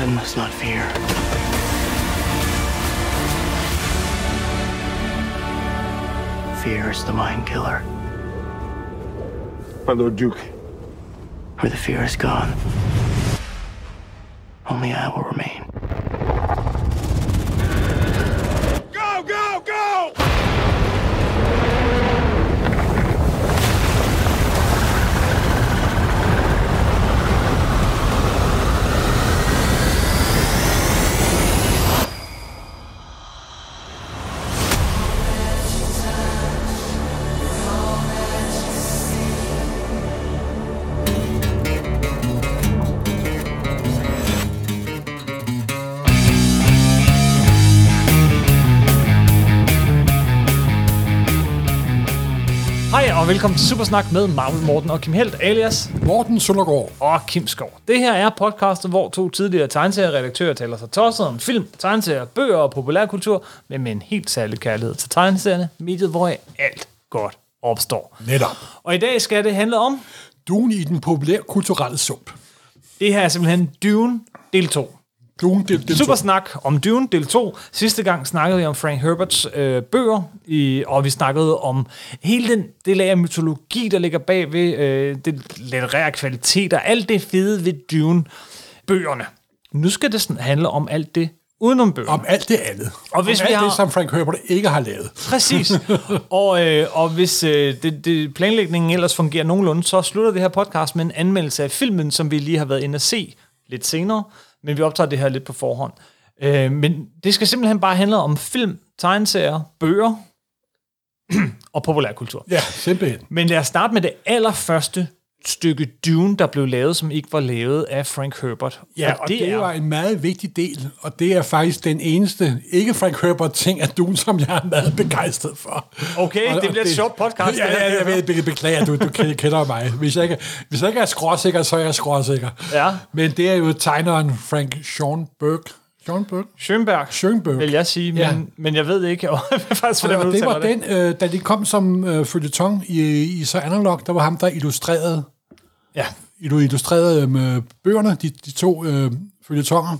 I 0.00 0.06
must 0.06 0.34
not 0.34 0.50
fear. 0.50 0.80
Fear 6.62 6.90
is 6.90 7.04
the 7.04 7.12
mind 7.12 7.46
killer. 7.46 7.82
My 9.86 9.92
Lord 9.92 10.16
Duke. 10.16 10.38
Where 11.58 11.68
the 11.68 11.76
fear 11.76 12.02
is 12.02 12.16
gone, 12.16 12.56
only 14.70 14.94
I 14.94 15.08
will 15.08 15.24
remain. 15.24 15.59
Velkommen 53.30 53.58
til 53.58 53.68
Supersnak 53.68 54.12
med 54.12 54.26
Marvel 54.28 54.62
Morten 54.66 54.90
og 54.90 55.00
Kim 55.00 55.12
Helt 55.12 55.36
alias 55.40 55.90
Morten 56.06 56.40
Søndergaard. 56.40 56.92
og 57.00 57.20
Kim 57.26 57.46
Skov. 57.46 57.80
Det 57.88 57.98
her 57.98 58.12
er 58.12 58.30
podcastet, 58.38 58.90
hvor 58.90 59.08
to 59.08 59.28
tidligere 59.28 59.68
tegneserieredaktører 59.68 60.54
taler 60.54 60.76
sig 60.76 60.90
tosset 60.90 61.26
om 61.26 61.38
film, 61.38 61.68
tegneserier, 61.78 62.24
bøger 62.24 62.56
og 62.56 62.70
populærkultur, 62.70 63.44
men 63.68 63.82
med 63.82 63.92
en 63.92 64.02
helt 64.02 64.30
særlig 64.30 64.60
kærlighed 64.60 64.94
til 64.94 65.08
tegneserierne, 65.08 65.68
mediet, 65.78 66.10
hvor 66.10 66.28
alt 66.58 66.88
godt 67.10 67.38
opstår. 67.62 68.16
Netop. 68.26 68.56
Og 68.82 68.94
i 68.94 68.98
dag 68.98 69.20
skal 69.22 69.44
det 69.44 69.54
handle 69.54 69.78
om, 69.78 70.00
Dune 70.48 70.74
i 70.74 70.84
den 70.84 71.00
populære 71.00 71.42
kulturelle 71.48 71.98
sump. 71.98 72.30
det 73.00 73.14
her 73.14 73.20
er 73.20 73.28
simpelthen 73.28 73.70
Dune 73.82 74.20
del 74.52 74.68
2. 74.68 74.96
Dune, 75.40 75.64
det, 75.68 75.88
det 75.88 75.98
Super 75.98 76.14
snak 76.14 76.50
om 76.64 76.80
Dune 76.80 77.08
del 77.12 77.26
2. 77.26 77.56
Sidste 77.72 78.02
gang 78.02 78.26
snakkede 78.26 78.58
vi 78.60 78.66
om 78.66 78.74
Frank 78.74 79.00
Herberts 79.00 79.46
øh, 79.54 79.82
bøger, 79.82 80.22
i, 80.46 80.84
og 80.86 81.04
vi 81.04 81.10
snakkede 81.10 81.58
om 81.58 81.86
hele 82.22 82.48
den 82.48 82.64
det 82.84 82.96
lag 82.96 83.10
af 83.10 83.18
mytologi, 83.18 83.88
der 83.88 83.98
ligger 83.98 84.18
bag 84.18 84.52
ved 84.52 84.74
øh, 84.78 85.16
det 85.24 85.42
litterære 85.56 86.12
kvalitet 86.12 86.72
og 86.72 86.86
alt 86.88 87.08
det 87.08 87.22
fede 87.22 87.64
ved 87.64 87.72
Dune-bøgerne. 87.92 89.24
Nu 89.72 89.90
skal 89.90 90.12
det 90.12 90.20
sådan 90.20 90.42
handle 90.42 90.68
om 90.68 90.88
alt 90.90 91.14
det 91.14 91.28
udenom 91.60 91.92
bøgerne. 91.92 92.12
Om 92.12 92.24
alt 92.28 92.48
det 92.48 92.56
andet. 92.56 92.90
Og 93.12 93.22
hvis 93.22 93.40
om 93.40 93.46
vi 93.46 93.52
alt 93.52 93.56
har- 93.58 93.64
det, 93.64 93.74
som 93.76 93.90
Frank 93.90 94.10
Herbert 94.12 94.36
ikke 94.48 94.68
har 94.68 94.80
lavet. 94.80 95.10
Præcis. 95.28 95.72
og, 96.30 96.66
øh, 96.66 96.86
og 96.92 97.08
hvis 97.08 97.42
øh, 97.44 97.74
det, 97.82 98.04
det, 98.04 98.34
planlægningen 98.34 98.90
ellers 98.90 99.16
fungerer 99.16 99.44
nogenlunde, 99.44 99.82
så 99.82 100.02
slutter 100.02 100.30
det 100.32 100.40
her 100.40 100.48
podcast 100.48 100.96
med 100.96 101.04
en 101.04 101.12
anmeldelse 101.14 101.64
af 101.64 101.70
filmen, 101.70 102.10
som 102.10 102.30
vi 102.30 102.38
lige 102.38 102.58
har 102.58 102.64
været 102.64 102.82
inde 102.82 102.94
at 102.94 103.02
se 103.02 103.34
lidt 103.68 103.86
senere. 103.86 104.24
Men 104.64 104.76
vi 104.76 104.82
optager 104.82 105.08
det 105.08 105.18
her 105.18 105.28
lidt 105.28 105.44
på 105.44 105.52
forhånd. 105.52 105.92
Øh, 106.42 106.72
men 106.72 107.06
det 107.24 107.34
skal 107.34 107.46
simpelthen 107.46 107.80
bare 107.80 107.96
handle 107.96 108.16
om 108.16 108.36
film, 108.36 108.78
tegneserier, 108.98 109.60
bøger 109.80 110.16
og 111.74 111.82
populærkultur. 111.82 112.44
Ja, 112.50 112.60
simpelthen. 112.60 113.20
Men 113.28 113.46
lad 113.46 113.58
os 113.58 113.66
starte 113.66 113.94
med 113.94 114.02
det 114.02 114.12
allerførste 114.26 115.08
stykke 115.46 115.86
Dune, 116.06 116.36
der 116.36 116.46
blev 116.46 116.66
lavet, 116.66 116.96
som 116.96 117.10
ikke 117.10 117.28
var 117.32 117.40
lavet 117.40 117.82
af 117.82 118.06
Frank 118.06 118.40
Herbert. 118.42 118.80
Ja, 118.96 119.12
og 119.12 119.28
det, 119.28 119.40
det 119.40 119.56
var 119.58 119.72
en 119.72 119.84
meget 119.88 120.22
vigtig 120.22 120.56
del, 120.56 120.88
og 121.00 121.18
det 121.18 121.32
er 121.32 121.42
faktisk 121.42 121.84
den 121.84 122.00
eneste, 122.00 122.62
ikke 122.72 122.94
Frank 122.94 123.22
Herbert 123.22 123.52
ting 123.52 123.80
af 123.80 123.88
Dune, 123.88 124.16
som 124.16 124.38
jeg 124.40 124.48
er 124.64 124.68
meget 124.70 124.94
begejstret 124.96 125.58
for. 125.58 125.86
Okay, 126.18 126.48
Og- 126.48 126.54
det 126.54 126.62
og 126.68 126.70
bliver 126.70 126.84
et 126.84 126.90
sjovt 126.90 127.16
podcast, 127.16 127.58
Ja, 127.58 127.66
ja, 127.72 127.98
jeg 127.98 128.06
ved, 128.06 128.22
be- 128.22 128.42
beklager, 128.42 128.84
du, 128.84 128.96
du 128.96 129.06
ke- 129.18 129.34
kender 129.34 129.64
mig. 129.64 129.90
Hvis 129.90 130.16
jeg, 130.16 130.22
ikke, 130.24 130.36
hvis 130.68 130.80
jeg 130.80 130.88
ikke 130.88 131.00
er 131.00 131.06
skråsikker, 131.06 131.62
så 131.62 131.76
er 131.76 131.80
jeg 131.80 131.94
skråsikker. 131.94 132.48
Ja. 132.72 132.90
Men 133.12 133.30
det 133.30 133.50
er 133.50 133.54
jo 133.54 133.72
tegneren 133.72 134.38
Frank 134.38 134.76
Schoenberg. 136.02 136.44
Schoenberg? 136.58 137.06
Schönberg, 137.08 137.08
Schönberg. 137.10 137.58
vil 137.58 137.70
jeg 137.70 137.86
sige, 137.86 138.12
men, 138.12 138.18
Ja. 138.20 138.38
men 138.56 138.74
jeg 138.74 138.86
ved 138.86 139.04
ikke, 139.04 139.28
faktisk, 139.72 140.02
hvordan 140.04 140.18
man 140.26 140.32
det 140.32 140.44
var 140.46 140.56
udtaler 140.56 140.76
den, 140.76 141.08
øh, 141.12 141.20
da 141.20 141.26
de 141.26 141.38
kom 141.38 141.64
som 141.64 142.04
øh, 142.04 142.24
følgetong 142.24 142.84
i, 142.88 143.22
i 143.40 143.44
så 143.44 143.58
analog, 143.58 144.06
der 144.06 144.12
var 144.12 144.20
ham, 144.22 144.36
der 144.36 144.48
illustrerede, 144.48 145.22
Ja, 145.94 146.06
illustrerede 146.40 147.22
øh, 147.22 147.62
bøgerne, 147.84 148.16
de, 148.22 148.28
de 148.30 148.50
to 148.50 148.84
øh, 148.84 149.12
følgetonger, 149.46 149.96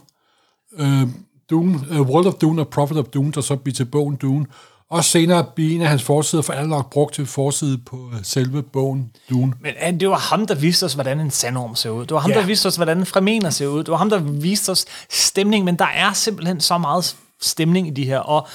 øh, 0.78 1.03
Dune, 1.50 1.78
øh, 1.91 2.00
World 2.00 2.27
of 2.27 2.34
Dune 2.34 2.62
og 2.62 2.69
Prophet 2.69 2.99
of 2.99 3.05
Dune, 3.05 3.33
der 3.33 3.41
så 3.41 3.56
blev 3.56 3.72
til 3.75 3.84
bogen 3.84 4.16
Dune, 4.16 4.47
og 4.91 5.05
senere 5.05 5.45
blev 5.55 5.75
en 5.75 5.83
af 5.83 5.89
hans 5.89 6.03
forsider 6.03 6.43
for 6.43 6.53
analog 6.53 6.87
brugt 6.91 7.15
til 7.15 7.27
forside 7.27 7.78
på 7.78 8.11
selve 8.23 8.62
bogen 8.62 9.11
Dune. 9.31 9.53
men 9.61 10.01
det 10.01 10.09
var 10.11 10.17
ham, 10.19 10.47
der 10.47 10.55
viste 10.55 10.84
os, 10.84 10.95
hvordan 10.95 11.21
en 11.21 11.31
sandorm 11.31 11.75
ser 11.77 11.91
ud. 11.91 12.01
Det 12.03 12.11
var 12.11 12.19
ham, 12.21 12.31
Ja. 12.31 12.39
der 12.41 12.47
viste 12.47 12.67
os, 12.67 12.77
hvordan 12.77 12.99
en 12.99 13.06
fremener 13.06 13.51
ser 13.51 13.67
ud. 13.67 13.78
Det 13.78 13.89
var 13.91 13.97
ham, 13.97 14.11
der 14.11 14.19
viste 14.19 14.71
os 14.71 14.84
stemning, 15.11 15.65
men 15.65 15.77
der 15.77 15.87
er 15.95 16.12
simpelthen 16.12 16.61
så 16.61 16.78
meget 16.78 17.17
stemning 17.41 17.87
i 17.87 17.91
de 17.91 18.05
her. 18.05 18.19
Og, 18.19 18.49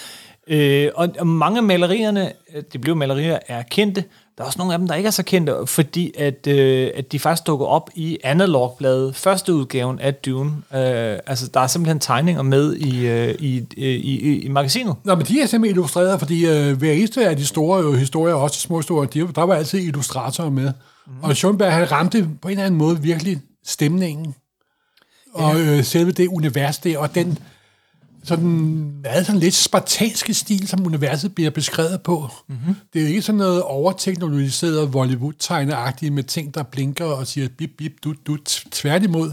øh, 0.47 0.91
og, 0.95 1.27
mange 1.27 1.57
af 1.57 1.63
malerierne, 1.63 2.31
øh, 2.55 2.63
de 2.73 2.79
blev 2.79 2.95
malerier, 2.95 3.39
er 3.47 3.61
kendte. 3.63 4.03
Der 4.37 4.43
er 4.43 4.45
også 4.45 4.57
nogle 4.57 4.73
af 4.73 4.79
dem, 4.79 4.87
der 4.87 4.95
ikke 4.95 5.07
er 5.07 5.11
så 5.11 5.23
kendte, 5.23 5.55
fordi 5.65 6.13
at, 6.17 6.47
øh, 6.47 6.91
at 6.95 7.11
de 7.11 7.19
faktisk 7.19 7.47
dukker 7.47 7.65
op 7.65 7.89
i 7.95 8.17
analogbladet, 8.23 9.15
første 9.15 9.53
udgaven 9.53 9.99
af 9.99 10.15
Dune. 10.15 10.51
Øh, 10.51 11.19
altså, 11.27 11.47
der 11.53 11.59
er 11.59 11.67
simpelthen 11.67 11.99
tegninger 11.99 12.41
med 12.41 12.75
i, 12.75 13.07
øh, 13.07 13.35
i, 13.39 13.63
i, 13.77 13.87
i, 13.87 14.39
i 14.39 14.47
magasinet. 14.47 14.95
Nå, 15.03 15.15
men 15.15 15.25
de 15.25 15.41
er 15.41 15.45
simpelthen 15.45 15.75
illustreret, 15.75 16.19
fordi 16.19 16.45
øh, 16.45 16.77
hver 16.77 16.91
eneste 16.91 17.27
af 17.29 17.37
de 17.37 17.45
store 17.45 17.83
øh, 17.83 17.93
historier, 17.93 18.35
også 18.35 18.55
de 18.55 18.59
små 18.59 18.77
historier, 18.77 19.09
de, 19.09 19.33
der 19.35 19.41
var 19.41 19.55
altid 19.55 19.79
illustratorer 19.79 20.49
med. 20.49 20.71
Mm. 21.07 21.13
Og 21.21 21.35
Schoenberg, 21.35 21.73
han 21.73 21.91
ramte 21.91 22.29
på 22.41 22.47
en 22.47 22.51
eller 22.51 22.65
anden 22.65 22.77
måde 22.77 23.01
virkelig 23.01 23.41
stemningen. 23.65 24.35
Og 25.33 25.61
øh, 25.61 25.83
selve 25.83 26.11
det 26.11 26.27
univers 26.27 26.77
der, 26.77 26.97
og 26.97 27.15
den 27.15 27.37
sådan, 28.25 29.01
meget 29.01 29.25
sådan 29.25 29.39
lidt 29.39 29.53
spartanske 29.53 30.33
stil, 30.33 30.67
som 30.67 30.85
universet 30.85 31.35
bliver 31.35 31.49
beskrevet 31.49 32.01
på. 32.01 32.29
Mm-hmm. 32.47 32.75
Det 32.93 33.03
er 33.03 33.07
ikke 33.07 33.21
sådan 33.21 33.37
noget 33.37 33.61
overteknologiseret 33.61 34.91
Bollywood-tegneagtigt 34.91 36.13
med 36.13 36.23
ting, 36.23 36.55
der 36.55 36.63
blinker 36.63 37.05
og 37.05 37.27
siger 37.27 37.47
bip, 37.57 37.69
bip, 37.77 37.91
dut, 38.03 38.17
dut. 38.27 38.63
Tværtimod, 38.71 39.31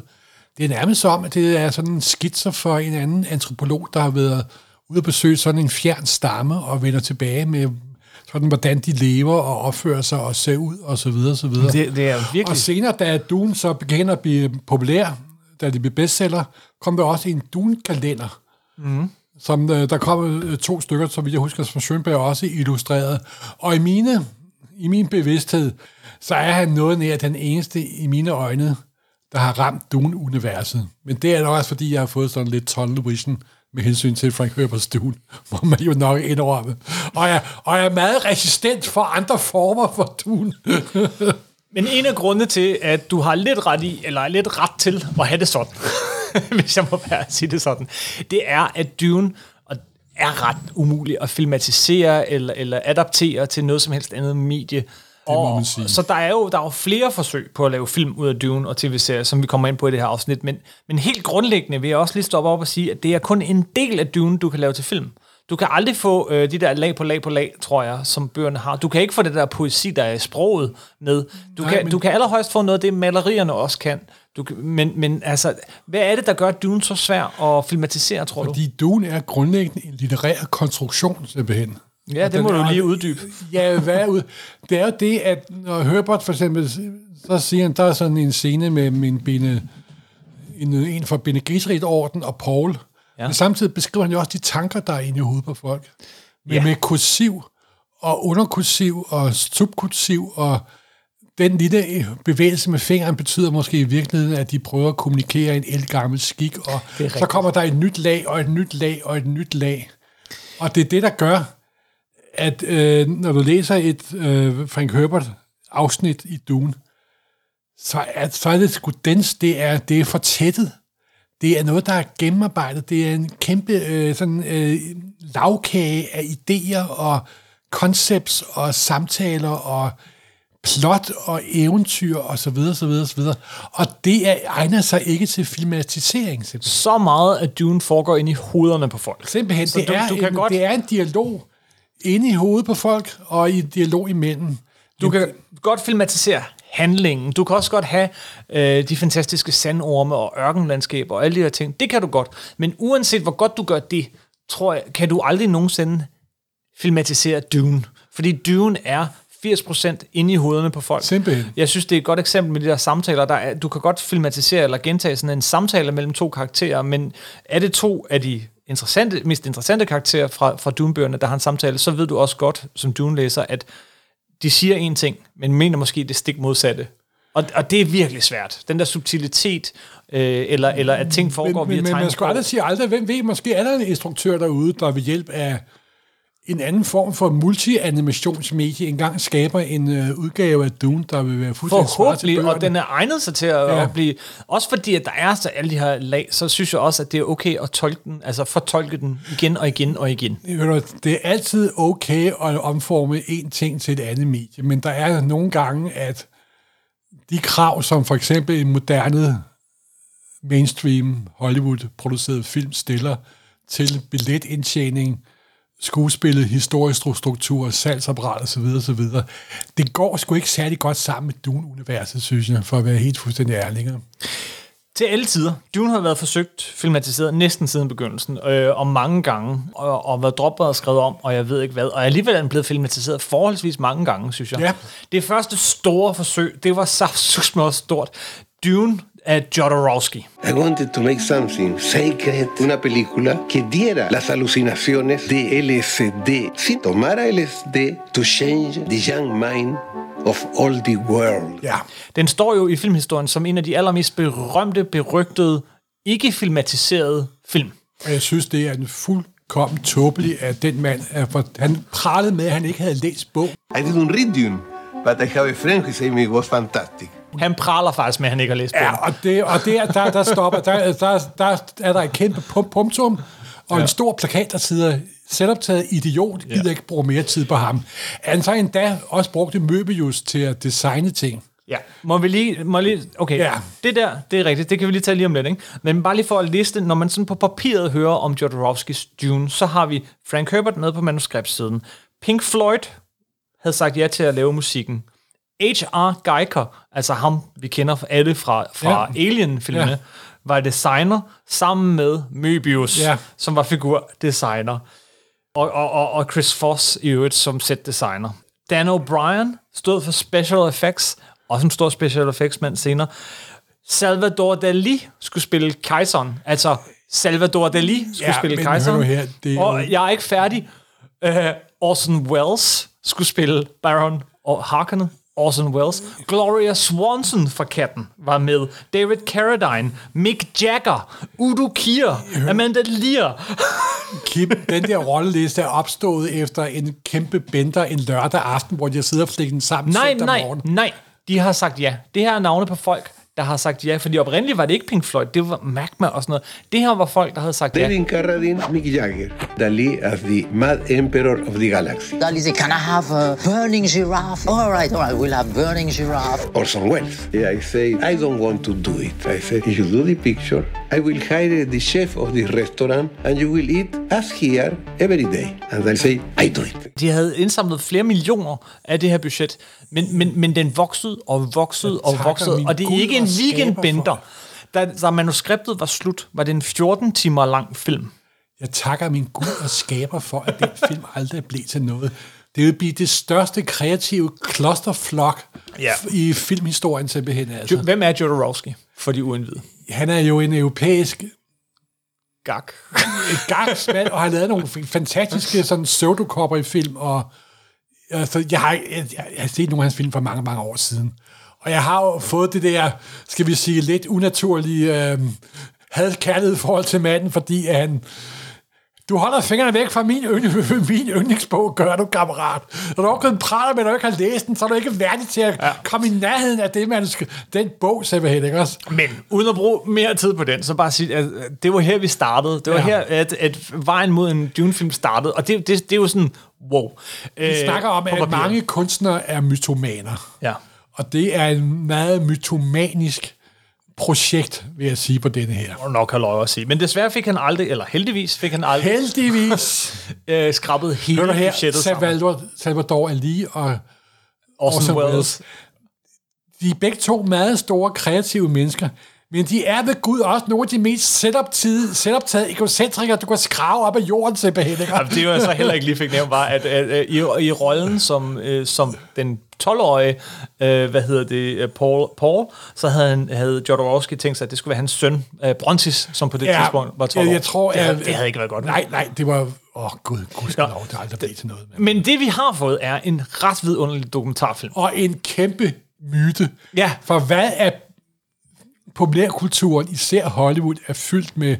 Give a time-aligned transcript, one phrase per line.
[0.58, 4.00] det er nærmest som, at det er sådan en skitser for en anden antropolog, der
[4.00, 4.46] har været
[4.90, 7.68] ude at besøge sådan en fjern stamme og vender tilbage med
[8.32, 11.72] sådan, hvordan de lever og opfører sig og ser ud og så videre, så videre.
[11.72, 12.48] Det, det er virkelig...
[12.48, 15.18] Og senere, da Dune så begynder at blive populær,
[15.60, 16.44] da det blev bestseller,
[16.80, 18.38] kom der også en Dune-kalender,
[18.82, 19.10] mm.
[19.38, 23.20] som øh, der kom øh, to stykker, som jeg husker, som Schönberg også illustreret.
[23.58, 24.26] Og i mine,
[24.76, 25.72] i min bevidsthed,
[26.20, 28.76] så er han noget nær den eneste i mine øjne,
[29.32, 30.88] der har ramt Dune-universet.
[31.04, 33.42] Men det er nok også, fordi jeg har fået sådan lidt tunnel vision
[33.74, 35.14] med hensyn til Frank Herberts Dune,
[35.52, 36.76] må man jo nok indrømme.
[37.14, 40.52] Og jeg, og jeg er meget resistent for andre former for Dune.
[41.74, 45.04] Men en af grundene til, at du har lidt ret i, eller lidt ret til
[45.20, 45.72] at have det sådan,
[46.60, 47.88] hvis jeg må bare sige det sådan,
[48.30, 49.30] det er, at Dune
[49.66, 49.76] og
[50.16, 54.80] er ret umulig at filmatisere eller, eller adaptere til noget som helst andet medie.
[54.80, 55.88] Det må man sige.
[55.88, 58.34] Så der er, jo, der er jo flere forsøg på at lave film ud af
[58.34, 60.44] Dune og tv-serier, som vi kommer ind på i det her afsnit.
[60.44, 60.56] Men,
[60.88, 63.42] men helt grundlæggende vil jeg også lige stoppe op og sige, at det er kun
[63.42, 65.10] en del af Dune, du kan lave til film.
[65.50, 68.28] Du kan aldrig få øh, de der lag på lag på lag, tror jeg, som
[68.28, 68.76] bøgerne har.
[68.76, 71.24] Du kan ikke få det der poesi, der er i sproget med.
[71.58, 74.00] Du, Nej, kan, men- du kan allerhøjst få noget af det, malerierne også kan.
[74.36, 75.54] Du, kan men, men altså,
[75.86, 78.50] hvad er det, der gør Dune så svær at filmatisere, tror du?
[78.50, 81.78] Fordi Dune er grundlæggende en litterær konstruktion, simpelthen.
[82.14, 83.20] Ja, Og det må du lige uddybe.
[83.52, 84.22] Ja, hvad ud?
[84.68, 86.70] Det er jo det, at når Herbert for eksempel,
[87.26, 89.68] så siger han, der er sådan en scene med min bene,
[90.58, 91.40] en, en fra Bene
[91.82, 92.76] orden og Paul.
[93.22, 93.28] Ja.
[93.28, 95.90] Men samtidig beskriver han jo også de tanker, der er inde i hovedet på folk.
[96.46, 96.62] Med, Ja.
[96.62, 97.42] med kursiv
[98.00, 100.60] og underkursiv og subkursiv og
[101.38, 105.64] den lille bevægelse med fingeren betyder måske i virkeligheden, at de prøver at kommunikere en
[105.66, 109.26] elgammel skik, og så kommer der et nyt lag, og et nyt lag, og et
[109.26, 109.90] nyt lag.
[110.58, 111.56] Og det er det, der gør,
[112.34, 115.30] at øh, når du læser et øh, Frank Herbert
[115.72, 116.74] afsnit i Dune,
[117.78, 120.72] så er, så er det sgu dens, det er, det er fortættet.
[121.42, 122.88] Det er noget, der er gennemarbejdet.
[122.88, 124.80] Det er en kæmpe øh, sådan, øh,
[125.34, 127.20] lavkage af idéer og
[127.70, 129.90] concepts og samtaler og
[130.64, 133.34] plot og eventyr og så videre, så videre, så videre.
[133.72, 136.70] Og det er, egner sig ikke til filmatisering, simpelthen.
[136.70, 139.28] Så meget, at Dune foregår ind i hovederne på folk.
[139.28, 141.46] Simpelthen, Så det, du- er du kan en, godt- det er en dialog
[142.04, 144.56] inde i hovedet på folk, og i dialog imellem.
[145.00, 145.28] Du kan
[145.62, 146.42] godt filmatisere
[146.72, 147.32] handlingen.
[147.32, 148.08] Du kan også godt have
[148.52, 151.80] øh, de fantastiske sandorme og ørkenlandskaber og alle de her ting.
[151.80, 152.28] Det kan du godt.
[152.56, 154.08] Men uanset hvor godt du gør det,
[154.48, 156.06] tror jeg, kan du aldrig nogensinde
[156.78, 157.82] filmatisere Dune.
[158.14, 159.06] Fordi Dune er
[159.46, 161.04] 80% inde i hovederne på folk.
[161.04, 161.52] Simpelthen.
[161.56, 163.24] Jeg synes, det er et godt eksempel med de der samtaler.
[163.24, 167.12] Der er, du kan godt filmatisere eller gentage sådan en samtale mellem to karakterer, men
[167.44, 171.40] er det to af de interessante, mest interessante karakterer fra, fra Dune-bøgerne, der har en
[171.40, 173.64] samtale, så ved du også godt, som Dune-læser, at
[174.42, 176.86] de siger en ting, men mener måske det stik modsatte.
[177.34, 178.62] Og, og det er virkelig svært.
[178.68, 179.72] Den der subtilitet,
[180.12, 182.88] øh, eller, eller at ting foregår men, via men, men man skal aldrig sige aldrig,
[182.88, 185.58] hvem ved, måske er der en instruktør derude, der ved hjælp af
[186.46, 191.54] en anden form for multi-animationsmedie engang skaber en uh, udgave af Dune, der vil være
[191.54, 193.82] fuldstændig Forhåbentlig, og den er egnet sig til at, ja.
[193.82, 194.14] At blive...
[194.46, 197.12] Også fordi, at der er så alle de her lag, så synes jeg også, at
[197.12, 200.38] det er okay at tolke den, altså fortolke den igen og igen og igen.
[201.04, 205.20] Det er altid okay at omforme en ting til et andet medie, men der er
[205.20, 206.26] nogle gange, at
[207.30, 209.42] de krav, som for eksempel en moderne
[210.42, 213.16] mainstream Hollywood-produceret film stiller
[213.68, 215.24] til billetindtjening,
[215.82, 218.62] skuespillet, historisk struktur, salgsapparat osv.
[218.76, 219.00] osv.
[219.76, 223.18] Det går sgu ikke særlig godt sammen med Dune-universet, synes jeg, for at være helt
[223.18, 223.88] fuldstændig ærlig.
[224.94, 225.52] Til alle tider.
[225.74, 230.38] Dune har været forsøgt filmatiseret næsten siden begyndelsen, øh, og mange gange, og, og været
[230.38, 231.86] droppet og skrevet om, og jeg ved ikke hvad.
[231.86, 234.60] Og alligevel er den blevet filmatiseret forholdsvis mange gange, synes jeg.
[234.60, 234.72] Ja.
[235.12, 237.04] Det første store forsøg, det var så
[237.56, 238.10] også stort.
[238.64, 240.16] Dune af Jodorowsky.
[240.44, 246.80] I wanted to make something sacred, una película que diera las alucinaciones de LSD, sin
[246.82, 247.76] tomara LSD
[248.14, 249.76] to change the young mind
[250.26, 251.58] of all the world.
[251.62, 251.76] Ja,
[252.16, 255.62] Den står jo i filmhistorien som en af de allermest berømte, berygtede,
[256.06, 257.70] ikke filmatiserede film.
[258.04, 262.34] og jeg synes, det er en fuldkommen tåbelig, at den mand, er for, han pralede
[262.34, 263.48] med, at han ikke havde læst bog.
[263.48, 264.58] I didn't read Dune,
[265.04, 267.08] but I have a friend who said it was fantastic.
[267.38, 268.86] Han praler faktisk med, at han ikke har læst bogen.
[268.86, 272.42] Ja, og, det, og der, der, der stopper, der, der, der er der et kæmpe
[272.50, 273.18] pum- punktum,
[273.70, 273.82] og ja.
[273.82, 274.98] en stor plakat, der sidder
[275.30, 277.84] selvoptaget idiot, gider ikke bruge mere tid på ham.
[278.22, 281.44] Han så endda også brugte Møbius til at designe ting.
[281.68, 281.76] Ja.
[282.02, 282.64] Må vi lige...
[282.64, 283.44] Må lige okay, ja.
[283.44, 283.52] Ja.
[283.82, 284.70] det der, det er rigtigt.
[284.70, 285.62] Det kan vi lige tage lige om lidt, ikke?
[285.82, 289.50] Men bare lige for at liste, når man sådan på papiret hører om Jodorowskys Dune,
[289.50, 291.82] så har vi Frank Herbert med på manuskriptsiden.
[292.22, 292.78] Pink Floyd
[293.60, 295.04] havde sagt ja til at lave musikken.
[295.62, 296.14] H.R.
[296.24, 299.06] Geiger, altså ham, vi kender alle fra, fra ja.
[299.28, 299.96] Alien-filmene, ja.
[300.44, 303.16] Var designer sammen med Möbius, Ja.
[303.36, 304.78] som var figurdesigner.
[305.54, 308.30] Og, og, og, og Chris Foss i øvrigt som set-designer.
[308.70, 311.16] Dan O'Brien stod for special effects,
[311.48, 313.06] også en stor special effects mand senere.
[313.88, 316.38] Salvador Dali skulle spille kejseren.
[316.44, 316.76] Altså,
[317.12, 319.02] Salvador Dali skulle Ja, spille kejseren.
[319.02, 320.68] her, det og jeg er ikke færdig.
[321.26, 321.32] Uh,
[321.80, 325.10] Orson Welles skulle spille Baron og Harkonnen.
[325.42, 326.02] Orson Welles.
[326.26, 328.66] Gloria Swanson fra Katten var med.
[328.92, 329.90] David Carradine.
[330.12, 331.14] Mick Jagger.
[331.38, 332.16] Udo Kier.
[332.50, 333.54] Amanda Lear.
[334.26, 339.04] Kim, den der rolleliste er opstået efter en kæmpe bender en lørdag aften, hvor jeg
[339.04, 340.60] sidder og flækker den sammen Nej, søndag nej, morgen.
[340.64, 340.92] nej.
[341.28, 341.96] De har sagt ja.
[342.14, 343.96] Det her er navne på folk, der har sagt ja.
[343.96, 346.42] Fordi oprindeligt var det ikke Pink Floyd, det var Magma og sådan noget.
[346.72, 347.82] Det her var folk, der havde sagt ja.
[347.82, 352.70] David Carradine, Mick Jagger, Dali as the Mad Emperor of the Galaxy, Dali said, Can
[352.70, 354.48] I have a burning giraffe?
[354.48, 356.48] All right, all right, we'll have burning giraffe.
[356.54, 357.28] Orson Welles.
[357.34, 359.26] Yeah, I say, I don't want to do it.
[359.26, 360.62] I say, if you do the picture,
[360.96, 365.24] I will hire the chef of the restaurant and you will eat as here every
[365.38, 365.56] day.
[365.70, 367.00] And I say, I do it.
[367.00, 369.56] De havde indsamlet flere millioner af det her budget,
[369.92, 374.16] men, men, men den voksede og voksede og voksede, og det er ikke en weekendbender.
[374.74, 378.10] Da, da manuskriptet var slut, var det en 14 timer lang film.
[378.60, 382.12] Jeg takker min Gud og skaber for, at den film aldrig blev til noget.
[382.56, 385.42] Det vil blive det største kreative clusterflok
[385.78, 385.92] Ja.
[386.10, 387.50] i filmhistorien simpelthen.
[387.50, 387.76] Altså.
[387.76, 388.68] Hvem er Jodorowsky,
[388.98, 389.60] for de uindvidede?
[389.88, 391.24] Han er jo en europæisk
[392.44, 392.72] Gak.
[393.48, 397.22] gangsmand, og har lavet nogle fantastiske sådan pseudokopper i film, og
[398.12, 400.76] altså, jeg, har, jeg, jeg, har set nogle af hans film for mange, mange år
[400.76, 401.12] siden.
[401.60, 402.90] Og jeg har jo fået det der,
[403.28, 405.18] skal vi sige, lidt unaturlige øh,
[405.90, 408.04] had forhold til manden, fordi han,
[409.12, 410.54] du holder fingrene væk fra min, yndling,
[410.90, 412.62] min yndlingsbog, gør du, kammerat.
[412.96, 415.00] Når du har gået prater, men du ikke har læst den, så er du ikke
[415.00, 415.70] værdig til at ja.
[415.84, 418.78] komme i nærheden af det, man skal, den bog, simpelthen, ikke også?
[418.90, 421.26] Men uden at bruge mere tid på den, så bare sige, at
[421.62, 422.60] det var her, vi startede.
[422.64, 422.84] Det var Ja.
[422.84, 425.32] her, at, at vejen mod en Dune-film startede.
[425.32, 426.30] Og det, det, det er jo sådan,
[426.72, 426.88] wow.
[427.36, 430.36] Vi øh, snakker om, at mange kunstnere er mytomaner.
[430.42, 430.52] Ja.
[430.94, 433.34] Og det er en meget mytomanisk
[434.04, 435.76] projekt, vil jeg sige på denne her.
[435.76, 436.66] du nok have lov at sige.
[436.66, 439.94] Men desværre fik han aldrig, eller heldigvis fik han aldrig Heldigvis
[440.28, 442.00] øh, skrabbet hele du her, budgettet sammen.
[442.00, 443.78] Salvador, Salvador Ali og
[444.58, 445.12] Orson Orson Welles.
[445.12, 445.42] Welles.
[446.60, 448.88] de er begge to meget store kreative mennesker,
[449.32, 453.36] men de er ved Gud også nogle af de mest setup-tide- setup-taget egocentrikere, du kan
[453.36, 454.80] skrave op af jorden simpelthen.
[454.80, 454.94] Ikke?
[454.94, 457.52] Jamen, det, jeg så heller ikke lige fik nævnt, var, at, at, at i, i
[457.52, 460.20] rollen som, øh, som den 12-årige,
[460.60, 464.50] øh, hvad hedder det, øh, Paul, Paul så havde, han, havde Jodorowsky tænkt sig, at
[464.50, 467.34] det skulle være hans søn, øh, Brontis, som på det ja, tidspunkt var 12 jeg,
[467.34, 468.64] jeg tror, det, havde, det havde ikke været godt.
[468.64, 469.40] Nej, nej, det var...
[469.76, 470.68] Åh, oh, gud, gud skal Nå.
[470.68, 471.64] lov, det har aldrig blevet til noget.
[471.76, 471.84] Men.
[471.84, 474.72] Men det, vi har fået, er en ret vidunderlig dokumentarfilm.
[474.76, 475.72] Og en kæmpe
[476.12, 476.50] myte.
[476.76, 476.92] Ja.
[477.02, 477.70] For hvad er
[478.94, 481.56] populærkulturen, især Hollywood, er fyldt med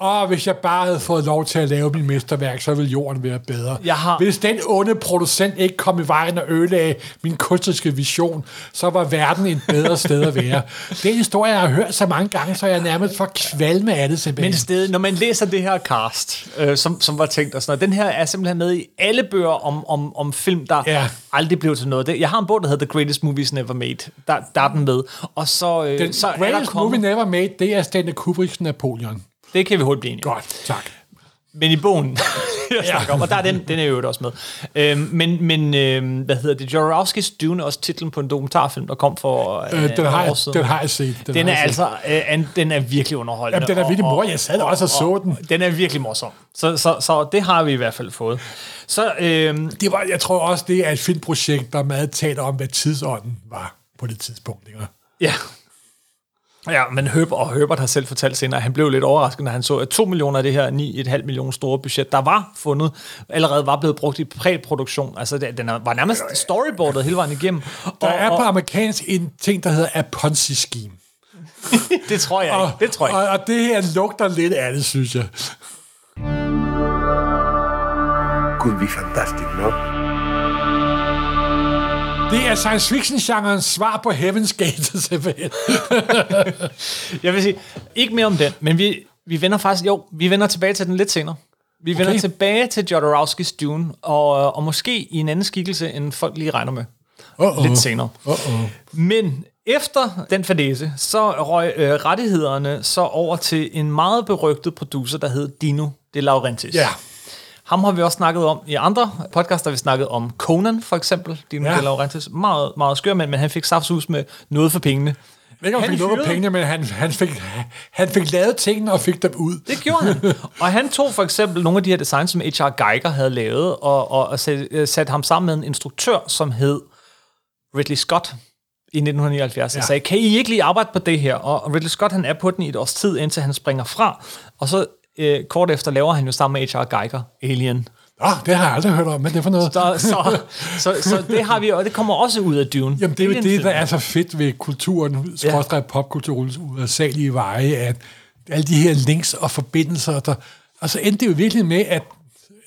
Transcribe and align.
Åh, 0.00 0.28
hvis 0.28 0.46
jeg 0.46 0.56
bare 0.56 0.86
havde 0.86 1.00
fået 1.00 1.24
lov 1.24 1.44
til 1.44 1.58
at 1.58 1.68
lave 1.68 1.90
min 1.90 2.06
mesterværk, 2.06 2.60
så 2.60 2.74
ville 2.74 2.90
jorden 2.90 3.22
være 3.22 3.38
bedre. 3.38 3.76
Jeg 3.84 3.94
har- 3.94 4.18
Hvis 4.18 4.38
den 4.38 4.58
onde 4.66 4.94
producent 4.94 5.54
ikke 5.58 5.76
kom 5.76 6.00
i 6.00 6.08
vejen 6.08 6.38
og 6.38 6.44
ødelagde 6.48 6.94
min 7.22 7.36
kunstneriske 7.36 7.96
vision, 7.96 8.44
så 8.72 8.90
var 8.90 9.04
verden 9.04 9.46
et 9.46 9.60
bedre 9.68 9.96
sted 9.96 10.22
at 10.22 10.34
være. 10.34 10.62
Den 11.02 11.14
historie, 11.14 11.52
jeg 11.52 11.60
har 11.60 11.68
hørt 11.68 11.94
så 11.94 12.06
mange 12.06 12.28
gange, 12.28 12.54
så 12.54 12.66
er 12.66 12.70
jeg 12.70 12.80
nærmest 12.80 13.16
for 13.16 13.30
kvalme 13.34 13.94
af 13.94 14.08
det 14.08 14.20
simpelthen. 14.20 14.50
Men 14.50 14.58
sted, 14.58 14.88
når 14.88 14.98
man 14.98 15.14
læser 15.14 15.46
det 15.46 15.62
her 15.62 15.78
cast, 15.78 16.46
øh, 16.58 16.76
som, 16.76 17.00
som 17.00 17.18
var 17.18 17.26
tænkt 17.26 17.54
og 17.54 17.62
sådan 17.62 17.70
noget, 17.78 17.80
den 17.80 17.92
her 17.92 18.04
er 18.04 18.24
simpelthen 18.24 18.58
med 18.58 18.74
i 18.74 18.86
alle 18.98 19.24
bøger 19.30 19.64
om, 19.66 19.86
om, 19.86 20.16
om 20.16 20.32
film, 20.32 20.66
der 20.66 20.82
Ja. 20.86 21.08
aldrig 21.32 21.58
blev 21.58 21.76
til 21.76 21.88
noget. 21.88 22.06
Det, 22.06 22.20
jeg 22.20 22.28
har 22.30 22.38
en 22.38 22.46
bog, 22.46 22.62
der 22.62 22.68
hedder 22.68 22.86
The 22.86 22.92
Greatest 22.92 23.22
Movies 23.22 23.52
Never 23.52 23.74
Made. 23.74 23.96
Der, 24.28 24.36
der 24.54 24.60
er 24.60 24.68
den 24.68 24.84
med. 24.84 25.02
Og 25.34 25.48
så, 25.48 25.84
øh, 25.84 25.98
den 25.98 26.12
så 26.12 26.26
er 26.26 26.32
der 26.32 26.38
greatest 26.38 26.70
kommet... 26.70 27.00
movie 27.00 27.10
never 27.14 27.24
made, 27.26 27.48
det 27.58 27.74
er 27.74 27.82
Stanley 27.82 28.12
Kubricks 28.12 28.60
Napoleon. 28.60 29.22
Det 29.54 29.66
kan 29.66 29.78
vi 29.78 29.84
hurtigt 29.84 30.00
blive 30.00 30.12
enige. 30.12 30.22
Godt, 30.22 30.44
tak. 30.64 30.84
Men 31.56 31.70
i 31.70 31.76
bogen, 31.76 32.18
jeg 32.70 32.84
snakker 32.90 33.12
om, 33.12 33.20
og 33.20 33.28
der 33.28 33.36
er 33.36 33.42
den, 33.42 33.68
den 33.68 33.78
er 33.78 33.84
jo 33.84 34.08
også 34.08 34.20
med. 34.24 34.30
Øhm, 34.74 35.08
men, 35.12 35.42
men 35.44 35.74
øhm, 35.74 36.18
hvad 36.20 36.36
hedder 36.36 36.54
det? 36.56 36.74
Jodorowsky's 36.74 37.36
Dune 37.40 37.62
er 37.62 37.66
også 37.66 37.80
titlen 37.80 38.10
på 38.10 38.20
en 38.20 38.28
dokumentarfilm, 38.30 38.86
der 38.86 38.94
kom 38.94 39.16
for 39.16 39.60
øh, 39.74 39.84
Øh, 39.84 39.96
den, 39.96 40.06
har 40.06 40.30
år 40.30 40.34
siden. 40.34 40.58
den 40.58 40.64
har 40.66 40.80
jeg 40.80 40.90
set. 40.90 41.16
Den, 41.26 41.34
Den 41.34 41.48
er 41.48 41.56
set. 41.56 41.62
altså, 41.62 41.88
øh, 42.08 42.44
den 42.56 42.72
er 42.72 42.80
virkelig 42.80 43.18
underholdende. 43.18 43.56
Jamen, 43.56 43.68
den 43.68 43.78
er 43.78 43.82
og- 43.84 43.90
virkelig 43.90 44.04
og- 44.10 44.14
mor. 44.14 44.24
Jeg 44.24 44.40
sad 44.40 44.60
også 44.60 44.84
og 44.84 44.90
så 44.90 45.20
den. 45.24 45.38
Den 45.48 45.62
er 45.62 45.70
virkelig 45.70 46.02
morsom. 46.02 46.30
Så, 46.54 46.76
så, 46.76 46.96
så 47.00 47.28
det 47.32 47.42
har 47.42 47.62
vi 47.62 47.72
i 47.72 47.76
hvert 47.76 47.94
fald 47.94 48.10
fået. 48.10 48.40
Så 48.86 49.12
øhm, 49.18 49.68
Det 49.70 49.92
var, 49.92 50.04
jeg 50.08 50.20
tror 50.20 50.38
også, 50.38 50.64
det 50.68 50.86
er 50.86 50.90
et 50.90 50.98
filmprojekt, 50.98 51.72
der 51.72 51.82
meget 51.82 52.10
taler 52.10 52.42
om, 52.42 52.54
hvad 52.54 52.68
tidsånden 52.68 53.38
var 53.50 53.74
på 53.98 54.06
det 54.06 54.18
tidspunkt. 54.20 54.68
Ikke? 54.68 54.80
Ja. 55.20 55.32
Ja, 56.70 56.82
men 56.92 57.06
Herbert, 57.06 57.32
og 57.38 57.54
Herbert 57.54 57.78
har 57.78 57.86
selv 57.86 58.06
fortalt 58.06 58.36
senere, 58.36 58.56
at 58.56 58.62
han 58.62 58.72
blev 58.72 58.88
lidt 58.90 59.04
overrasket, 59.04 59.44
når 59.44 59.50
han 59.50 59.62
så, 59.62 59.76
at 59.76 59.88
2 59.88 60.04
millioner 60.04 60.38
af 60.38 60.42
det 60.42 60.52
her 60.52 60.70
9,5 60.70 61.24
millioner 61.24 61.50
store 61.50 61.78
budget, 61.78 62.12
der 62.12 62.18
var 62.18 62.50
fundet, 62.56 62.92
allerede 63.28 63.66
var 63.66 63.80
blevet 63.80 63.96
brugt 63.96 64.18
i 64.18 64.24
præproduktion. 64.24 65.14
Altså, 65.18 65.38
det, 65.38 65.58
den 65.58 65.68
er- 65.68 65.78
var 65.84 65.94
nærmest 65.94 66.22
storyboardet 66.34 67.04
hele 67.04 67.16
vejen 67.16 67.32
igennem. 67.32 67.62
Der 68.00 68.06
og, 68.08 68.08
er 68.18 68.28
på 68.28 68.34
og, 68.34 68.48
amerikansk 68.48 69.02
en 69.06 69.30
ting, 69.40 69.64
der 69.64 69.70
hedder 69.70 69.88
a 69.94 70.02
Ponzi 70.12 70.54
scheme. 70.54 70.90
det 72.08 72.20
tror 72.20 72.42
jeg 72.42 72.52
Og, 72.52 72.66
ikke. 72.66 72.84
Det 72.84 72.90
tror 72.92 73.06
jeg 73.06 73.12
ikke. 73.16 73.30
og, 73.30 73.38
og 73.40 73.46
det 73.46 73.60
her 73.64 73.82
lugter 73.94 74.28
lidt 74.28 74.52
af 74.52 74.72
det, 74.72 74.84
synes 74.84 75.14
jeg. 75.14 75.24
Could 78.60 78.78
be 78.78 78.88
fantastic, 78.88 79.46
no? 79.58 79.93
Det 82.30 82.46
er 82.46 82.54
science 82.54 82.94
fiction-genrens 82.94 83.64
svar 83.64 84.00
på 84.02 84.10
Heaven's 84.10 84.56
Gate, 84.56 85.00
simpelthen. 85.08 85.50
Jeg 87.22 87.34
vil 87.34 87.42
sige, 87.42 87.56
ikke 87.94 88.14
mere 88.14 88.26
om 88.26 88.36
den, 88.36 88.52
men 88.60 88.78
vi, 88.78 89.06
vi 89.26 89.40
vender 89.40 89.58
faktisk, 89.58 89.86
jo, 89.86 90.04
vi 90.12 90.30
vender 90.30 90.46
tilbage 90.46 90.72
til 90.74 90.86
den 90.86 90.96
lidt 90.96 91.10
senere. 91.10 91.34
Vi 91.84 91.92
vender 91.92 92.10
Okay. 92.10 92.20
tilbage 92.20 92.66
til 92.66 92.86
Jodorowsky's 92.92 93.56
Dune, 93.60 93.92
og, 94.02 94.56
og 94.56 94.62
måske 94.62 94.98
i 94.98 95.16
en 95.18 95.28
anden 95.28 95.44
skikkelse, 95.44 95.92
end 95.92 96.12
folk 96.12 96.38
lige 96.38 96.50
regner 96.50 96.72
med. 96.72 96.84
Uh-oh. 97.40 97.62
Lidt 97.68 97.78
senere. 97.78 98.08
Uh-oh. 98.26 98.52
Men 98.92 99.44
efter 99.66 100.26
den 100.30 100.44
fadese, 100.44 100.92
så 100.96 101.30
røg 101.30 101.72
øh, 101.76 101.90
rettighederne 101.92 102.82
så 102.82 103.00
over 103.00 103.36
til 103.36 103.70
en 103.72 103.92
meget 103.92 104.26
berygtet 104.26 104.74
producer, 104.74 105.18
der 105.18 105.28
hed 105.28 105.48
Dino 105.60 105.88
De 106.14 106.20
Laurentiis. 106.20 106.74
Ja. 106.74 106.88
Ham 107.66 107.84
har 107.84 107.92
vi 107.92 108.02
også 108.02 108.16
snakket 108.16 108.44
om 108.44 108.60
i 108.66 108.74
andre 108.74 109.10
podcaster. 109.32 109.70
Vi 109.70 109.76
snakket 109.76 110.08
om 110.08 110.30
Conan, 110.38 110.82
for 110.82 110.96
eksempel. 110.96 111.40
Dino 111.50 111.70
Ja. 111.70 111.76
De 111.76 111.82
Laurentiis. 111.84 112.28
Meget, 112.30 112.72
meget 112.76 112.98
skør 112.98 113.14
mand, 113.14 113.30
men 113.30 113.40
han 113.40 113.50
fik 113.50 113.64
saftsus 113.64 114.08
med 114.08 114.24
noget 114.48 114.72
for 114.72 114.78
pengene. 114.78 115.14
Jeg 115.50 115.56
ved 115.60 115.68
ikke, 115.68 115.76
om 115.76 115.82
han 115.82 115.90
fik 115.90 115.98
noget 116.00 116.10
af 116.12 116.16
hyrede- 116.16 116.28
pengene, 116.28 116.50
men 116.50 116.64
han, 116.64 116.84
han, 116.84 117.12
fik, 117.12 117.42
han 117.92 118.08
fik 118.08 118.32
lavet 118.32 118.56
tingene 118.56 118.92
og 118.92 119.00
fik 119.00 119.22
dem 119.22 119.32
ud. 119.36 119.54
Det 119.66 119.78
gjorde 119.80 120.04
han. 120.04 120.32
Og 120.60 120.66
han 120.72 120.88
tog 120.88 121.14
for 121.14 121.22
eksempel 121.22 121.62
nogle 121.62 121.76
af 121.76 121.82
de 121.82 121.90
her 121.90 121.96
designs, 121.96 122.30
som 122.30 122.40
H.R. 122.40 122.70
Geiger 122.88 123.08
havde 123.08 123.30
lavet, 123.30 123.76
og, 123.76 124.10
og, 124.10 124.26
og 124.28 124.40
sat, 124.40 124.68
øh, 124.70 124.88
satte 124.88 125.10
ham 125.10 125.22
sammen 125.22 125.46
med 125.46 125.54
en 125.54 125.64
instruktør, 125.64 126.18
som 126.28 126.50
hed 126.50 126.80
Ridley 127.76 127.96
Scott 127.96 128.34
i 128.92 128.96
1979. 128.96 129.74
Ja. 129.74 129.78
Jeg 129.78 129.84
sagde, 129.84 130.00
kan 130.00 130.18
I 130.18 130.36
ikke 130.36 130.50
lige 130.50 130.62
arbejde 130.62 130.88
på 130.92 130.98
det 130.98 131.20
her? 131.20 131.34
Og 131.34 131.74
Ridley 131.74 131.88
Scott, 131.88 132.12
han 132.12 132.24
er 132.24 132.32
på 132.40 132.50
den 132.50 132.62
i 132.64 132.68
et 132.68 132.76
års 132.76 132.94
tid, 132.94 133.18
indtil 133.18 133.42
han 133.42 133.52
springer 133.52 133.84
fra. 133.84 134.24
Og 134.60 134.68
så 134.68 134.86
øh, 135.18 135.44
kort 135.44 135.70
efter 135.70 135.90
laver 135.90 136.12
han 136.12 136.26
jo 136.26 136.32
sammen 136.32 136.60
med 136.60 136.68
H.R. 136.68 136.98
Geiger 136.98 137.22
Alien. 137.42 137.88
Nå, 138.20 138.26
det 138.46 138.56
har 138.56 138.64
jeg 138.64 138.74
aldrig 138.74 138.92
hørt 138.92 139.06
om, 139.06 139.20
men 139.20 139.32
det 139.32 139.38
er 139.38 139.42
for 139.42 139.50
noget. 139.50 139.72
Så, 139.72 139.94
så, 139.98 140.40
så, 140.78 141.02
så 141.02 141.24
det 141.28 141.44
har 141.44 141.60
vi, 141.60 141.70
og 141.70 141.84
det 141.84 141.92
kommer 141.92 142.14
også 142.14 142.40
ud 142.40 142.56
af 142.56 142.66
Dune. 142.66 142.96
Jamen, 143.00 143.16
det 143.16 143.36
er 143.36 143.42
det, 143.42 143.64
der 143.64 143.70
er 143.70 143.84
så 143.84 143.98
fedt 143.98 144.38
ved 144.38 144.52
kulturen, 144.52 145.36
skråstrej 145.36 145.80
popkulturens 145.80 146.58
udsagelige 146.58 147.34
veje, 147.34 147.74
at 147.74 147.96
alle 148.50 148.64
de 148.64 148.74
her 148.74 148.94
links 148.94 149.34
og 149.34 149.50
forbindelser, 149.50 150.20
der, 150.20 150.34
og 150.80 150.90
så 150.90 150.98
endte 151.00 151.26
det 151.26 151.32
jo 151.32 151.36
virkelig 151.36 151.66
med, 151.66 151.84
at 151.88 152.02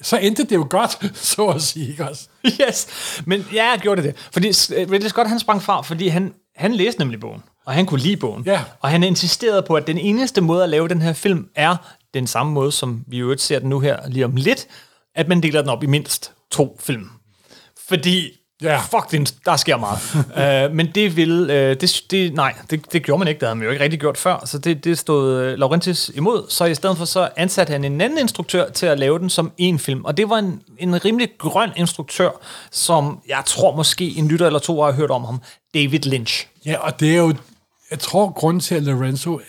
så 0.02 0.18
endte 0.18 0.44
det 0.44 0.56
jo 0.56 0.68
godt, 0.70 1.00
så 1.34 1.46
at 1.46 1.62
sige, 1.62 1.90
ikke 1.90 2.10
også? 2.10 2.28
Yes, 2.46 2.88
men 3.26 3.46
ja, 3.54 3.70
jeg 3.70 3.80
gjorde 3.82 4.02
det 4.02 4.16
det. 4.16 4.28
Fordi 4.32 4.48
øh, 4.48 4.92
Ridley 4.92 5.10
Scott, 5.10 5.30
han 5.30 5.40
sprang 5.40 5.64
fra, 5.64 5.82
fordi 5.82 6.08
han, 6.08 6.34
han 6.56 6.74
læste 6.74 7.00
nemlig 7.00 7.20
bogen, 7.20 7.44
og 7.66 7.74
han 7.74 7.86
kunne 7.86 8.00
lide 8.00 8.18
bogen. 8.18 8.44
Ja. 8.46 8.62
Og 8.82 8.90
han 8.90 9.04
insisterede 9.04 9.62
på, 9.62 9.76
at 9.76 9.88
den 9.88 9.98
eneste 9.98 10.42
måde 10.42 10.64
at 10.64 10.70
lave 10.70 10.88
den 10.88 11.02
her 11.02 11.14
film 11.14 11.48
er 11.56 11.97
den 12.14 12.28
samme 12.28 12.52
måde, 12.52 12.72
som 12.72 13.04
vi 13.08 13.18
jo 13.18 13.36
ser 13.38 13.60
den 13.60 13.70
nu 13.70 13.80
her 13.80 13.98
lige 14.08 14.26
om 14.26 14.36
lidt, 14.36 14.68
at 15.16 15.28
man 15.28 15.44
deler 15.44 15.62
den 15.62 15.70
op 15.70 15.84
i 15.84 15.88
mindst 15.88 16.32
to 16.52 16.78
film. 16.84 17.10
Fordi, 17.90 18.30
Ja. 18.62 18.80
fuck, 18.80 19.12
den, 19.12 19.26
der 19.26 19.56
sker 19.56 19.78
meget. 19.78 20.70
uh, 20.70 20.76
men 20.78 20.92
det 20.96 21.16
vil, 21.16 21.42
uh, 21.42 21.48
det, 21.50 22.02
det, 22.12 22.34
nej, 22.34 22.54
det, 22.70 22.94
det 22.94 23.04
gjorde 23.04 23.20
man 23.20 23.28
ikke, 23.28 23.40
det 23.40 23.48
havde 23.48 23.56
man 23.56 23.66
jo 23.66 23.72
ikke 23.72 23.84
rigtig 23.84 24.00
gjort 24.00 24.18
før, 24.18 24.46
så 24.46 24.58
det, 24.58 24.84
det 24.84 24.98
stod 24.98 25.52
uh, 25.54 25.60
Laurentis 25.60 26.12
imod, 26.16 26.46
så 26.50 26.66
i 26.66 26.76
stedet 26.76 26.98
for 26.98 27.06
så 27.06 27.30
ansatte 27.36 27.72
han 27.72 27.84
en 27.84 28.02
anden 28.02 28.20
instruktør 28.20 28.70
til 28.70 28.86
at 28.86 29.00
lave 29.00 29.20
den 29.20 29.30
som 29.30 29.52
en 29.58 29.80
film, 29.80 30.06
og 30.06 30.18
det 30.18 30.30
var 30.30 30.38
en, 30.38 30.62
en 30.78 31.06
rimelig 31.06 31.30
grøn 31.38 31.70
instruktør, 31.76 32.30
som 32.72 33.20
jeg 33.28 33.44
tror 33.46 33.76
måske 33.76 34.18
en 34.18 34.28
lytter 34.28 34.46
eller 34.46 34.60
to 34.60 34.82
har 34.82 34.92
hørt 34.92 35.12
om 35.12 35.24
ham, 35.24 35.42
David 35.74 36.00
Lynch. 36.00 36.48
Ja, 36.66 36.78
og 36.78 37.00
det 37.00 37.12
er 37.14 37.18
jo, 37.18 37.34
jeg 37.92 38.00
tror, 38.00 38.32
grunden 38.32 38.62
til, 38.62 38.76
at 38.76 38.84
Lorenzo, 38.84 39.40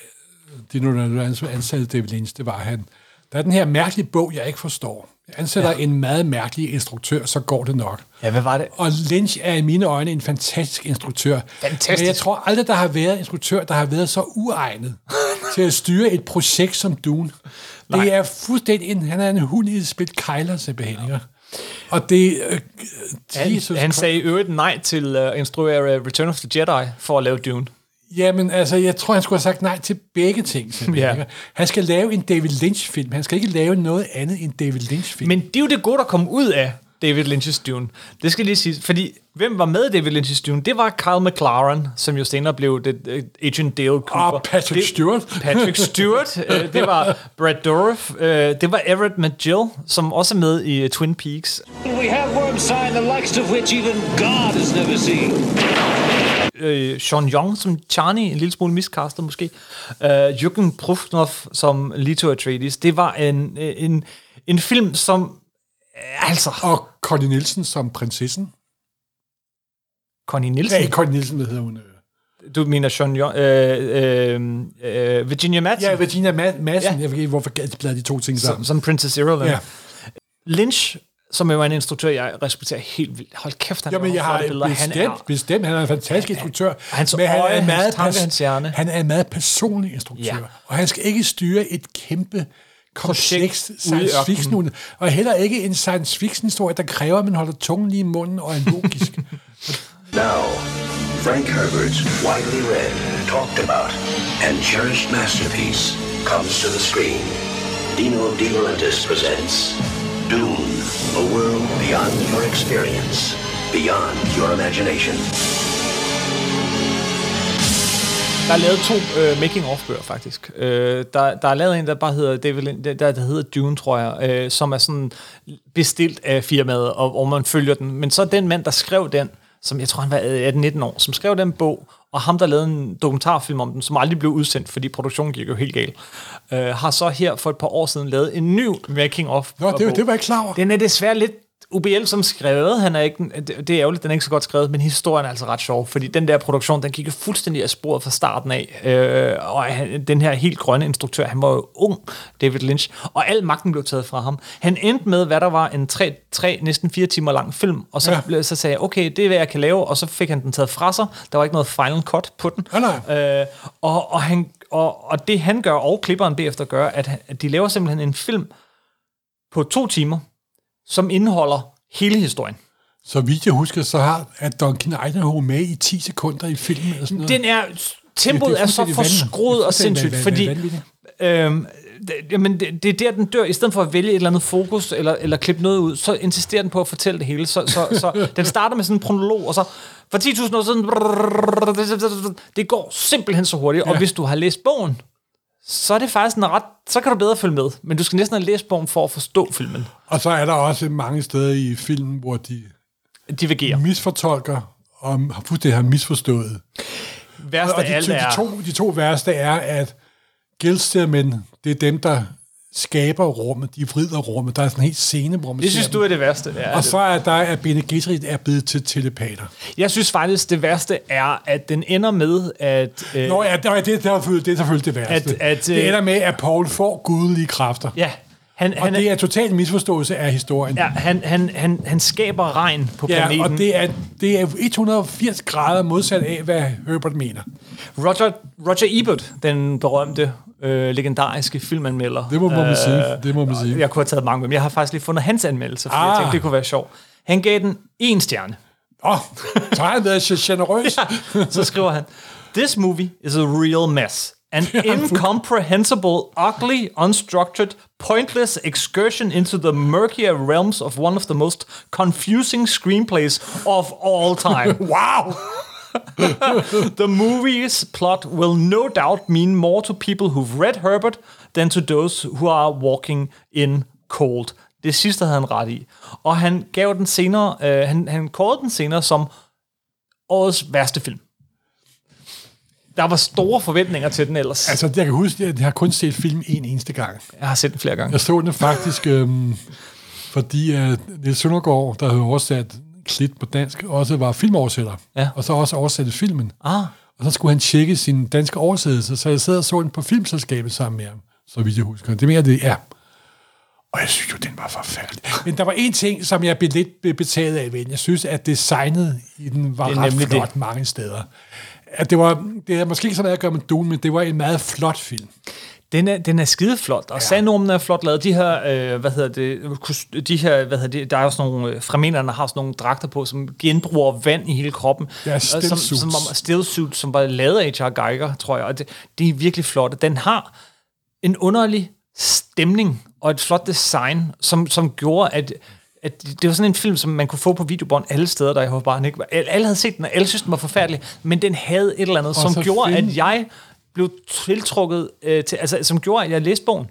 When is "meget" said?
6.00-6.26, 87.66-87.94, 89.06-89.26, 313.22-313.32, 314.36-314.60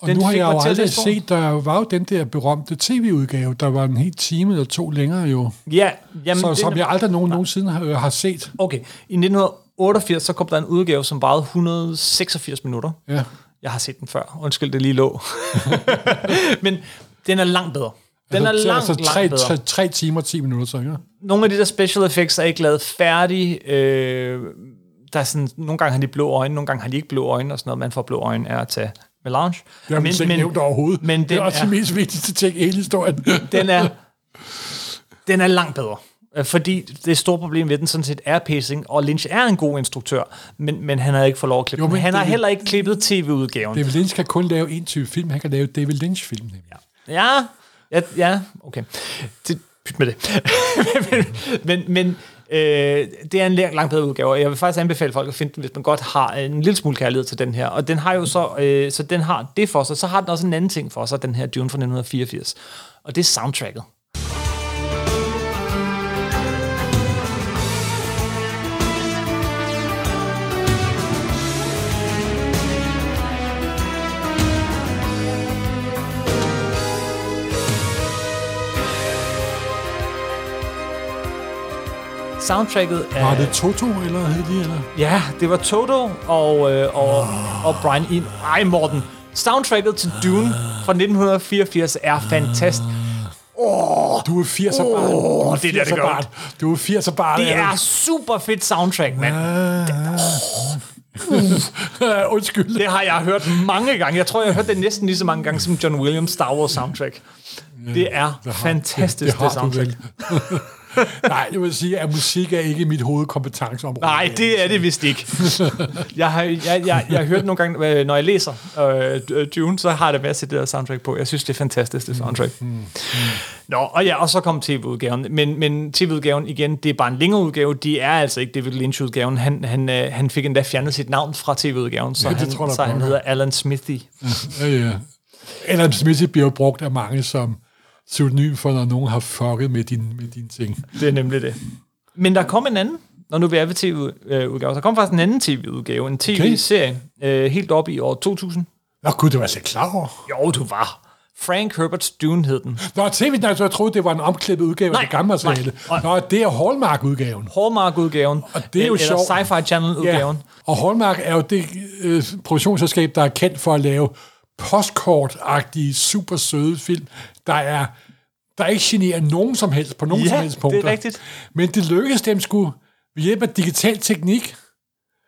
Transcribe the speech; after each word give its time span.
Og 0.00 0.08
Den 0.08 0.16
nu 0.16 0.24
har 0.24 0.32
jeg 0.32 0.52
jo 0.52 0.60
aldrig 0.60 0.90
set, 0.90 1.28
der 1.28 1.48
var 1.50 1.76
jo 1.78 1.84
den 1.90 2.04
der 2.04 2.24
berømte 2.24 2.76
tv-udgave, 2.80 3.54
der 3.54 3.66
var 3.66 3.84
en 3.84 3.96
helt 3.96 4.18
time 4.18 4.52
eller 4.52 4.64
to 4.64 4.90
længere 4.90 5.22
jo, 5.22 5.50
Ja, 5.66 5.90
jamen, 6.24 6.40
så, 6.40 6.54
som 6.54 6.76
jeg 6.76 6.86
aldrig 6.88 7.10
nogen, 7.10 7.30
nogensinde 7.30 7.70
har, 7.72 7.94
har 7.94 8.10
set. 8.10 8.52
Okay, 8.58 8.78
i 9.08 9.14
1988, 9.16 10.22
så 10.22 10.32
kom 10.32 10.46
der 10.48 10.58
en 10.58 10.64
udgave, 10.64 11.04
som 11.04 11.22
varede 11.22 11.42
186 11.42 12.64
minutter. 12.64 12.90
Ja. 13.08 13.22
Jeg 13.62 13.70
har 13.72 13.78
set 13.78 14.00
den 14.00 14.08
før. 14.08 14.38
Undskyld, 14.42 14.72
det 14.72 14.82
lige 14.82 14.92
lå. 14.94 15.20
Men 16.62 16.76
den 17.26 17.38
er 17.38 17.44
langt 17.44 17.72
bedre. 17.74 17.90
Den 18.32 18.46
altså, 18.46 18.68
er 18.68 18.72
langt, 18.72 18.88
altså 18.88 19.04
tre, 19.04 19.20
langt 19.20 19.30
bedre. 19.30 19.46
tre, 19.46 19.56
tre 19.56 19.88
timer 19.88 20.20
og 20.20 20.24
10 20.24 20.40
minutter, 20.40 20.66
så 20.66 20.78
ikke? 20.78 20.96
Nogle 21.22 21.44
af 21.44 21.50
de 21.50 21.58
der 21.58 21.64
special 21.64 22.04
effects 22.04 22.38
er 22.38 22.42
ikke 22.42 22.62
lavet 22.62 22.80
færdige. 22.82 23.70
Øh, 23.72 24.40
der 25.12 25.20
er 25.20 25.24
sådan, 25.24 25.48
nogle 25.56 25.78
gange 25.78 25.92
har 25.92 26.00
de 26.00 26.08
blå 26.08 26.30
øjne, 26.30 26.54
nogle 26.54 26.66
gange 26.66 26.82
har 26.82 26.88
de 26.88 26.96
ikke 26.96 27.08
blå 27.08 27.26
øjne, 27.26 27.54
og 27.54 27.58
sådan 27.58 27.68
noget. 27.68 27.78
Man 27.78 27.92
får 27.92 28.02
blå 28.02 28.20
øjne 28.20 28.48
er 28.48 28.58
at 28.58 28.68
tage 28.68 28.90
melange. 29.24 29.60
Har 29.88 30.00
vi 30.00 30.08
ikke 30.08 30.26
nævnt 30.26 30.56
overhovedet. 30.56 31.02
Men 31.02 31.22
det 31.22 31.30
er 31.30 31.34
den 31.34 31.46
også 31.46 31.58
er, 31.58 31.62
det 31.62 31.70
mest 31.70 31.96
vigtigste 31.96 32.34
ting 32.34 32.56
i 32.56 32.58
hele 32.58 32.76
historien. 32.76 33.24
den 33.52 33.70
er, 33.70 33.88
den 35.26 35.40
er 35.40 35.46
langt 35.46 35.74
bedre. 35.74 35.96
Fordi 36.42 36.80
det 36.80 37.18
store 37.18 37.38
problem 37.38 37.68
ved 37.68 37.78
den 37.78 37.86
sådan 37.86 38.04
set 38.04 38.20
er 38.24 38.38
pacing, 38.38 38.90
og 38.90 39.02
Lynch 39.02 39.26
er 39.30 39.44
en 39.44 39.56
god 39.56 39.78
instruktør, 39.78 40.22
men, 40.58 40.86
men 40.86 40.98
han 40.98 41.14
har 41.14 41.24
ikke 41.24 41.38
fået 41.38 41.48
lov 41.48 41.60
at 41.60 41.66
klippe 41.66 41.82
Jo, 41.82 41.86
den. 41.86 41.92
men 41.92 42.02
Han 42.02 42.14
har 42.14 42.24
heller 42.24 42.48
ikke 42.48 42.64
klippet 42.64 43.02
tv-udgaven. 43.02 43.76
David 43.76 43.92
Lynch 43.92 44.14
kan 44.14 44.24
kun 44.24 44.44
lave 44.48 44.70
en 44.70 44.84
type 44.84 45.06
film. 45.06 45.30
Han 45.30 45.40
kan 45.40 45.50
lave 45.50 45.66
David 45.66 45.94
Lynch-film. 45.94 46.46
nemlig. 46.46 46.62
Ja, 47.08 47.28
ja, 47.94 48.00
ja 48.16 48.40
okay. 48.64 48.82
Det, 49.48 49.58
pyt 49.84 49.98
med 49.98 50.06
det. 50.06 50.16
men 51.10 51.24
men, 51.68 51.84
men 51.92 52.16
øh, 52.50 53.08
det 53.32 53.40
er 53.40 53.46
en 53.46 53.54
lang- 53.54 53.74
langt 53.74 53.90
bedre 53.90 54.04
udgave, 54.04 54.30
og 54.30 54.40
jeg 54.40 54.48
vil 54.48 54.56
faktisk 54.56 54.80
anbefale 54.80 55.12
folk 55.12 55.28
at 55.28 55.34
finde 55.34 55.52
den, 55.54 55.60
hvis 55.60 55.70
man 55.74 55.82
godt 55.82 56.00
har 56.00 56.28
en 56.28 56.60
lille 56.60 56.76
smule 56.76 56.96
kærlighed 56.96 57.24
til 57.24 57.38
den 57.38 57.54
her. 57.54 57.66
Og 57.66 57.88
den 57.88 57.98
har 57.98 58.14
jo 58.14 58.26
så, 58.26 58.48
øh, 58.58 58.92
så 58.92 59.02
den 59.02 59.20
har 59.20 59.46
det 59.56 59.68
for 59.68 59.82
sig, 59.82 59.96
så 59.96 60.06
har 60.06 60.20
den 60.20 60.30
også 60.30 60.46
en 60.46 60.52
anden 60.52 60.68
ting 60.68 60.92
for 60.92 61.06
sig, 61.06 61.22
den 61.22 61.34
her 61.34 61.46
Dune 61.46 61.70
fra 61.70 61.76
1984. 61.76 62.54
Og 63.04 63.14
det 63.14 63.20
er 63.20 63.24
soundtracket. 63.24 63.82
Soundtracket 82.44 83.06
er... 83.16 83.24
Var 83.24 83.34
det 83.34 83.48
Toto, 83.52 83.86
eller 83.86 84.26
hed 84.26 84.44
de, 84.44 84.60
eller? 84.60 84.78
Ja, 84.98 85.22
det 85.40 85.50
var 85.50 85.56
Toto 85.56 86.10
og, 86.26 86.72
øh, 86.72 86.96
og, 86.96 87.28
og 87.64 87.76
Brian 87.82 88.06
Eno. 88.10 88.26
Ej, 88.44 88.64
Morten. 88.64 89.02
Soundtracket 89.34 89.96
til 89.96 90.12
Dune 90.22 90.48
fra 90.84 90.92
1984 90.92 91.98
er 92.02 92.20
fantastisk. 92.30 92.88
Du 94.26 94.40
er 94.40 94.44
80'er 94.44 94.82
barn. 94.82 95.14
Åh, 95.14 95.58
det 95.62 95.68
er 95.68 95.72
der, 95.72 95.84
det 95.84 95.94
gør 95.94 96.02
barn. 96.02 96.24
Du 96.60 96.72
er 96.72 96.76
80'er 96.76 97.10
barn. 97.10 97.40
Det 97.40 97.54
er 97.54 97.76
super 97.76 98.38
fedt 98.38 98.64
soundtrack, 98.64 99.18
mand. 99.20 99.34
er... 99.34 100.18
Undskyld. 102.34 102.78
Det 102.78 102.86
har 102.86 103.02
jeg 103.02 103.14
hørt 103.14 103.48
mange 103.66 103.98
gange. 103.98 104.18
Jeg 104.18 104.26
tror, 104.26 104.42
jeg 104.42 104.54
har 104.54 104.54
hørt 104.54 104.68
det 104.68 104.78
næsten 104.78 105.06
lige 105.06 105.16
så 105.16 105.24
mange 105.24 105.44
gange 105.44 105.60
som 105.60 105.74
John 105.74 105.94
Williams 105.94 106.30
Star 106.30 106.54
Wars 106.54 106.72
soundtrack. 106.72 107.20
Det 107.94 108.08
er 108.12 108.32
fantastisk, 108.52 109.32
det, 109.32 109.42
har 109.42 109.48
det 109.48 109.54
du 109.54 109.60
soundtrack. 109.60 109.90
Nej, 111.28 111.48
jeg 111.52 111.60
vil 111.60 111.74
sige, 111.74 111.98
at 111.98 112.10
musik 112.10 112.52
er 112.52 112.60
ikke 112.60 112.84
mit 112.84 113.00
hovedkompetenceområde. 113.00 114.06
Nej, 114.06 114.32
det 114.36 114.64
er 114.64 114.68
det 114.68 114.82
vist 114.82 115.04
ikke. 115.04 115.26
Jeg 116.16 116.32
har, 116.32 116.42
jeg, 116.42 116.82
jeg, 116.86 117.06
jeg 117.10 117.18
har 117.18 117.24
hørt 117.24 117.44
nogle 117.44 117.56
gange, 117.56 117.88
øh, 117.88 118.06
når 118.06 118.14
jeg 118.14 118.24
læser 118.24 118.52
øh, 119.30 119.46
Dune, 119.56 119.78
så 119.78 119.90
har 119.90 120.12
det 120.12 120.22
været 120.22 120.36
sætte 120.36 120.56
det 120.56 120.60
der 120.60 120.66
soundtrack 120.66 121.02
på. 121.02 121.16
Jeg 121.16 121.26
synes, 121.26 121.44
det 121.44 121.52
er 121.54 121.58
fantastisk, 121.58 122.06
det 122.06 122.16
soundtrack. 122.16 122.52
Nå, 123.68 123.76
og 123.76 124.04
ja, 124.04 124.14
og 124.16 124.30
så 124.30 124.40
kom 124.40 124.60
tv-udgaven. 124.60 125.26
Men, 125.30 125.58
men 125.58 125.92
tv-udgaven, 125.92 126.48
igen, 126.48 126.76
det 126.76 126.88
er 126.88 126.94
bare 126.94 127.08
en 127.08 127.18
længere 127.18 127.40
udgave. 127.40 127.74
De 127.74 128.00
er 128.00 128.12
altså 128.12 128.40
ikke 128.40 128.52
David 128.52 128.72
Lynch-udgaven. 128.72 129.38
Han, 129.38 129.64
han, 129.64 129.88
øh, 129.88 130.12
han 130.12 130.30
fik 130.30 130.46
endda 130.46 130.62
fjernet 130.62 130.94
sit 130.94 131.10
navn 131.10 131.34
fra 131.34 131.54
tv-udgaven, 131.58 132.14
så, 132.14 132.28
Ja, 132.28 132.34
det 132.34 132.40
han, 132.40 132.50
tror 132.50 132.66
jeg 132.66 132.74
så 132.74 132.82
han 132.82 133.00
hedder 133.00 133.18
Alan 133.18 133.52
Smithy. 133.52 134.00
Ja, 134.60 134.66
ja. 134.66 134.90
Adam 135.68 135.92
Smith 135.92 136.26
bliver 136.26 136.50
brugt 136.50 136.82
af 136.82 136.90
mange 136.90 137.22
som 137.22 137.56
pseudonym 138.10 138.56
for, 138.56 138.72
når 138.72 138.84
nogen 138.84 139.08
har 139.08 139.20
fucket 139.20 139.70
med 139.70 139.84
din, 139.84 140.12
med 140.20 140.28
dine 140.28 140.48
ting. 140.48 140.84
Det 141.00 141.08
er 141.08 141.12
nemlig 141.12 141.42
det. 141.42 141.54
Men 142.14 142.34
der 142.34 142.42
kom 142.42 142.66
en 142.66 142.76
anden, 142.76 142.96
når 143.30 143.38
nu 143.38 143.46
vi 143.46 143.56
er 143.56 143.64
ved 143.64 143.74
tv-udgave. 143.74 144.74
Der 144.74 144.80
kom 144.80 144.96
faktisk 144.96 145.12
en 145.12 145.18
anden 145.20 145.40
tv-udgave, 145.40 146.08
en 146.08 146.18
tv-serie, 146.18 147.00
øh, 147.22 147.50
helt 147.50 147.70
op 147.70 147.88
i 147.88 147.98
år 147.98 148.14
2000. 148.14 148.64
Nå 149.02 149.10
gud, 149.10 149.30
det 149.30 149.40
var 149.40 149.46
slet 149.46 149.56
ikke 149.56 149.66
klar 149.68 149.94
over. 149.94 150.06
Jo, 150.30 150.50
du 150.50 150.64
var. 150.64 151.00
Frank 151.40 151.78
Herbert's 151.78 152.16
Dune 152.22 152.46
hed 152.46 152.60
den. 152.60 152.78
Nå, 152.96 153.08
tv, 153.08 153.38
nej, 153.40 153.54
så 153.54 153.64
jeg 153.64 153.70
troede, 153.70 153.94
det 153.94 154.04
var 154.04 154.12
en 154.12 154.20
omklippet 154.20 154.64
udgave 154.64 154.92
Nej, 154.92 155.00
af 155.00 155.06
det 155.06 155.10
gamle 155.12 155.28
materiale. 155.28 155.72
Nå, 156.02 156.20
det 156.30 156.42
er 156.42 156.48
Hallmark-udgaven. 156.48 157.48
Hallmark-udgaven. 157.54 158.42
Og 158.54 158.62
det 158.72 158.82
er 158.82 158.86
jo 158.86 158.94
eller 158.94 159.06
sjovt. 159.06 159.20
Sci-Fi 159.30 159.62
Channel-udgaven. 159.62 160.42
Og 160.66 160.76
Hallmark 160.76 161.20
er 161.22 161.34
jo 161.34 161.40
det 161.40 161.64
øh, 162.00 162.22
produktionsselskab, 162.44 163.14
der 163.14 163.22
er 163.22 163.28
kendt 163.28 163.60
for 163.60 163.74
at 163.74 163.80
lave 163.80 164.08
postkort-agtige, 164.58 165.94
super 165.94 166.36
søde 166.36 166.78
film, 166.78 167.06
der 167.46 167.54
er 167.54 167.86
der 168.58 168.66
ikke 168.66 168.82
generer 168.84 169.20
nogen 169.20 169.54
som 169.54 169.72
helst 169.72 169.96
på 169.98 170.06
nogen 170.06 170.24
Ja, 170.24 170.30
som 170.30 170.38
helst 170.38 170.56
det 170.56 170.58
er 170.58 170.60
punkter. 170.70 170.90
rigtigt. 170.90 171.20
Men 171.54 171.68
det 171.68 171.90
lykkedes 171.90 172.22
dem 172.22 172.40
sgu 172.40 172.72
ved 173.16 173.22
hjælp 173.22 173.42
af 173.42 173.48
digital 173.48 173.98
teknik 173.98 174.56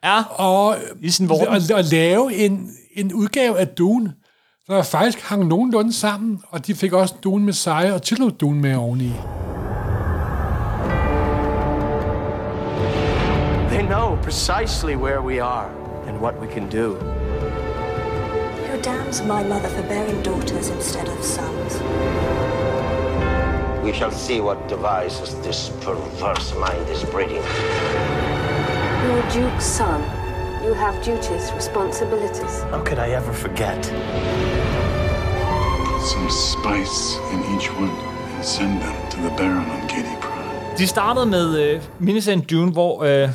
Ja, 0.04 0.22
og, 0.30 0.76
I 1.02 1.10
sin 1.10 1.30
at, 1.30 1.70
at 1.70 1.84
lave 1.84 2.34
en, 2.34 2.70
en 2.96 3.12
udgave 3.14 3.58
af 3.58 3.68
Dune, 3.68 4.14
der 4.66 4.82
faktisk 4.82 5.20
hang 5.20 5.46
nogenlunde 5.46 5.92
sammen, 5.92 6.40
og 6.48 6.66
de 6.66 6.74
fik 6.74 6.92
også 6.92 7.14
Dune 7.24 7.44
med 7.44 7.52
sejr 7.52 7.92
og 7.92 8.02
Tilo 8.02 8.28
Dune 8.28 8.60
med 8.60 8.74
oveni. 8.76 9.12
They 13.70 13.86
know 13.86 14.18
precisely 14.22 14.94
where 14.96 15.20
we 15.22 15.42
are 15.42 15.68
and 16.08 16.16
what 16.20 16.34
we 16.40 16.46
can 16.54 16.70
do. 16.70 16.96
Who 18.86 18.92
damns 18.92 19.20
my 19.22 19.42
mother 19.42 19.68
for 19.68 19.82
bearing 19.82 20.22
daughters 20.22 20.68
instead 20.68 21.08
of 21.08 21.24
sons? 21.24 21.72
We 23.82 23.92
shall 23.92 24.12
see 24.12 24.40
what 24.40 24.68
devices 24.68 25.34
this 25.42 25.70
perverse 25.80 26.54
mind 26.54 26.88
is 26.88 27.02
breeding. 27.02 27.42
You're 29.02 29.28
duke's 29.32 29.64
son. 29.64 30.00
You 30.64 30.72
have 30.74 30.94
duties, 31.04 31.52
responsibilities. 31.52 32.62
How 32.70 32.84
could 32.84 33.00
I 33.00 33.08
ever 33.10 33.32
forget? 33.32 33.82
Put 35.84 36.02
Some 36.02 36.30
spice 36.30 37.18
in 37.32 37.40
each 37.56 37.68
one 37.72 37.90
and 38.36 38.44
send 38.44 38.80
them 38.82 39.10
to 39.10 39.16
the 39.16 39.30
Baron 39.36 39.68
on 39.68 39.88
Katie 39.88 40.16
Prime. 40.20 40.76
De 40.78 40.86
startede 40.86 41.26
med 41.26 41.58
øh, 41.58 41.82
miniserien 41.98 42.40
Dune, 42.40 42.72
hvor 42.72 43.02
øh, 43.02 43.28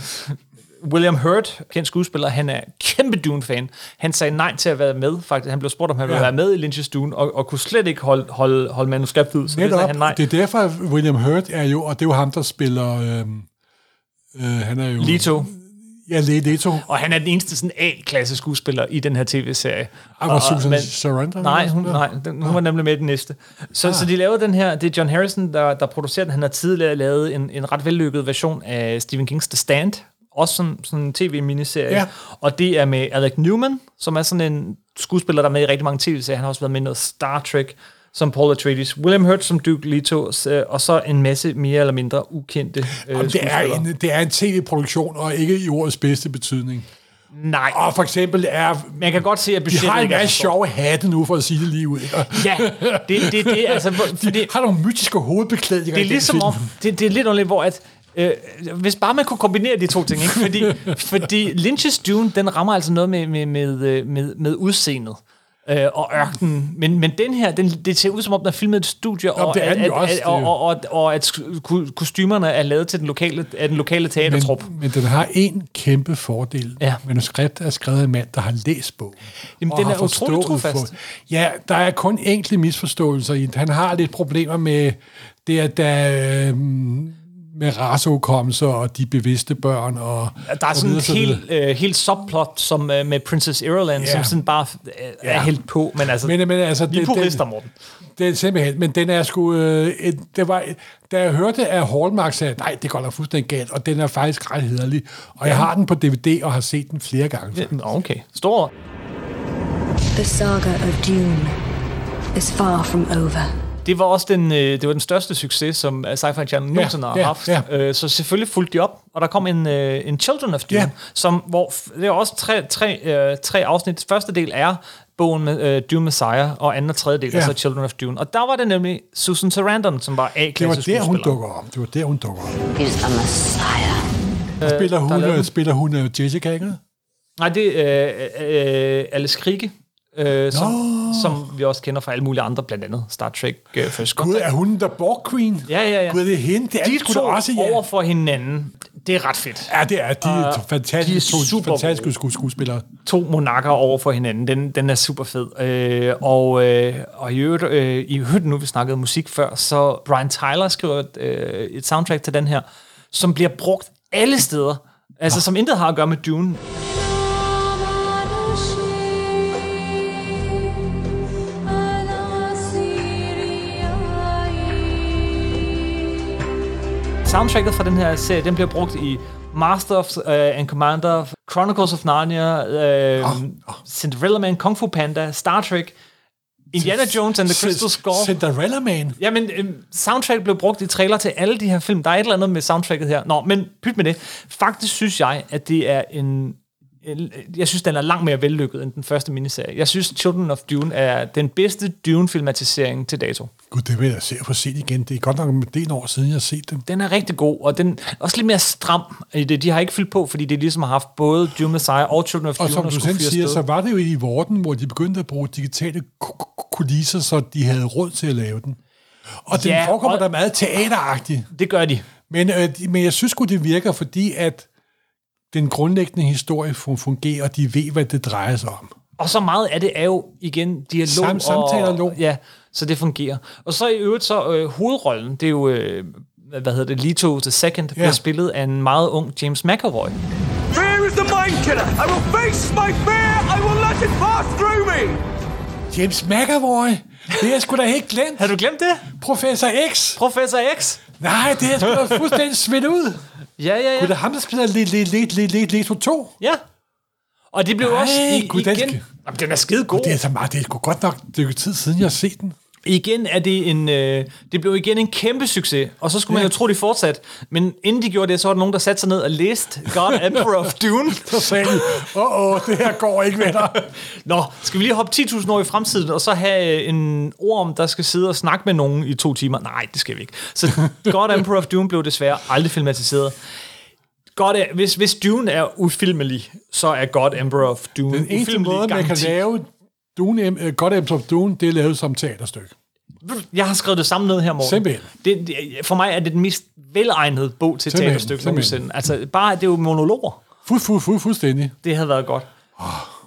William 0.93 1.15
Hurt, 1.15 1.61
kendt 1.73 1.87
skuespiller, 1.87 2.29
han 2.29 2.49
er 2.49 2.61
kæmpe 2.81 3.17
Dune-fan. 3.17 3.69
Han 3.97 4.13
sagde 4.13 4.35
nej 4.37 4.55
til 4.55 4.69
at 4.69 4.79
være 4.79 4.93
med, 4.93 5.17
faktisk. 5.21 5.49
Han 5.49 5.59
blev 5.59 5.69
spurgt, 5.69 5.91
om 5.91 5.97
han 5.99 6.07
ville 6.07 6.17
Ja. 6.17 6.21
være 6.23 6.31
med 6.31 6.53
i 6.53 6.67
Lynch's 6.67 6.89
Dune, 6.89 7.15
og, 7.15 7.35
og 7.35 7.47
kunne 7.47 7.59
slet 7.59 7.87
ikke 7.87 8.01
holde, 8.01 8.25
holde, 8.29 8.69
holde 8.69 8.89
manuskriptet 8.89 9.39
ud. 9.39 9.47
Så 9.47 9.55
det 9.55 9.55
sagde 9.55 9.69
Netop, 9.69 9.87
han 9.87 9.95
nej. 9.95 10.13
det 10.17 10.33
er 10.33 10.37
derfor, 10.37 10.57
at 10.57 10.71
William 10.91 11.15
Hurt 11.15 11.49
er 11.49 11.63
jo, 11.63 11.83
og 11.83 11.99
det 11.99 12.05
er 12.05 12.09
jo 12.09 12.13
ham, 12.13 12.31
der 12.31 12.41
spiller... 12.41 12.95
Øhm, 13.19 13.41
øh, 14.35 14.43
han 14.43 14.79
er 14.79 14.89
jo... 14.89 15.01
Leto. 15.01 15.43
Ja, 16.09 16.19
Le- 16.21 16.39
Leto. 16.39 16.73
Og 16.87 16.97
han 16.97 17.13
er 17.13 17.19
den 17.19 17.27
eneste 17.27 17.55
sådan 17.55 17.71
A-klasse 17.77 18.35
skuespiller 18.35 18.85
i 18.89 18.99
den 18.99 19.15
her 19.15 19.23
tv-serie. 19.27 19.87
Ej, 20.21 20.27
var 20.27 20.39
Susan 20.39 20.69
men- 20.69 20.81
Sarandon? 20.81 21.43
Nej, 21.43 21.67
hun, 21.67 21.83
nej 21.83 22.09
den, 22.25 22.41
hun 22.41 22.53
var 22.53 22.59
nemlig 22.59 22.85
med 22.85 22.93
i 22.93 22.95
den 22.95 23.05
næste. 23.05 23.35
Så, 23.73 23.87
ah. 23.87 23.93
så 23.93 24.05
de 24.05 24.15
lavede 24.15 24.39
den 24.39 24.53
her, 24.53 24.75
det 24.75 24.87
er 24.87 24.93
John 25.01 25.09
Harrison, 25.09 25.53
der, 25.53 25.73
der 25.73 25.85
producerer 25.85 26.25
den. 26.25 26.31
Han 26.31 26.41
har 26.41 26.49
tidligere 26.49 26.95
lavet 26.95 27.35
en, 27.35 27.49
en 27.49 27.71
ret 27.71 27.85
vellykket 27.85 28.25
version 28.27 28.63
af 28.65 29.01
Stephen 29.01 29.25
Kings 29.25 29.47
The 29.47 29.57
Stand, 29.57 29.93
også 30.35 30.55
sådan, 30.55 30.79
sådan 30.83 31.05
en 31.05 31.13
tv-miniserie. 31.13 31.95
Ja. 31.95 32.05
Og 32.41 32.59
det 32.59 32.79
er 32.79 32.85
med 32.85 33.07
Alec 33.11 33.33
Newman, 33.37 33.79
som 33.99 34.15
er 34.15 34.21
sådan 34.21 34.53
en 34.53 34.77
skuespiller, 34.99 35.41
der 35.41 35.49
er 35.49 35.53
med 35.53 35.61
i 35.61 35.65
rigtig 35.65 35.83
mange 35.83 35.99
tv-serier. 36.01 36.37
Han 36.37 36.43
har 36.43 36.49
også 36.49 36.61
været 36.61 36.71
med 36.71 36.81
i 36.81 36.83
noget 36.83 36.97
Star 36.97 37.39
Trek, 37.39 37.75
som 38.13 38.31
Paul 38.31 38.51
Atreides. 38.51 38.97
William 38.97 39.25
Hurt 39.25 39.43
som 39.43 39.59
Duke 39.59 39.89
Leto, 39.89 40.31
øh, 40.47 40.63
og 40.69 40.81
så 40.81 41.01
en 41.05 41.21
masse 41.21 41.53
mere 41.53 41.79
eller 41.79 41.93
mindre 41.93 42.33
ukendte 42.33 42.79
øh, 42.79 42.87
Jamen, 43.09 43.25
det, 43.31 43.41
er 43.43 43.59
en, 43.59 43.97
det 44.01 44.13
er 44.13 44.19
en 44.19 44.29
tv-produktion, 44.29 45.17
og 45.17 45.35
ikke 45.35 45.59
i 45.59 45.69
ordets 45.69 45.97
bedste 45.97 46.29
betydning. 46.29 46.85
Nej, 47.43 47.71
Og 47.75 47.95
for 47.95 48.03
eksempel 48.03 48.45
er... 48.49 48.75
man 48.99 49.11
kan 49.11 49.21
godt 49.21 49.39
se, 49.39 49.55
at 49.55 49.61
De 49.61 49.63
budgettet 49.63 49.89
har 49.89 49.99
en 49.99 50.11
er 50.11 50.17
masse 50.17 50.35
sjove 50.35 50.67
hatte 50.67 51.09
nu, 51.09 51.25
for 51.25 51.35
at 51.35 51.43
sige 51.43 51.59
det 51.59 51.67
lige 51.67 51.87
ud. 51.87 51.99
Ja, 52.45 52.57
det 53.09 53.31
det, 53.31 53.45
det, 53.45 53.65
altså, 53.67 53.91
fordi, 54.23 54.39
De 54.39 54.47
har 54.53 54.61
nogle 54.61 54.79
mytiske 54.85 55.19
hovedbeklædninger 55.19 55.95
det 55.95 56.05
er 56.05 56.09
ligesom 56.09 56.41
om, 56.41 56.53
det, 56.83 56.99
det 56.99 57.05
er 57.05 57.09
lidt 57.09 57.27
underligt, 57.27 57.47
hvor 57.47 57.63
at, 57.63 57.79
øh, 58.15 58.31
hvis 58.75 58.95
bare 58.95 59.13
man 59.13 59.25
kunne 59.25 59.37
kombinere 59.37 59.77
de 59.79 59.87
to 59.87 60.03
ting, 60.03 60.21
ikke? 60.21 60.33
Fordi, 60.33 60.63
fordi 61.11 61.51
Lynch's 61.51 62.01
Dune, 62.07 62.31
den 62.35 62.55
rammer 62.55 62.73
altså 62.73 62.93
noget 62.93 63.09
med, 63.09 63.27
med, 63.27 63.45
med, 63.45 63.81
øh, 63.81 64.07
med, 64.07 64.35
med 64.35 64.55
udseendet 64.55 65.15
øh, 65.69 65.87
og 65.93 66.11
ørkenen. 66.15 66.73
Men, 66.77 66.99
men 66.99 67.11
den 67.17 67.33
her, 67.33 67.51
den, 67.51 67.69
det 67.69 67.97
ser 67.97 68.09
ud 68.09 68.21
som 68.21 68.33
om, 68.33 68.39
den 68.39 68.47
er 68.47 68.51
filmet 68.51 68.77
i 68.77 68.79
et 68.79 68.85
studie, 68.85 69.33
og, 69.33 69.53
det 69.53 69.65
er 69.67 69.71
at, 69.71 69.77
at, 69.77 69.91
også, 69.91 70.13
at, 70.13 70.17
det 70.17 70.25
og, 70.25 70.43
og, 70.43 70.59
og, 70.61 70.75
og 70.91 71.15
at 71.15 71.31
kostymerne 71.95 72.47
er 72.49 72.63
lavet 72.63 72.87
til 72.87 72.99
den 72.99 73.07
lokale, 73.07 73.45
af 73.57 73.67
den 73.67 73.77
lokale 73.77 74.09
teatertrup. 74.09 74.63
Men, 74.69 74.79
men 74.79 74.89
den 74.89 75.03
har 75.03 75.27
en 75.33 75.63
kæmpe 75.73 76.15
fordel. 76.15 76.77
Ja. 76.81 76.93
Manuskriptet 77.07 77.65
er 77.67 77.69
skrevet 77.69 77.99
af 77.99 78.03
en 78.03 78.11
mand, 78.11 78.27
der 78.35 78.41
har 78.41 78.53
læst 78.65 78.97
bogen. 78.97 79.13
Jamen, 79.61 79.77
den 79.77 79.87
er 79.87 80.03
utrolig 80.03 80.45
trofast. 80.45 80.77
for- 80.77 80.95
Ja, 81.31 81.49
der 81.67 81.75
er 81.75 81.91
kun 81.91 82.19
enkelte 82.21 82.57
misforståelser 82.57 83.33
i 83.33 83.45
den. 83.45 83.53
Han 83.55 83.69
har 83.69 83.95
lidt 83.95 84.11
problemer 84.11 84.57
med 84.57 84.91
det, 85.47 85.59
at 85.59 85.77
der 85.77 86.49
øh, 86.49 86.57
med 87.61 87.77
raceudkommelse 87.79 88.67
og 88.67 88.97
de 88.97 89.05
bevidste 89.05 89.55
børn. 89.55 89.97
Og, 89.97 90.27
Der 90.47 90.65
er 90.65 90.69
og 90.69 90.75
sådan 90.75 90.89
videre, 90.89 90.97
et 90.99 91.03
så 91.05 91.13
videre. 91.13 91.35
helt, 91.49 91.69
øh, 91.69 91.75
helt 91.75 91.95
subplot 91.95 92.53
som, 92.59 92.91
øh, 92.91 93.05
med 93.05 93.19
Princess 93.19 93.61
Irulan, 93.61 94.01
Ja. 94.01 94.11
som 94.11 94.23
sådan 94.23 94.43
bare 94.43 94.65
øh, 94.85 94.91
er 95.23 95.33
Ja. 95.33 95.43
helt 95.43 95.67
på. 95.67 95.91
Men 95.95 96.09
altså, 96.09 96.27
Men, 96.27 96.47
men 96.47 96.59
altså, 96.59 96.85
vi 96.85 97.01
er 97.01 97.05
purister, 97.05 97.45
Morten. 97.45 97.69
Det 98.17 98.29
er 98.29 98.33
simpelthen, 98.33 98.79
men 98.79 98.91
den 98.91 99.09
er 99.09 99.23
sgu... 99.23 99.53
Øh, 99.53 99.87
et, 99.87 100.19
det 100.35 100.47
var, 100.47 100.63
da 101.11 101.21
jeg 101.21 101.31
hørte, 101.31 101.67
at 101.67 101.87
Hallmark 101.87 102.33
sagde, 102.33 102.55
nej, 102.59 102.77
det 102.81 102.89
går 102.89 103.01
da 103.01 103.09
fuldstændig 103.09 103.49
galt, 103.49 103.71
og 103.71 103.85
den 103.85 103.99
er 103.99 104.07
faktisk 104.07 104.51
ret 104.51 104.61
hederlig. 104.63 105.01
Og 105.35 105.47
jeg 105.47 105.57
har 105.57 105.75
den 105.75 105.85
på 105.85 105.93
DVD 105.95 106.43
og 106.43 106.53
har 106.53 106.61
set 106.61 106.91
den 106.91 106.99
flere 107.01 107.27
gange. 107.27 107.53
Ja, 107.71 107.77
Okay, 107.83 108.15
stor. 108.35 108.71
The 109.97 110.23
saga 110.25 110.73
of 110.73 111.07
Dune 111.07 111.49
is 112.37 112.51
far 112.51 112.83
from 112.83 113.07
over. 113.11 113.70
Det 113.85 113.99
var 113.99 114.05
også 114.05 114.25
den, 114.29 114.51
øh, 114.51 114.57
det 114.57 114.87
var 114.87 114.93
den 114.93 114.99
største 114.99 115.35
succes, 115.35 115.77
som 115.77 116.05
øh, 116.05 116.13
Sci-Fi 116.13 116.45
Channel 116.45 116.73
nogensinde 116.73 117.07
har 117.07 117.17
ja, 117.17 117.23
haft. 117.23 117.47
ja. 117.47 117.61
Øh, 117.69 117.93
så 117.95 118.07
selvfølgelig 118.07 118.47
fulgte 118.53 118.73
de 118.77 118.83
op, 118.83 119.01
og 119.15 119.21
der 119.21 119.27
kom 119.27 119.47
en, 119.47 119.67
øh, 119.67 120.01
en 120.05 120.19
Children 120.19 120.53
of 120.53 120.63
Dune, 120.63 120.81
Ja. 120.81 120.89
som, 121.13 121.43
hvor 121.47 121.73
det 121.95 122.05
er 122.05 122.11
også 122.11 122.35
tre, 122.35 122.65
tre, 122.69 122.99
øh, 123.03 123.37
tre 123.43 123.65
afsnit. 123.65 124.05
Første 124.09 124.31
del 124.31 124.51
er 124.53 124.75
bogen 125.17 125.43
med 125.45 125.61
øh, 125.61 125.81
Dune 125.91 126.05
Messiah, 126.05 126.49
og 126.59 126.77
anden 126.77 126.89
og 126.89 126.95
tredje 126.95 127.17
del 127.19 127.35
er 127.35 127.39
Ja. 127.39 127.45
så 127.45 127.53
Children 127.53 127.83
of 127.83 127.93
Dune. 127.93 128.19
Og 128.19 128.33
der 128.33 128.47
var 128.47 128.55
det 128.55 128.67
nemlig 128.67 129.01
Susan 129.15 129.51
Sarandon, 129.51 129.99
som 130.01 130.17
var 130.17 130.31
Det 130.35 130.67
var 130.67 130.75
der, 130.75 131.01
hun 131.01 131.21
dukker 131.23 131.47
op. 131.47 131.65
Det 131.65 131.79
var 131.79 131.85
der, 131.85 132.03
hun 132.05 132.17
dukker 132.17 132.41
op. 132.41 132.49
He's 132.49 133.05
the 133.05 133.17
Messiah. 133.17 134.77
Spiller 134.79 134.99
hun, 134.99 135.43
spiller 135.43 135.73
hun 135.73 136.11
Jessica, 136.19 136.51
ikke? 136.53 136.73
Nej, 137.39 137.49
det 137.49 137.79
er 137.89 138.11
øh, 138.41 138.99
øh, 138.99 139.05
Alice 139.11 139.39
Krige, 139.39 139.71
øh, 140.17 140.51
som, 140.51 140.73
som 141.21 141.45
vi 141.57 141.63
også 141.63 141.81
kender 141.81 142.01
fra 142.01 142.11
alle 142.11 142.23
mulige 142.23 142.41
andre, 142.41 142.63
blandt 142.63 142.83
andet 142.83 143.05
Star 143.09 143.29
Trek 143.29 143.55
øh, 143.75 143.87
First 143.87 144.15
Gud, 144.15 144.35
er 144.35 144.51
hun 144.51 144.77
der 144.79 144.87
Borg 144.87 145.27
Queen? 145.31 145.63
Ja, 145.69 145.89
ja, 145.89 146.03
ja. 146.05 146.11
Gud, 146.11 146.25
det 146.25 146.33
er 146.33 146.37
hende. 146.37 146.67
Det 146.67 146.79
er 146.81 146.85
De 146.85 147.13
to 147.13 147.23
også, 147.25 147.51
ja. 147.51 147.71
over 147.73 147.83
for 147.83 148.01
hinanden, 148.01 148.73
det 149.07 149.15
er 149.15 149.25
ret 149.25 149.35
fedt. 149.35 149.69
Ja, 149.73 149.83
det 149.83 150.01
er. 150.01 150.13
De 150.13 150.29
er 150.29 150.43
Og 150.45 150.61
fantastiske, 150.69 151.11
de 151.31 151.37
er 151.37 151.39
to 151.41 151.45
super 151.45 151.71
fantastiske 151.71 152.19
sku- 152.19 152.31
skuespillere. 152.31 152.81
to 153.05 153.19
monakker 153.31 153.69
over 153.69 153.97
for 153.97 154.11
hinanden. 154.11 154.47
Den, 154.47 154.71
den 154.71 154.89
er 154.89 154.95
super 154.95 155.23
fed. 155.23 155.47
Øh, 155.59 156.13
og, 156.21 156.65
øh, 156.65 156.95
og 157.13 157.33
i 157.33 157.37
øvrigt, 157.37 157.63
øh, 157.63 158.05
I 158.07 158.19
hørte 158.19 158.49
nu, 158.49 158.57
vi 158.57 158.65
snakkede 158.65 158.97
musik 158.97 159.29
før, 159.29 159.55
så 159.55 160.01
Brian 160.05 160.29
Tyler 160.29 160.67
skriver 160.67 160.95
et, 160.99 161.17
øh, 161.19 161.63
et 161.69 161.85
soundtrack 161.87 162.23
til 162.23 162.33
den 162.33 162.47
her, 162.47 162.61
som 163.11 163.33
bliver 163.33 163.49
brugt 163.57 163.89
alle 164.11 164.41
steder. 164.41 164.75
Altså, 165.19 165.41
som 165.41 165.55
intet 165.55 165.77
har 165.77 165.87
at 165.87 165.95
gøre 165.95 166.07
med 166.07 166.17
Dune. 166.17 166.55
Soundtracket 177.31 177.73
fra 177.73 177.83
den 177.83 177.97
her 177.97 178.15
serie, 178.15 178.43
den 178.43 178.55
bliver 178.55 178.69
brugt 178.69 178.95
i 178.95 179.17
Master 179.55 179.95
of 179.95 180.17
uh, 180.17 180.23
and 180.27 180.67
Commander, 180.67 181.25
Chronicles 181.51 181.93
of 181.93 182.05
Narnia, 182.05 183.23
uh, 183.23 183.31
Cinderella 183.87 184.39
Man, 184.39 184.55
Kung 184.55 184.77
Fu 184.77 184.87
Panda, 184.87 185.31
Star 185.31 185.61
Trek, 185.61 185.93
Indiana 186.73 187.03
Jones 187.15 187.39
and 187.39 187.49
the 187.49 187.67
Crystal 187.67 187.89
Skull. 187.89 188.25
Cinderella 188.25 188.79
Man. 188.79 189.15
Jamen, 189.21 189.49
øhm, 189.55 189.75
soundtrack 189.91 190.43
blev 190.43 190.57
brugt 190.57 190.81
i 190.81 190.87
trailer 190.87 191.17
til 191.17 191.29
alle 191.29 191.57
de 191.57 191.69
her 191.69 191.79
film. 191.79 192.03
Der 192.03 192.09
er 192.09 192.15
et 192.15 192.19
eller 192.19 192.33
andet 192.33 192.49
med 192.49 192.61
soundtracket 192.61 193.07
her. 193.07 193.23
Nå, 193.25 193.41
men 193.41 193.65
pyt 193.83 193.97
med 193.97 194.05
det. 194.05 194.17
Faktisk 194.49 194.93
synes 194.93 195.19
jeg, 195.19 195.43
at 195.49 195.67
det 195.67 195.89
er 195.89 196.03
en... 196.11 196.53
en 197.03 197.29
jeg 197.57 197.67
synes, 197.67 197.81
den 197.81 197.95
er 197.95 198.01
langt 198.01 198.23
mere 198.25 198.41
vellykket 198.41 198.83
end 198.83 198.91
den 198.93 199.03
første 199.03 199.31
miniserie. 199.31 199.77
Jeg 199.77 199.87
synes, 199.87 200.13
Children 200.17 200.51
of 200.51 200.57
Dune 200.69 200.95
er 200.95 201.25
den 201.25 201.49
bedste 201.49 201.87
Dune-filmatisering 202.05 203.07
til 203.07 203.21
dato. 203.21 203.47
Gud, 203.69 203.81
det 203.81 203.99
vil 203.99 204.09
jeg 204.11 204.21
se 204.21 204.35
få 204.45 204.53
set 204.53 204.77
igen. 204.77 205.03
Det 205.03 205.15
er 205.15 205.19
godt 205.19 205.37
nok 205.37 205.49
en 205.75 205.91
år 205.91 206.05
siden, 206.07 206.27
jeg 206.29 206.35
har 206.35 206.39
set 206.39 206.69
den. 206.69 206.83
Den 206.87 207.01
er 207.01 207.11
rigtig 207.11 207.37
god, 207.37 207.57
og 207.61 207.77
den 207.77 207.99
er 208.07 208.13
også 208.19 208.37
lidt 208.37 208.47
mere 208.47 208.59
stram 208.59 209.01
i 209.33 209.43
det. 209.43 209.61
De 209.63 209.69
har 209.69 209.79
ikke 209.79 209.93
fyldt 209.93 210.11
på, 210.11 210.25
fordi 210.27 210.45
det 210.45 210.59
ligesom 210.59 210.81
har 210.81 210.89
haft 210.89 211.07
både 211.15 211.51
Dune 211.59 211.71
Messiah 211.73 212.11
og 212.13 212.23
Children 212.27 212.49
of 212.49 212.59
Og 212.59 212.65
Dune, 212.67 212.73
som 212.73 212.83
der 212.83 212.89
du 212.89 212.99
selv 212.99 213.19
siger, 213.19 213.47
så 213.47 213.61
var 213.61 213.81
det 213.81 213.91
jo 213.91 213.97
i 213.97 214.15
Vorten, 214.15 214.57
hvor 214.57 214.73
de 214.73 214.87
begyndte 214.87 215.19
at 215.19 215.27
bruge 215.27 215.47
digitale 215.55 216.01
ku- 216.19 216.33
ku- 216.33 216.67
kulisser, 216.71 217.19
så 217.19 217.41
de 217.53 217.63
havde 217.63 217.85
råd 217.85 218.09
til 218.09 218.27
at 218.27 218.35
lave 218.35 218.59
den. 218.65 218.75
Og 219.45 219.63
den 219.63 219.71
Ja, 219.71 219.87
forekommer 219.87 220.17
og- 220.17 220.23
der 220.23 220.29
meget 220.29 220.51
teateragtigt. 220.53 221.41
Det 221.59 221.69
gør 221.69 221.85
de. 221.85 221.99
Men, 222.31 222.49
øh, 222.49 222.77
de- 222.77 222.87
men 222.87 223.03
jeg 223.03 223.13
synes 223.13 223.33
godt 223.33 223.49
det 223.49 223.63
virker, 223.63 223.91
fordi 223.91 224.33
at 224.37 224.67
den 225.53 225.69
grundlæggende 225.69 226.27
historie 226.27 226.71
fun- 226.71 226.95
fungerer, 226.97 227.43
og 227.43 227.55
de 227.55 227.73
ved, 227.75 227.91
hvad 227.91 228.05
det 228.05 228.25
drejer 228.25 228.55
sig 228.55 228.69
om. 228.69 228.91
Og 229.17 229.29
så 229.29 229.39
meget 229.39 229.65
af 229.67 229.79
det 229.81 229.91
er 229.95 230.03
jo 230.03 230.25
igen 230.41 230.83
dialog 230.83 231.07
Sam- 231.29 231.39
samtale 231.39 231.85
og 231.87 231.91
dialog. 231.97 232.13
Ja, 232.19 232.35
så 232.73 232.85
det 232.85 232.97
fungerer. 232.97 233.37
Og 233.65 233.73
så 233.73 233.87
i 233.87 233.95
øvrigt 233.97 234.23
så 234.23 234.47
øh, 234.53 234.69
hovedrollen, 234.69 235.35
det 235.35 235.45
er 235.45 235.49
jo, 235.49 235.67
øh, 235.69 236.03
hvad 236.61 236.71
hedder 236.73 236.95
det, 236.95 237.03
Leto 237.03 237.39
the 237.39 237.51
Second, 237.51 237.89
ja. 237.89 237.93
bliver 237.93 238.11
spillet 238.11 238.49
af 238.49 238.63
en 238.63 238.83
meget 238.83 239.09
ung 239.09 239.33
James 239.41 239.65
McAvoy. 239.65 240.09
Fear 240.71 241.05
is 241.07 241.11
the 241.13 241.23
mind 241.23 241.63
killer. 241.63 241.85
I 242.03 242.05
will 242.11 242.23
face 242.35 242.73
my 242.73 242.93
fear. 243.05 243.57
I 243.57 243.61
will 243.65 243.79
let 243.87 244.09
it 244.09 244.13
pass 244.19 244.47
through 244.57 244.87
me. 244.87 245.17
James 245.97 246.25
McAvoy! 246.25 246.89
Det 247.41 247.43
er 247.49 247.51
jeg 247.53 247.61
sgu 247.61 247.75
da 247.75 247.85
helt 247.85 248.07
glemt. 248.07 248.39
Har 248.39 248.47
du 248.47 248.55
glemt 248.57 248.79
det? 248.79 249.19
Professor 249.21 249.67
X! 249.93 250.17
Professor 250.17 250.59
X? 250.79 250.97
Nej, 251.19 251.55
det 251.59 251.67
er 251.67 251.71
jeg 251.71 251.79
sgu 251.79 251.89
da 251.89 252.17
fuldstændig 252.17 252.57
smidt 252.57 252.85
ud. 252.85 253.13
Ja, 253.63 253.75
ja, 253.75 253.93
ja. 253.93 253.99
Gud, 253.99 254.07
det 254.07 254.13
er 254.13 254.17
ham, 254.17 254.33
der 254.33 254.39
spiller 254.39 254.67
Leto 255.67 255.93
2. 255.95 256.31
Ja. 256.41 256.53
Og 257.51 257.65
det 257.65 257.77
blev 257.77 257.87
Ej, 257.89 258.01
også 258.01 258.21
i, 258.21 258.47
gud, 258.47 258.61
den 258.63 258.77
igen... 258.77 258.89
skal- 258.89 259.03
Jamen, 259.25 259.39
den 259.39 259.51
er 259.51 259.55
skide 259.55 259.85
god. 259.85 259.99
Det 260.03 260.13
er 260.13 260.17
så 260.17 260.29
meget, 260.29 260.51
det 260.51 260.59
er 260.59 260.63
sgu 260.63 260.77
godt 260.77 261.03
nok 261.03 261.17
det 261.27 261.39
er 261.39 261.43
jo 261.43 261.53
tid 261.53 261.73
siden, 261.73 261.97
jeg 261.99 262.05
har 262.05 262.09
set 262.09 262.41
den. 262.41 262.53
Igen 262.85 263.25
er 263.27 263.39
det 263.39 263.69
en... 263.69 263.89
Øh, 263.89 264.25
det 264.51 264.61
blev 264.61 264.75
igen 264.75 264.97
en 264.97 265.07
kæmpe 265.07 265.47
succes, 265.47 265.89
og 265.99 266.11
så 266.11 266.19
skulle 266.19 266.33
man 266.35 266.41
Ja. 266.41 266.45
jo 266.45 266.49
tro, 266.49 266.67
de 266.67 266.75
fortsat. 266.75 267.21
Men 267.49 267.73
inden 267.83 268.01
de 268.01 268.09
gjorde 268.09 268.31
det, 268.31 268.39
så 268.39 268.47
var 268.47 268.53
der 268.53 268.59
nogen, 268.59 268.73
der 268.73 268.79
satte 268.79 268.99
sig 268.99 269.09
ned 269.09 269.17
og 269.19 269.31
læste 269.31 269.81
God 269.93 270.19
Emperor 270.23 270.55
of 270.55 270.73
Dune. 270.73 271.13
Så 271.25 271.39
sagde 271.39 271.65
de, 271.65 271.79
åh, 272.15 272.41
åh, 272.53 272.59
det 272.67 272.77
her 272.77 272.91
går 272.93 273.23
ikke, 273.23 273.37
venner. 273.39 273.67
Nå, 274.25 274.43
skal 274.63 274.79
vi 274.79 274.83
lige 274.85 274.95
hoppe 274.95 275.11
10.000 275.15 275.51
år 275.51 275.61
i 275.61 275.63
fremtiden, 275.63 276.09
og 276.09 276.21
så 276.21 276.33
have 276.33 276.81
øh, 276.83 276.89
en 276.89 277.33
orm, 277.39 277.75
der 277.75 277.87
skal 277.87 278.03
sidde 278.05 278.29
og 278.29 278.35
snakke 278.35 278.63
med 278.65 278.73
nogen 278.73 279.03
i 279.07 279.13
to 279.15 279.33
timer? 279.33 279.59
Nej, 279.59 279.87
det 279.93 280.01
skal 280.01 280.15
vi 280.15 280.21
ikke. 280.21 280.33
Så 280.55 280.67
God 281.11 281.29
Emperor 281.37 281.57
of 281.57 281.65
Dune 281.65 281.87
blev 281.89 282.03
desværre 282.03 282.37
aldrig 282.49 282.71
filmatiseret. 282.71 283.33
God 284.35 284.73
hvis, 284.75 284.95
hvis 284.95 285.15
Dune 285.15 285.51
er 285.51 285.79
ufilmelig, 285.79 286.51
så 286.71 286.87
er 286.87 287.05
God 287.05 287.31
Emperor 287.39 287.69
of 287.69 287.85
Dune 287.97 288.17
Den 288.17 288.27
eneste 288.29 288.51
ufilmelig 288.51 288.75
måde, 288.77 288.87
man 288.87 289.03
kan 289.05 289.17
lave 289.17 289.59
Dune, 290.17 290.71
God 290.71 290.93
Ems 290.93 291.11
of 291.11 291.21
Dune, 291.21 291.55
det 291.55 291.69
er 291.69 291.73
lavet 291.73 291.97
som 291.97 292.15
teaterstykke. 292.15 292.75
Jeg 293.53 293.67
har 293.67 293.73
skrevet 293.73 293.97
det 293.97 294.05
samme 294.05 294.27
ned 294.27 294.41
her, 294.41 294.53
Morten. 294.53 294.69
Simpelthen. 294.69 295.03
Det, 295.25 295.47
det, 295.47 295.55
for 295.83 295.95
mig 295.95 296.11
er 296.11 296.19
det 296.19 296.31
den 296.33 296.41
mest 296.41 296.63
velegnede 296.93 297.49
bog 297.49 297.79
til 297.79 297.91
Simpelthen, 297.91 298.11
teaterstykke 298.11 298.45
nogensinde. 298.45 298.89
Altså, 298.93 299.27
bare, 299.33 299.55
det 299.55 299.63
er 299.63 299.67
jo 299.67 299.75
monologer. 299.75 300.43
Fu, 300.65 300.79
fu, 300.79 300.99
fu, 300.99 301.19
fuldstændig. 301.19 301.71
Det 301.83 301.95
havde 301.95 302.09
været 302.09 302.25
godt. 302.25 302.43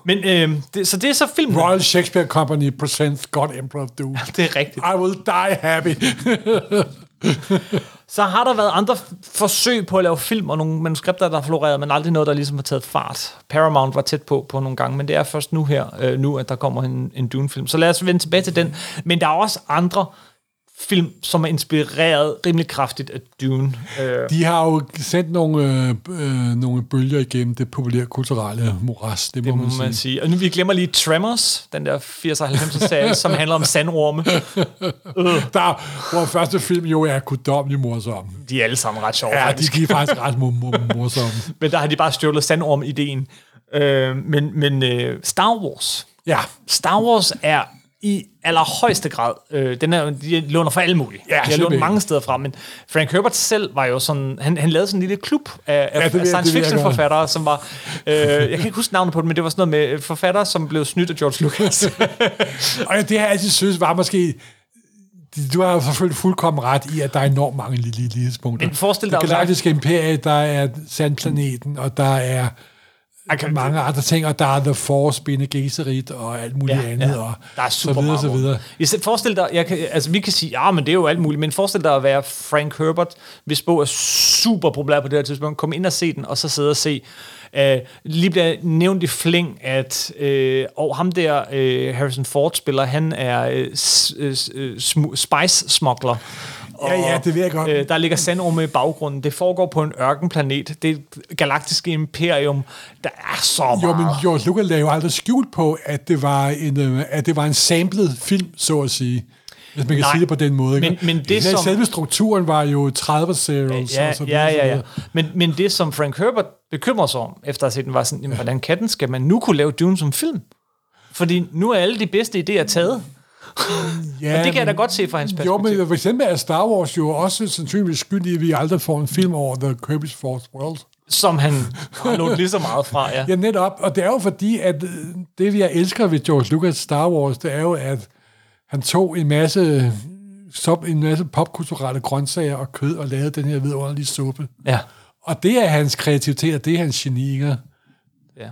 Men, 0.05 0.19
øh, 0.19 0.63
det, 0.75 0.89
så 0.89 0.97
det 0.97 1.11
er 1.11 1.15
så 1.15 1.27
filmen. 1.37 1.61
Royal 1.61 1.83
Shakespeare 1.83 2.27
Company 2.27 2.77
presents 2.79 3.27
God 3.27 3.49
Emperor 3.59 3.83
of 3.83 3.89
Dune. 3.99 4.21
Det 4.37 4.45
er 4.45 4.57
rigtigt. 4.57 4.87
I 4.95 4.97
will 4.97 5.15
die 5.27 5.57
happy. 5.63 5.95
Så 8.09 8.23
har 8.23 8.45
der 8.45 8.55
været 8.55 8.71
andre 8.73 8.97
forsøg 9.23 9.87
på 9.87 9.99
at 9.99 10.05
lave 10.05 10.19
film 10.19 10.51
og 10.51 10.59
nogle 10.59 10.83
manuskripter, 10.83 11.29
der 11.29 11.37
har 11.37 11.47
floreret, 11.47 11.81
men 11.81 11.91
aldrig 11.91 12.13
noget, 12.13 12.27
der 12.27 12.33
ligesom 12.33 12.57
har 12.57 12.63
taget 12.63 12.85
fart. 12.85 13.37
Paramount 13.49 13.95
var 13.95 14.03
tæt 14.03 14.23
på 14.23 14.47
på 14.49 14.61
nogle 14.61 14.77
gange, 14.77 14.97
men 14.97 15.09
det 15.09 15.17
er 15.17 15.23
først 15.23 15.53
nu 15.53 15.65
her, 15.65 15.87
øh, 16.01 16.19
nu 16.19 16.39
at 16.39 16.49
der 16.49 16.57
kommer 16.57 16.83
en, 16.83 17.13
en 17.15 17.29
Dune-film. 17.29 17.67
Så 17.67 17.79
lad 17.79 17.91
os 17.91 18.07
vende 18.07 18.23
tilbage 18.23 18.43
til 18.43 18.57
den. 18.57 18.77
Men 19.05 19.21
der 19.21 19.27
er 19.27 19.31
også 19.31 19.61
andre 19.69 20.07
film, 20.81 21.11
som 21.23 21.45
er 21.45 21.49
inspireret 21.49 22.37
rimelig 22.47 22.67
kraftigt 22.69 23.11
af 23.11 23.21
Dune. 23.41 23.73
Øh, 24.03 24.31
De 24.31 24.45
har 24.45 24.65
jo 24.65 24.83
sendt 24.97 25.33
nogle, 25.33 25.65
øh, 25.65 25.95
øh, 26.21 26.55
nogle 26.57 26.83
bølger 26.83 27.19
igennem 27.19 27.55
det 27.55 27.71
populære 27.71 28.07
kulturelle 28.07 28.75
moras, 28.83 29.29
det 29.29 29.45
må, 29.45 29.51
det 29.51 29.57
må 29.59 29.63
man, 29.63 29.71
sige. 29.73 29.83
man 29.83 29.95
sige. 29.95 30.23
Og 30.23 30.31
nu 30.31 30.37
vi 30.37 30.49
glemmer 30.49 30.73
lige 30.73 30.87
Tremors, 30.87 31.69
den 31.73 31.87
der 31.87 31.99
80'er-90'er 31.99 32.89
serie, 32.89 33.15
som 33.25 33.33
handler 33.33 33.55
om 33.55 33.65
sandorme. 33.65 34.23
Der, 35.53 35.81
hvor 36.17 36.25
første 36.25 36.61
film 36.61 36.87
jo 36.87 37.03
er 37.03 37.19
guddommelig 37.19 37.81
morsom. 37.81 38.25
De 38.49 38.61
er 38.61 38.65
alle 38.65 38.77
sammen 38.77 39.03
ret 39.03 39.17
sjove, 39.17 39.33
Ja, 39.35 39.41
de, 39.41 39.47
faktisk. 39.47 39.75
de 39.75 39.83
er 39.83 39.87
faktisk 39.87 40.21
ret 40.21 40.39
mor- 40.39 40.51
mor- 40.51 40.95
morsomme. 40.97 41.31
Men 41.61 41.71
der 41.71 41.79
har 41.79 41.87
de 41.87 41.97
bare 41.97 42.13
stjålet 42.13 42.45
sandorm-ideen. 42.45 43.27
Øh, 43.75 44.17
men 44.17 44.61
men 44.61 44.83
øh, 44.83 45.19
Star 45.23 45.57
Wars. 45.65 46.07
Ja. 46.27 46.39
Star 46.69 47.01
Wars 47.03 47.33
er 47.43 47.63
i 48.05 48.25
allerhøjeste 48.43 49.09
grad, 49.09 49.33
øh, 49.51 49.81
den 49.81 49.93
er, 49.93 50.11
de 50.11 50.41
låner 50.41 50.71
fra 50.71 50.83
alle 50.83 50.95
mulige. 50.97 51.23
Ja, 51.31 51.41
de 51.47 51.51
har 51.51 51.59
lånt 51.59 51.79
mange 51.79 52.01
steder 52.01 52.21
fra, 52.21 52.37
men 52.37 52.55
Frank 52.89 53.13
Herbert 53.13 53.37
selv 53.37 53.75
var 53.75 53.85
jo 53.87 53.99
sådan, 53.99 54.39
han, 54.41 54.59
han 54.59 54.71
lavede 54.71 54.87
sådan 54.87 55.03
en 55.03 55.09
lille 55.09 55.23
klub 55.23 55.49
af, 55.67 55.91
Ja, 55.95 56.01
af 56.01 56.11
science 56.11 56.53
fiction 56.53 56.81
forfattere, 56.81 57.29
som 57.29 57.45
var, 57.45 57.67
øh, 58.07 58.15
jeg 58.17 58.49
kan 58.49 58.67
ikke 58.67 58.77
huske 58.77 58.93
navnet 58.93 59.13
på 59.13 59.21
det, 59.21 59.27
men 59.27 59.37
det 59.37 59.45
var 59.45 59.51
sådan 59.51 59.69
noget 59.69 59.91
med 59.93 60.01
forfattere, 60.01 60.47
som 60.47 60.69
blev 60.69 60.85
snydt 60.85 61.11
af 61.11 61.17
George 61.17 61.45
Lucas. 61.45 61.85
Og 62.89 63.09
det 63.09 63.19
har 63.19 63.25
jeg 63.25 63.33
altid 63.33 63.51
synes 63.51 63.81
var 63.81 63.95
måske... 63.95 64.35
Du 65.55 65.63
har 65.63 65.81
selvfølgelig 65.81 66.17
fuldkommen 66.17 66.65
ret 66.65 66.83
i, 66.95 67.01
at 67.01 67.15
der 67.15 67.21
er 67.21 67.25
enormt 67.25 67.57
mange 67.57 67.77
lille 67.77 68.09
lighedspunkter. 68.09 68.67
Men 68.67 68.77
forestil 68.77 69.11
dig 69.11 69.21
Det 69.21 69.29
galaktiske 69.29 69.71
imperie, 69.71 70.17
der 70.17 70.31
er 70.31 70.69
Sandplaneten, 70.89 71.79
og 71.79 71.97
der 71.97 72.15
er 72.17 72.49
mange 73.53 73.81
andre 73.81 74.03
ting, 74.03 74.27
og 74.27 74.39
der 74.39 74.57
er 74.57 74.61
The 74.65 74.75
Force, 74.75 75.23
Bene 75.23 75.47
Gesserit 75.47 76.11
og 76.11 76.41
alt 76.43 76.57
muligt 76.59 76.79
Ja, 76.83 76.89
andet, 76.91 77.09
ja. 77.09 77.17
og 77.19 77.33
Der 77.57 77.63
er 77.63 77.69
så 77.69 77.81
super 77.81 77.93
videre, 77.93 78.07
meget 78.07 78.21
så 78.21 78.29
videre. 78.29 78.59
I 78.79 78.87
stedet 78.87 79.05
forestil 79.05 79.37
dig, 79.37 79.49
jeg 79.53 79.67
kan, 79.67 79.79
altså 79.93 80.11
vi 80.11 80.21
kan 80.21 80.33
sige, 80.33 80.51
ja, 80.63 80.71
men 80.71 80.85
det 80.87 80.93
er 80.93 80.95
jo 80.95 81.07
alt 81.07 81.19
muligt, 81.19 81.41
men 81.41 81.53
forestil 81.53 81.85
dig 81.85 81.95
at 81.95 82.03
være 82.03 82.23
Frank 82.23 82.79
Herbert, 82.79 83.15
hvis 83.45 83.63
bog 83.63 83.81
er 83.81 83.85
super 83.85 84.71
populær 84.71 85.01
på 85.01 85.09
det 85.09 85.19
her 85.19 85.23
tidspunkt, 85.23 85.59
kom 85.59 85.73
ind 85.73 85.87
og 85.87 85.93
se 85.93 86.13
den, 86.13 86.25
og 86.27 86.39
så 86.39 86.49
sidde 86.49 86.71
og 86.71 86.77
se, 86.77 87.03
øh, 87.57 87.79
lige 88.05 88.31
bliver 88.31 88.55
nævnt 88.63 89.03
i 89.03 89.07
fling, 89.07 89.59
at 89.65 90.13
øh, 90.19 90.67
og 90.77 90.97
ham 90.97 91.13
der, 91.13 91.45
øh, 91.53 91.95
Harrison 91.97 92.25
Ford 92.25 92.53
spiller, 92.55 92.85
han 92.85 93.13
er 93.13 93.49
øh, 93.53 93.75
s- 93.77 94.15
øh, 94.17 94.37
øh, 94.55 94.77
smu- 94.77 95.17
spice 95.17 95.69
smuggler. 95.69 96.17
Ja, 96.89 97.01
ja, 97.13 97.21
det 97.25 97.35
ved 97.35 97.43
jeg 97.43 97.51
godt. 97.51 97.69
Øh, 97.69 97.89
der 97.89 97.99
ligger 97.99 98.17
sandorme 98.17 98.65
i 98.65 98.67
baggrunden. 98.67 99.23
Det 99.23 99.33
foregår 99.35 99.67
på 99.67 99.83
en 99.83 99.93
ørkenplanet. 100.01 100.83
Det 100.83 100.91
er 100.91 100.95
et 101.31 101.37
galaktiske 101.37 101.91
imperium. 101.91 102.63
Der 103.05 103.11
er 103.35 103.41
så 103.43 103.63
meget. 103.65 103.83
Jo, 103.83 103.95
men 103.97 104.07
George 104.23 104.47
Lucas 104.47 104.67
lagde 104.67 104.81
jo 104.81 104.91
aldrig 104.91 105.13
skjult 105.13 105.53
på, 105.53 105.79
at 105.85 106.09
det 106.09 106.23
var 106.23 106.49
en, 106.49 106.81
øh, 106.81 107.05
at 107.09 107.27
det 107.27 107.37
var 107.37 107.45
en 107.45 107.55
samlet 107.55 108.11
film, 108.19 108.47
så 108.57 108.81
at 108.81 108.91
sige. 108.91 109.25
Hvis 109.75 109.85
man 109.89 109.97
kan 109.97 110.01
Nej, 110.01 110.13
sige 110.13 110.21
det 110.21 110.29
på 110.29 110.35
den 110.35 110.55
måde. 110.55 110.77
ikke? 110.77 110.99
men- 111.03 111.17
men 111.17 111.25
det, 111.25 111.45
som- 111.45 111.61
Selve 111.65 111.85
strukturen 111.87 112.47
var 112.47 112.63
jo 112.63 112.91
30 112.91 113.35
serials 113.35 113.97
ja, 113.97 114.09
og 114.09 114.15
så 114.15 114.25
ja, 114.25 114.45
ja, 114.47 114.67
ja. 114.67 114.81
Men, 115.13 115.27
men 115.35 115.55
det, 115.59 115.73
som 115.73 115.93
Frank 115.93 116.19
Herbert 116.19 116.47
bekymrer 116.71 117.07
sig 117.07 117.21
om, 117.21 117.37
efter 117.45 117.67
at 117.67 117.73
have 117.73 117.79
set 117.79 117.85
den, 117.85 117.95
var 117.95 118.03
sådan, 118.05 118.23
jamen, 118.23 118.37
hvordan 118.37 118.61
kan 118.61 118.79
den, 118.79 118.89
skal 118.89 119.11
man 119.11 119.23
nu 119.23 119.41
kunne 119.41 119.57
lave 119.57 119.71
Dune 119.73 119.99
som 119.99 120.13
film? 120.13 120.41
Fordi 121.13 121.47
nu 121.53 121.71
er 121.71 121.77
alle 121.79 121.99
de 121.99 122.07
bedste 122.07 122.45
idéer 122.51 122.65
taget. 122.65 123.03
Ja, 124.21 124.39
og 124.39 124.45
det 124.45 124.53
kan 124.53 124.59
jeg 124.59 124.67
da 124.67 124.73
godt 124.73 124.93
se 124.93 125.09
fra 125.09 125.19
hans 125.19 125.33
Jo, 125.33 125.37
perspektiv. 125.37 125.79
men 125.79 125.87
for 125.87 125.95
eksempel 125.95 126.27
er 126.31 126.37
Star 126.37 126.67
Wars 126.69 126.97
jo 126.97 127.09
også 127.09 127.47
sandsynligvis 127.47 127.99
skyldig, 127.99 128.35
at 128.35 128.41
vi 128.41 128.53
aldrig 128.53 128.81
får 128.81 129.01
en 129.01 129.09
film 129.09 129.35
over 129.35 129.57
The 129.57 129.77
Kirby's 129.87 130.17
Fourth 130.21 130.45
World. 130.55 130.79
Som 131.09 131.39
han 131.39 131.53
har 132.03 132.17
lånt 132.17 132.37
lige 132.37 132.49
så 132.49 132.59
meget 132.59 132.87
fra, 132.87 133.11
ja. 133.11 133.25
Ja, 133.29 133.37
netop. 133.37 133.73
Og 133.79 133.97
det 133.97 134.05
er 134.05 134.09
jo 134.09 134.19
fordi, 134.19 134.59
at 134.59 134.83
øh, 134.83 134.91
det, 135.39 135.59
jeg 135.59 135.71
elsker 135.73 136.07
ved 136.07 136.21
George 136.21 136.51
Lucas 136.51 136.77
Star 136.77 137.09
Wars, 137.11 137.39
det 137.39 137.53
er 137.55 137.61
jo, 137.61 137.73
at 137.73 138.09
han 138.69 138.83
tog 138.83 139.19
en 139.19 139.29
masse, 139.29 139.93
sop, 140.55 140.85
en 140.85 141.01
masse 141.01 141.25
popkulturelle 141.25 142.01
grøntsager 142.01 142.57
og 142.57 142.73
kød 142.73 142.97
og 142.97 143.09
lavede 143.09 143.31
den 143.31 143.45
her 143.45 143.59
vidunderlige 143.59 144.07
suppe. 144.07 144.49
Ja. 144.67 144.79
Og 145.23 145.43
det 145.43 145.65
er 145.65 145.67
hans 145.67 145.95
kreativitet, 145.97 146.55
og 146.55 146.65
det 146.65 146.75
er 146.75 146.79
hans 146.79 147.01
geni, 147.01 147.33
ikke? 147.33 147.57
ja. 148.41 148.49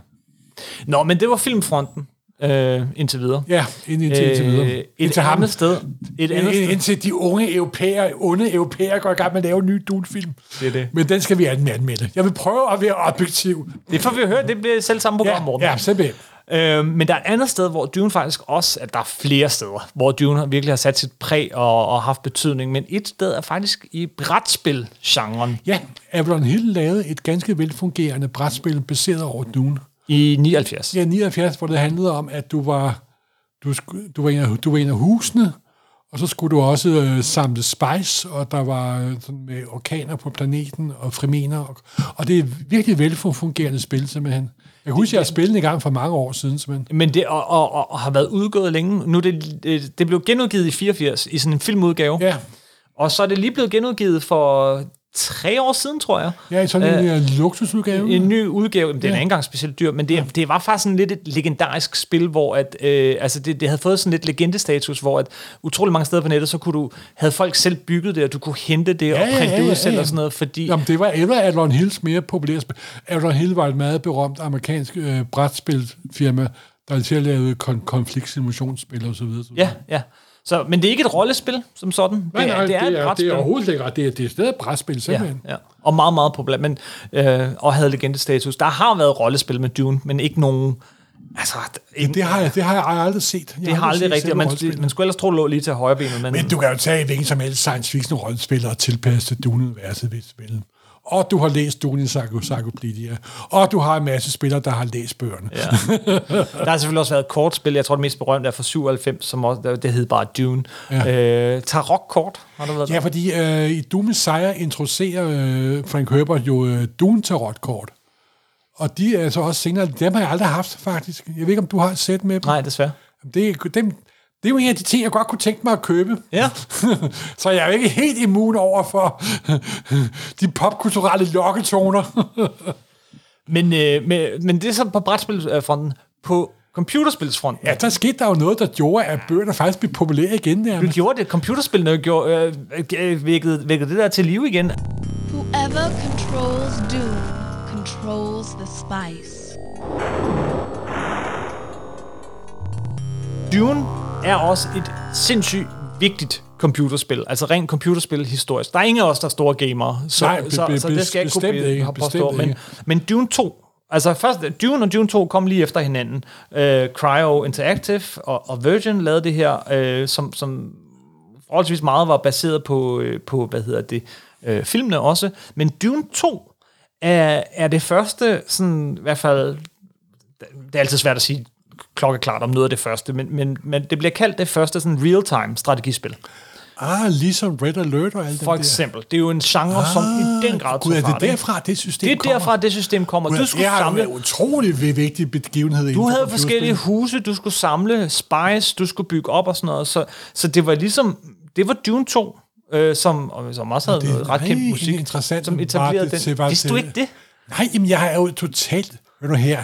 Nå, 0.86 1.02
men 1.02 1.20
det 1.20 1.28
var 1.30 1.36
filmfronten 1.36 2.06
øh, 2.42 2.82
indtil 2.96 3.20
videre. 3.20 3.42
Ja, 3.48 3.66
ind, 3.86 4.02
indtil, 4.02 4.26
indtil 4.28 4.46
videre. 4.46 4.66
Et 4.66 4.86
Indtil 4.98 5.22
ham. 5.22 5.38
andet 5.38 5.50
sted. 5.50 5.76
Et 6.18 6.30
andet 6.30 6.52
Ind, 6.52 6.64
sted. 6.64 6.68
indtil 6.72 7.02
de 7.02 7.14
unge 7.14 7.54
europæer, 7.54 8.10
onde 8.20 8.52
europæer 8.54 8.98
går 8.98 9.10
i 9.10 9.14
gang 9.14 9.32
med 9.32 9.38
at 9.38 9.44
lave 9.44 9.58
en 9.58 9.66
ny 9.66 9.82
Dune-film. 9.88 10.30
Det 10.60 10.68
er 10.68 10.72
det. 10.72 10.88
Men 10.92 11.08
den 11.08 11.20
skal 11.20 11.38
vi 11.38 11.44
anmelde. 11.44 12.10
Jeg 12.16 12.24
vil 12.24 12.32
prøve 12.32 12.72
at 12.72 12.80
være 12.80 12.94
objektiv. 12.94 13.70
Det 13.90 14.00
får 14.00 14.10
vi 14.10 14.22
høre. 14.26 14.46
Det 14.46 14.60
bliver 14.60 14.80
selv 14.80 15.00
samme 15.00 15.16
program, 15.16 15.34
Ja, 15.34 15.44
Morten. 15.44 15.64
ja, 15.68 15.76
simpelthen. 15.76 16.14
Øh, 16.52 16.86
men 16.86 17.08
der 17.08 17.14
er 17.14 17.18
et 17.18 17.22
andet 17.26 17.50
sted, 17.50 17.70
hvor 17.70 17.86
Dune 17.86 18.10
faktisk 18.10 18.40
også, 18.46 18.78
at 18.82 18.92
der 18.94 18.98
er 19.00 19.04
flere 19.20 19.48
steder, 19.48 19.88
hvor 19.94 20.12
Dune 20.12 20.50
virkelig 20.50 20.72
har 20.72 20.76
sat 20.76 20.98
sit 20.98 21.12
præg 21.12 21.50
og, 21.54 21.86
og 21.86 22.02
haft 22.02 22.22
betydning, 22.22 22.72
men 22.72 22.84
et 22.88 23.08
sted 23.08 23.32
er 23.32 23.40
faktisk 23.40 23.86
i 23.92 24.06
brætspil-genren. 24.06 25.58
Ja, 25.66 25.78
Avalon 26.12 26.42
Hill 26.42 26.64
lavede 26.64 27.06
et 27.06 27.22
ganske 27.22 27.58
velfungerende 27.58 28.28
brætspil 28.28 28.80
baseret 28.80 29.22
over 29.22 29.44
Dune. 29.44 29.76
I 30.12 30.36
79. 30.36 30.96
Ja, 30.96 31.04
79, 31.04 31.56
hvor 31.56 31.66
det 31.66 31.78
handlede 31.78 32.12
om, 32.12 32.28
at 32.32 32.52
du 32.52 32.62
var, 32.62 33.02
du, 33.64 33.74
du 34.16 34.22
var, 34.22 34.30
en, 34.30 34.38
af, 34.38 34.58
du 34.58 34.70
var 34.70 34.78
en 34.78 34.88
af 34.88 34.94
husene, 34.94 35.52
og 36.12 36.18
så 36.18 36.26
skulle 36.26 36.56
du 36.56 36.62
også 36.62 36.88
øh, 36.88 37.22
samle 37.22 37.62
spice, 37.62 38.28
og 38.28 38.50
der 38.50 38.64
var 38.64 39.00
øh, 39.00 39.12
sådan 39.20 39.44
med 39.46 39.62
orkaner 39.68 40.16
på 40.16 40.30
planeten, 40.30 40.92
og 40.98 41.12
fremener, 41.12 41.58
og, 41.58 41.76
og 42.16 42.28
det 42.28 42.38
er 42.38 42.42
virkelig 42.68 42.98
velfungerende 42.98 43.80
spil, 43.80 44.08
simpelthen. 44.08 44.50
Jeg 44.84 44.94
husker, 44.94 45.18
jeg 45.18 45.20
har 45.20 45.24
spillet 45.24 45.56
en 45.56 45.62
gang 45.62 45.82
for 45.82 45.90
mange 45.90 46.14
år 46.14 46.32
siden, 46.32 46.58
simpelthen. 46.58 46.98
Men 46.98 47.14
det 47.14 47.26
og, 47.26 47.50
og, 47.50 47.90
og, 47.90 47.98
har 47.98 48.10
været 48.10 48.26
udgået 48.26 48.72
længe. 48.72 49.06
Nu 49.06 49.20
det, 49.20 49.58
det, 49.62 49.98
det 49.98 50.06
blev 50.06 50.22
genudgivet 50.26 50.66
i 50.66 50.70
84 50.70 51.26
i 51.26 51.38
sådan 51.38 51.52
en 51.52 51.60
filmudgave. 51.60 52.18
Ja. 52.20 52.36
Og 52.98 53.10
så 53.10 53.22
er 53.22 53.26
det 53.26 53.38
lige 53.38 53.52
blevet 53.52 53.70
genudgivet 53.70 54.22
for 54.22 54.76
tre 55.14 55.62
år 55.62 55.72
siden, 55.72 56.00
tror 56.00 56.20
jeg. 56.20 56.30
Ja, 56.50 56.60
i 56.62 56.66
sådan 56.66 57.04
en 57.04 57.10
øh, 57.10 57.22
luksusudgave. 57.38 58.10
En 58.16 58.28
ny 58.28 58.46
udgave, 58.46 58.92
men 58.92 59.02
den 59.02 59.08
er 59.10 59.14
Ja. 59.14 59.16
ikke 59.16 59.22
engang 59.22 59.44
specielt 59.44 59.78
dyr, 59.80 59.92
men 59.92 60.08
det, 60.08 60.36
det 60.36 60.48
var 60.48 60.58
faktisk 60.58 60.82
sådan 60.82 60.96
lidt 60.96 61.12
et 61.12 61.20
legendarisk 61.24 61.96
spil, 61.96 62.26
hvor 62.28 62.56
at, 62.56 62.76
øh, 62.80 63.16
altså 63.20 63.40
det, 63.40 63.60
det 63.60 63.68
havde 63.68 63.78
fået 63.78 63.98
sådan 63.98 64.10
lidt 64.10 64.26
legendestatus, 64.26 65.00
hvor 65.00 65.18
at 65.18 65.26
utrolig 65.62 65.92
mange 65.92 66.04
steder 66.06 66.22
på 66.22 66.28
nettet, 66.28 66.48
så 66.48 66.58
kunne 66.58 66.72
du, 66.72 66.90
havde 67.14 67.32
folk 67.32 67.54
selv 67.54 67.74
bygget 67.76 68.14
det, 68.14 68.24
og 68.24 68.32
du 68.32 68.38
kunne 68.38 68.56
hente 68.66 68.92
det 68.92 69.14
og 69.14 69.20
printe 69.38 69.56
det 69.56 69.70
ud 69.70 69.74
selv 69.74 69.98
og 69.98 70.06
sådan 70.06 70.16
noget, 70.16 70.32
fordi... 70.32 70.66
Jamen, 70.66 70.84
det 70.88 70.98
var 70.98 71.08
eller 71.08 71.40
Avalon 71.40 71.72
Hills 71.72 72.02
mere 72.02 72.22
populære 72.22 72.60
spil. 72.60 72.76
Avalon 73.08 73.32
Hill 73.32 73.54
var 73.54 73.66
et 73.66 73.76
meget 73.76 74.02
berømt 74.02 74.40
amerikansk 74.40 74.96
øh, 74.96 75.22
brætspilfirma, 75.32 76.48
der 76.88 76.94
altid 76.94 77.20
lavede 77.20 77.56
kon- 77.64 77.84
konfliktsimulationsspil 77.84 79.08
og 79.08 79.14
så 79.16 79.24
videre. 79.24 79.44
Ja, 79.56 79.70
ja. 79.88 80.00
Så, 80.44 80.64
men 80.68 80.82
det 80.82 80.86
er 80.88 80.90
ikke 80.90 81.00
et 81.00 81.14
rollespil 81.14 81.62
som 81.74 81.92
sådan. 81.92 82.16
Det, 82.18 82.30
Nej, 82.34 82.46
nej, 82.46 82.66
det, 82.66 82.74
er, 82.76 82.82
et 82.86 82.92
det 82.92 82.98
er, 83.00 83.04
brætspil. 83.04 83.26
det 83.26 83.32
er 83.32 83.36
overhovedet 83.36 83.68
ikke 83.68 83.84
ret. 83.84 83.96
Det 83.96 84.06
er, 84.06 84.10
det 84.10 84.24
er 84.26 84.30
stadig 84.30 84.48
et 84.48 84.54
brætspil, 84.56 84.96
Ja, 84.96 85.00
simpelthen. 85.00 85.40
ja. 85.48 85.56
Og 85.82 85.94
meget, 85.94 86.14
meget 86.14 86.32
populært, 86.32 86.60
men, 86.60 86.78
øh, 87.12 87.48
og 87.58 87.74
havde 87.74 87.90
legendestatus. 87.90 88.56
Der 88.56 88.64
har 88.66 88.94
været 88.94 89.20
rollespil 89.20 89.60
med 89.60 89.68
Dune, 89.68 90.00
men 90.04 90.20
ikke 90.20 90.40
nogen... 90.40 90.76
Altså, 91.38 91.54
Det, 92.00 92.14
det, 92.14 92.22
har 92.22 92.40
jeg, 92.40 92.54
det 92.54 92.62
har 92.62 92.74
jeg 92.74 92.84
aldrig 92.86 93.22
set. 93.22 93.56
Jeg 93.60 93.66
det 93.66 93.76
har 93.76 93.86
aldrig 93.86 93.98
set 94.08 94.12
rigtigt, 94.12 94.36
man, 94.36 94.80
man 94.80 94.90
skulle 94.90 95.04
ellers 95.04 95.16
tro, 95.16 95.30
det 95.30 95.36
lå 95.36 95.46
lige 95.46 95.60
til 95.60 95.72
højre 95.72 95.96
benet. 95.96 96.22
Men, 96.22 96.32
Men 96.32 96.48
du 96.48 96.58
kan 96.58 96.70
jo 96.70 96.76
tage 96.76 97.04
hvilken 97.04 97.24
som 97.26 97.40
helst 97.40 97.60
science 97.60 97.90
fiction 97.90 98.18
rollespil 98.18 98.66
og 98.66 98.78
tilpasse 98.78 99.34
Dune-universet 99.34 100.12
ved 100.12 100.22
spillet. 100.28 100.62
Og 101.04 101.30
du 101.30 101.38
har 101.38 101.48
læst 101.48 101.82
Dune 101.82 102.00
Encyclopedia. 102.02 103.16
Og 103.50 103.72
du 103.72 103.78
har 103.78 103.96
en 103.96 104.04
masse 104.04 104.30
spillere, 104.32 104.60
der 104.60 104.70
har 104.70 104.84
læst 104.84 105.18
bøgerne. 105.18 105.50
Ja. 105.52 105.60
Der 106.64 106.70
har 106.70 106.76
selvfølgelig 106.76 107.00
også 107.00 107.14
været 107.14 107.22
et 107.24 107.28
kortspil, 107.28 107.72
jeg 107.74 107.84
tror 107.84 107.94
det 107.96 108.00
mest 108.00 108.18
berømte 108.18 108.46
er 108.46 108.50
fra 108.50 108.62
97, 108.62 109.24
som 109.26 109.44
også, 109.44 109.76
det 109.82 109.92
hed 109.92 110.06
bare 110.06 110.26
Dune. 110.38 110.64
Ja. 110.90 111.54
Øh, 111.56 111.62
Tarok-kort, 111.62 112.40
har 112.56 112.66
du 112.66 112.72
været 112.72 112.90
Ja, 112.90 112.94
der? 112.94 113.00
fordi 113.00 113.32
øh, 113.32 113.70
i 113.70 113.80
Doom 113.80 114.04
Messiah 114.04 114.62
introducerer 114.62 115.26
øh, 115.30 115.86
Frank 115.86 116.10
Herbert 116.10 116.40
jo 116.46 116.66
øh, 116.66 116.88
Dune 117.00 117.22
Tarot-kort. 117.22 117.88
Og 118.76 118.98
de 118.98 119.16
er 119.16 119.30
så 119.30 119.40
også 119.40 119.60
senere, 119.62 119.86
dem 119.86 120.12
har 120.14 120.20
jeg 120.20 120.30
aldrig 120.30 120.48
haft 120.48 120.76
faktisk. 120.78 121.26
Jeg 121.26 121.40
ved 121.46 121.48
ikke, 121.48 121.62
om 121.62 121.66
du 121.66 121.78
har 121.78 121.90
et 121.90 121.98
sæt 121.98 122.24
med 122.24 122.34
dem? 122.40 122.46
Nej, 122.46 122.60
desværre. 122.60 122.90
Det, 123.34 123.74
dem, 123.74 123.92
det 124.42 124.48
er 124.48 124.50
jo 124.50 124.56
en 124.56 124.68
af 124.68 124.76
de 124.76 124.82
ting, 124.82 125.02
jeg 125.02 125.10
godt 125.10 125.26
kunne 125.28 125.38
tænke 125.38 125.60
mig 125.64 125.72
at 125.72 125.82
købe. 125.82 126.16
Ja. 126.32 126.50
så 127.38 127.50
jeg 127.50 127.62
er 127.62 127.66
jo 127.66 127.72
ikke 127.72 127.88
helt 127.88 128.18
immun 128.18 128.56
over 128.56 128.82
for 128.82 129.22
de 130.40 130.48
popkulturelle 130.48 131.32
lokketoner. 131.32 132.02
Men, 133.48 133.72
øh, 133.72 134.08
men, 134.08 134.46
men 134.46 134.60
det 134.60 134.68
er 134.68 134.72
så 134.72 134.84
på 134.84 135.00
brætspilsfronten. 135.00 135.92
På 136.22 136.52
computerspilsfronten, 136.74 137.66
ja, 137.66 137.74
der 137.74 137.88
skete 137.88 138.18
der 138.18 138.26
jo 138.28 138.34
noget, 138.34 138.58
der 138.58 138.66
gjorde, 138.66 139.04
at 139.04 139.20
bøgerne 139.28 139.54
faktisk 139.54 139.78
blev 139.78 139.92
populære 139.92 140.34
igen. 140.34 140.64
du 140.64 140.68
Nærmest. 140.70 140.94
gjorde 140.94 141.18
det. 141.18 141.28
Computerspillene 141.28 141.98
gjorde, 141.98 142.52
øh, 142.76 142.84
øh, 142.98 143.26
vækkede, 143.26 143.68
vækkede 143.68 143.90
det 143.90 143.98
der 143.98 144.08
til 144.08 144.26
live 144.26 144.48
igen. 144.48 144.72
Whoever 145.32 145.90
controls 146.02 146.74
Doom 146.92 147.16
controls 147.68 148.48
the 148.48 148.66
spice. 148.66 149.58
Dune 153.52 153.86
er 154.24 154.34
også 154.34 154.68
et 154.76 154.92
sindssygt 155.14 155.66
vigtigt 156.00 156.44
computerspil. 156.58 157.24
Altså 157.26 157.46
rent 157.46 157.70
computerspil 157.70 158.26
historisk. 158.26 158.72
Der 158.72 158.78
er 158.78 158.82
ingen 158.82 159.04
af 159.04 159.08
os, 159.08 159.18
der 159.18 159.24
er 159.24 159.28
store 159.28 159.54
gamere, 159.54 160.00
så, 160.08 160.24
Nej, 160.24 160.40
be- 160.40 160.50
så, 160.50 160.66
be- 160.66 160.80
så 160.80 160.88
det 160.88 161.06
skal 161.06 161.18
jeg 161.18 161.24
ikke 161.24 161.62
kunne 161.62 161.70
ikke, 161.70 161.92
påstå. 162.00 162.30
Men, 162.30 162.54
men 162.86 162.98
Dune 162.98 163.28
2, 163.28 163.64
altså 163.90 164.14
først, 164.14 164.38
Dune 164.62 164.84
og 164.84 164.92
Dune 164.92 165.08
2 165.08 165.26
kom 165.26 165.46
lige 165.46 165.62
efter 165.62 165.80
hinanden. 165.80 166.24
Uh, 166.50 166.58
Cryo 166.94 167.44
Interactive 167.44 168.02
og, 168.16 168.50
og 168.50 168.64
Virgin 168.64 169.00
lavede 169.00 169.24
det 169.24 169.34
her, 169.34 170.00
uh, 170.02 170.08
som, 170.08 170.32
som 170.32 170.72
forholdsvis 171.46 171.82
meget 171.82 172.08
var 172.08 172.16
baseret 172.16 172.64
på, 172.64 173.00
øh, 173.00 173.20
på 173.20 173.46
hvad 173.46 173.62
hedder 173.62 173.80
det, 173.80 174.02
øh, 174.42 174.64
filmene 174.64 175.00
også. 175.00 175.30
Men 175.54 175.68
Dune 175.68 176.02
2 176.14 176.52
er, 177.02 177.42
er 177.52 177.68
det 177.68 177.82
første, 177.82 178.42
sådan 178.46 178.96
i 178.98 179.02
hvert 179.02 179.18
fald, 179.18 179.56
det 180.40 180.74
er 180.74 180.80
altid 180.80 180.98
svært 180.98 181.16
at 181.16 181.22
sige 181.22 181.46
klokkeklart 181.94 182.42
om 182.42 182.50
noget 182.50 182.64
af 182.64 182.70
det 182.70 182.78
første, 182.78 183.12
men, 183.12 183.36
men, 183.36 183.56
men 183.64 183.84
det 183.90 183.98
bliver 183.98 184.10
kaldt 184.10 184.38
det 184.38 184.48
første 184.48 184.80
sådan 184.80 184.98
real-time 185.02 185.56
strategispil. 185.56 186.16
Ah, 186.80 187.10
ligesom 187.10 187.58
Red 187.62 187.76
Alert 187.76 188.14
og 188.14 188.26
alt 188.26 188.32
det 188.38 188.44
For 188.44 188.52
der. 188.52 188.58
eksempel. 188.58 189.02
Det 189.10 189.16
er 189.16 189.18
jo 189.18 189.30
en 189.30 189.40
genre, 189.40 189.82
ah, 189.82 189.92
som 189.92 190.02
i 190.04 190.46
den 190.48 190.58
grad 190.58 190.80
Gud, 190.80 190.92
er 190.92 191.00
det 191.00 191.20
derfra, 191.20 191.60
det 191.66 191.78
system 191.78 192.06
Det 192.08 192.12
er 192.12 192.18
kommer? 192.18 192.38
derfra, 192.38 192.56
det 192.56 192.72
system 192.72 193.04
kommer. 193.06 193.30
Gud, 193.30 193.38
Du 193.38 193.46
skulle 193.46 193.64
det 193.64 193.72
er 193.72 193.78
samle... 193.78 194.02
en 194.02 194.08
utrolig 194.08 194.96
vigtig 194.96 195.30
begivenhed. 195.30 195.94
Du 195.94 196.08
havde 196.08 196.26
forskellige 196.30 196.74
huse, 196.74 197.20
du 197.20 197.34
skulle 197.34 197.54
samle, 197.54 198.10
spice, 198.10 198.74
du 198.78 198.86
skulle 198.86 199.08
bygge 199.08 199.30
op 199.30 199.48
og 199.48 199.56
sådan 199.56 199.66
noget. 199.66 199.88
Så, 199.88 200.04
så 200.34 200.48
det 200.48 200.66
var 200.66 200.74
ligesom, 200.74 201.18
det 201.56 201.68
var 201.68 201.74
Dune 201.86 202.04
2, 202.04 202.38
øh, 202.72 202.96
som, 202.96 203.32
som 203.52 203.72
også 203.72 203.90
havde 203.90 204.06
er 204.06 204.12
noget 204.12 204.28
ret 204.28 204.40
kendt 204.40 204.68
musik, 204.70 204.94
interessant, 204.94 205.46
som 205.46 205.60
etablerede 205.60 206.10
det 206.10 206.38
den. 206.38 206.48
Vidste 206.48 206.68
du 206.68 206.76
ikke 206.76 206.90
det? 206.94 207.08
Nej, 207.58 207.68
jamen 207.74 207.88
jeg 207.88 207.98
har 208.00 208.10
jo 208.12 208.30
totalt... 208.32 208.92
Hør 209.20 209.28
nu 209.28 209.34
her. 209.34 209.62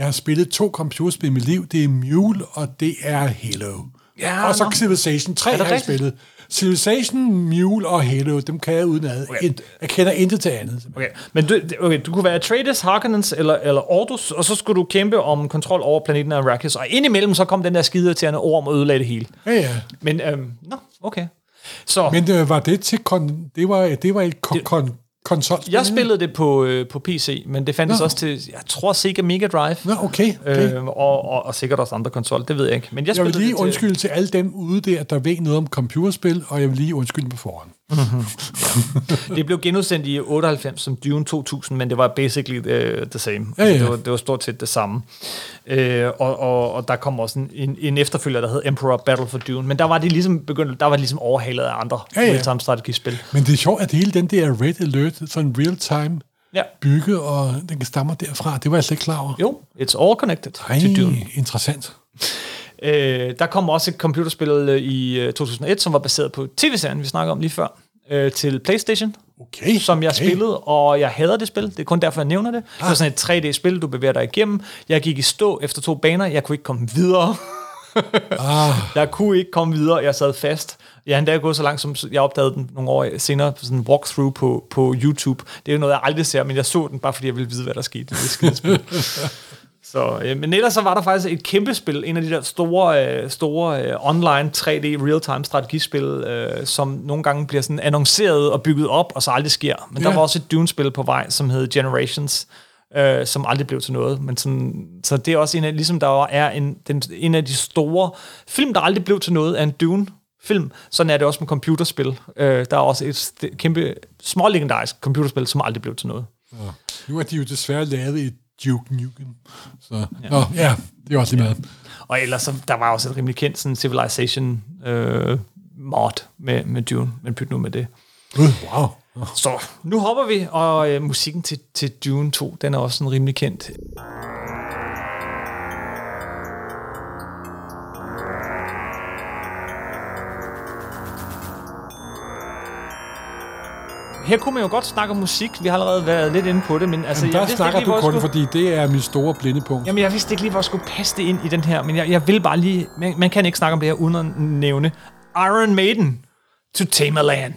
Jeg 0.00 0.06
har 0.06 0.12
spillet 0.12 0.48
to 0.48 0.70
computerspil 0.72 1.26
i 1.26 1.32
mit 1.32 1.44
liv. 1.44 1.66
Det 1.66 1.84
er 1.84 1.88
Mule, 1.88 2.44
og 2.52 2.80
det 2.80 2.94
er 3.02 3.18
Halo. 3.18 3.78
Ja, 4.20 4.48
og 4.48 4.54
så 4.54 4.64
nå. 4.64 4.70
Civilization 4.70 5.34
3 5.34 5.52
Er 5.52 5.56
har 5.56 5.64
det 5.64 5.70
jeg 5.70 5.80
spillet. 5.80 6.14
Civilization, 6.50 7.34
Mule 7.34 7.88
og 7.88 8.04
Halo, 8.04 8.40
dem 8.40 8.58
kan 8.58 8.74
jeg 8.74 8.86
uden 8.86 9.04
ad. 9.06 9.26
Okay. 9.30 9.52
Jeg 9.80 9.88
kender 9.88 10.12
intet 10.12 10.40
til 10.40 10.48
andet. 10.48 10.82
Okay, 10.96 11.06
men 11.32 11.46
du, 11.46 11.60
okay, 11.80 12.00
du 12.06 12.12
kunne 12.12 12.24
være 12.24 12.34
Atreides, 12.34 12.80
Harkonnens 12.80 13.34
eller, 13.38 13.54
eller 13.56 13.92
Ordus, 13.92 14.30
og 14.30 14.44
så 14.44 14.54
skulle 14.54 14.76
du 14.80 14.84
kæmpe 14.84 15.22
om 15.22 15.48
kontrol 15.48 15.80
over 15.82 16.00
planeten 16.04 16.32
Arrakis, 16.32 16.76
og 16.76 16.86
indimellem 16.88 17.34
så 17.34 17.44
kom 17.44 17.62
den 17.62 17.74
der 17.74 17.82
skide 17.82 18.14
til 18.14 18.34
orm 18.34 18.66
og 18.66 18.74
ødelagde 18.74 18.98
det 18.98 19.06
hele. 19.06 19.26
Ja, 19.46 19.52
ja. 19.52 19.68
Men, 20.00 20.20
øhm, 20.20 20.50
nå, 20.62 20.76
okay. 21.02 21.26
Så 21.86 22.10
Men 22.10 22.30
øh, 22.30 22.48
var 22.48 22.60
det 22.60 22.80
til... 22.80 22.98
Kon- 23.10 23.50
det, 23.56 23.68
var, 23.68 23.94
det 24.02 24.14
var 24.14 24.22
et 24.22 24.34
kon- 24.46 24.62
kon- 24.74 24.99
konsolspil? 25.24 25.72
jeg 25.72 25.86
spillede 25.86 26.18
det 26.18 26.32
på, 26.32 26.64
øh, 26.64 26.88
på 26.88 26.98
PC, 26.98 27.42
men 27.46 27.66
det 27.66 27.74
fandtes 27.74 27.98
Nå. 28.00 28.04
også 28.04 28.16
til, 28.16 28.28
jeg 28.28 28.60
tror 28.66 28.92
Sega 28.92 29.22
Mega 29.22 29.46
Drive. 29.46 29.76
Nå, 29.84 29.92
okay. 30.02 30.34
okay. 30.40 30.74
Øh, 30.74 30.84
og, 30.84 31.24
og, 31.24 31.46
og 31.46 31.54
sikkert 31.54 31.80
også 31.80 31.94
andre 31.94 32.10
konsol, 32.10 32.44
det 32.48 32.58
ved 32.58 32.66
jeg 32.66 32.74
ikke. 32.74 32.88
Men 32.92 33.06
jeg, 33.06 33.16
Jeg 33.16 33.24
vil 33.24 33.34
lige 33.34 33.48
det 33.48 33.56
til, 33.56 33.62
undskylde 33.62 33.94
til 33.94 34.08
alle 34.08 34.28
dem 34.28 34.54
ude 34.54 34.80
der, 34.80 35.02
der 35.02 35.18
ved 35.18 35.36
noget 35.40 35.58
om 35.58 35.66
computerspil, 35.66 36.44
og 36.48 36.60
jeg 36.60 36.68
vil 36.68 36.76
lige 36.76 36.94
undskylde 36.94 37.28
på 37.28 37.36
forhånd. 37.36 37.70
Det 39.36 39.46
blev 39.46 39.60
genudsendt 39.60 40.06
i 40.06 40.20
98 40.20 40.80
som 40.80 40.96
Dune 40.96 41.24
2000, 41.24 41.78
men 41.78 41.90
det 41.90 41.98
var 41.98 42.08
basically 42.16 42.58
uh, 42.58 43.06
the 43.10 43.18
same. 43.18 43.46
Ja, 43.58 43.64
ja. 43.64 43.72
Det, 43.72 43.88
var, 43.88 43.96
det 43.96 44.10
var 44.10 44.16
stort 44.16 44.44
set 44.44 44.60
det 44.60 44.68
samme. 44.68 45.02
Uh, 45.72 45.76
og, 46.18 46.40
og, 46.40 46.72
og 46.72 46.88
der 46.88 46.96
kom 46.96 47.20
også 47.20 47.38
en, 47.38 47.50
en, 47.54 47.76
en 47.80 47.98
efterfølger, 47.98 48.40
der 48.40 48.48
hed 48.48 48.62
Emperor 48.64 48.96
Battle 49.06 49.26
for 49.26 49.38
Dune, 49.38 49.68
men 49.68 49.78
der 49.78 49.84
var 49.84 49.98
de 49.98 50.08
ligesom 50.08 50.40
begyndt, 50.46 50.80
der 50.80 50.86
var 50.86 50.96
de 50.96 51.00
ligesom 51.00 51.18
overhalet 51.18 51.62
af 51.62 51.80
andre 51.80 52.00
Ja, 52.16 52.20
ja. 52.22 52.32
real-time 52.32 52.60
strategispil. 52.60 53.18
Men 53.32 53.42
det 53.44 53.52
er 53.52 53.56
sjovt, 53.56 53.82
at 53.82 53.92
hele 53.92 54.10
den 54.12 54.26
der 54.26 54.62
Red 54.62 54.80
Alert, 54.80 55.20
sådan 55.26 55.54
real-time 55.58 56.20
Ja. 56.54 56.62
bygge, 56.80 57.20
og 57.20 57.54
den 57.68 57.84
stammer 57.84 58.14
derfra. 58.14 58.58
Det 58.62 58.70
var 58.70 58.76
jeg 58.76 58.84
slet 58.84 58.90
ikke 58.94 59.02
klar 59.04 59.18
over. 59.18 59.34
Jo, 59.40 59.58
it's 59.80 60.02
all 60.02 60.14
connected 60.18 60.52
Ej, 60.68 60.80
to 60.80 61.02
Dune. 61.02 61.16
interessant. 61.34 61.92
Øh, 62.82 63.34
der 63.38 63.46
kom 63.46 63.68
også 63.68 63.90
et 63.90 63.96
computerspil 63.96 64.48
øh, 64.48 64.78
i 64.78 65.20
øh, 65.20 65.32
2001, 65.32 65.80
som 65.82 65.92
var 65.92 65.98
baseret 65.98 66.32
på 66.32 66.46
tv-serien, 66.56 67.00
vi 67.02 67.06
snakkede 67.06 67.32
om 67.32 67.40
lige 67.40 67.50
før, 67.50 67.78
øh, 68.10 68.32
til 68.32 68.60
PlayStation. 68.60 69.14
Okay, 69.40 69.78
Som 69.78 70.02
jeg 70.02 70.10
okay. 70.10 70.26
spillede, 70.26 70.58
og 70.58 71.00
jeg 71.00 71.08
hader 71.08 71.36
det 71.36 71.48
spil. 71.48 71.64
Det 71.64 71.78
er 71.78 71.84
kun 71.84 72.00
derfor, 72.00 72.20
jeg 72.20 72.26
nævner 72.26 72.50
det. 72.50 72.62
Det 72.78 72.88
var 72.88 72.94
sådan 72.94 73.12
et 73.12 73.46
3D-spil, 73.46 73.78
du 73.78 73.86
bevæger 73.86 74.12
dig 74.12 74.24
igennem. 74.24 74.60
Jeg 74.88 75.00
gik 75.02 75.18
i 75.18 75.22
stå 75.22 75.58
efter 75.62 75.82
to 75.82 75.94
baner. 75.94 76.26
Jeg 76.26 76.44
kunne 76.44 76.54
ikke 76.54 76.64
komme 76.64 76.88
videre. 76.94 77.36
Ah, 78.30 78.74
Jeg 78.94 79.10
kunne 79.10 79.38
ikke 79.38 79.50
komme 79.50 79.74
videre. 79.76 79.96
Jeg 79.96 80.14
sad 80.14 80.32
fast. 80.32 80.76
Jeg 81.06 81.14
er 81.14 81.18
endda 81.18 81.36
gået 81.36 81.56
så 81.56 81.62
langt, 81.62 81.80
som 81.80 81.96
jeg 82.12 82.22
opdagede 82.22 82.54
den 82.54 82.70
nogle 82.74 82.90
år 82.90 83.18
senere 83.18 83.52
på 83.52 83.64
sådan 83.64 83.78
en 83.78 83.86
walkthrough 83.88 84.34
på, 84.34 84.66
på 84.70 84.94
YouTube. 85.02 85.44
Det 85.66 85.72
er 85.72 85.76
jo 85.76 85.80
noget, 85.80 85.92
jeg 85.92 86.00
aldrig 86.02 86.26
ser, 86.26 86.42
men 86.42 86.56
jeg 86.56 86.66
så 86.66 86.88
den 86.90 86.98
bare, 86.98 87.12
fordi 87.12 87.26
jeg 87.26 87.36
ville 87.36 87.50
vide, 87.50 87.64
hvad 87.64 87.74
der 87.74 87.82
skete. 87.82 88.00
i 88.00 88.04
Det 88.04 88.16
skidespil. 88.18 88.80
Så, 89.84 90.20
øh, 90.24 90.38
men 90.38 90.52
ellers 90.52 90.74
så 90.74 90.80
var 90.80 90.94
der 90.94 91.02
faktisk 91.02 91.32
et 91.32 91.42
kæmpe 91.42 91.74
spil, 91.74 92.04
en 92.06 92.16
af 92.16 92.22
de 92.22 92.30
der 92.30 92.40
store, 92.40 93.06
øh, 93.06 93.30
store 93.30 93.82
øh, 93.82 93.96
online 94.00 94.50
3D 94.56 95.06
real-time 95.06 95.44
strategispil, 95.44 96.04
øh, 96.04 96.66
som 96.66 96.88
nogle 96.88 97.22
gange 97.22 97.46
bliver 97.46 97.62
sådan 97.62 97.80
annonceret 97.80 98.52
og 98.52 98.62
bygget 98.62 98.88
op, 98.88 99.12
og 99.14 99.22
så 99.22 99.30
aldrig 99.30 99.50
sker. 99.50 99.88
Men 99.90 100.02
ja. 100.02 100.08
der 100.08 100.14
var 100.14 100.22
også 100.22 100.38
et 100.38 100.52
Dune-spil 100.52 100.90
på 100.90 101.02
vej, 101.02 101.30
som 101.30 101.50
hed 101.50 101.68
Generations, 101.68 102.46
øh, 102.96 103.26
som 103.26 103.44
aldrig 103.48 103.66
blev 103.66 103.80
til 103.80 103.92
noget. 103.92 104.22
Men 104.22 104.36
sådan, 104.36 104.86
så 105.04 105.16
det 105.16 105.34
er 105.34 105.38
også 105.38 105.58
en 105.58 105.64
af, 105.64 105.76
ligesom 105.76 106.00
der 106.00 106.24
er 106.24 106.50
en, 106.50 106.76
den, 106.88 107.02
en 107.12 107.34
af 107.34 107.44
de 107.44 107.54
store 107.54 108.10
film, 108.48 108.74
der 108.74 108.80
aldrig 108.80 109.04
blev 109.04 109.20
til 109.20 109.32
noget, 109.32 109.58
er 109.58 109.62
en 109.62 109.70
Dune 109.70 110.06
film. 110.42 110.70
Sådan 110.90 111.10
er 111.10 111.16
det 111.16 111.26
også 111.26 111.40
med 111.40 111.48
computerspil. 111.48 112.18
Øh, 112.36 112.66
der 112.70 112.76
er 112.76 112.80
også 112.80 113.04
et 113.04 113.50
kæmpe, 113.56 113.94
smålegendarisk 114.22 114.96
computerspil, 115.00 115.46
som 115.46 115.60
aldrig 115.64 115.82
blev 115.82 115.96
til 115.96 116.08
noget. 116.08 116.24
ja. 116.52 116.70
Nu 117.08 117.18
er 117.18 117.22
de 117.22 117.36
jo 117.36 117.42
desværre 117.42 117.84
lavet 117.84 118.18
i 118.18 118.30
Duke 118.64 118.94
Nukem. 118.94 119.26
Så, 119.80 120.06
ja. 120.22 120.28
Nå, 120.28 120.42
ja, 120.54 120.74
det 121.08 121.14
er 121.14 121.18
også 121.18 121.36
lige 121.36 121.44
meget. 121.44 121.66
Og 122.08 122.22
ellers, 122.22 122.42
så, 122.42 122.54
der 122.68 122.74
var 122.74 122.90
også 122.90 123.10
et 123.10 123.16
rimelig 123.16 123.36
kendt 123.36 123.58
sådan 123.58 123.76
Civilization 123.76 124.62
øh, 124.86 125.38
mod 125.76 126.24
med, 126.38 126.64
med 126.64 126.82
Dune, 126.82 127.12
men 127.22 127.34
pyt 127.34 127.50
nu 127.50 127.58
med 127.58 127.70
det. 127.70 127.86
Gud, 128.34 128.48
wow. 128.74 128.86
Så 129.34 129.62
nu 129.82 130.00
hopper 130.00 130.26
vi, 130.26 130.46
og 130.50 130.90
øh, 130.90 131.02
musikken 131.02 131.42
til, 131.42 131.58
til 131.74 131.90
Dune 132.04 132.30
2, 132.30 132.56
den 132.62 132.74
er 132.74 132.78
også 132.78 132.98
sådan 132.98 133.12
rimelig 133.12 133.34
kendt. 133.34 133.70
Her 144.24 144.38
kunne 144.38 144.54
man 144.54 144.62
jo 144.62 144.68
godt 144.70 144.86
snakke 144.86 145.10
om 145.10 145.16
musik. 145.16 145.50
Vi 145.62 145.68
har 145.68 145.74
allerede 145.74 146.06
været 146.06 146.32
lidt 146.32 146.46
inde 146.46 146.60
på 146.66 146.78
det, 146.78 146.88
men 146.88 147.04
altså, 147.04 147.26
Jamen, 147.26 147.32
jeg 147.32 147.40
der 147.40 147.46
vidste 147.46 147.56
snakker 147.56 147.78
ikke 147.78 147.90
lige, 147.90 147.92
du 147.92 147.96
jeg 147.96 148.12
kun, 148.12 148.20
skulle... 148.20 148.46
fordi 148.48 148.58
det 148.64 148.74
er 148.74 148.88
mit 148.88 149.04
store 149.04 149.34
blindepunkt. 149.34 149.86
Jamen, 149.86 150.02
jeg 150.02 150.12
vidste 150.12 150.32
ikke 150.32 150.42
lige, 150.42 150.50
hvor 150.50 150.58
jeg 150.58 150.64
skulle 150.64 150.84
passe 150.86 151.16
det 151.16 151.22
ind 151.22 151.38
i 151.44 151.48
den 151.48 151.64
her, 151.64 151.82
men 151.82 151.96
jeg, 151.96 152.10
jeg 152.10 152.26
vil 152.28 152.40
bare 152.40 152.56
lige... 152.56 152.86
Man, 152.98 153.14
man 153.18 153.30
kan 153.30 153.46
ikke 153.46 153.58
snakke 153.58 153.72
om 153.72 153.80
det 153.80 153.86
her 153.86 153.94
uden 153.94 154.16
at 154.16 154.26
nævne 154.38 154.92
Iron 155.36 155.74
Maiden 155.74 156.18
to 156.74 156.84
Land. 157.22 157.54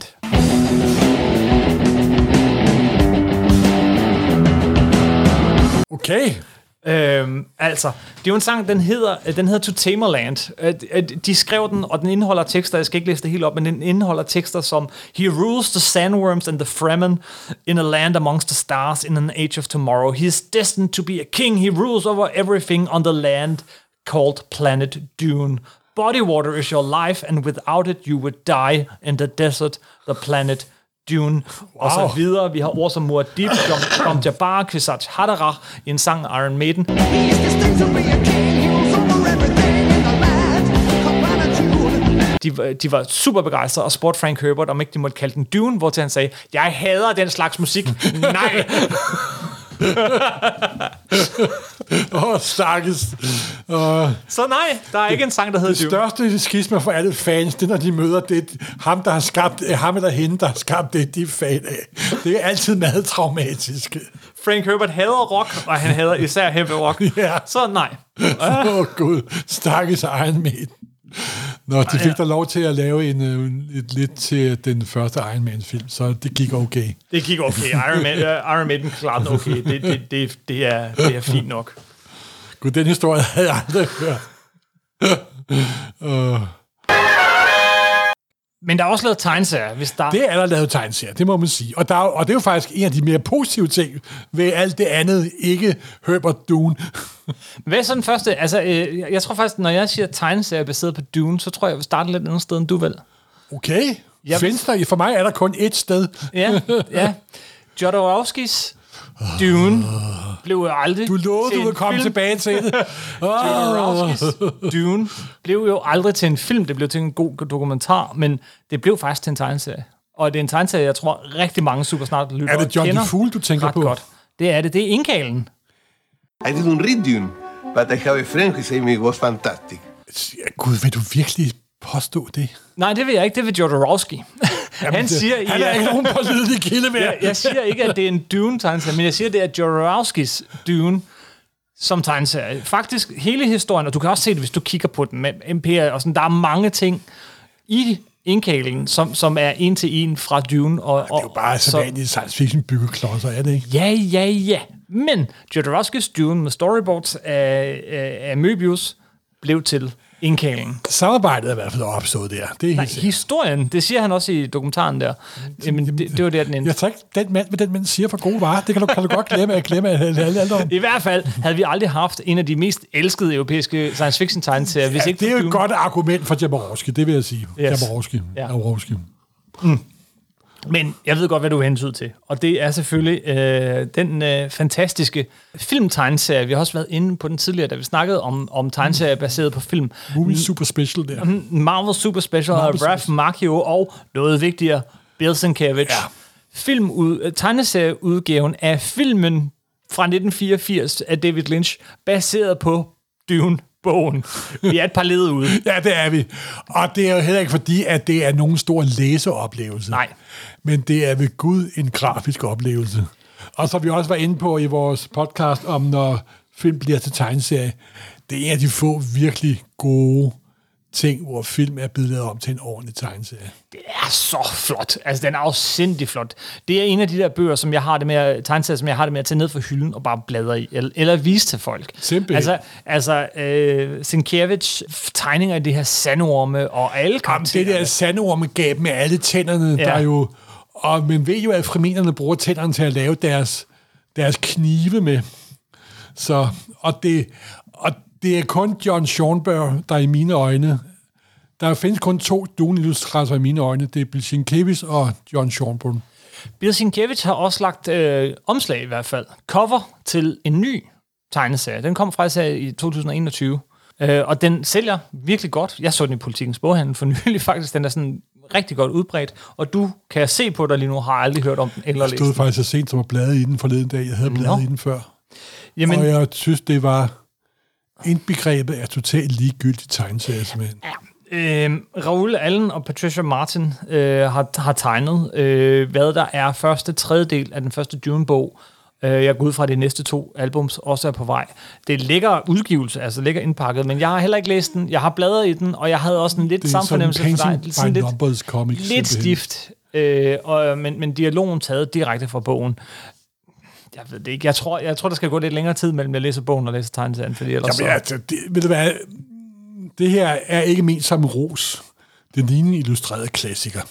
Okay. 5.91 6.30
Øhm, 6.86 7.46
altså, 7.60 7.88
det 7.88 8.28
er 8.28 8.32
jo 8.32 8.36
en 8.36 8.42
sang, 8.42 8.68
den 8.68 8.82
hedder, 8.82 9.16
øh, 9.28 9.36
den 9.36 9.48
hedder 9.48 9.62
To 9.62 9.72
Tamerland. 9.72 10.54
Øh, 10.60 10.74
øh, 10.92 11.04
de 11.04 11.36
skrev 11.36 11.70
den, 11.70 11.86
og 11.90 12.02
den 12.02 12.10
indeholder 12.10 12.44
tekster, 12.44 12.78
jeg 12.78 12.86
skal 12.86 12.98
ikke 12.98 13.12
læse 13.12 13.24
det 13.24 13.32
helt 13.32 13.44
op, 13.44 13.56
men 13.56 13.66
den 13.66 13.82
indeholder 13.82 14.24
tekster 14.24 14.62
som 14.62 14.90
He 15.16 15.30
rules 15.30 15.72
the 15.72 15.80
sandworms 15.80 16.48
and 16.48 16.60
the 16.60 16.66
Fremen 16.66 17.20
in 17.66 17.78
a 17.78 17.82
land 17.82 18.16
amongst 18.16 18.48
the 18.48 18.56
stars 18.56 19.04
in 19.04 19.18
an 19.18 19.32
age 19.36 19.58
of 19.58 19.68
tomorrow. 19.68 20.12
He 20.12 20.26
is 20.26 20.42
destined 20.42 20.90
to 20.90 21.04
be 21.04 21.22
a 21.22 21.26
king. 21.32 21.60
He 21.60 21.70
rules 21.70 22.06
over 22.06 22.30
everything 22.34 22.90
on 22.90 23.04
the 23.04 23.14
land 23.14 23.58
called 24.06 24.44
Planet 24.50 25.02
Dune. 25.18 25.60
Body 25.96 26.22
water 26.22 26.58
is 26.58 26.72
your 26.72 27.08
life, 27.08 27.28
and 27.28 27.46
without 27.46 27.88
it 27.88 28.08
you 28.08 28.18
would 28.18 28.36
die 28.46 28.88
in 29.02 29.18
the 29.18 29.28
desert, 29.28 29.80
the 30.06 30.16
planet 30.16 30.66
Dune, 31.10 31.34
wow. 31.36 31.43
og 31.76 31.91
så 31.91 32.12
videre. 32.16 32.51
Vi 32.51 32.60
har 32.60 32.78
ord 32.80 32.89
som 32.91 33.10
Muad'Dib, 33.12 33.49
Dom, 33.70 34.06
Dom 34.06 34.20
Jabbar, 34.26 34.64
Kvisatz 34.64 35.06
Haderach 35.06 35.58
i 35.86 35.89
en 35.89 35.97
sang 35.97 36.26
Iron 36.26 36.58
Maiden. 36.58 36.86
De, 42.43 42.58
var- 42.58 42.74
de 42.74 42.91
var 42.91 43.04
super 43.10 43.41
begejstrede 43.41 43.86
og 43.86 43.91
spurgte 43.91 44.20
Frank 44.20 44.41
Herbert, 44.41 44.70
om 44.70 44.82
ikke 44.82 44.91
de 44.93 44.99
måtte 44.99 45.16
kalde 45.16 45.34
den 45.36 45.43
Dune, 45.43 45.78
hvor 45.78 45.91
han 46.01 46.10
sagde, 46.10 46.30
jeg 46.54 46.62
hader 46.76 47.14
den 47.14 47.30
slags 47.30 47.60
musik. 47.60 47.86
Nej! 48.22 48.66
Åh, 52.13 52.24
oh, 52.34 52.39
stakkes. 52.39 53.05
Uh, 53.67 54.09
Så 54.28 54.47
nej, 54.47 54.78
der 54.91 54.99
er 54.99 55.09
ikke 55.09 55.24
en 55.24 55.32
sang, 55.32 55.53
der 55.53 55.59
hedder 55.59 55.74
det 55.74 55.82
Dune. 55.82 55.89
største 55.89 56.39
skisma 56.39 56.78
for 56.78 56.91
alle 56.91 57.13
fans, 57.13 57.55
det 57.55 57.63
er, 57.63 57.67
når 57.69 57.78
de 57.78 57.91
møder 57.91 58.19
det, 58.19 58.49
ham, 58.82 59.03
der 59.03 59.11
har 59.11 59.19
skabt, 59.19 59.61
eh, 59.67 59.78
ham 59.78 59.95
eller 59.95 60.09
hende, 60.09 60.38
der 60.38 60.47
har 60.47 60.53
skabt 60.53 60.93
det, 60.93 61.15
de 61.15 61.21
er 61.21 61.28
fan 61.28 61.61
af. 61.65 61.88
Det 62.24 62.43
er 62.43 62.47
altid 62.47 62.76
meget 62.76 63.05
traumatisk. 63.05 63.97
Frank 64.45 64.65
Herbert 64.65 64.89
hader 64.89 65.26
rock, 65.32 65.63
og 65.67 65.74
han 65.74 65.95
hader 65.95 66.13
især 66.13 66.49
heavy 66.51 66.71
rock. 66.71 67.01
Ja. 67.17 67.38
Så 67.45 67.67
nej. 67.67 67.95
Åh, 68.41 68.65
oh, 68.78 68.86
Gud. 68.97 69.21
Stakkes 69.47 70.03
Iron 70.03 70.43
Maiden. 70.43 70.67
Nå, 71.68 71.84
de 71.84 71.99
fik 71.99 72.18
da 72.18 72.24
lov 72.24 72.47
til 72.47 72.59
at 72.59 72.76
lave 72.76 73.09
en, 73.09 73.22
øh, 73.22 73.78
et 73.78 73.93
lidt 73.93 74.16
til 74.16 74.66
den 74.66 74.86
første 74.86 75.20
Iron 75.20 75.43
Man-film, 75.43 75.89
så 75.89 76.14
det 76.24 76.34
gik 76.34 76.53
okay. 76.53 76.89
Det 77.11 77.24
gik 77.24 77.39
okay. 77.39 77.70
Iron, 77.70 78.03
Man, 78.03 78.18
uh, 78.18 78.24
Iron 78.53 78.68
Maiden 78.68 78.89
klarede 78.89 79.30
okay. 79.30 79.64
Det, 79.64 79.82
det, 79.82 80.01
det, 80.11 80.39
det, 80.47 80.66
er, 80.66 80.93
det 80.95 81.16
er 81.16 81.22
fint 81.22 81.47
nok. 81.47 81.74
Gud, 82.59 82.72
den 82.72 82.88
historie 82.88 83.22
havde 83.22 83.47
jeg 83.47 83.64
aldrig 83.68 83.88
hørt. 83.99 84.22
uh, 86.09 86.41
Men 88.66 88.78
der 88.78 88.84
er 88.84 88.88
også 88.88 89.05
lavet 89.05 89.18
tegneserier, 89.18 89.74
hvis 89.74 89.91
der... 89.91 90.09
det 90.09 90.26
er 90.32 90.36
der 90.38 90.45
lavet 90.45 90.70
tegneserier, 90.70 91.14
det 91.14 91.28
må 91.28 91.38
man 91.38 91.47
sige. 91.47 91.74
Og, 91.78 91.89
der, 91.89 91.95
er- 91.95 91.99
og 91.99 92.28
det 92.28 92.30
er 92.30 92.34
jo 92.34 92.39
faktisk 92.39 92.72
en 92.76 92.84
af 92.86 92.91
de 92.91 93.01
mere 93.01 93.20
positive 93.20 93.68
ting 93.68 94.01
ved 94.32 94.53
alt 94.53 94.78
det 94.78 94.86
andet, 94.86 95.32
ikke 95.39 95.76
Herbert 96.07 96.49
Dune. 96.49 96.76
Hvad 97.66 97.78
er 97.78 97.82
så 97.84 97.95
den 97.95 98.03
første? 98.03 98.36
Altså, 98.36 98.61
øh, 98.61 98.99
jeg 98.99 99.24
tror 99.24 99.36
faktisk, 99.36 99.59
når 99.59 99.70
jeg 99.70 99.89
siger 99.89 100.07
tegneserier 100.07 100.64
baseret 100.64 100.95
på 100.95 101.01
Dune, 101.01 101.39
så 101.39 101.49
tror 101.49 101.68
jeg, 101.68 101.72
jeg 101.72 101.78
vil 101.78 101.84
starte 101.84 102.11
lidt 102.11 102.28
andet 102.28 102.41
sted 102.41 102.57
end 102.57 102.68
du 102.68 102.78
vil. 102.78 102.93
Okay. 103.55 103.95
Jeg- 104.26 104.39
Findes 104.39 104.64
der, 104.64 104.86
for 104.86 104.95
mig 104.95 105.14
er 105.14 105.24
der 105.24 105.32
kun 105.32 105.55
ét 105.55 105.70
sted. 105.74 106.07
Ja, 106.34 106.59
ja. 106.91 107.14
Jodorowskis 107.82 108.76
Dune 109.39 109.84
blev 110.43 110.55
jo 110.57 110.70
aldrig 110.72 111.07
Du 111.07 111.16
lovede, 111.16 111.49
til 111.51 111.55
du 111.57 111.61
en 111.61 111.66
ville 111.68 111.76
komme 111.76 111.93
film. 111.93 112.03
tilbage 112.03 112.38
til 112.38 112.53
det. 112.64 112.74
Dune 114.74 115.09
blev 115.43 115.57
jo 115.68 115.82
aldrig 115.86 116.16
til 116.16 116.26
en 116.28 116.38
film, 116.38 116.66
det 116.66 116.76
blev 116.76 116.89
til 116.89 117.01
en 117.01 117.11
god 117.11 117.38
dokumentar, 117.45 118.11
men 118.16 118.39
det 118.70 118.82
blev 118.82 118.97
faktisk 118.97 119.22
til 119.24 119.30
en 119.30 119.36
tegneserie. 119.36 119.84
Og 120.18 120.34
det 120.34 120.39
er 120.39 120.41
en 120.41 120.47
tegneserie, 120.47 120.86
jeg 120.86 120.95
tror 120.95 121.22
rigtig 121.38 121.64
mange 121.64 121.84
super 121.86 122.05
snart 122.05 122.32
lytter 122.32 122.53
Er 122.53 122.57
det 122.57 122.76
John 122.76 122.86
kender 122.88 123.01
DeFool, 123.01 123.30
du 123.30 123.39
tænker 123.39 123.68
ret 123.68 123.74
på? 123.74 123.82
Godt. 123.82 124.03
Det 124.39 124.49
er 124.51 124.61
det. 124.61 124.74
Det 124.74 124.82
er 124.84 124.88
indkalen. 124.88 125.49
I 126.47 126.49
didn't 126.49 126.82
read 126.82 127.03
Dune, 127.03 127.30
but 127.76 127.97
I 127.97 128.01
have 128.03 128.20
a 128.20 128.24
friend 128.24 128.53
who 128.53 128.61
said 128.64 128.88
it 128.88 128.99
was 128.99 129.18
fantastic. 129.20 129.80
Gud, 130.57 130.82
vil 130.84 130.93
du 130.93 130.99
virkelig 131.14 131.51
påstå 131.82 132.28
det? 132.36 132.49
Nej, 132.76 132.93
det 132.93 133.05
vil 133.07 133.14
jeg 133.16 133.24
ikke. 133.26 133.36
Det 133.36 133.45
vil 133.45 133.55
Jodorowsky. 133.59 134.14
han 134.74 134.93
det- 135.03 135.09
siger, 135.09 135.38
i- 135.38 135.45
han 135.45 135.61
er 135.61 135.71
ikke 135.71 135.86
nogen 135.86 136.05
pålidelig 136.15 136.61
kilde 136.61 136.89
mere. 136.89 137.01
jeg, 137.01 137.17
jeg 137.21 137.36
siger 137.38 137.61
ikke, 137.61 137.84
at 137.84 137.95
det 137.95 138.03
er 138.03 138.07
en 138.07 138.19
Dune-tegneserie, 138.32 138.95
men 138.97 139.05
jeg 139.05 139.13
siger, 139.13 139.28
at 139.28 139.34
det 139.34 139.43
er 139.43 139.47
Jodorowskis 139.59 140.43
Dune 140.67 141.01
som 141.80 142.01
tegneserie. 142.01 142.61
Faktisk 142.63 143.11
hele 143.17 143.47
historien, 143.47 143.88
og 143.88 143.93
du 143.93 143.99
kan 143.99 144.09
også 144.09 144.24
se 144.24 144.30
det, 144.30 144.39
hvis 144.39 144.49
du 144.49 144.59
kigger 144.59 144.88
på 144.88 145.05
den 145.05 145.19
med 145.19 145.34
Imperiet, 145.47 145.91
og 145.91 146.01
sådan, 146.01 146.13
der 146.15 146.21
er 146.21 146.28
mange 146.30 146.69
ting 146.69 147.03
i 147.67 147.97
indkalingen, 148.26 148.88
som, 148.88 149.15
som 149.15 149.38
er 149.38 149.49
en 149.49 149.76
til 149.76 149.95
en 150.03 150.17
fra 150.17 150.39
Dune. 150.41 150.84
Og, 150.84 151.03
Det 151.07 151.11
er 151.17 151.21
jo 151.24 151.32
bare 151.36 151.59
så 151.59 151.78
vanlige 151.78 152.07
science 152.07 152.38
fiction 152.38 152.63
byggeklodser, 152.63 153.30
er 153.30 153.41
det 153.41 153.53
ikke? 153.53 153.67
Ja, 153.74 153.89
ja, 153.89 154.26
ja. 154.26 154.59
Men 154.89 155.28
Jodorowskis 155.55 156.09
Dune 156.09 156.41
med 156.41 156.51
storyboards 156.51 157.15
af, 157.15 157.84
af, 157.88 158.19
af 158.21 158.36
Möbius 158.36 158.95
blev 159.41 159.63
til 159.63 159.93
indkalingen. 160.24 160.80
Samarbejdet 160.89 161.47
er 161.47 161.51
i 161.51 161.55
hvert 161.55 161.71
fald 161.71 161.84
opstået 161.84 162.32
der. 162.32 162.45
Det 162.61 162.71
er 162.71 162.76
Nej, 162.76 162.86
helt 162.86 163.01
historien, 163.03 163.67
det 163.67 163.84
siger 163.84 164.01
han 164.01 164.11
også 164.11 164.32
i 164.32 164.47
dokumentaren 164.47 165.01
der. 165.01 165.13
Jamen, 165.65 165.97
det, 165.97 166.17
det 166.17 166.24
var 166.24 166.30
der, 166.30 166.43
den 166.43 166.53
endte. 166.53 166.67
Jeg 166.67 166.76
tager 166.76 166.91
ikke 166.91 166.99
den 167.15 167.34
mand, 167.34 167.47
hvad 167.49 167.57
den 167.57 167.74
mand 167.74 167.86
siger 167.86 168.07
for 168.07 168.17
gode 168.17 168.41
varer. 168.41 168.61
Det 168.61 168.76
kan 168.76 168.80
du, 168.82 168.86
kan 168.86 169.03
du 169.03 169.09
godt 169.15 169.30
glemme, 169.30 169.53
at 169.53 169.63
glemme 169.63 169.89
alle, 169.89 170.21
alle, 170.21 170.41
alle 170.41 170.55
om. 170.55 170.61
I 170.71 170.78
hvert 170.80 171.01
fald 171.01 171.26
havde 171.26 171.55
vi 171.55 171.63
aldrig 171.67 171.89
haft 171.89 172.21
en 172.26 172.38
af 172.38 172.45
de 172.45 172.55
mest 172.55 172.80
elskede 172.93 173.34
europæiske 173.36 173.91
science 173.93 174.17
fiction 174.17 174.41
tegneserier, 174.41 174.89
hvis 174.89 175.01
Ja, 175.01 175.07
ikke 175.07 175.19
det 175.19 175.28
er 175.28 175.32
jo 175.32 175.45
et 175.45 175.51
godt 175.51 175.71
argument 175.71 176.28
for 176.28 176.38
Jaborowski, 176.41 176.91
det 176.91 177.07
vil 177.07 177.13
jeg 177.13 177.24
sige. 177.24 177.47
Yes. 177.59 177.82
Jaborowski. 177.82 178.21
Ja. 178.36 178.41
Jaborowski. 178.41 178.93
Men 180.68 180.95
jeg 181.05 181.18
ved 181.18 181.28
godt, 181.28 181.41
hvad 181.41 181.49
du 181.49 181.59
er 181.59 181.64
hensynet 181.64 181.95
til. 181.95 182.11
Og 182.28 182.41
det 182.41 182.61
er 182.61 182.72
selvfølgelig 182.72 183.28
øh, 183.28 183.88
den 183.95 184.22
øh, 184.22 184.49
fantastiske 184.49 185.26
filmtegneserie. 185.55 186.47
Vi 186.47 186.53
har 186.53 186.59
også 186.59 186.74
været 186.74 186.88
inde 186.89 187.18
på 187.18 187.28
den 187.28 187.38
tidligere, 187.38 187.68
da 187.68 187.76
vi 187.76 187.84
snakkede 187.84 188.22
om, 188.22 188.49
om 188.51 188.70
tegneserier 188.70 189.16
baseret 189.16 189.53
på 189.53 189.59
film. 189.59 189.91
Movie 190.16 190.38
Super 190.38 190.66
Special 190.66 191.07
der. 191.07 191.24
Mm, 191.24 191.47
Marvel 191.51 191.95
Super 191.95 192.20
Special 192.20 192.57
af 192.57 192.64
Marvel 192.64 192.80
Super 192.80 192.89
Ralph 192.89 193.09
Macchio 193.09 193.61
og 193.61 193.93
noget 194.14 194.41
vigtigere, 194.41 194.82
Bill 195.18 195.36
Sienkiewicz. 195.36 195.89
Ja. 195.89 196.07
Film 196.53 196.91
ud, 196.91 197.20
øh, 197.22 197.34
tegneserieudgaven 197.34 198.55
af 198.61 198.82
filmen 198.82 199.51
fra 199.91 200.03
1984 200.03 201.01
af 201.01 201.20
David 201.20 201.43
Lynch, 201.43 201.78
baseret 202.05 202.59
på 202.59 202.89
Dune-bogen. 203.84 204.24
Vi 204.62 204.78
er 204.78 204.84
et 204.84 204.92
par 204.92 205.04
led 205.04 205.30
ude. 205.30 205.50
Ja, 205.66 205.80
det 205.84 205.98
er 205.98 206.10
vi. 206.10 206.26
Og 206.70 206.90
det 206.96 207.10
er 207.10 207.16
jo 207.16 207.22
heller 207.22 207.40
ikke 207.40 207.52
fordi, 207.52 207.84
at 207.84 208.08
det 208.08 208.26
er 208.26 208.34
nogen 208.34 208.58
stor 208.58 208.84
læseoplevelse. 208.98 209.92
Nej. 209.92 210.08
Men 210.64 210.82
det 210.82 211.10
er 211.10 211.16
ved 211.16 211.38
Gud 211.38 211.72
en 211.76 211.92
grafisk 211.92 212.44
oplevelse. 212.44 213.06
Og 213.58 213.70
så 213.70 213.80
vi 213.80 213.90
også 213.90 214.08
var 214.08 214.16
inde 214.16 214.36
på 214.36 214.58
i 214.58 214.66
vores 214.66 215.08
podcast 215.08 215.66
om, 215.66 215.82
når 215.82 216.30
film 216.58 216.80
bliver 216.80 217.00
til 217.00 217.12
tegneserie, 217.12 217.74
det 218.30 218.38
er 218.38 218.46
en 218.46 218.52
af 218.52 218.60
de 218.60 218.68
få 218.68 219.02
virkelig 219.16 219.62
gode 219.78 220.32
ting, 220.94 221.26
hvor 221.26 221.41
film 221.41 221.78
er 221.78 221.88
blevet 221.88 222.10
lavet 222.10 222.24
om 222.24 222.38
til 222.38 222.52
en 222.52 222.60
ordentlig 222.62 222.96
tegneserie. 222.96 223.52
Det 223.72 223.80
er 223.88 224.10
så 224.10 224.50
flot. 224.54 224.98
Altså, 225.06 225.26
den 225.28 225.36
er 225.36 225.39
afsindig 225.39 226.10
flot. 226.10 226.34
Det 226.68 226.80
er 226.80 226.84
en 226.84 227.00
af 227.00 227.08
de 227.08 227.18
der 227.18 227.30
bøger, 227.30 227.56
som 227.56 227.74
jeg 227.74 227.82
har 227.82 227.98
det 227.98 228.08
med 228.08 228.16
at, 228.16 228.46
tegneserier, 228.46 228.78
som 228.78 228.88
jeg 228.88 228.96
har 228.96 229.06
det 229.06 229.14
med 229.14 229.20
at 229.20 229.26
tage 229.26 229.38
ned 229.38 229.50
fra 229.50 229.60
hylden 229.60 229.94
og 229.94 230.04
bare 230.04 230.22
bladre 230.28 230.62
i, 230.62 230.68
eller, 230.72 230.89
eller 230.96 231.16
vise 231.16 231.48
til 231.48 231.60
folk. 231.60 231.91
Simpelthen. 232.00 232.36
Altså, 232.36 232.58
altså 232.86 233.39
øh, 233.41 234.06
Sienkiewicz 234.06 234.82
tegninger 235.14 235.56
af 235.56 235.64
det 235.64 235.76
her 235.76 235.84
sandorme 235.84 236.72
og 236.72 237.00
alle 237.00 237.10
Jamen, 237.10 237.22
karakterer. 237.22 237.66
det 237.66 237.76
der 237.76 237.84
sandormegab 237.86 238.80
med 238.80 238.91
alle 238.91 239.18
tænderne, 239.18 239.76
ja. 239.78 239.86
Der 239.86 239.91
er 239.91 240.02
jo... 240.02 240.30
Og 240.76 241.08
man 241.08 241.28
ved 241.28 241.38
jo, 241.38 241.52
at 241.52 241.66
fremenerne 241.66 242.14
bruger 242.14 242.36
tænderne 242.36 242.74
til 242.74 242.84
at 242.84 242.94
lave 242.94 243.16
deres, 243.16 243.66
deres 244.16 244.38
knive 244.41 245.02
med. 245.02 245.20
Så, 246.16 246.48
og 246.80 247.00
det, 247.04 247.28
det 248.24 248.39
er 248.39 248.43
kun 248.45 248.76
John 248.86 249.07
Schornberg, 249.07 249.84
der 249.89 249.97
i 249.97 250.05
mine 250.05 250.34
øjne... 250.34 250.80
Der 251.59 251.74
findes 251.74 251.99
kun 251.99 252.19
to 252.19 252.45
Dune-illustratorer 252.57 253.36
i 253.36 253.41
mine 253.41 253.61
øjne. 253.61 253.86
Det 253.86 254.01
er 254.01 254.05
Bill 254.05 254.24
Sienkiewicz 254.24 254.84
og 254.84 255.11
John 255.34 255.51
Schornberg. 255.51 255.99
Bill 256.59 256.74
Sienkiewicz 256.74 257.24
har 257.24 257.34
også 257.34 257.63
lagt 257.63 257.88
øh, 257.88 258.34
omslag 258.47 258.84
i 258.84 258.86
hvert 258.86 259.05
fald. 259.05 259.26
Cover 259.47 259.89
til 260.05 260.38
en 260.43 260.61
ny 260.61 260.84
tegneserie. 261.32 261.84
Den 261.84 261.95
kom 261.95 262.11
faktisk 262.11 262.36
her 262.36 262.43
i 262.43 262.71
2021. 262.71 263.59
Øh, 264.01 264.21
og 264.28 264.41
den 264.41 264.63
sælger 264.63 264.97
virkelig 265.11 265.51
godt. 265.51 265.76
Jeg 265.80 265.93
så 265.93 266.05
den 266.05 266.13
i 266.13 266.17
Politikens 266.17 266.59
Boghandel 266.59 266.95
for 266.95 267.05
nylig 267.26 267.41
faktisk. 267.41 267.74
Den 267.74 267.86
er 267.86 267.89
sådan 267.89 268.21
rigtig 268.55 268.78
godt 268.78 268.91
udbredt. 268.91 269.34
Og 269.57 269.74
du, 269.74 269.91
kan 270.09 270.19
jeg 270.19 270.30
se 270.30 270.51
på 270.51 270.67
dig 270.67 270.78
lige 270.78 270.89
nu, 270.89 270.99
har 270.99 271.13
aldrig 271.13 271.43
hørt 271.43 271.59
om 271.59 271.69
den 271.69 271.84
eller 271.86 272.03
Jeg 272.03 272.09
læst 272.11 272.19
stod 272.19 272.28
den. 272.28 272.36
faktisk 272.36 272.55
så 272.55 272.63
sent 272.63 272.89
som 272.89 272.99
at 272.99 273.07
blade 273.07 273.41
i 273.41 273.43
den 273.43 273.57
forleden 273.57 273.88
dag. 273.88 274.05
Jeg 274.07 274.17
havde 274.17 274.32
bladet 274.32 274.57
Nå. 274.57 274.63
i 274.63 274.65
den 274.65 274.78
før. 274.78 274.99
Jamen, 275.78 275.99
Og 275.99 276.05
jeg 276.05 276.28
synes, 276.32 276.61
det 276.61 276.84
var 276.84 277.22
indbegrebet 278.06 278.74
af 278.74 278.89
totalt 278.89 279.32
ligegyldig 279.32 279.89
tegneserie, 279.89 280.46
simpelthen. 280.46 280.80
Øh, 281.32 281.72
Raoul 282.06 282.36
Allen 282.36 282.72
og 282.72 282.86
Patricia 282.86 283.24
Martin 283.24 283.74
øh, 283.89 284.22
har, 284.22 284.62
har 284.62 284.74
tegnet, 284.74 285.32
øh, 285.34 285.91
hvad 285.91 286.14
der 286.14 286.26
er 286.34 286.52
første 286.52 286.94
tredjedel 286.94 287.54
af 287.54 287.62
den 287.62 287.72
første 287.72 287.98
Dune-bog. 287.98 288.60
Øh, 289.04 289.24
jeg 289.24 289.38
går 289.38 289.46
ud 289.46 289.54
fra, 289.54 289.64
at 289.64 289.70
de 289.70 289.76
næste 289.76 290.04
to 290.04 290.34
albums 290.36 290.78
også 290.78 291.08
er 291.08 291.12
på 291.12 291.24
vej. 291.24 291.46
Det 291.88 292.02
ligger 292.02 292.50
udgivelse, 292.50 293.02
altså 293.02 293.22
ligger 293.22 293.41
indpakket, 293.41 293.86
men 293.86 294.00
jeg 294.00 294.10
har 294.10 294.20
heller 294.20 294.38
ikke 294.38 294.50
læst 294.50 294.74
den. 294.74 294.89
Jeg 294.89 295.02
har 295.02 295.10
bladret 295.10 295.48
i 295.48 295.54
den, 295.54 295.76
og 295.76 295.89
jeg 295.89 296.00
havde 296.00 296.24
også 296.24 296.41
en 296.41 296.48
lidt 296.48 296.64
er 296.64 296.68
samme 296.68 296.88
sådan 296.88 297.14
fornemmelse 297.14 297.44
for 297.44 297.50
dig. 297.50 298.18
by 298.20 298.26
lidt, 298.26 298.39
comics. 298.39 298.89
lidt 298.89 299.08
simpelthen. 299.08 299.36
stift, 299.36 299.72
øh, 299.94 300.38
og, 300.44 300.78
men, 300.78 301.00
men 301.00 301.14
dialogen 301.14 301.60
taget 301.60 301.94
direkte 301.94 302.28
fra 302.28 302.39
bogen. 302.39 302.80
Jeg 303.96 304.04
ved 304.10 304.20
det 304.20 304.32
ikke. 304.32 304.48
Jeg 304.48 304.56
tror, 304.56 304.80
jeg 304.80 304.98
tror, 304.98 305.10
der 305.10 305.16
skal 305.16 305.30
gå 305.30 305.39
lidt 305.39 305.54
længere 305.54 305.74
tid 305.74 305.91
mellem, 305.91 306.14
jeg 306.14 306.22
læser 306.22 306.41
bogen 306.41 306.68
og 306.68 306.74
læser 306.74 306.89
tegneserien, 306.94 307.36
fordi 307.36 307.54
ellers 307.54 307.80
Jamen, 307.80 307.89
så... 307.89 307.94
altså, 307.94 308.18
det, 308.30 308.38
ved 308.50 308.62
du 308.62 308.68
hvad, 308.68 308.91
det 309.98 310.12
her 310.12 310.38
er 310.48 310.62
ikke 310.62 310.82
ment 310.84 311.04
som 311.04 311.26
ros. 311.26 311.84
Det 312.36 312.50
ligner 312.50 312.70
en 312.70 312.76
illustreret 312.76 313.32
klassiker. 313.32 313.82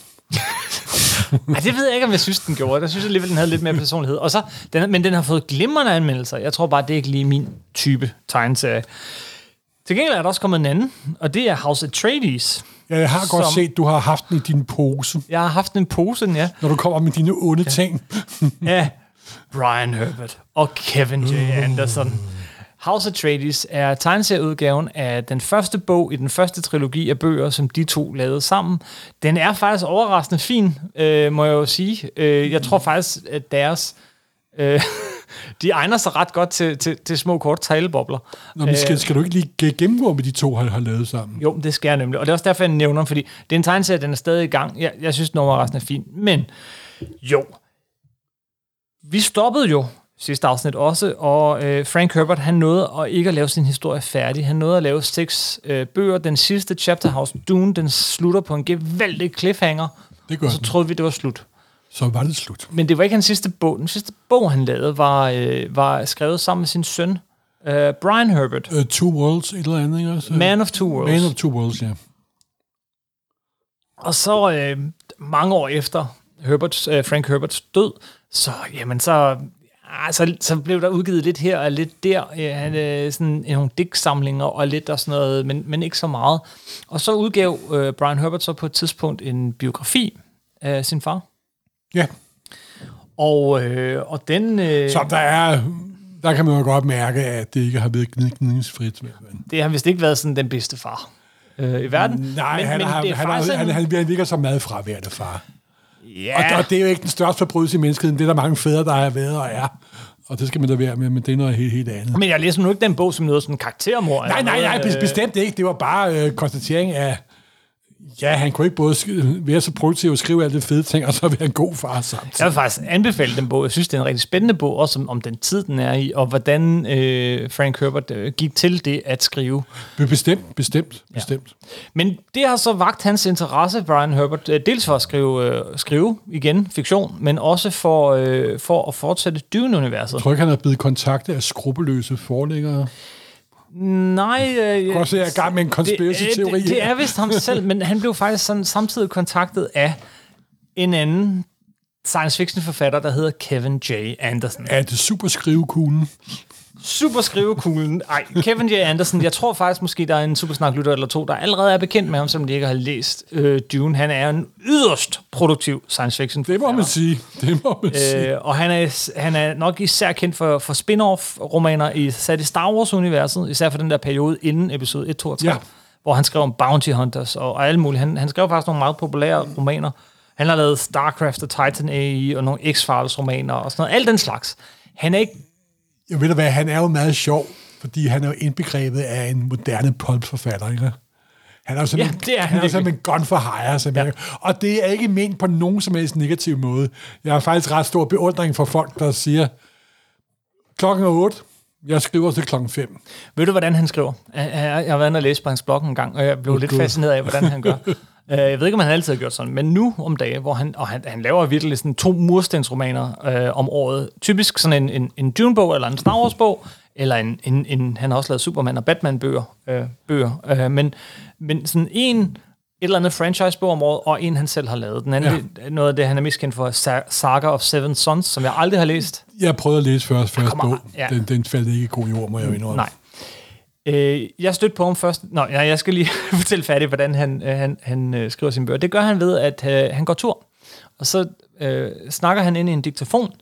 Ej, 1.48 1.60
det 1.64 1.74
ved 1.74 1.86
jeg 1.86 1.94
ikke, 1.94 2.06
om 2.06 2.12
jeg 2.12 2.20
synes, 2.20 2.38
den 2.40 2.54
gjorde. 2.54 2.82
Jeg 2.82 2.90
synes 2.90 3.04
alligevel, 3.04 3.28
den 3.28 3.36
havde 3.36 3.50
lidt 3.50 3.62
mere 3.62 3.74
personlighed. 3.74 4.16
Og 4.16 4.30
så, 4.30 4.42
den, 4.72 4.90
men 4.90 5.04
den 5.04 5.12
har 5.14 5.22
fået 5.22 5.46
glimrende 5.46 5.92
anmeldelser. 5.92 6.36
Jeg 6.36 6.52
tror 6.52 6.66
bare, 6.66 6.82
det 6.82 6.90
er 6.90 6.96
ikke 6.96 7.08
lige 7.08 7.24
min 7.24 7.48
type 7.74 8.10
tegneserie. 8.28 8.82
Til 9.86 9.96
gengæld 9.96 10.14
er 10.14 10.22
der 10.22 10.28
også 10.28 10.40
kommet 10.40 10.60
en 10.60 10.66
anden, 10.66 10.92
og 11.20 11.34
det 11.34 11.48
er 11.50 11.56
House 11.56 11.86
Atreides. 11.86 12.64
Ja, 12.90 12.98
jeg 12.98 13.10
har 13.10 13.26
godt 13.30 13.44
Som- 13.44 13.52
set, 13.54 13.76
du 13.76 13.84
har 13.84 13.98
haft 13.98 14.24
den 14.28 14.36
i 14.36 14.40
din 14.40 14.64
pose, 14.64 15.22
Jeg 15.28 15.40
har 15.40 15.48
haft 15.48 15.74
en 15.74 15.86
pose, 15.86 16.26
den, 16.26 16.36
ja. 16.36 16.48
når 16.60 16.68
du 16.68 16.76
kommer 16.76 16.98
med 16.98 17.12
dine 17.12 17.32
onde 17.34 17.64
ting. 17.64 18.02
Ja, 18.62 18.88
Brian 19.52 19.94
Herbert 19.94 20.38
og 20.54 20.74
Kevin 20.74 21.24
J. 21.24 21.34
Anderson. 21.34 22.20
House 22.82 23.08
Atreides 23.08 23.66
er 23.70 23.94
tegneserieudgaven 23.94 24.88
af 24.94 25.24
den 25.24 25.40
første 25.40 25.78
bog 25.78 26.12
i 26.12 26.16
den 26.16 26.28
første 26.28 26.62
trilogi 26.62 27.10
af 27.10 27.18
bøger, 27.18 27.50
som 27.50 27.70
de 27.70 27.84
to 27.84 28.12
lavede 28.12 28.40
sammen. 28.40 28.82
Den 29.22 29.36
er 29.36 29.52
faktisk 29.52 29.84
overraskende 29.86 30.38
fin, 30.38 30.78
øh, 30.96 31.32
må 31.32 31.44
jeg 31.44 31.52
jo 31.52 31.66
sige. 31.66 32.10
Øh, 32.16 32.52
jeg 32.52 32.62
tror 32.62 32.78
faktisk, 32.78 33.18
at 33.30 33.52
deres... 33.52 33.94
Øh, 34.58 34.80
de 35.62 35.70
egner 35.70 35.96
sig 35.96 36.16
ret 36.16 36.32
godt 36.32 36.50
til, 36.50 36.78
til, 36.78 36.98
til 37.04 37.18
små 37.18 37.38
korte 37.38 37.62
talebobler. 37.62 38.18
Nå, 38.56 38.66
men 38.66 38.76
skal, 38.76 38.98
skal 38.98 39.14
du 39.14 39.22
ikke 39.22 39.34
lige 39.34 39.72
gennemgå, 39.72 40.12
hvad 40.12 40.24
de 40.24 40.30
to 40.30 40.54
har, 40.54 40.70
har 40.70 40.80
lavet 40.80 41.08
sammen? 41.08 41.42
Jo, 41.42 41.60
det 41.62 41.74
skal 41.74 41.88
jeg 41.88 41.96
nemlig. 41.96 42.20
Og 42.20 42.26
det 42.26 42.30
er 42.30 42.34
også 42.34 42.44
derfor, 42.44 42.64
jeg 42.64 42.72
nævner 42.72 43.00
dem, 43.00 43.06
fordi 43.06 43.20
det 43.50 43.56
er 43.56 43.58
en 43.58 43.62
tegneserie, 43.62 44.00
den 44.00 44.10
er 44.10 44.16
stadig 44.16 44.44
i 44.44 44.46
gang. 44.46 44.80
Jeg, 44.80 44.92
jeg 45.00 45.14
synes, 45.14 45.34
nummer 45.34 45.62
resten 45.62 45.76
er 45.76 45.80
fint. 45.80 46.06
Men 46.16 46.44
jo, 47.22 47.44
vi 49.12 49.20
stoppede 49.20 49.68
jo 49.68 49.86
sidste 50.18 50.46
afsnit 50.46 50.74
også, 50.74 51.14
og 51.18 51.64
øh, 51.64 51.86
Frank 51.86 52.14
Herbert, 52.14 52.38
han 52.38 52.54
nåede 52.54 52.90
at 52.98 53.10
ikke 53.10 53.28
at 53.28 53.34
lave 53.34 53.48
sin 53.48 53.64
historie 53.64 54.00
færdig. 54.00 54.46
Han 54.46 54.56
nåede 54.56 54.76
at 54.76 54.82
lave 54.82 55.02
seks 55.02 55.60
øh, 55.64 55.86
bøger. 55.86 56.18
Den 56.18 56.36
sidste, 56.36 56.74
Chapter 56.74 57.08
House 57.10 57.38
Dune, 57.48 57.74
den 57.74 57.90
slutter 57.90 58.40
på 58.40 58.54
en 58.54 58.64
gevaldig 58.64 59.32
cliffhanger. 59.38 59.88
Det 60.28 60.38
gør 60.40 60.46
og 60.46 60.52
så 60.52 60.58
den. 60.58 60.64
troede 60.64 60.88
vi, 60.88 60.94
det 60.94 61.04
var 61.04 61.10
slut. 61.10 61.46
Så 61.90 62.08
var 62.08 62.22
det 62.22 62.36
slut. 62.36 62.68
Men 62.70 62.88
det 62.88 62.98
var 62.98 63.04
ikke 63.04 63.14
hans 63.14 63.26
sidste 63.26 63.48
bog. 63.48 63.78
Den 63.78 63.88
sidste 63.88 64.12
bog, 64.28 64.50
han 64.50 64.64
lavede, 64.64 64.98
var, 64.98 65.30
øh, 65.30 65.76
var 65.76 66.04
skrevet 66.04 66.40
sammen 66.40 66.60
med 66.60 66.68
sin 66.68 66.84
søn, 66.84 67.18
øh, 67.66 67.94
Brian 67.94 68.30
Herbert. 68.30 68.72
Uh, 68.72 68.84
two 68.84 69.10
Worlds, 69.10 69.52
et 69.52 69.58
eller 69.58 69.78
andet, 69.78 69.98
ikke 69.98 70.12
også? 70.12 70.32
Man 70.32 70.60
of 70.60 70.70
Two 70.70 70.88
Worlds. 70.88 71.20
Man 71.22 71.30
of 71.30 71.34
Two 71.34 71.50
Worlds, 71.50 71.82
ja. 71.82 71.90
Og 73.96 74.14
så 74.14 74.52
øh, 74.52 74.78
mange 75.18 75.54
år 75.54 75.68
efter 75.68 76.06
Herberts, 76.40 76.88
øh, 76.88 77.04
Frank 77.04 77.28
Herberts 77.28 77.60
død, 77.60 77.92
så, 78.32 78.50
jamen, 78.74 79.00
så 79.00 79.36
Ah, 79.94 80.12
så, 80.12 80.34
så 80.40 80.56
blev 80.56 80.80
der 80.80 80.88
udgivet 80.88 81.24
lidt 81.24 81.38
her 81.38 81.58
og 81.58 81.72
lidt 81.72 82.04
der. 82.04 82.52
Han, 82.54 82.74
øh, 82.74 83.12
sådan 83.12 83.44
nogle 83.48 83.70
digtsamlinger 83.78 84.44
og 84.44 84.68
lidt 84.68 84.90
og 84.90 85.00
sådan 85.00 85.12
noget, 85.18 85.46
men, 85.46 85.64
men 85.66 85.82
ikke 85.82 85.98
så 85.98 86.06
meget. 86.06 86.40
Og 86.88 87.00
så 87.00 87.14
udgav 87.14 87.58
øh, 87.72 87.92
Brian 87.92 88.18
Herbert 88.18 88.42
så 88.42 88.52
på 88.52 88.66
et 88.66 88.72
tidspunkt 88.72 89.22
en 89.22 89.52
biografi 89.52 90.18
af 90.60 90.86
sin 90.86 91.00
far. 91.00 91.20
Ja. 91.94 92.06
Og, 93.18 93.64
øh, 93.64 94.02
og 94.12 94.28
den... 94.28 94.58
Øh, 94.58 94.90
Så 94.90 95.06
der 95.10 95.16
er, 95.16 95.62
der 96.22 96.32
kan 96.34 96.44
man 96.44 96.58
jo 96.58 96.64
godt 96.64 96.84
mærke, 96.84 97.24
at 97.24 97.54
det 97.54 97.60
ikke 97.60 97.80
har 97.80 97.88
været 97.88 98.08
gnid- 98.16 98.36
gnidningsfrit. 98.38 99.02
Det 99.50 99.62
har 99.62 99.68
vist 99.68 99.86
ikke 99.86 100.00
været 100.00 100.18
sådan 100.18 100.36
den 100.36 100.48
bedste 100.48 100.76
far 100.76 101.10
øh, 101.58 101.80
i 101.80 101.92
verden. 101.92 102.18
nej, 102.36 102.56
men, 102.56 102.66
han, 102.66 102.78
men 102.78 102.86
har, 102.86 102.94
han, 102.94 103.26
faktisk 103.26 103.50
har, 103.52 103.58
han, 103.58 103.68
han, 103.70 103.92
han 103.92 104.08
virker 104.08 104.24
som 104.24 104.40
madfraværende 104.40 105.10
far. 105.10 105.44
Ja. 106.24 106.52
Og, 106.54 106.58
og 106.58 106.70
det 106.70 106.78
er 106.78 106.82
jo 106.82 106.86
ikke 106.86 107.00
den 107.02 107.08
største 107.10 107.38
forbrydelse 107.38 107.76
i 107.76 107.80
menneskeheden. 107.80 108.18
Det 108.18 108.24
er 108.24 108.28
der 108.28 108.34
mange 108.42 108.56
fædre, 108.56 108.84
der 108.84 108.92
har 108.92 109.10
været 109.10 109.36
og 109.36 109.48
er. 109.52 109.78
Og 110.28 110.38
det 110.38 110.48
skal 110.48 110.60
man 110.60 110.68
da 110.70 110.74
være 110.74 110.96
med, 110.96 111.10
men 111.10 111.22
det 111.22 111.32
er 111.32 111.36
noget 111.36 111.54
helt, 111.54 111.72
helt 111.72 111.88
andet. 111.88 112.18
Men 112.18 112.28
jeg 112.28 112.40
læser 112.40 112.62
nu 112.62 112.68
ikke 112.70 112.80
den 112.80 112.94
bog 112.94 113.14
som 113.14 113.26
noget 113.26 113.42
sådan 113.42 113.56
karaktermor. 113.56 114.24
Nej, 114.26 114.42
nej, 114.42 114.60
nej, 114.60 114.80
bes- 114.84 115.00
bestemt 115.00 115.36
ikke. 115.36 115.56
Det 115.56 115.64
var 115.64 115.72
bare 115.72 116.26
øh, 116.26 116.32
konstatering 116.32 116.92
af, 116.92 117.16
ja, 118.22 118.32
han 118.34 118.52
kunne 118.52 118.66
ikke 118.66 118.76
både 118.76 118.96
være 119.40 119.60
så 119.60 119.72
produktiv 119.72 120.10
og 120.10 120.18
skrive 120.18 120.44
alle 120.44 120.56
de 120.56 120.62
fede 120.62 120.82
ting, 120.82 121.06
og 121.06 121.14
så 121.14 121.28
være 121.28 121.44
en 121.44 121.52
god 121.52 121.74
far 121.74 122.00
samtidig. 122.00 122.38
Jeg 122.38 122.46
vil 122.46 122.52
faktisk 122.52 122.80
anbefale 122.88 123.36
den 123.36 123.48
bog. 123.48 123.64
Jeg 123.64 123.70
synes, 123.70 123.88
det 123.88 123.96
er 123.96 124.00
en 124.00 124.06
rigtig 124.06 124.20
spændende 124.20 124.54
bog, 124.54 124.76
også 124.76 124.98
om, 124.98 125.08
om 125.08 125.20
den 125.20 125.36
tid, 125.36 125.64
den 125.64 125.78
er 125.78 125.92
i, 125.92 126.12
og 126.14 126.26
hvordan 126.26 126.86
øh, 126.86 127.50
Frank 127.50 127.80
Herbert 127.80 128.10
øh, 128.10 128.32
gik 128.32 128.54
til 128.54 128.84
det 128.84 129.02
at 129.04 129.22
skrive. 129.22 129.62
Bestemt, 129.96 130.54
bestemt, 130.56 131.04
bestemt. 131.14 131.54
Men 131.94 132.18
det 132.34 132.46
har 132.46 132.56
så 132.56 132.72
vagt 132.72 133.02
hans 133.02 133.26
interesse, 133.26 133.82
Brian 133.82 134.12
Herbert, 134.12 134.48
øh, 134.48 134.60
dels 134.66 134.86
for 134.86 134.94
at 134.94 135.02
skrive, 135.02 135.44
øh, 135.44 135.62
skrive 135.76 136.18
igen 136.26 136.68
fiktion, 136.74 137.16
men 137.20 137.38
også 137.38 137.70
for, 137.70 138.10
øh, 138.10 138.58
for 138.58 138.88
at 138.88 138.94
fortsætte 138.94 139.40
Dune-universet. 139.52 140.14
Jeg 140.14 140.22
tror 140.22 140.30
ikke, 140.30 140.40
han 140.40 140.48
har 140.48 140.56
blevet 140.56 140.78
kontaktet 140.78 141.34
af 141.34 141.42
skrupelløse 141.42 142.16
forlæggere. 142.16 142.86
Nej, 143.74 144.56
øh, 144.58 144.92
Prøv 144.92 145.02
at 145.02 145.08
se, 145.08 145.16
jeg 145.16 145.26
er 145.26 145.42
gang 145.42 145.54
med 145.54 145.62
en 145.62 145.70
conspiracy-teori 145.70 146.52
Det, 146.52 146.62
det, 146.62 146.68
det 146.68 146.82
er 146.82 146.94
vist 146.94 147.16
ham 147.16 147.32
selv, 147.32 147.62
men 147.62 147.82
han 147.82 148.00
blev 148.00 148.14
faktisk 148.14 148.44
sådan, 148.44 148.64
samtidig 148.64 149.08
kontaktet 149.10 149.68
af 149.74 149.94
en 150.76 150.94
anden 150.94 151.44
science 152.04 152.36
fiction 152.36 152.62
forfatter, 152.62 153.00
der 153.00 153.10
hedder 153.10 153.30
Kevin 153.40 153.76
J. 153.76 154.14
Anderson. 154.18 154.66
Er 154.70 154.82
det 154.82 154.98
super 154.98 155.28
skrivekuglen? 155.28 156.08
Super 156.84 157.20
skrivekuglen. 157.20 158.02
Ej, 158.10 158.24
Kevin 158.42 158.68
J. 158.68 158.72
Anderson, 158.72 159.22
jeg 159.22 159.32
tror 159.32 159.52
faktisk 159.52 159.82
måske, 159.82 160.06
der 160.06 160.14
er 160.14 160.24
en 160.24 160.36
supersnak-lytter 160.36 160.92
eller 160.92 161.06
to, 161.06 161.24
der 161.24 161.34
allerede 161.34 161.72
er 161.72 161.78
bekendt 161.78 162.10
med 162.10 162.18
ham, 162.18 162.28
som 162.28 162.44
de 162.46 162.52
ikke 162.52 162.66
har 162.66 162.74
læst 162.74 163.24
øh, 163.32 163.60
Dune. 163.72 163.96
Han 163.96 164.10
er 164.10 164.30
en 164.30 164.46
yderst 164.66 165.20
produktiv 165.30 165.82
science 165.88 166.16
fiction 166.22 166.44
Det 166.44 166.60
må 166.60 166.72
man 166.72 166.84
sige. 166.84 167.20
Det 167.40 167.64
må 167.64 167.78
man 167.82 167.94
sige. 167.94 168.32
Øh, 168.34 168.38
og 168.40 168.56
han 168.56 168.70
er, 168.70 169.10
han 169.20 169.36
er 169.36 169.54
nok 169.54 169.80
især 169.80 170.12
kendt 170.12 170.36
for, 170.36 170.58
for 170.58 170.72
spin-off-romaner 170.72 171.90
i, 171.90 172.10
sat 172.10 172.40
i 172.40 172.44
Star 172.44 172.72
Wars-universet, 172.72 173.50
især 173.50 173.70
for 173.70 173.78
den 173.78 173.90
der 173.90 173.96
periode 173.96 174.36
inden 174.42 174.70
episode 174.70 175.08
1, 175.08 175.16
2 175.16 175.30
og 175.30 175.38
3, 175.38 175.46
Ja. 175.48 175.56
hvor 176.02 176.14
han 176.14 176.24
skrev 176.24 176.42
om 176.42 176.52
Bounty 176.58 176.90
Hunters 176.90 177.36
og, 177.36 177.52
og 177.52 177.68
alle 177.68 177.80
mulige. 177.80 177.98
Han, 177.98 178.16
han 178.16 178.28
skrev 178.28 178.48
faktisk 178.48 178.66
nogle 178.66 178.78
meget 178.78 178.96
populære 178.96 179.46
romaner. 179.58 179.90
Han 180.36 180.46
har 180.46 180.56
lavet 180.56 180.78
StarCraft 180.78 181.42
og 181.42 181.50
Titan 181.50 181.88
AI 181.88 182.32
og 182.34 182.44
nogle 182.44 182.60
X-Files-romaner 182.72 183.54
og 183.54 183.72
sådan 183.72 183.82
noget. 183.82 183.94
Alt 183.94 184.06
den 184.08 184.18
slags. 184.18 184.56
Han 184.96 185.14
er 185.14 185.18
ikke... 185.18 185.32
Jeg 186.12 186.20
ved 186.20 186.28
du 186.28 186.34
hvad, 186.34 186.50
han 186.50 186.68
er 186.68 186.78
jo 186.78 186.88
meget 186.88 187.16
sjov, 187.16 187.46
fordi 187.80 188.06
han 188.06 188.24
er 188.24 188.28
jo 188.28 188.34
indbegrebet 188.38 189.00
af 189.00 189.26
en 189.30 189.48
moderne 189.48 189.92
pulp-forfatter, 189.92 190.70
ikke? 190.70 190.90
Han 191.66 191.76
er 191.76 191.80
jo 191.80 191.86
sådan, 191.86 192.06
Ja, 192.06 192.12
det 192.26 192.38
er 192.38 192.42
han 192.42 192.48
han 192.58 192.64
er 192.64 192.68
sådan 192.68 192.88
en 192.88 192.96
gun 193.02 193.24
for 193.24 193.36
hire, 193.36 193.78
som 193.78 193.94
ja. 193.96 194.10
og 194.40 194.62
det 194.62 194.84
er 194.84 194.88
ikke 194.88 195.08
ment 195.08 195.38
på 195.38 195.46
nogen 195.46 195.80
som 195.80 195.94
helst 195.94 196.16
negativ 196.16 196.58
måde. 196.58 196.88
Jeg 197.24 197.32
har 197.32 197.40
faktisk 197.40 197.70
ret 197.70 197.86
stor 197.86 198.04
beundring 198.04 198.56
for 198.56 198.64
folk, 198.64 198.98
der 198.98 199.10
siger, 199.10 199.48
klokken 200.78 201.04
er 201.04 201.08
8, 201.08 201.36
jeg 201.86 202.02
skriver 202.02 202.30
til 202.30 202.42
klokken 202.42 202.68
5. 202.68 202.96
Ved 203.36 203.46
du, 203.46 203.52
hvordan 203.52 203.74
han 203.74 203.86
skriver? 203.88 204.12
Jeg, 204.34 204.50
jeg, 204.54 204.84
jeg 204.84 204.92
har 204.92 204.96
været 204.98 205.08
inde 205.10 205.18
og 205.18 205.22
læse 205.22 205.42
på 205.42 205.48
hans 205.48 205.62
blog 205.62 205.84
en 205.84 205.94
gang, 205.94 206.16
og 206.16 206.24
jeg 206.24 206.42
blev 206.42 206.54
Åh, 206.54 206.60
lidt 206.60 206.70
Gud. 206.70 206.78
fascineret 206.78 207.12
af, 207.12 207.22
hvordan 207.22 207.44
han 207.44 207.62
gør. 207.62 207.74
Øh, 208.30 208.38
Jeg 208.38 208.60
ved 208.60 208.66
ikke, 208.66 208.74
om 208.76 208.80
han 208.80 208.92
altid 208.92 209.12
har 209.12 209.18
gjort 209.18 209.32
sådan, 209.32 209.52
men 209.54 209.64
nu 209.70 209.94
om 209.98 210.16
dagen, 210.16 210.42
hvor 210.42 210.54
han, 210.54 210.74
og 210.76 210.88
han, 210.88 211.04
han 211.06 211.22
laver 211.22 211.46
virkelig 211.46 211.78
sådan 211.78 211.94
to 211.94 212.12
murstensromaner 212.12 213.26
øh, 213.28 213.56
om 213.58 213.68
året. 213.68 214.10
Typisk 214.20 214.58
sådan 214.58 214.82
en, 214.82 215.02
en, 215.02 215.10
en 215.16 215.30
Dune-bog, 215.30 215.74
eller 215.74 215.88
en 215.88 215.98
Star 215.98 216.16
Wars-bog, 216.22 216.64
eller 216.96 217.16
en, 217.16 217.40
en, 217.44 217.66
en, 217.68 217.96
han 217.96 218.10
har 218.10 218.18
også 218.18 218.32
lavet 218.32 218.40
Superman 218.40 218.76
og 218.76 218.84
Batman-bøger. 218.84 219.42
Øh, 219.68 219.82
bøger. 220.08 220.40
Øh, 220.50 220.70
men, 220.70 220.94
men 221.38 221.66
sådan 221.66 221.88
en 221.92 222.20
et 222.20 222.84
eller 222.86 222.98
andet 222.98 223.12
franchise-bog 223.12 223.70
om 223.70 223.82
året, 223.82 224.00
og 224.06 224.22
en, 224.22 224.36
han 224.36 224.46
selv 224.46 224.68
har 224.68 224.76
lavet. 224.76 225.04
Den 225.04 225.14
anden, 225.14 225.50
ja. 225.62 225.68
noget 225.68 225.88
af 225.88 225.96
det, 225.96 226.06
han 226.06 226.16
er 226.18 226.22
mest 226.22 226.40
kendt 226.40 226.54
for, 226.54 226.70
Sa- 226.70 227.06
Saga 227.10 227.46
of 227.48 227.60
Seven 227.62 227.94
Sons, 227.94 228.26
som 228.26 228.42
jeg 228.42 228.52
aldrig 228.56 228.80
har 228.80 228.84
læst. 228.84 229.24
Jeg 229.40 229.56
prøvede 229.56 229.78
at 229.78 229.84
læse 229.84 230.06
først, 230.06 230.34
første 230.34 230.56
bog. 230.62 230.78
ja. 230.96 231.06
Den, 231.10 231.22
den 231.28 231.44
faldt 231.44 231.68
ikke 231.68 231.82
i 231.84 231.86
god 231.90 232.06
jord, 232.06 232.30
må 232.30 232.38
jeg 232.38 232.54
indrømme. 232.54 232.76
Nej. 232.76 232.88
Øh, 233.86 234.28
jeg 234.38 234.54
stødte 234.54 234.74
på 234.74 234.84
ham 234.84 234.96
først. 234.96 235.24
Nå, 235.30 235.46
ja, 235.50 235.60
jeg 235.60 235.78
skal 235.78 235.94
lige 235.94 236.08
fortælle 236.40 236.64
færdigt, 236.64 236.88
hvordan 236.90 237.14
han, 237.14 237.42
øh, 237.42 237.58
han, 237.58 237.78
han 237.82 238.14
øh, 238.14 238.30
skriver 238.30 238.50
sin 238.50 238.66
bøger. 238.66 238.78
Det 238.78 238.90
gør 238.90 239.00
han 239.00 239.20
ved, 239.20 239.38
at 239.38 239.64
øh, 239.68 239.90
han 239.96 240.04
går 240.04 240.14
tur, 240.14 240.46
og 240.98 241.06
så 241.06 241.26
øh, 241.60 241.90
snakker 242.10 242.42
han 242.42 242.56
ind 242.56 242.68
i 242.68 242.72
en 242.72 242.82
diktafon, 242.82 243.32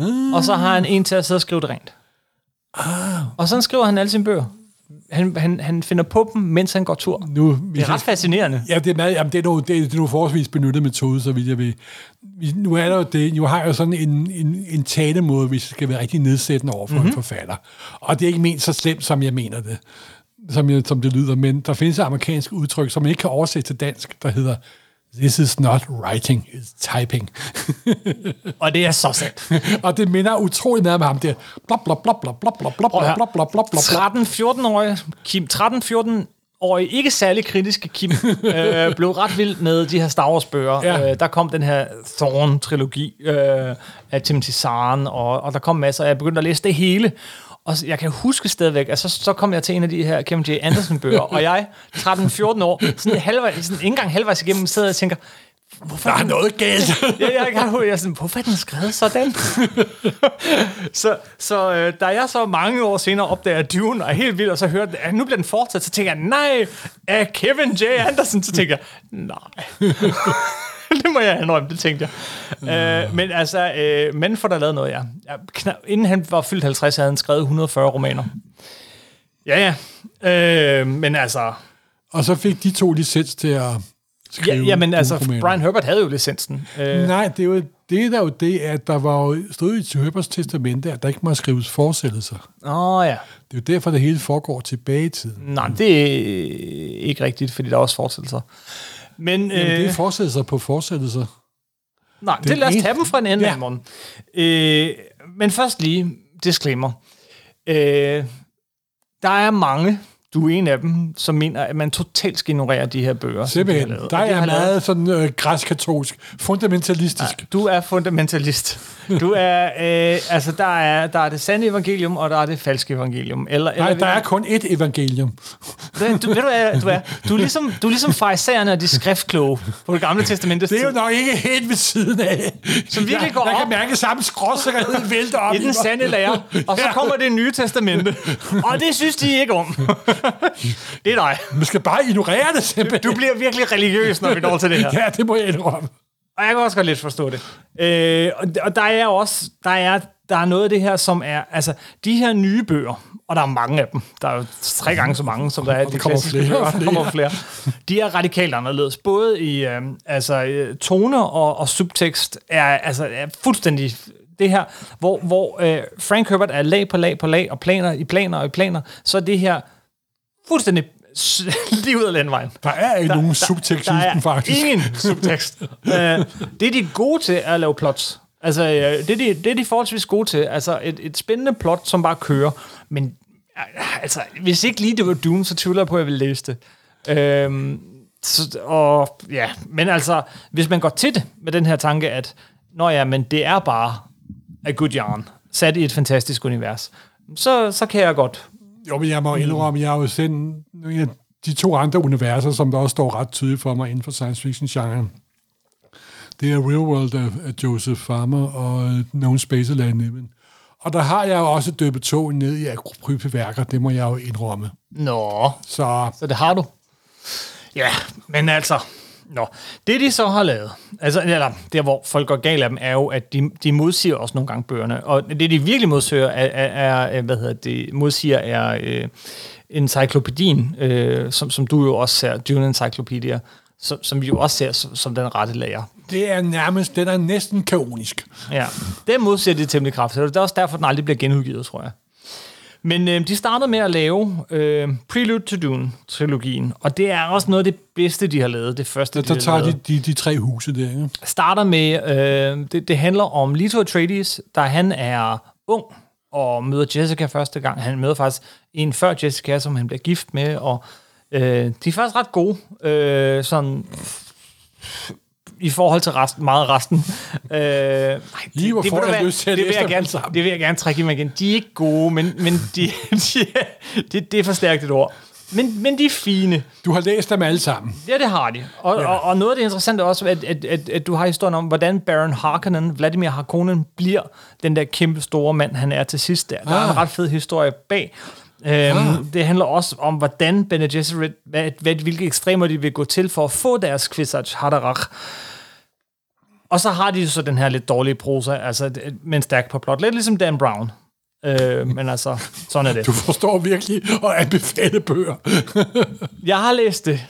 Ah. 0.00 0.32
og 0.34 0.44
så 0.44 0.54
har 0.54 0.74
han 0.74 0.84
en 0.84 1.04
til 1.04 1.14
at 1.14 1.24
sidde 1.24 1.36
og 1.36 1.40
skrive 1.42 1.60
det 1.60 1.70
rent. 1.70 1.94
Ah. 2.74 3.38
Og 3.38 3.48
sådan 3.48 3.62
skriver 3.62 3.84
han 3.84 3.98
alle 3.98 4.10
sine 4.10 4.24
bøger. 4.24 4.44
Han, 5.10 5.36
han, 5.36 5.60
han 5.60 5.82
finder 5.82 6.04
på 6.04 6.30
dem, 6.34 6.42
mens 6.42 6.72
han 6.72 6.84
går 6.84 6.94
tur. 6.94 7.26
Nu, 7.30 7.58
Det 7.74 7.82
er 7.82 7.88
ret 7.88 8.00
fascinerende. 8.02 8.62
Ja, 8.68 8.78
det 8.78 8.90
er, 8.90 8.94
meget, 8.94 9.12
jamen, 9.14 9.32
det 9.32 9.38
er 9.38 9.42
nogle, 9.42 9.62
det 9.68 9.76
er, 9.76 9.80
det 9.80 9.92
er 9.92 9.96
nogle 9.96 10.08
forholdsvis 10.08 10.48
benyttet 10.48 10.82
metode, 10.82 11.20
så 11.20 11.32
vidt 11.32 11.48
jeg 11.48 11.58
ved. 11.58 11.72
Vi- 12.38 12.52
Nu 12.56 12.74
er 12.74 12.88
der 12.88 12.96
jo 12.96 13.02
det, 13.12 13.34
nu 13.34 13.46
har 13.46 13.58
jeg 13.58 13.66
jo 13.66 13.72
sådan 13.72 13.92
en, 13.92 14.30
en, 14.30 14.64
en 14.68 14.82
talemåde, 14.82 15.48
hvis 15.48 15.62
det 15.62 15.70
skal 15.70 15.88
være 15.88 16.00
rigtig 16.00 16.20
nedsættende 16.20 16.72
over 16.72 16.86
for 16.86 16.94
mm-hmm. 16.94 17.08
en 17.08 17.14
forfatter. 17.14 17.56
Og 18.00 18.18
det 18.20 18.24
er 18.24 18.28
ikke 18.28 18.40
ment 18.40 18.62
så 18.62 18.72
slemt, 18.72 19.04
som 19.04 19.22
jeg 19.22 19.34
mener 19.34 19.60
det, 19.60 19.78
som, 20.50 20.70
jeg, 20.70 20.82
som 20.86 21.00
det 21.00 21.12
lyder, 21.12 21.34
men 21.34 21.60
der 21.60 21.72
findes 21.72 21.98
et 21.98 22.02
amerikansk 22.02 22.52
udtryk, 22.52 22.90
som 22.90 23.02
man 23.02 23.10
ikke 23.10 23.20
kan 23.20 23.30
oversætte 23.30 23.68
til 23.68 23.76
dansk, 23.76 24.22
der 24.22 24.28
hedder 24.28 24.56
This 25.16 25.38
is 25.38 25.60
not 25.60 25.82
writing, 25.90 26.48
it's 26.52 26.72
typing. 26.80 27.30
Og 28.60 28.74
det 28.74 28.86
er 28.86 28.90
så 28.90 29.12
sandt. 29.12 29.52
og 29.84 29.96
det 29.96 30.08
minder 30.08 30.36
utrolig 30.36 30.82
meget 30.82 30.94
om 30.94 31.00
ham 31.00 31.18
der. 31.18 31.34
Blop, 31.66 31.84
blop, 31.84 32.02
blop, 32.02 32.20
blop, 32.20 32.40
blop, 32.40 32.58
blop, 32.58 32.76
blop, 32.76 32.90
blop, 32.92 33.14
blop, 33.16 33.32
blop, 33.32 33.50
blop, 33.52 33.70
blop. 33.70 33.80
13-14-årige 33.82 34.98
Kim, 35.24 35.46
13-14-årige, 35.52 36.88
ikke 36.88 37.10
særlig 37.10 37.44
kritiske 37.44 37.88
Kim, 37.88 38.10
øh, 38.44 38.94
blev 38.94 39.10
ret 39.10 39.38
vild 39.38 39.56
med 39.56 39.86
de 39.86 40.00
her 40.00 40.08
Star 40.08 40.30
Wars-bøger. 40.30 40.82
Ja. 40.82 41.10
Øh, 41.10 41.20
der 41.20 41.26
kom 41.26 41.48
den 41.48 41.62
her 41.62 41.86
Thorn-trilogi 42.20 43.22
øh, 43.22 43.76
af 44.10 44.22
Timothy 44.22 44.50
Zahn, 44.50 45.06
og, 45.06 45.40
og 45.40 45.52
der 45.52 45.58
kom 45.58 45.76
masser. 45.76 46.04
Jeg 46.04 46.18
begyndte 46.18 46.38
at 46.38 46.44
læse 46.44 46.62
det 46.62 46.74
hele. 46.74 47.12
Og 47.64 47.76
jeg 47.86 47.98
kan 47.98 48.10
huske 48.10 48.48
stadigvæk, 48.48 48.88
at 48.88 48.98
så, 48.98 49.08
så 49.08 49.32
kom 49.32 49.52
jeg 49.52 49.62
til 49.62 49.74
en 49.74 49.82
af 49.82 49.88
de 49.88 50.04
her 50.04 50.22
Kevin 50.22 50.44
J. 50.48 50.58
Anderson-bøger, 50.62 51.20
og 51.34 51.42
jeg, 51.42 51.66
13-14 51.96 52.42
år, 52.42 52.96
sådan, 52.96 53.18
halvvejs, 53.20 53.64
sådan 53.64 53.74
ikke 53.76 53.86
engang 53.86 54.12
halvvejs 54.12 54.42
igennem, 54.42 54.66
sidder 54.66 54.88
og 54.88 54.96
tænker, 54.96 55.16
hvorfor 55.78 56.10
Der 56.10 56.16
er 56.16 56.24
noget 56.24 56.56
galt. 56.56 57.02
ja, 57.20 57.26
jeg, 57.26 57.48
jeg, 57.54 57.72
jeg 57.82 57.88
er 57.88 57.96
sådan, 57.96 58.16
hvorfor 58.18 58.38
er 58.38 58.42
den 58.42 58.56
skrevet 58.56 58.94
sådan? 58.94 59.34
så 60.92 61.16
så 61.38 61.72
øh, 61.74 61.92
da 62.00 62.06
jeg 62.06 62.28
så 62.28 62.46
mange 62.46 62.84
år 62.84 62.96
senere 62.96 63.26
opdager 63.26 63.62
Dune, 63.62 64.04
og 64.04 64.10
er 64.10 64.14
helt 64.14 64.38
vild, 64.38 64.50
og 64.50 64.58
så 64.58 64.66
hørte, 64.66 64.98
at 64.98 65.14
nu 65.14 65.24
bliver 65.24 65.36
den 65.36 65.44
fortsat, 65.44 65.84
så 65.84 65.90
tænker 65.90 66.12
jeg, 66.12 66.20
nej, 66.20 66.66
er 67.08 67.24
Kevin 67.24 67.72
J. 67.72 67.84
Anderson? 67.98 68.42
Så 68.42 68.52
tænker 68.52 68.76
jeg, 68.76 68.84
nej. 69.10 69.64
det 71.02 71.10
må 71.12 71.20
jeg 71.20 71.42
indrømme, 71.42 71.68
det 71.68 71.78
tænkte 71.78 72.08
jeg. 72.62 73.04
Øh, 73.06 73.14
men 73.14 73.32
altså, 73.32 73.72
øh, 73.74 74.14
men 74.14 74.36
for 74.36 74.48
der 74.48 74.58
lavet 74.58 74.74
noget, 74.74 74.90
ja. 74.90 75.00
ja 75.28 75.36
knap, 75.52 75.74
inden 75.86 76.06
han 76.06 76.26
var 76.30 76.40
fyldt 76.40 76.64
50, 76.64 76.96
havde 76.96 77.08
han 77.08 77.16
skrevet 77.16 77.40
140 77.40 77.90
romaner. 77.90 78.24
Ja, 79.46 79.74
ja. 80.22 80.80
Øh, 80.80 80.86
men 80.86 81.16
altså... 81.16 81.52
Og 82.12 82.24
så 82.24 82.34
fik 82.34 82.62
de 82.62 82.70
to 82.70 82.92
licens 82.92 83.34
til 83.34 83.48
at 83.48 83.70
skrive 84.32 84.64
Ja, 84.66 84.76
men 84.76 84.94
altså, 84.94 85.16
romaner. 85.16 85.40
Brian 85.40 85.60
Herbert 85.60 85.84
havde 85.84 86.00
jo 86.00 86.08
licensen. 86.08 86.68
Øh, 86.80 87.08
Nej, 87.08 87.28
det 87.28 87.42
er 87.42 87.46
jo 87.46 87.62
det 87.90 88.04
er 88.04 88.10
der 88.10 88.20
jo 88.20 88.28
det, 88.28 88.58
at 88.58 88.86
der 88.86 88.98
var 88.98 89.22
jo 89.26 89.36
stod 89.50 89.76
i 89.78 89.98
Herbers 89.98 90.28
testamente, 90.28 90.92
at 90.92 91.02
der 91.02 91.08
ikke 91.08 91.20
må 91.22 91.34
skrives 91.34 91.68
fortsættelser. 91.68 92.48
Åh 92.64 92.96
oh, 92.96 93.06
ja. 93.06 93.16
Det 93.50 93.56
er 93.56 93.60
jo 93.68 93.74
derfor, 93.74 93.90
det 93.90 94.00
hele 94.00 94.18
foregår 94.18 94.60
tilbage 94.60 95.04
i 95.04 95.08
tiden. 95.08 95.42
Nej, 95.46 95.68
det 95.68 96.02
er 96.02 96.98
ikke 97.00 97.24
rigtigt, 97.24 97.52
fordi 97.52 97.68
der 97.68 97.76
er 97.76 97.80
også 97.80 97.96
fortsættelser. 97.96 98.40
Men, 99.18 99.40
Jamen, 99.40 99.50
det 99.50 99.80
er 99.80 99.84
øh, 99.88 99.92
fortsættelser 99.92 100.42
på 100.42 100.58
fortsættelser. 100.58 101.40
nej, 102.20 102.36
den 102.36 102.48
det 102.48 102.58
lad 102.58 102.68
os 102.68 102.74
tage 102.74 102.94
dem 102.94 103.04
fra 103.04 103.18
en 103.18 103.26
anden 103.26 103.44
Ja. 103.46 103.50
ja. 103.50 103.56
morgen. 103.56 103.80
Øh, 104.34 104.94
men 105.36 105.50
først 105.50 105.82
lige 105.82 106.10
disclaimer. 106.44 106.92
Øh, 107.66 108.24
der 109.22 109.28
er 109.28 109.50
mange, 109.50 109.98
du 110.34 110.48
er 110.48 110.54
en 110.54 110.68
af 110.68 110.78
dem, 110.78 111.14
som 111.16 111.34
mener, 111.34 111.62
at 111.62 111.76
man 111.76 111.90
totalt 111.90 112.38
skal 112.38 112.52
ignorere 112.52 112.86
de 112.86 113.04
her 113.04 113.12
bøger. 113.12 113.44
de 113.44 113.50
Simpelthen. 113.50 113.88
lavet. 113.88 114.10
Der 114.10 114.16
de 114.18 114.22
er 114.26 114.30
lavet- 114.34 114.46
meget 114.46 114.82
sådan 114.82 115.10
øh, 115.10 115.30
græskatolsk, 115.36 116.16
fundamentalistisk. 116.40 117.44
Du 117.52 117.66
er 117.66 117.80
fundamentalist. 117.80 118.78
Du 119.20 119.34
er, 119.36 119.64
øh, 119.64 120.18
altså 120.30 120.52
der 120.52 120.78
er, 120.78 121.06
der 121.06 121.18
er 121.18 121.28
det 121.28 121.40
sande 121.40 121.66
evangelium, 121.66 122.16
og 122.16 122.30
der 122.30 122.36
er 122.38 122.46
det 122.46 122.58
falske 122.58 122.94
evangelium. 122.94 123.46
Eller, 123.50 123.72
Nej, 123.78 123.88
eller, 123.90 123.98
der 124.06 124.12
er 124.12 124.20
kun 124.22 124.44
ét 124.44 124.72
evangelium. 124.74 125.32
Du, 126.00 126.04
du, 126.04 126.04
ved 126.06 126.18
du, 126.18 126.30
hvad 126.32 126.80
du 126.80 126.88
er? 126.88 127.00
Du 127.28 127.34
er 127.34 127.38
ligesom, 127.38 127.72
du 127.82 127.86
er 127.86 127.90
ligesom 127.90 128.12
farisæerne 128.12 128.72
og 128.72 128.80
de 128.80 128.88
skriftkloge 128.88 129.58
på 129.86 129.92
det 129.94 130.00
gamle 130.00 130.24
testamente. 130.24 130.66
Det 130.66 130.80
er 130.80 130.86
jo 130.86 130.90
nok 130.92 131.12
ikke 131.12 131.36
helt 131.36 131.68
ved 131.68 131.76
siden 131.76 132.20
af. 132.20 132.52
Som 132.88 133.02
virkelig 133.06 133.26
jeg, 133.26 133.32
går 133.34 133.46
jeg 133.46 133.54
op 133.54 133.60
kan 133.60 133.68
mærke 133.68 133.96
samme 133.96 134.22
skråsikkerhed 134.22 134.94
vælte 135.10 135.34
op 135.34 135.54
i 135.54 135.58
den 135.58 135.74
sande 135.74 136.08
lære, 136.08 136.42
og 136.66 136.78
så 136.78 136.84
Ja. 136.86 136.92
kommer 136.92 137.14
det 137.16 137.32
nye 137.32 137.52
testamente. 137.52 138.16
Og 138.64 138.80
det 138.80 138.94
synes 138.94 139.16
de 139.16 139.40
ikke 139.40 139.52
om. 139.52 139.76
Det 141.04 141.12
er 141.12 141.14
dig. 141.14 141.38
Man 141.52 141.64
skal 141.64 141.80
bare 141.80 142.04
ignorere 142.08 142.46
det 142.54 142.62
simpelthen. 142.62 143.12
Du 143.12 143.16
bliver 143.16 143.34
virkelig 143.34 143.72
religiøs, 143.72 144.22
når 144.22 144.34
vi 144.34 144.40
når 144.40 144.58
til 144.58 144.70
det 144.70 144.78
her. 144.78 144.90
Ja, 145.00 145.10
det 145.16 145.26
må 145.26 145.36
jeg 145.36 145.48
indrømme. 145.48 145.88
Og 146.38 146.44
jeg 146.44 146.54
kan 146.54 146.58
også 146.58 146.76
godt 146.76 146.86
lidt 146.86 146.98
forstå 146.98 147.30
det. 147.30 147.40
Øh, 147.80 148.30
og, 148.64 148.76
der 148.76 148.82
er 148.82 149.06
også, 149.06 149.50
der 149.64 149.70
er, 149.70 150.00
der 150.28 150.36
er 150.36 150.44
noget 150.44 150.64
af 150.64 150.70
det 150.70 150.80
her, 150.80 150.96
som 150.96 151.22
er, 151.24 151.42
altså, 151.50 151.74
de 152.04 152.16
her 152.16 152.32
nye 152.32 152.62
bøger, 152.62 153.02
og 153.28 153.36
der 153.36 153.42
er 153.42 153.46
mange 153.46 153.80
af 153.80 153.88
dem, 153.92 154.00
der 154.22 154.28
er 154.28 154.36
jo 154.36 154.44
tre 154.62 154.94
gange 154.94 155.14
så 155.14 155.22
mange, 155.22 155.50
som 155.50 155.64
der 155.64 155.72
er 155.72 155.84
de 155.84 155.98
klassiske 155.98 156.38
flere 156.38 156.48
bøger, 156.48 156.70
der 156.70 156.84
kommer 156.84 157.10
flere. 157.10 157.30
De 157.88 158.00
er 158.00 158.14
radikalt 158.14 158.54
anderledes. 158.54 158.96
Både 158.96 159.40
i 159.40 159.66
øh, 159.66 159.82
altså, 160.06 160.44
øh, 160.44 160.76
tone 160.76 161.24
og, 161.24 161.56
og 161.56 161.68
subtekst 161.68 162.38
er, 162.48 162.64
altså, 162.64 163.08
er 163.12 163.26
fuldstændig 163.44 163.96
det 164.38 164.50
her, 164.50 164.64
hvor, 164.98 165.18
hvor 165.18 165.62
øh, 165.62 165.82
Frank 165.98 166.28
Herbert 166.28 166.50
er 166.50 166.62
lag 166.62 166.88
på 166.88 166.96
lag 166.96 167.18
på 167.18 167.26
lag, 167.26 167.48
og 167.50 167.60
planer 167.60 167.92
i 167.92 168.04
planer 168.04 168.38
og 168.38 168.44
i 168.44 168.48
planer, 168.48 168.80
så 169.04 169.16
er 169.16 169.20
det 169.22 169.38
her 169.38 169.60
fuldstændig 170.48 170.84
lige 171.84 171.98
ud 171.98 172.02
af 172.02 172.12
landvejen. 172.12 172.50
Der 172.62 172.70
er 172.70 172.96
ikke 172.96 173.14
nogen 173.14 173.34
subtekst 173.34 173.86
der 173.88 173.94
er 173.94 174.12
den, 174.12 174.22
faktisk. 174.22 174.58
ingen 174.58 174.80
subtekst. 174.94 175.62
uh, 175.62 175.68
det 176.60 176.68
er 176.68 176.70
de 176.72 176.88
gode 176.94 177.22
til 177.22 177.40
er 177.44 177.54
at 177.54 177.60
lave 177.60 177.74
plots. 177.74 178.20
Altså, 178.40 178.62
øh, 178.62 179.06
det, 179.06 179.10
er 179.10 179.16
de, 179.16 179.34
det 179.34 179.46
er 179.46 179.54
de 179.54 179.64
forholdsvis 179.64 180.06
gode 180.06 180.28
til. 180.28 180.38
Altså, 180.38 180.80
et, 180.82 181.00
et 181.02 181.16
spændende 181.16 181.52
plot, 181.52 181.88
som 181.88 182.02
bare 182.02 182.16
kører. 182.16 182.50
Men 182.88 183.14
øh, 183.58 184.02
altså, 184.02 184.20
hvis 184.42 184.64
ikke 184.64 184.80
lige 184.80 184.96
det 184.96 185.06
var 185.06 185.14
Dune, 185.14 185.44
så 185.44 185.54
tvivler 185.54 185.80
jeg 185.80 185.86
på, 185.86 185.96
at 185.96 185.98
jeg 186.00 186.06
ville 186.06 186.18
læse 186.18 186.44
det. 186.46 186.56
Øhm, 187.08 187.80
så, 188.22 188.58
og, 188.64 189.20
ja, 189.30 189.50
men 189.66 189.88
altså, 189.88 190.22
hvis 190.50 190.68
man 190.68 190.80
går 190.80 190.88
til 190.88 191.14
det 191.14 191.22
med 191.42 191.52
den 191.52 191.66
her 191.66 191.76
tanke, 191.76 192.10
at 192.10 192.34
Nå 192.74 192.88
ja, 192.88 193.04
men 193.04 193.22
det 193.22 193.46
er 193.46 193.58
bare 193.58 193.98
a 194.66 194.70
good 194.70 194.94
yarn, 194.94 195.28
sat 195.50 195.76
i 195.76 195.84
et 195.84 195.92
fantastisk 195.92 196.44
univers, 196.44 196.90
så, 197.36 197.72
så 197.72 197.86
kan 197.86 198.00
jeg 198.00 198.14
godt 198.14 198.48
Jo, 198.88 198.98
men 198.98 199.08
jeg 199.08 199.22
må 199.22 199.36
indrømme, 199.36 199.80
jeg 199.80 199.90
har 199.90 199.96
jo 199.96 200.06
sendt 200.06 200.66
nogle 200.74 201.00
af 201.00 201.08
de 201.46 201.54
to 201.54 201.76
andre 201.76 202.04
universer, 202.04 202.50
som 202.50 202.70
der 202.70 202.78
også 202.78 202.90
står 202.94 203.14
ret 203.14 203.30
tydeligt 203.30 203.60
for 203.60 203.74
mig 203.74 203.90
inden 203.90 204.02
for 204.02 204.10
science 204.10 204.42
fiction-genren. 204.42 205.10
Det 206.40 206.52
er 206.52 206.68
Real 206.68 206.78
World 206.78 207.14
af, 207.14 207.28
af 207.48 207.54
Joseph 207.62 208.00
Farmer 208.00 208.46
og 208.52 208.84
øh, 208.84 209.04
Known 209.10 209.38
Space 209.38 209.74
Land 209.74 209.94
Niven. 209.98 210.28
Og 210.80 210.92
der 210.92 211.00
har 211.00 211.24
jeg 211.24 211.38
jo 211.38 211.52
også 211.52 211.70
døbet 211.70 212.02
togen 212.02 212.38
ned 212.38 212.56
i 212.56 212.66
akrypeværker, 212.66 213.64
det 213.64 213.82
må 213.82 213.90
jeg 213.90 214.04
jo 214.04 214.16
indrømme. 214.16 214.70
Nå, 214.90 215.50
Så 215.66 216.10
så 216.18 216.26
det 216.26 216.36
har 216.36 216.54
du. 216.54 216.64
Ja, 217.76 217.88
men 218.28 218.48
altså, 218.48 218.78
nå, 219.34 219.46
det 219.86 220.00
de 220.00 220.10
så 220.10 220.26
har 220.26 220.42
lavet, 220.42 220.70
altså, 221.00 221.22
eller 221.22 221.50
der 221.72 221.82
hvor 221.82 222.02
folk 222.04 222.28
går 222.28 222.36
galt 222.36 222.62
af 222.62 222.68
dem, 222.68 222.78
er 222.80 222.92
jo, 222.92 223.06
at 223.06 223.32
de, 223.32 223.50
de 223.62 223.72
modsiger 223.72 224.16
også 224.16 224.34
nogle 224.34 224.46
gange 224.46 224.62
bøgerne, 224.62 225.04
og 225.04 225.28
det 225.28 225.50
de 225.50 225.58
virkelig 225.58 225.88
modsiger 225.88 226.26
er, 226.26 226.46
er, 226.46 227.06
er 227.06 227.22
hvad 227.22 227.36
hedder 227.36 227.52
det, 227.52 227.92
modsiger 227.92 228.38
er 228.38 228.78
øh, 228.82 229.08
encyklopædien, 229.70 230.76
øh, 230.78 231.32
som, 231.32 231.50
som 231.50 231.66
du 231.66 231.84
jo 231.84 231.96
også 231.96 232.16
ser, 232.16 232.38
Dune 232.38 232.66
Encyclopedia, 232.66 233.40
som, 233.80 234.02
som 234.02 234.22
vi 234.22 234.26
jo 234.26 234.38
også 234.38 234.56
ser 234.56 234.72
som, 234.72 234.96
som 234.96 235.14
den 235.14 235.34
rette 235.34 235.52
lærer. 235.58 235.82
det 236.10 236.30
er 236.30 236.42
nærmest, 236.42 236.96
den 236.96 237.08
er 237.08 237.16
næsten 237.16 237.62
kaonisk. 237.62 238.26
Ja, 238.52 238.66
det 239.06 239.20
modsiger 239.20 239.54
de 239.56 239.66
temmelig 239.66 239.92
kraftigt, 239.92 240.22
og 240.22 240.28
det 240.28 240.36
er 240.36 240.40
også 240.40 240.54
derfor, 240.56 240.76
den 240.76 240.84
aldrig 240.84 241.04
bliver 241.04 241.18
genudgivet, 241.18 241.66
tror 241.66 241.82
jeg. 241.82 241.90
Men 242.84 243.08
øh, 243.08 243.28
de 243.28 243.36
startede 243.36 243.70
med 243.70 243.78
at 243.78 243.90
lave 243.90 244.44
øh, 244.50 244.88
Prelude 245.08 245.44
to 245.44 245.56
Dune-trilogien, 245.56 246.72
og 246.80 246.96
det 246.96 247.10
er 247.10 247.22
også 247.22 247.50
noget 247.50 247.66
af 247.66 247.72
det 247.72 247.80
bedste, 247.94 248.26
de 248.26 248.40
har 248.40 248.48
lavet, 248.48 248.76
det 248.76 248.86
første, 248.86 249.18
Der, 249.22 249.26
de 249.28 249.34
der 249.34 249.40
tager 249.40 249.62
de, 249.62 249.72
de, 249.72 249.98
de 249.98 250.12
tre 250.12 250.38
huse 250.38 250.72
der, 250.72 250.90
ikke? 250.90 251.08
starter 251.24 251.64
med, 251.64 252.10
øh, 252.10 252.66
det, 252.72 252.88
det 252.88 252.98
handler 252.98 253.24
om 253.34 253.54
Leto 253.54 253.80
Atreides, 253.80 254.40
der 254.54 254.62
han 254.62 254.92
er 254.92 255.38
ung 255.66 255.84
og 256.32 256.64
møder 256.64 256.86
Jessica 256.96 257.26
første 257.26 257.60
gang. 257.60 257.82
Han 257.82 257.98
møder 257.98 258.14
faktisk 258.14 258.42
en 258.74 258.92
før 258.92 259.14
Jessica, 259.22 259.58
som 259.58 259.76
han 259.76 259.86
bliver 259.86 259.98
gift 259.98 260.34
med, 260.34 260.56
og 260.56 260.84
øh, 261.32 261.42
de 261.42 261.88
er 261.88 261.92
faktisk 261.92 262.16
ret 262.16 262.32
gode, 262.32 262.56
øh, 262.84 263.44
sådan 263.44 263.84
i 265.62 265.70
forhold 265.70 266.00
til 266.00 266.12
resten, 266.12 266.44
meget 266.44 266.68
resten. 266.68 267.04
Øh, 267.50 267.58
nej, 267.60 268.18
Lige 268.52 268.72
hvad, 268.72 269.24
lyst 269.24 269.40
til 269.40 269.50
at 269.50 269.58
det 269.58 269.66
vil 269.66 269.74
jeg 269.80 269.88
gerne, 269.88 270.06
sammen. 270.06 270.34
Det 270.34 270.44
vil 270.44 270.50
jeg 270.50 270.58
gerne 270.58 270.76
trække 270.78 271.00
i 271.00 271.02
mig 271.04 271.12
igen. 271.12 271.32
De 271.38 271.50
er 271.50 271.54
ikke 271.54 271.74
gode, 271.74 272.10
men, 272.14 272.34
men 272.38 272.60
de, 272.76 272.90
de, 273.34 273.46
det, 274.12 274.32
det 274.32 274.40
er 274.40 274.44
for 274.44 274.52
stærkt 274.52 274.84
et 274.84 274.90
ord. 274.90 275.12
Men, 275.54 275.82
men 275.82 275.98
de 275.98 276.04
er 276.04 276.10
fine. 276.10 276.62
Du 276.84 276.92
har 276.92 277.00
læst 277.00 277.30
dem 277.30 277.42
alle 277.42 277.58
sammen. 277.58 277.94
Ja, 278.08 278.18
det 278.18 278.30
har 278.30 278.50
de. 278.50 278.64
Og, 278.78 279.00
ja. 279.00 279.06
og, 279.06 279.20
og 279.22 279.36
noget 279.36 279.52
af 279.52 279.56
det 279.56 279.62
interessante 279.62 280.02
er 280.02 280.06
også, 280.06 280.26
at, 280.26 280.44
at, 280.44 280.64
at, 280.64 280.88
at 280.88 281.06
du 281.06 281.14
har 281.14 281.26
historien 281.26 281.54
om, 281.54 281.64
hvordan 281.64 282.00
Baron 282.00 282.32
Harkonnen, 282.32 282.98
Vladimir 282.98 283.28
Harkonnen, 283.30 283.86
bliver 283.96 284.22
den 284.62 284.76
der 284.76 284.84
kæmpe 284.84 285.20
store 285.20 285.54
mand, 285.54 285.76
han 285.76 285.92
er 285.92 286.04
til 286.04 286.20
sidst 286.20 286.50
der. 286.50 286.56
Der 286.64 286.70
er 286.70 286.84
en 286.84 286.90
Ah. 286.90 286.96
ret 286.96 287.08
fed 287.08 287.28
historie 287.28 287.72
bag. 287.88 288.14
Øhm, 288.66 288.98
Ah. 288.98 289.14
Det 289.32 289.46
handler 289.46 289.64
også 289.64 289.96
om, 289.98 290.14
hvordan 290.14 290.64
Bene 290.64 290.88
Gesserit, 290.88 291.32
hvad, 291.46 291.70
hvad, 291.80 291.94
hvilke 291.94 292.24
ekstremer 292.26 292.66
de 292.66 292.80
vil 292.80 292.92
gå 292.92 293.04
til 293.04 293.28
for 293.28 293.44
at 293.44 293.50
få 293.52 293.76
deres 293.76 294.08
Kvisach 294.08 294.56
Haderach. 294.56 295.02
Og 296.70 296.80
så 296.80 296.90
har 296.90 297.10
de 297.10 297.28
så 297.28 297.42
den 297.42 297.58
her 297.58 297.68
lidt 297.68 297.88
dårlige 297.88 298.14
prosa, 298.14 298.54
altså 298.56 298.88
det- 298.88 299.14
med 299.24 299.36
en 299.36 299.42
stærk 299.42 299.70
på 299.70 299.78
plot. 299.78 300.00
Lidt 300.00 300.14
ligesom 300.14 300.36
Dan 300.36 300.58
Brown. 300.58 300.90
Øh, 301.44 301.86
men 301.86 302.08
altså, 302.08 302.38
sådan 302.68 302.86
er 302.86 302.92
det. 302.92 303.06
Du 303.06 303.12
forstår 303.12 303.58
virkelig 303.58 304.02
at 304.24 304.30
anbefale 304.36 305.00
bøger. 305.00 305.34
Jeg 306.52 306.58
har 306.58 306.72
læst 306.72 307.06
det. 307.06 307.20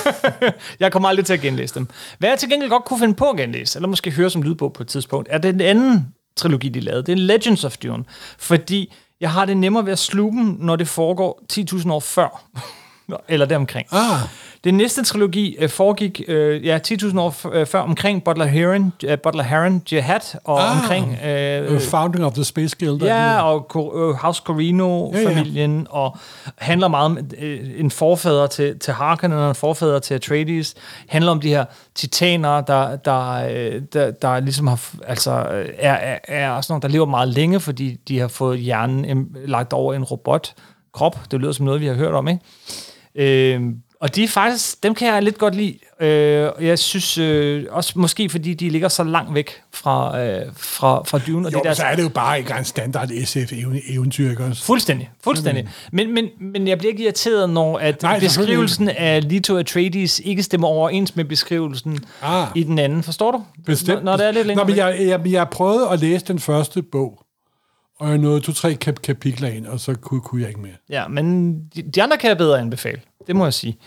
jeg 0.80 0.92
kommer 0.92 1.08
aldrig 1.08 1.26
til 1.26 1.32
at 1.32 1.40
genlæse 1.40 1.74
dem. 1.74 1.88
Hvad 2.18 2.28
jeg 2.28 2.38
til 2.38 2.48
gengæld 2.50 2.70
godt 2.70 2.84
kunne 2.84 2.98
finde 2.98 3.14
på 3.14 3.30
at 3.30 3.36
genlæse, 3.36 3.78
eller 3.78 3.88
måske 3.88 4.10
høre 4.10 4.30
som 4.30 4.42
lydbog 4.42 4.72
på 4.72 4.82
et 4.82 4.88
tidspunkt, 4.88 5.28
er 5.30 5.38
den 5.38 5.60
anden 5.60 6.08
trilogi, 6.36 6.68
de 6.68 6.80
lavede. 6.80 7.02
Det 7.02 7.12
er 7.12 7.16
Legends 7.16 7.64
of 7.64 7.76
Dune. 7.76 8.04
Fordi 8.38 8.94
jeg 9.22 9.30
har 9.30 9.46
det 9.46 9.56
nemmere 9.56 9.86
ved 9.86 9.92
at 9.92 9.98
sluge 9.98 10.32
dem, 10.32 10.56
når 10.60 10.76
det 10.76 10.88
foregår 10.88 11.40
10.000 11.52 11.92
år 11.92 12.00
før. 12.00 12.42
eller 13.28 13.46
deromkring. 13.46 13.86
Ah. 13.92 14.26
Den 14.64 14.74
næste 14.74 15.04
trilogi 15.04 15.56
øh, 15.58 15.68
foregik 15.68 16.22
øh, 16.28 16.66
ja, 16.66 16.78
10.000 16.88 17.20
år 17.20 17.30
f- 17.30 17.54
øh, 17.56 17.66
før 17.66 17.80
omkring 17.80 18.24
Butler 18.24 18.44
Heron, 18.46 18.92
øh, 19.04 19.18
Butler 19.18 19.42
Heron 19.42 19.82
Jihad, 19.92 20.38
og 20.44 20.62
Ah. 20.70 20.76
omkring 20.80 21.18
øh, 21.26 21.72
Uh, 21.74 21.80
Founding 21.80 22.24
of 22.24 22.32
the 22.32 22.44
Space 22.44 22.76
Guild. 22.80 23.02
Ja, 23.02 23.42
og 23.42 23.70
øh, 23.96 24.14
House 24.14 24.42
Corino-familien, 24.46 25.72
ja, 25.76 25.78
ja. 25.80 25.84
og 25.90 26.16
handler 26.58 26.88
meget 26.88 27.04
om 27.04 27.18
øh, 27.38 27.60
en 27.76 27.90
forfader 27.90 28.46
til, 28.46 28.78
til 28.78 28.92
Harkonnen 28.94 29.38
og 29.38 29.48
en 29.48 29.54
forfader 29.54 29.98
til 29.98 30.14
Atreides. 30.14 30.74
Handler 31.08 31.30
om 31.30 31.40
de 31.40 31.48
her 31.48 31.64
titaner, 31.94 32.60
der, 32.60 32.96
der, 32.96 33.30
øh, 33.50 33.82
der, 33.92 34.10
der 34.10 34.40
ligesom 34.40 34.66
har, 34.66 34.80
altså, 35.06 35.30
øh, 35.30 35.68
er, 35.78 35.92
er, 35.92 36.18
er 36.28 36.60
sådan 36.60 36.72
nogle, 36.72 36.82
der 36.82 36.88
lever 36.88 37.06
meget 37.06 37.28
længe, 37.28 37.60
fordi 37.60 37.96
de 38.08 38.18
har 38.18 38.28
fået 38.28 38.58
hjernen 38.58 39.26
lagt 39.46 39.72
over 39.72 39.94
en 39.94 40.04
robotkrop. 40.04 41.18
Det 41.30 41.40
lyder 41.40 41.52
som 41.52 41.66
noget, 41.66 41.80
vi 41.80 41.86
har 41.86 41.94
hørt 41.94 42.14
om, 42.14 42.28
ikke? 42.28 42.40
Øh, 43.54 43.60
og 44.02 44.14
de 44.14 44.24
er 44.24 44.28
faktisk, 44.28 44.82
dem 44.82 44.94
kan 44.94 45.08
jeg 45.08 45.22
lidt 45.22 45.38
godt 45.38 45.54
lide. 45.54 45.78
Øh, 46.00 46.50
jeg 46.60 46.78
synes 46.78 47.18
øh, 47.18 47.64
også 47.70 47.92
måske, 47.96 48.28
fordi 48.28 48.54
de 48.54 48.70
ligger 48.70 48.88
så 48.88 49.04
langt 49.04 49.34
væk 49.34 49.50
fra, 49.74 50.20
øh, 50.20 50.42
fra, 50.56 51.02
fra 51.06 51.18
Dune. 51.18 51.46
Og 51.48 51.52
Jo, 51.52 51.58
det 51.58 51.66
men 51.66 51.74
så 51.74 51.82
er 51.82 51.96
det 51.96 52.02
jo 52.02 52.08
bare 52.08 52.38
ikke 52.38 52.54
en 52.58 52.64
standard 52.64 53.08
SF-eventyr, 53.24 54.30
ikke 54.30 54.44
også? 54.44 54.64
Fuldstændig, 54.64 55.10
fuldstændig. 55.24 55.68
Men, 55.92 56.14
men, 56.14 56.28
men 56.40 56.68
jeg 56.68 56.78
bliver 56.78 56.90
ikke 56.92 57.04
irriteret, 57.04 57.50
når 57.50 57.78
at 57.78 58.02
Nej, 58.02 58.18
beskrivelsen 58.20 58.88
af 58.88 59.30
Leto 59.30 59.56
Atreides 59.56 60.20
ikke 60.24 60.42
stemmer 60.42 60.68
overens 60.68 61.16
med 61.16 61.24
beskrivelsen 61.24 61.98
Ah. 62.22 62.46
i 62.54 62.62
den 62.62 62.78
anden. 62.78 63.02
Forstår 63.02 63.30
du? 63.30 63.42
Bestemt. 63.66 64.04
Når, 64.04 64.10
når 64.10 64.16
det 64.16 64.26
er 64.26 64.32
lidt 64.32 64.46
Nå, 64.46 64.48
længere 64.48 64.66
men 64.66 64.76
væk. 64.76 64.78
jeg, 64.78 65.20
jeg, 65.24 65.32
jeg 65.32 65.48
prøvede 65.48 65.88
at 65.88 66.00
læse 66.00 66.24
den 66.24 66.38
første 66.38 66.82
bog, 66.82 67.18
og 68.00 68.08
jeg 68.08 68.18
nåede 68.18 68.40
to-tre 68.40 68.76
kap- 68.84 69.02
kapitler 69.02 69.48
ind, 69.48 69.66
og 69.66 69.80
så 69.80 69.94
kunne, 69.94 70.20
kunne 70.20 70.40
jeg 70.40 70.48
ikke 70.48 70.60
mere. 70.60 70.72
Ja, 70.90 71.08
men 71.08 71.54
de, 71.76 71.82
de 71.82 72.02
andre 72.02 72.16
kan 72.16 72.28
jeg 72.28 72.38
bedre 72.38 72.60
anbefale. 72.60 73.00
Det 73.26 73.36
må 73.36 73.44
jeg 73.44 73.54
sige. 73.54 73.78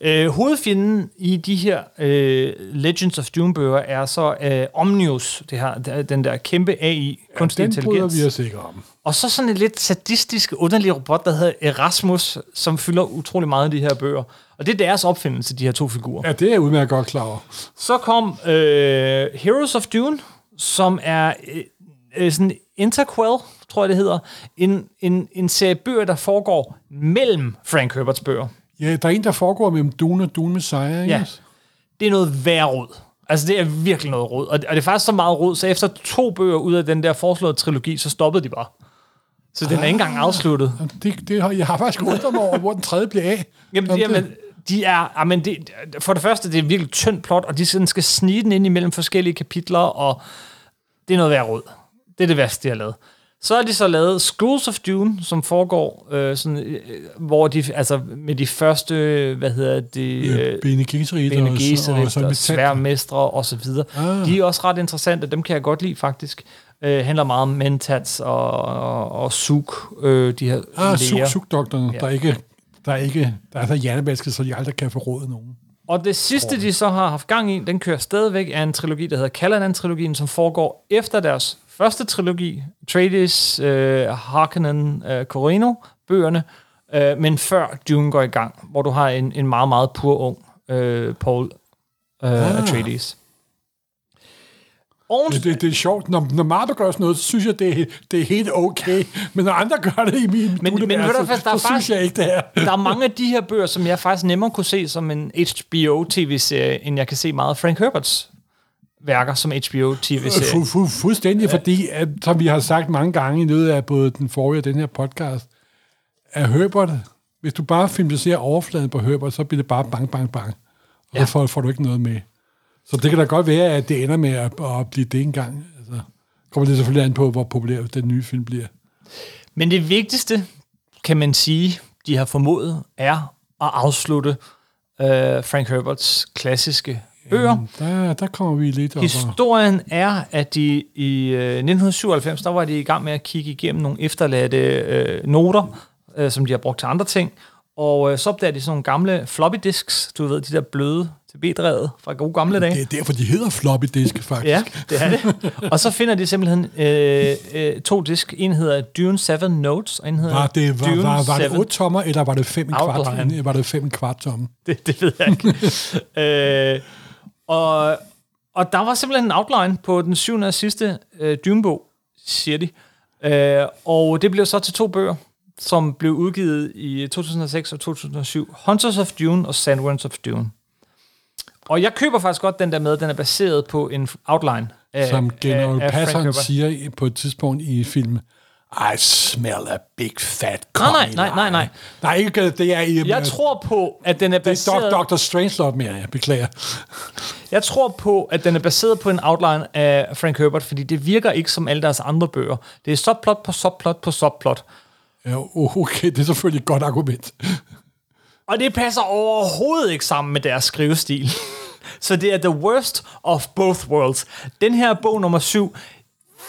Øh, 0.00 0.28
hovedfjenden 0.28 1.10
i 1.18 1.36
de 1.36 1.56
her 1.56 1.82
øh, 1.98 2.52
Legends 2.58 3.18
of 3.18 3.30
Dune-bøger 3.30 3.78
er 3.78 4.06
så 4.06 4.34
øh, 4.40 4.66
Omnius, 4.74 5.42
det 5.50 5.58
her, 5.60 6.02
den 6.02 6.24
der 6.24 6.36
kæmpe 6.36 6.76
AI, 6.80 7.18
kunstig 7.36 7.64
Den 7.64 7.84
bryder 7.84 8.02
intelligens. 8.04 8.22
vi 8.22 8.26
os 8.26 8.38
ikke 8.38 8.58
om. 8.58 8.82
Og 9.04 9.14
så 9.14 9.28
sådan 9.28 9.48
en 9.48 9.56
lidt 9.56 9.80
sadistisk, 9.80 10.52
underlig 10.56 10.94
robot, 10.94 11.24
der 11.24 11.32
hedder 11.32 11.52
Erasmus, 11.60 12.38
som 12.54 12.78
fylder 12.78 13.02
utrolig 13.02 13.48
meget 13.48 13.74
i 13.74 13.76
de 13.76 13.82
her 13.82 13.94
bøger. 13.94 14.22
Og 14.58 14.66
det 14.66 14.72
er 14.72 14.76
deres 14.76 15.04
opfindelse, 15.04 15.56
de 15.56 15.64
her 15.64 15.72
to 15.72 15.88
figurer. 15.88 16.22
Ja, 16.28 16.32
det 16.32 16.48
er 16.48 16.52
jeg 16.52 16.60
udmærket 16.60 16.88
godt 16.88 17.06
klar 17.06 17.22
over. 17.22 17.38
Så 17.78 17.98
kom 17.98 18.38
øh, 18.46 19.26
Heroes 19.34 19.74
of 19.74 19.86
Dune, 19.86 20.18
som 20.58 20.98
er 21.02 21.32
øh, 22.16 22.32
sådan 22.32 22.52
interquel, 22.76 23.38
tror 23.68 23.82
jeg 23.84 23.88
det 23.88 23.96
hedder. 23.96 24.18
En, 24.56 24.84
en, 25.00 25.28
en 25.32 25.48
serie 25.48 25.74
bøger, 25.74 26.04
der 26.04 26.14
foregår 26.14 26.76
mellem 26.90 27.56
Frank 27.64 27.94
Herberts 27.94 28.20
bøger. 28.20 28.48
Ja, 28.82 28.96
der 28.96 29.08
er 29.08 29.12
en, 29.12 29.24
der 29.24 29.32
foregår 29.32 29.70
mellem 29.70 29.92
Dune 29.92 30.24
og 30.24 30.34
Dune 30.36 30.54
Messiah, 30.54 31.02
ikke? 31.02 31.14
Ja. 31.14 31.24
Det 32.00 32.06
er 32.06 32.10
noget 32.10 32.44
værre 32.44 32.64
råd. 32.66 32.96
Altså, 33.28 33.46
det 33.46 33.60
er 33.60 33.64
virkelig 33.64 34.10
noget 34.10 34.30
råd. 34.30 34.46
Og, 34.46 34.52
og 34.52 34.60
det 34.70 34.78
er 34.78 34.80
faktisk 34.82 35.04
så 35.06 35.12
meget 35.12 35.38
råd, 35.38 35.56
så 35.56 35.66
efter 35.66 35.88
to 36.04 36.30
bøger 36.30 36.56
ud 36.56 36.74
af 36.74 36.84
den 36.86 37.02
der 37.02 37.12
foreslåede 37.12 37.56
trilogi, 37.56 37.96
så 37.96 38.10
stoppede 38.10 38.44
de 38.44 38.48
bare. 38.48 38.66
Så 39.54 39.64
den 39.66 39.78
er 39.78 39.84
ikke 39.84 39.90
engang 39.90 40.16
afsluttet. 40.16 40.72
Det, 41.02 41.28
det, 41.28 41.42
har- 41.42 41.50
jeg 41.50 41.66
har 41.66 41.76
faktisk 41.76 42.02
undret 42.02 42.32
mig 42.32 42.42
over, 42.42 42.58
hvor 42.58 42.72
den 42.72 42.82
tredje 42.82 43.06
bliver 43.06 43.22
af. 43.30 43.44
Jamen, 43.72 43.90
det- 43.90 43.98
jamen 44.00 44.26
de 44.68 44.84
er, 44.84 45.12
jamen 45.18 45.44
det, 45.44 45.70
for 45.98 46.12
det 46.12 46.22
første, 46.22 46.48
det 46.52 46.58
er 46.58 46.62
et 46.62 46.68
virkelig 46.68 46.90
tyndt 46.92 47.22
plot, 47.24 47.44
og 47.44 47.58
de 47.58 47.66
sådan 47.66 47.86
skal 47.86 48.02
snige 48.02 48.42
den 48.42 48.52
ind 48.52 48.66
imellem 48.66 48.92
forskellige 48.92 49.34
kapitler, 49.34 49.78
og 49.78 50.20
det 51.08 51.14
er 51.14 51.18
noget 51.18 51.30
værd 51.30 51.46
råd. 51.48 51.62
Det 52.18 52.24
er 52.24 52.28
det 52.28 52.36
værste, 52.36 52.62
de 52.62 52.68
har 52.68 52.76
lavet. 52.76 52.94
Så 53.44 53.54
har 53.54 53.62
de 53.62 53.74
så 53.74 53.86
lavet 53.88 54.22
Schools 54.22 54.68
of 54.68 54.78
Dune, 54.78 55.18
som 55.22 55.42
foregår, 55.42 56.08
øh, 56.10 56.36
sådan, 56.36 56.58
øh, 56.58 56.80
hvor 57.18 57.48
de, 57.48 57.64
altså 57.74 58.00
med 58.16 58.34
de 58.34 58.46
første, 58.46 58.94
hvad 59.38 59.50
hedder 59.50 59.80
det, 59.80 60.24
Øh, 60.24 60.58
Bene 60.62 60.84
Gesserit 60.84 61.32
og- 61.32 61.42
og 61.42 62.22
og, 62.24 62.24
og 62.28 62.36
sværmestre 62.36 63.16
og 63.16 63.46
så 63.46 63.56
videre. 63.56 63.84
Ah. 63.96 64.26
De 64.26 64.38
er 64.38 64.44
også 64.44 64.60
ret 64.64 64.78
interessante, 64.78 65.26
dem 65.26 65.42
kan 65.42 65.54
jeg 65.54 65.62
godt 65.62 65.82
lide 65.82 65.94
faktisk. 65.96 66.42
Øh, 66.82 67.04
handler 67.04 67.24
meget 67.24 67.42
om 67.42 67.48
Mentats 67.48 68.20
og, 68.20 68.50
og, 68.50 69.12
og 69.12 69.32
Suk, 69.32 69.94
øh, 70.02 70.34
de 70.34 70.50
her 70.50 70.60
Ah, 70.76 70.98
suk, 70.98 71.18
suk-doktoren, 71.26 71.90
ja. 71.94 71.98
der 71.98 72.08
ikke 72.08 72.36
der 72.84 72.92
er 72.92 72.96
ikke, 72.96 73.34
der 73.52 73.58
er 73.60 73.66
så 73.66 73.74
hjernebasket, 73.74 74.34
så 74.34 74.42
de 74.44 74.56
aldrig 74.56 74.76
kan 74.76 74.90
forråde 74.90 75.30
nogen. 75.30 75.56
Og 75.88 76.04
det 76.04 76.16
sidste, 76.16 76.60
de 76.60 76.72
så 76.72 76.88
har 76.88 77.08
haft 77.08 77.26
gang 77.26 77.52
i, 77.52 77.58
den 77.66 77.78
kører 77.78 77.98
stadigvæk, 77.98 78.48
er 78.52 78.62
en 78.62 78.72
trilogi, 78.72 79.06
der 79.06 79.16
hedder 79.16 79.28
Caladan-trilogien, 79.30 80.14
som 80.14 80.28
foregår 80.28 80.86
efter 80.90 81.20
deres 81.20 81.58
første 81.76 82.04
trilogi, 82.04 82.62
Atreides, 82.82 83.60
øh, 83.60 84.08
Harkonnen, 84.08 85.02
øh, 85.06 85.24
Corino-bøgerne, 85.24 86.42
øh, 86.94 87.18
men 87.18 87.38
før 87.38 87.78
Dune 87.88 88.10
går 88.10 88.22
i 88.22 88.26
gang, 88.26 88.68
hvor 88.70 88.82
du 88.82 88.90
har 88.90 89.08
en, 89.08 89.32
en 89.32 89.46
meget, 89.46 89.68
meget 89.68 89.90
pur 89.94 90.18
ung 90.18 90.38
øh, 90.68 91.14
Paul 91.14 91.50
øh, 92.24 92.32
Ah. 92.32 92.62
Atreides. 92.62 93.16
Det, 95.32 95.44
det, 95.44 95.60
det 95.60 95.68
er 95.68 95.74
sjovt. 95.74 96.08
Når, 96.08 96.28
når 96.34 96.42
Marvel 96.42 96.74
gør 96.74 96.90
sådan 96.90 97.04
noget, 97.04 97.16
så 97.16 97.22
synes 97.22 97.46
jeg, 97.46 97.58
det 97.58 97.80
er, 97.80 97.84
det 98.10 98.20
er 98.20 98.24
helt 98.24 98.50
okay. 98.54 99.04
Men 99.34 99.44
når 99.44 99.52
andre 99.52 99.76
gør 99.78 100.04
det 100.04 100.22
i 100.22 100.26
min 100.26 100.58
Men, 100.62 100.74
men 100.74 100.98
du, 100.98 101.12
så, 101.26 101.40
der 101.44 101.50
er 101.50 101.56
så 101.56 101.58
synes 101.58 101.62
faktisk, 101.62 101.90
jeg 101.90 102.02
ikke, 102.02 102.16
det 102.16 102.34
er. 102.34 102.40
der 102.64 102.72
er 102.72 102.76
mange 102.76 103.04
af 103.04 103.10
de 103.10 103.26
her 103.26 103.40
bøger, 103.40 103.66
som 103.66 103.86
jeg 103.86 103.98
faktisk 103.98 104.24
nemmere 104.24 104.50
kunne 104.50 104.64
se 104.64 104.88
som 104.88 105.10
en 105.10 105.30
HBO-tv-serie, 105.36 106.84
end 106.84 106.96
jeg 106.96 107.06
kan 107.06 107.16
se 107.16 107.32
meget 107.32 107.58
Frank 107.58 107.78
Herberts 107.78 108.31
værker 109.04 109.34
som 109.34 109.50
HBO-tv-serie. 109.50 110.50
Fu, 110.52 110.64
fu, 110.64 110.86
fuldstændig, 110.86 111.50
fordi, 111.50 111.88
at, 111.88 112.08
som 112.24 112.40
vi 112.40 112.46
har 112.46 112.60
sagt 112.60 112.88
mange 112.88 113.12
gange 113.12 113.42
i 113.42 113.46
løbet 113.46 113.68
af 113.68 113.86
både 113.86 114.10
den 114.10 114.28
forrige 114.28 114.60
og 114.60 114.64
den 114.64 114.74
her 114.74 114.86
podcast, 114.86 115.48
at 116.32 116.48
Herbert, 116.48 116.90
hvis 117.40 117.54
du 117.54 117.62
bare 117.62 117.88
filmatiserer 117.88 118.36
overfladen 118.36 118.90
på 118.90 118.98
Herbert, 118.98 119.32
så 119.32 119.44
bliver 119.44 119.62
det 119.62 119.68
bare 119.68 119.84
bang, 119.84 120.10
bang, 120.10 120.32
bang. 120.32 120.54
Og 121.10 121.18
ja. 121.18 121.26
så 121.26 121.32
får, 121.32 121.46
får 121.46 121.60
du 121.60 121.68
ikke 121.68 121.82
noget 121.82 122.00
med. 122.00 122.20
Så 122.84 122.96
det 122.96 123.10
kan 123.10 123.18
da 123.18 123.24
godt 123.24 123.46
være, 123.46 123.76
at 123.76 123.88
det 123.88 124.02
ender 124.02 124.16
med 124.16 124.30
at, 124.30 124.52
at 124.60 124.90
blive 124.90 125.04
det 125.04 125.20
engang. 125.20 125.66
Altså, 125.78 126.00
kommer 126.50 126.66
det 126.66 126.76
selvfølgelig 126.76 127.04
an 127.04 127.14
på, 127.14 127.30
hvor 127.30 127.44
populær 127.44 127.82
den 127.82 128.08
nye 128.08 128.22
film 128.22 128.44
bliver. 128.44 128.66
Men 129.54 129.70
det 129.70 129.88
vigtigste, 129.88 130.46
kan 131.04 131.16
man 131.16 131.34
sige, 131.34 131.80
de 132.06 132.16
har 132.16 132.24
formået, 132.24 132.82
er 132.96 133.34
at 133.60 133.70
afslutte 133.72 134.36
øh, 135.00 135.44
Frank 135.44 135.68
Herberts 135.68 136.26
klassiske 136.34 137.02
bøger. 137.36 137.56
Der, 137.78 138.12
der 138.12 138.26
kommer 138.26 138.54
vi 138.54 138.70
lidt 138.70 138.96
og- 138.96 139.02
Historien 139.02 139.80
er, 139.90 140.20
at 140.32 140.54
de 140.54 140.84
i 140.94 141.28
øh, 141.28 141.40
1997, 141.40 142.42
der 142.42 142.50
var 142.50 142.64
de 142.64 142.78
i 142.80 142.82
gang 142.82 143.04
med 143.04 143.12
at 143.12 143.22
kigge 143.22 143.50
igennem 143.50 143.82
nogle 143.82 144.00
efterladte 144.02 144.56
øh, 144.58 145.26
noter, 145.26 145.78
øh, 146.16 146.30
som 146.30 146.46
de 146.46 146.52
har 146.52 146.58
brugt 146.58 146.78
til 146.78 146.86
andre 146.86 147.04
ting. 147.04 147.32
Og 147.76 148.12
øh, 148.12 148.18
så 148.18 148.30
opdager 148.30 148.50
de 148.52 148.60
sådan 148.60 148.70
nogle 148.70 148.82
gamle 148.82 149.22
floppy 149.26 149.56
disks, 149.62 150.12
du 150.18 150.26
ved, 150.26 150.40
de 150.40 150.54
der 150.54 150.60
bløde 150.60 151.10
til 151.30 151.38
B-drevet 151.38 151.90
fra 152.04 152.12
gode 152.12 152.32
gamle 152.32 152.60
dage. 152.60 152.74
Det 152.74 152.82
er 152.82 152.86
derfor, 152.86 153.12
de 153.12 153.24
hedder 153.24 153.50
floppy 153.50 153.86
disk, 153.94 154.22
faktisk. 154.22 154.46
Ja, 154.48 154.62
det 154.90 155.02
er 155.02 155.10
det. 155.10 155.52
Og 155.72 155.80
så 155.80 155.90
finder 155.90 156.14
de 156.14 156.26
simpelthen 156.26 156.66
øh, 156.76 157.36
øh, 157.54 157.80
to 157.80 158.00
disk. 158.00 158.34
En 158.36 158.52
hedder 158.52 158.80
Dune 158.80 159.18
7 159.18 159.32
Notes, 159.48 159.98
og 159.98 160.08
en 160.08 160.18
hedder 160.18 160.34
Var 160.34 160.46
det, 160.46 160.80
var, 160.80 160.86
Dune 160.86 161.02
var, 161.02 161.22
var 161.26 161.38
det 161.38 161.50
7 161.50 161.58
8 161.58 161.70
tommer, 161.72 162.02
eller 162.02 162.22
var 162.24 162.34
det 162.34 162.46
5 162.46 162.66
kvart, 162.66 163.44
var 163.44 163.52
det 163.52 163.66
5 163.66 163.90
kvart 163.90 164.16
tomme? 164.20 164.48
det, 164.66 164.86
det 164.86 165.02
ved 165.02 165.12
jeg 165.18 165.28
ikke. 165.28 165.54
øh, 166.74 166.80
og, 167.52 167.98
og 168.54 168.72
der 168.72 168.78
var 168.78 168.94
simpelthen 168.94 169.24
en 169.24 169.32
outline 169.32 169.78
på 169.82 170.02
den 170.02 170.16
syvende 170.16 170.46
og 170.46 170.54
sidste 170.54 170.98
øh, 171.20 171.38
Dune-bog, 171.44 171.86
siger 172.26 172.58
de. 172.58 172.68
Øh, 173.24 173.66
og 173.84 174.22
det 174.22 174.30
blev 174.30 174.46
så 174.46 174.58
til 174.58 174.74
to 174.74 174.86
bøger, 174.86 175.14
som 175.58 175.94
blev 175.94 176.12
udgivet 176.12 176.72
i 176.74 177.08
2006 177.08 177.72
og 177.72 177.80
2007. 177.80 178.54
Hunters 178.66 178.98
of 178.98 179.12
Dune 179.12 179.48
og 179.48 179.54
Sandworms 179.54 180.04
of 180.04 180.18
Dune. 180.24 180.50
Og 181.68 181.82
jeg 181.82 181.94
køber 181.94 182.18
faktisk 182.18 182.42
godt 182.42 182.58
den 182.58 182.72
der 182.72 182.78
med, 182.78 182.96
den 182.96 183.10
er 183.10 183.14
baseret 183.14 183.66
på 183.66 183.88
en 183.88 184.08
outline. 184.24 184.68
Af, 184.92 185.08
Som 185.08 185.30
General 185.40 185.90
Patton 185.90 186.32
siger 186.32 186.90
på 186.90 187.06
et 187.06 187.14
tidspunkt 187.14 187.62
i 187.62 187.84
filmen, 187.84 188.20
I 188.72 188.96
smell 188.96 189.68
a 189.68 189.78
big 189.96 190.12
fat 190.18 190.66
Nej, 190.78 191.10
nej, 191.14 191.30
nej, 191.34 191.50
nej, 191.50 191.68
nej. 192.02 192.14
Ikke 192.14 192.50
det 192.50 192.74
er 192.74 192.80
i... 192.80 193.08
Jeg 193.08 193.24
tror 193.24 193.64
på, 193.66 194.00
at 194.04 194.20
den 194.20 194.32
er 194.32 194.38
det 194.38 194.46
er 194.46 194.50
baseret... 194.50 194.92
Dr. 194.92 195.02
Dr. 195.02 195.16
Strangelove 195.16 195.76
mere, 195.76 195.94
jeg 195.94 196.08
beklager. 196.10 196.46
Jeg 197.50 197.62
tror 197.62 197.88
på, 197.88 198.24
at 198.24 198.44
den 198.44 198.56
er 198.56 198.60
baseret 198.60 199.00
på 199.00 199.10
en 199.10 199.20
outline 199.22 199.76
af 199.76 200.16
Frank 200.16 200.38
Herbert, 200.38 200.62
fordi 200.62 200.82
det 200.82 201.06
virker 201.06 201.30
ikke 201.30 201.52
som 201.52 201.68
alle 201.68 201.82
deres 201.82 202.00
andre 202.00 202.28
bøger. 202.28 202.56
Det 202.84 202.92
er 202.92 202.96
subplot 202.96 203.42
på 203.42 203.52
subplot 203.52 204.00
på 204.00 204.10
subplot. 204.10 204.64
Ja, 205.26 205.36
okay, 205.56 206.10
det 206.10 206.18
er 206.18 206.24
selvfølgelig 206.24 206.58
et 206.58 206.64
godt 206.64 206.82
argument. 206.82 207.34
Og 208.48 208.58
det 208.58 208.74
passer 208.74 209.00
overhovedet 209.00 209.92
ikke 209.92 210.04
sammen 210.04 210.32
med 210.32 210.40
deres 210.40 210.64
skrivestil. 210.64 211.30
Så 212.00 212.16
det 212.16 212.34
er 212.34 212.38
the 212.38 212.50
worst 212.50 213.04
of 213.22 213.46
both 213.56 213.88
worlds. 213.88 214.26
Den 214.60 214.74
her 214.74 214.94
bog 214.94 215.20
nummer 215.20 215.38
syv, 215.38 215.76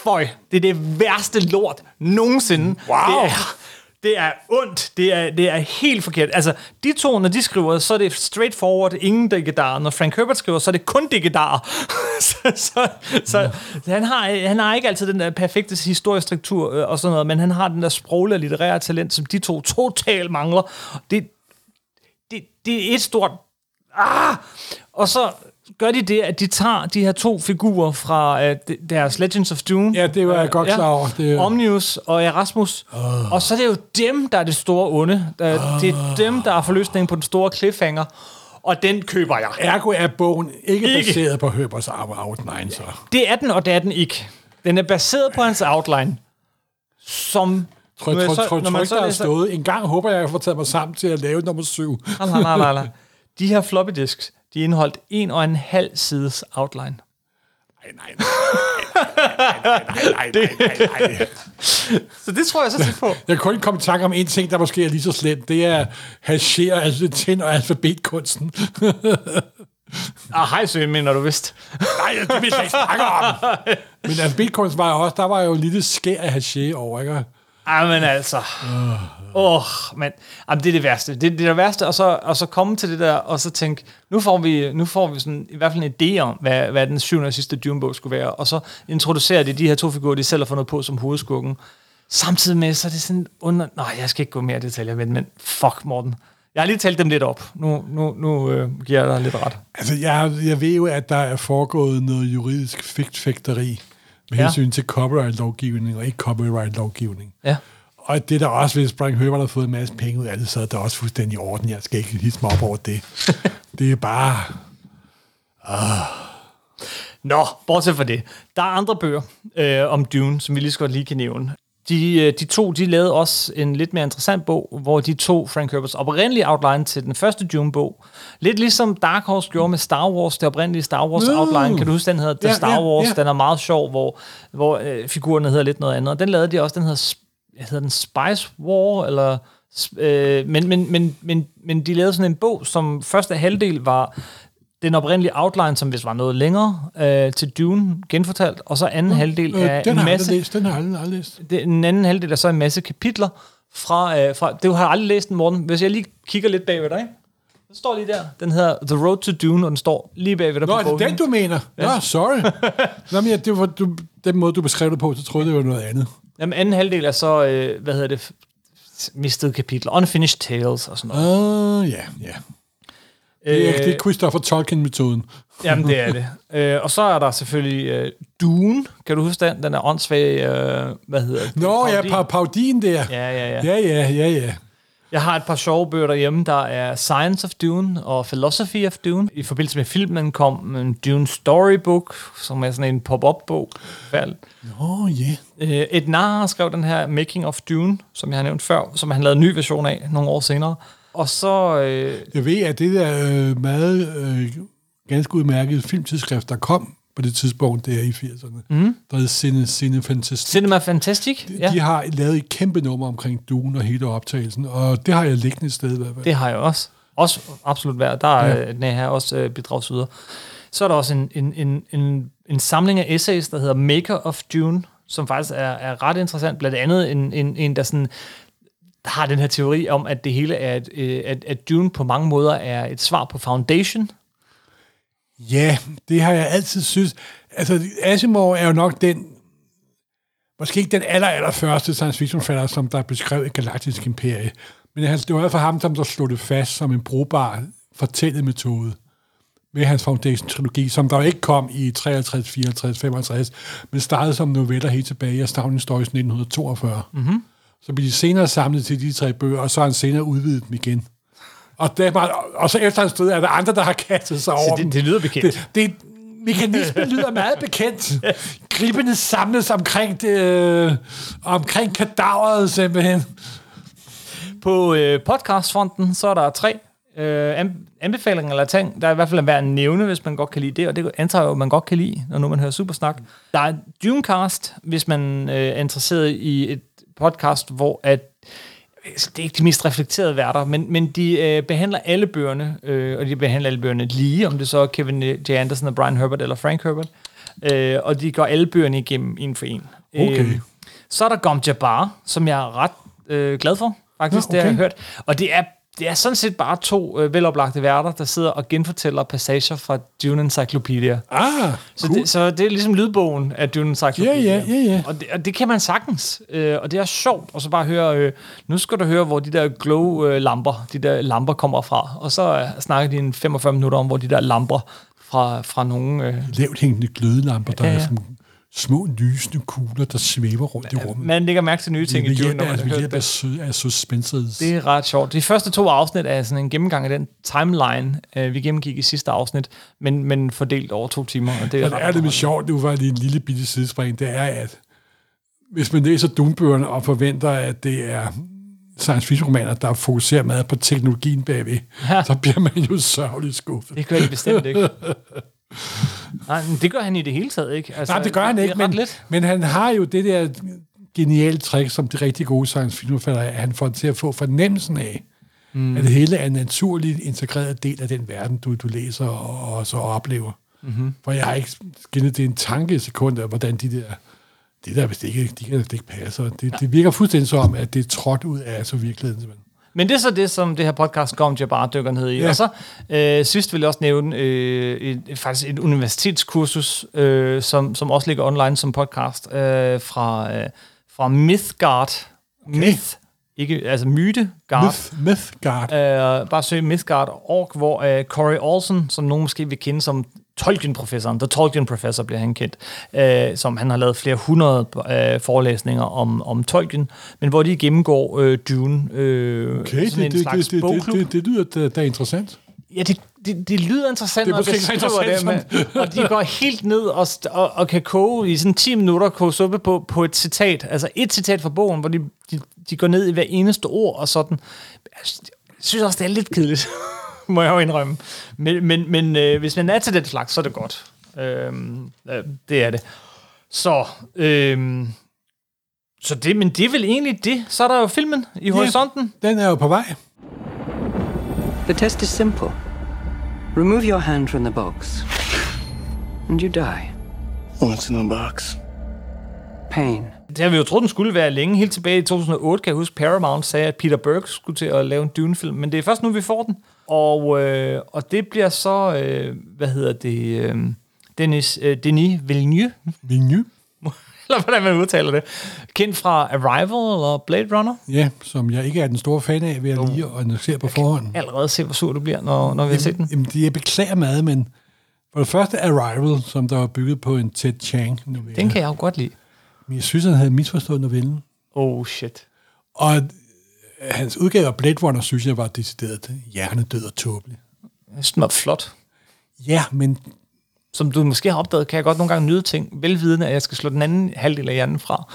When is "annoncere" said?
470.38-470.78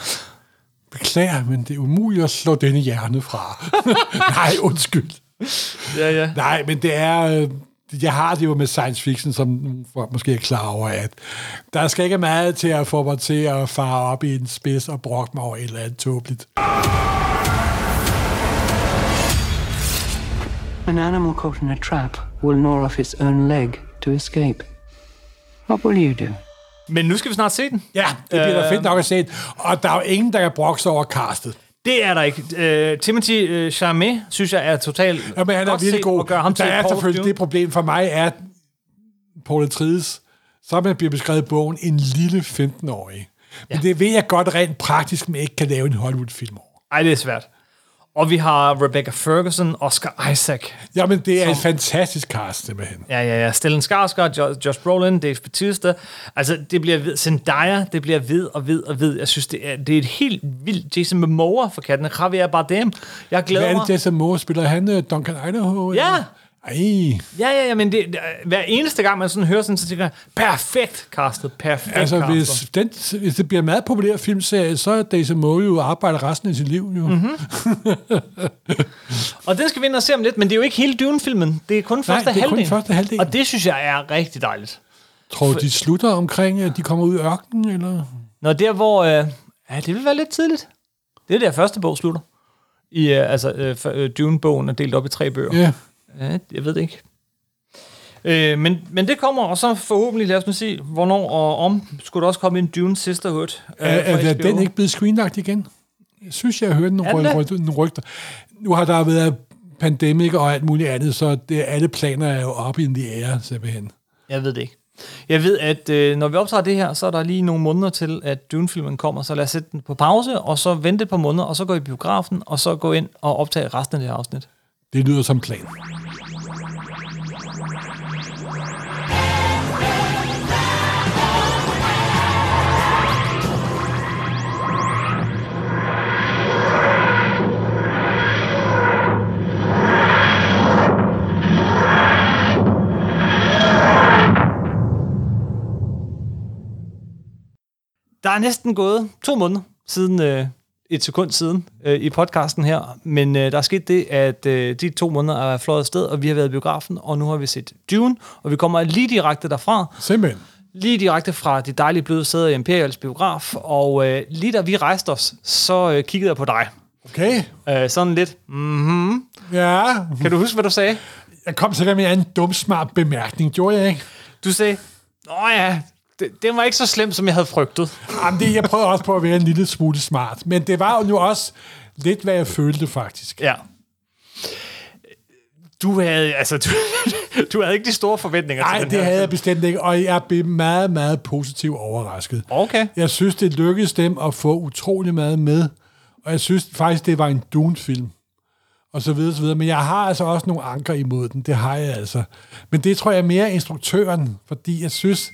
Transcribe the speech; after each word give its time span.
Beklager, 0.91 1.45
men 1.45 1.63
det 1.63 1.73
er 1.75 1.79
umuligt 1.79 2.23
at 2.23 2.29
slå 2.29 2.55
denne 2.55 2.79
hjerne 2.79 3.21
fra. 3.21 3.65
Nej, 4.35 4.51
undskyld. 4.61 5.09
Ja, 5.97 6.11
ja. 6.11 6.33
Nej, 6.35 6.63
men 6.67 6.81
det 6.81 6.95
er... 6.95 7.21
øh, 7.21 7.49
Jeg 8.01 8.13
har 8.13 8.35
det 8.35 8.45
jo 8.45 8.55
med 8.55 8.67
science 8.67 9.01
fiction, 9.01 9.33
som 9.33 9.59
folk 9.93 10.11
måske 10.11 10.33
er 10.33 10.37
klar 10.37 10.67
over, 10.67 10.87
at 10.89 11.11
der 11.73 11.87
skal 11.87 12.05
ikke 12.05 12.17
meget 12.17 12.55
til 12.55 12.67
at 12.67 12.87
få 12.87 13.03
mig 13.03 13.19
til 13.19 13.43
at 13.43 13.69
fare 13.69 14.01
op 14.01 14.23
i 14.23 14.35
en 14.35 14.47
spids 14.47 14.89
og 14.89 15.01
brokke 15.01 15.31
mig 15.33 15.43
over 15.43 15.55
et 15.55 15.63
eller 15.63 15.79
andet 15.79 15.97
tåbeligt. 15.97 16.47
An 20.89 20.97
animal 20.97 21.33
caught 21.33 21.61
in 21.61 21.69
a 21.69 21.75
trap 21.75 22.17
will 22.43 22.57
gnaw 22.57 22.83
off 22.85 22.99
its 22.99 23.15
own 23.19 23.47
leg 23.47 23.79
to 24.01 24.11
escape. 24.11 24.63
What 25.69 25.85
will 25.85 25.97
you 25.97 26.27
do? 26.27 26.33
Men 26.87 27.05
nu 27.05 27.17
skal 27.17 27.29
vi 27.29 27.33
snart 27.35 27.51
se 27.51 27.69
den. 27.69 27.83
Ja, 27.95 28.05
det 28.21 28.29
bliver 28.29 28.53
da 28.53 28.63
Øh, 28.63 28.69
fedt 28.69 28.83
nok 28.83 28.99
at 28.99 29.05
se. 29.05 29.27
Og 29.57 29.83
der 29.83 29.89
er 29.89 29.95
jo 29.95 30.01
ingen, 30.01 30.33
der 30.33 30.39
kan 30.39 30.51
brokke 30.55 30.81
sig 30.81 30.91
over 30.91 31.03
castet. 31.03 31.57
Det 31.85 32.03
er 32.03 32.13
der 32.13 32.21
ikke. 32.21 32.41
Uh, 32.93 32.99
Timothy 32.99 33.65
uh, 33.67 33.71
Chalamet, 33.71 34.21
synes 34.29 34.53
jeg, 34.53 34.67
er 34.67 34.77
totalt 34.77 35.33
Jamen, 35.37 35.55
han 35.55 35.67
er 35.67 35.77
virkelig 35.77 36.03
god. 36.03 36.19
at 36.19 36.25
gøre 36.27 36.41
ham 36.41 36.53
der 36.53 36.63
til 36.65 36.71
er 36.73 36.81
Paul 36.81 36.89
selvfølgelig 36.93 37.19
Dune. 37.23 37.29
det 37.29 37.35
problem 37.37 37.71
for 37.71 37.81
mig, 37.81 38.07
er, 38.11 38.25
at 38.25 38.33
Paul 39.45 39.63
Atreides, 39.63 40.21
som 40.63 40.85
han 40.85 40.95
bliver 40.95 41.11
beskrevet 41.11 41.41
i 41.41 41.45
bogen, 41.45 41.77
en 41.81 41.97
lille 41.97 42.39
15-årig. 42.39 43.29
Men 43.69 43.77
ja. 43.77 43.81
det 43.81 43.99
ved 43.99 44.11
jeg 44.11 44.27
godt 44.27 44.55
rent 44.55 44.77
praktisk, 44.77 45.29
man 45.29 45.41
ikke 45.41 45.55
kan 45.55 45.67
lave 45.67 45.87
en 45.87 45.93
Hollywood-film 45.93 46.57
over. 46.57 46.81
Ej, 46.91 47.03
det 47.03 47.11
er 47.11 47.15
svært. 47.15 47.47
Og 48.15 48.29
vi 48.29 48.37
har 48.37 48.83
Rebecca 48.83 49.11
Ferguson, 49.11 49.75
Oscar 49.79 50.29
Isaac. 50.31 50.59
Jamen, 50.95 51.19
det 51.19 51.39
er 51.41 51.43
Som- 51.45 51.51
et 51.51 51.57
fantastisk 51.57 52.27
cast, 52.27 52.65
simpelthen. 52.65 52.97
Ja, 53.09 53.21
ja, 53.21 53.45
ja. 53.45 53.51
Stellan 53.51 53.81
Skarsgård, 53.81 54.37
Jo- 54.37 54.55
Josh 54.65 54.79
Brolin, 54.79 55.19
Dave 55.19 55.35
Bautista. 55.35 55.93
Altså, 56.35 56.57
det 56.71 56.81
bliver 56.81 56.97
ved. 56.97 57.17
Zendaya, 57.17 57.85
det 57.91 58.01
bliver 58.01 58.19
ved 58.19 58.49
og 58.53 58.67
ved 58.67 58.83
og 58.83 58.99
ved. 58.99 59.17
Jeg 59.19 59.27
synes, 59.27 59.47
det 59.47 59.67
er, 59.71 59.75
det 59.77 59.95
er 59.95 59.99
et 59.99 60.05
helt 60.05 60.39
vildt 60.43 60.97
Jason 60.97 61.19
Momoa 61.19 61.67
for 61.67 61.81
katten. 61.81 62.07
Javier 62.19 62.47
Bardem. 62.47 62.91
Jeg 63.31 63.43
glæder 63.43 63.61
Hvad 63.65 63.71
er 63.73 63.77
mig. 63.77 63.87
det, 63.87 63.93
Jason 63.93 64.13
Moore 64.13 64.39
spiller? 64.39 64.63
Han 64.63 64.89
øh, 64.89 65.03
Duncan 65.11 65.35
Idaho? 65.49 65.93
Ja. 65.93 66.07
eller? 66.07 66.23
Ej, 66.67 66.73
Ja, 67.39 67.49
ja, 67.49 67.67
ja, 67.67 67.75
men 67.75 67.91
det, 67.91 68.15
hver 68.45 68.61
eneste 68.61 69.03
gang, 69.03 69.19
man 69.19 69.29
sådan 69.29 69.47
hører 69.47 69.61
sådan, 69.61 69.77
så 69.77 69.87
tænker 69.87 70.03
jeg, 70.03 70.11
perfekt 70.35 71.07
castet, 71.11 71.51
perfekt 71.59 71.97
altså 71.97 72.19
castet. 72.19 72.35
hvis, 72.35 72.69
den, 72.73 72.89
hvis 73.21 73.35
det 73.35 73.47
bliver 73.47 73.59
en 73.59 73.65
meget 73.65 73.85
populær 73.85 74.17
filmserie, 74.17 74.77
så 74.77 74.91
er 74.91 75.03
Jason 75.17 75.37
Moore 75.37 75.63
jo 75.63 75.79
arbejder 75.79 76.23
resten 76.23 76.49
af 76.49 76.55
sit 76.55 76.67
liv. 76.67 76.93
Jo. 76.97 77.07
Mhm. 77.07 77.29
Og 79.47 79.57
den 79.57 79.69
skal 79.69 79.81
vi 79.81 79.87
ind 79.87 79.95
og 79.95 80.03
se 80.03 80.13
om 80.15 80.23
lidt, 80.23 80.37
men 80.37 80.47
det 80.49 80.53
er 80.53 80.57
jo 80.57 80.61
ikke 80.61 80.77
hele 80.77 80.93
Dune-filmen. 80.93 81.61
Det 81.69 81.77
er 81.77 81.81
kun 81.81 82.03
første 82.03 82.29
det 82.33 82.37
er 82.37 82.41
kun 82.43 82.49
halvdel. 82.49 82.67
første 82.69 82.93
halvdel. 82.93 83.19
Og 83.19 83.33
det 83.33 83.47
synes 83.47 83.65
jeg 83.65 83.85
er 83.87 84.11
rigtig 84.11 84.41
dejligt. 84.41 84.79
Tror 85.31 85.47
du, 85.47 85.53
de 85.59 85.71
slutter 85.71 86.09
omkring, 86.09 86.61
at 86.61 86.77
de 86.77 86.81
kommer 86.81 87.05
ud 87.05 87.15
i 87.15 87.19
ørkenen? 87.21 87.69
Eller? 87.69 88.03
Når 88.41 88.53
der, 88.53 88.73
hvor... 88.73 89.03
Øh, 89.03 89.25
ja, 89.71 89.79
det 89.85 89.95
vil 89.95 90.05
være 90.05 90.15
lidt 90.15 90.29
tidligt. 90.29 90.67
Det 91.27 91.35
er 91.35 91.39
der 91.39 91.51
første 91.51 91.79
bog 91.79 91.97
slutter. 91.97 92.21
I, 92.91 93.11
øh, 93.13 93.31
altså, 93.31 93.51
øh, 93.51 93.75
øh, 93.85 94.09
Dune-bogen 94.17 94.69
er 94.69 94.73
delt 94.73 94.95
op 94.95 95.05
i 95.05 95.09
tre 95.09 95.31
bøger. 95.31 95.57
Ja. 95.57 95.71
Ja 96.19 96.37
jeg 96.51 96.65
ved 96.65 96.73
det 96.73 96.81
ikke. 96.81 97.01
Øh, 98.23 98.59
men, 98.59 98.77
men 98.91 99.07
det 99.07 99.17
kommer, 99.17 99.43
og 99.43 99.57
så 99.57 99.75
forhåbentlig, 99.75 100.27
lad 100.27 100.37
os 100.37 100.47
nu 100.47 100.53
se, 100.53 100.79
hvornår 100.81 101.29
og 101.29 101.57
om, 101.57 101.81
skulle 102.03 102.21
der 102.21 102.27
også 102.27 102.39
komme 102.39 102.59
en 102.59 102.67
Dune 102.67 102.95
Sisterhood. 102.97 103.61
øh, 103.69 103.87
Er, 103.87 104.17
er 104.29 104.33
den 104.33 104.59
ikke 104.59 104.75
blevet 104.75 104.89
screenlagt 104.91 105.37
igen? 105.37 105.67
Jeg 106.25 106.33
synes, 106.33 106.61
jeg 106.61 106.69
har 106.73 106.79
hørt 106.79 106.93
nogle, 106.93 107.11
Er 107.11 107.15
den 107.17 107.25
ry- 107.25 107.37
det? 107.39 107.51
ry- 107.51 107.55
nogle 107.57 107.73
rygter. 107.75 108.01
Nu 108.59 108.73
har 108.73 108.85
der 108.85 109.03
været 109.03 109.35
pandemik 109.79 110.33
og 110.33 110.53
alt 110.53 110.63
muligt 110.63 110.89
andet, 110.89 111.15
så 111.15 111.37
det, 111.49 111.63
alle 111.67 111.87
planer 111.87 112.27
er 112.27 112.41
jo 112.41 112.51
op 112.51 112.79
i 112.79 112.85
the 112.85 113.11
air, 113.25 113.39
simpelthen. 113.41 113.91
Jeg 114.29 114.43
ved 114.43 114.53
det 114.53 114.61
ikke. 114.61 114.75
Jeg 115.29 115.43
ved, 115.43 115.59
at 115.59 115.89
øh, 115.89 116.17
når 116.17 116.27
vi 116.27 116.35
optager 116.37 116.61
det 116.63 116.75
her, 116.75 116.93
så 116.93 117.07
er 117.07 117.11
der 117.11 117.23
lige 117.23 117.41
nogle 117.41 117.61
måneder 117.61 117.89
til, 117.89 118.21
at 118.23 118.51
Dune-filmen 118.51 118.97
kommer, 118.97 119.21
så 119.21 119.35
lad 119.35 119.43
os 119.43 119.49
sætte 119.51 119.69
den 119.71 119.81
på 119.81 119.93
pause, 119.93 120.39
og 120.39 120.59
så 120.59 120.73
vente 120.73 121.03
et 121.03 121.09
par 121.09 121.17
måneder, 121.17 121.43
og 121.43 121.55
så 121.55 121.65
gå 121.65 121.73
i 121.75 121.79
biografen, 121.79 122.43
og 122.45 122.59
så 122.59 122.75
gå 122.75 122.93
ind 122.93 123.09
og 123.21 123.37
optage 123.37 123.67
resten 123.67 123.95
af 123.95 123.99
det 123.99 124.09
her 124.09 124.15
afsnit. 124.15 124.47
Det 124.93 125.07
lyder 125.07 125.21
som 125.21 125.39
plan. 125.39 125.65
Der 148.23 148.29
er 148.29 148.39
næsten 148.39 148.75
gået 148.75 149.09
to 149.23 149.35
måneder 149.35 149.61
siden, 149.87 150.21
øh, 150.21 150.47
et 150.89 151.03
sekund 151.03 151.31
siden 151.31 151.67
øh, 151.85 151.99
i 151.99 152.09
podcasten 152.09 152.63
her, 152.63 152.97
men 153.03 153.35
øh, 153.35 153.51
der 153.51 153.57
er 153.57 153.61
sket 153.61 153.87
det, 153.87 154.05
at 154.09 154.45
øh, 154.45 154.75
de 154.75 154.89
to 154.89 155.09
måneder 155.09 155.53
er 155.53 155.57
fløjet 155.57 155.79
afsted, 155.79 156.03
og 156.03 156.21
vi 156.21 156.27
har 156.27 156.35
været 156.35 156.47
i 156.47 156.49
biografen, 156.49 156.97
og 157.01 157.17
nu 157.17 157.29
har 157.29 157.37
vi 157.37 157.47
set 157.47 157.73
Dune, 157.91 158.15
og 158.43 158.51
vi 158.51 158.55
kommer 158.55 158.83
lige 158.83 159.09
direkte 159.09 159.49
derfra. 159.49 159.95
Simpelthen. 159.99 160.41
Lige 160.73 160.97
direkte 160.97 161.33
fra 161.33 161.61
de 161.61 161.71
dejlige 161.71 162.03
bløde 162.03 162.25
sæder 162.25 162.47
i 162.47 162.53
Imperials 162.53 162.97
biograf, 162.97 163.55
og 163.55 164.07
øh, 164.07 164.23
lige 164.29 164.51
da 164.51 164.61
vi 164.61 164.77
rejste 164.77 165.09
os, 165.09 165.33
så 165.43 165.91
øh, 165.91 166.03
kiggede 166.03 166.29
jeg 166.29 166.35
på 166.35 166.45
dig. 166.45 166.67
Okay. 167.05 167.43
Øh, 167.69 167.89
sådan 167.89 168.15
lidt, 168.15 168.37
mhm. 168.47 169.23
Ja. 169.53 169.93
Kan 170.21 170.31
du 170.31 170.37
huske, 170.37 170.53
hvad 170.53 170.63
du 170.63 170.69
sagde? 170.69 170.97
Jeg 171.45 171.55
kom 171.55 171.73
sikkert 171.73 171.97
med 171.97 172.13
en 172.13 172.25
dum, 172.35 172.53
smart 172.53 172.91
bemærkning, 172.95 173.51
gjorde 173.51 173.77
jeg 173.77 173.87
ikke? 173.87 174.01
Du 174.43 174.53
sagde, 174.53 174.77
åh 175.29 175.51
ja, 175.55 175.81
det, 176.19 176.31
det 176.41 176.55
var 176.55 176.63
ikke 176.63 176.77
så 176.77 176.85
slemt, 176.85 177.15
som 177.15 177.25
jeg 177.25 177.33
havde 177.33 177.45
frygtet. 177.45 177.97
Jamen, 178.23 178.39
det, 178.39 178.53
jeg 178.55 178.63
prøvede 178.63 178.87
også 178.87 179.03
på 179.03 179.15
at 179.15 179.23
være 179.23 179.35
en 179.35 179.41
lille 179.41 179.65
smule 179.65 179.99
smart, 179.99 180.45
men 180.45 180.61
det 180.61 180.79
var 180.79 181.05
jo 181.09 181.17
også 181.17 181.51
lidt, 181.95 182.21
hvad 182.23 182.33
jeg 182.33 182.47
følte 182.47 182.87
faktisk. 182.87 183.41
Ja. 183.41 183.53
Du 185.81 185.99
havde, 186.01 186.33
altså, 186.35 186.57
du, 186.57 186.69
du 187.53 187.61
havde 187.61 187.73
ikke 187.75 187.85
de 187.85 187.93
store 187.93 188.17
forventninger 188.17 188.63
Nej, 188.63 188.77
til 188.77 188.83
den 188.83 188.91
det 188.91 188.99
her 188.99 189.05
havde 189.05 189.19
jeg 189.19 189.29
bestemt 189.29 189.63
ikke, 189.63 189.81
og 189.81 190.03
jeg 190.03 190.21
blev 190.27 190.45
meget, 190.45 190.91
meget 190.91 191.21
positivt 191.21 191.77
overrasket. 191.77 192.43
Okay. 192.49 192.87
Jeg 192.95 193.09
synes, 193.09 193.35
det 193.35 193.53
lykkedes 193.53 193.93
dem 193.93 194.17
at 194.17 194.33
få 194.33 194.59
utrolig 194.59 195.13
meget 195.13 195.39
med, 195.39 195.69
og 196.25 196.31
jeg 196.31 196.39
synes 196.39 196.69
faktisk, 196.73 197.05
det 197.05 197.17
var 197.17 197.27
en 197.27 197.43
Dune-film. 197.53 198.09
og 198.93 199.01
så 199.01 199.13
videre, 199.13 199.33
så 199.35 199.41
videre. 199.41 199.55
Men 199.55 199.67
jeg 199.67 199.85
har 199.85 200.07
altså 200.07 200.23
også 200.23 200.47
nogle 200.47 200.63
anker 200.63 200.93
imod 200.93 201.29
den, 201.29 201.41
det 201.41 201.55
har 201.55 201.75
jeg 201.75 201.93
altså. 201.93 202.23
Men 202.71 202.81
det 202.81 202.97
tror 202.97 203.11
jeg 203.11 203.19
er 203.19 203.23
mere 203.23 203.51
instruktøren, 203.51 204.37
fordi 204.47 204.83
jeg 204.83 204.91
synes, 204.91 205.31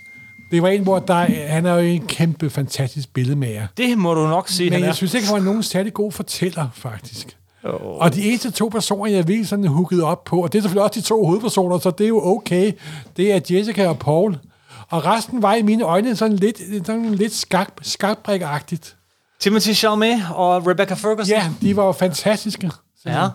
det 0.51 0.61
var 0.61 0.67
en, 0.67 0.83
hvor 0.83 0.99
der, 0.99 1.13
er- 1.13 1.47
han 1.47 1.65
er 1.65 1.73
jo 1.73 1.79
en 1.79 2.07
kæmpe, 2.07 2.49
fantastisk 2.49 3.13
billedmager. 3.13 3.67
Det 3.77 3.97
må 3.97 4.13
du 4.13 4.27
nok 4.27 4.49
sige, 4.49 4.69
Men 4.69 4.73
han 4.73 4.81
er. 4.81 4.85
jeg 4.87 4.95
synes 4.95 5.13
ikke, 5.13 5.27
han 5.27 5.35
var 5.37 5.43
nogen 5.43 5.63
særlig 5.63 5.93
god 5.93 6.11
fortæller, 6.11 6.67
faktisk. 6.73 7.37
Oh. 7.63 7.71
Og 7.81 8.13
de 8.15 8.21
eneste 8.29 8.51
to 8.51 8.67
personer, 8.67 9.11
jeg 9.11 9.27
virkelig 9.27 9.47
sådan 9.47 9.65
hooket 9.67 10.03
op 10.03 10.23
på, 10.23 10.43
og 10.43 10.53
det 10.53 10.57
er 10.57 10.61
selvfølgelig 10.61 10.83
også 10.83 10.99
de 10.99 11.05
to 11.05 11.25
hovedpersoner, 11.25 11.79
så 11.79 11.91
det 11.91 12.03
er 12.03 12.07
jo 12.07 12.21
okay, 12.25 12.71
det 13.17 13.33
er 13.33 13.39
Jessica 13.51 13.87
og 13.87 13.99
Paul. 13.99 14.37
Og 14.89 15.05
resten 15.05 15.41
var 15.41 15.53
i 15.55 15.61
mine 15.61 15.83
øjne 15.83 16.15
sådan 16.15 16.35
lidt, 16.35 16.57
sådan 16.85 17.15
lidt 17.15 17.33
skak, 17.33 17.69
skakbrik-agtigt. 17.81 18.95
Timothy 19.39 19.73
Chalamet 19.73 20.21
og 20.35 20.67
Rebecca 20.67 20.93
Ferguson. 20.93 21.29
Ja, 21.35 21.49
de 21.61 21.75
var 21.75 21.85
jo 21.85 21.91
fantastiske. 21.91 22.71
Ja. 23.05 23.27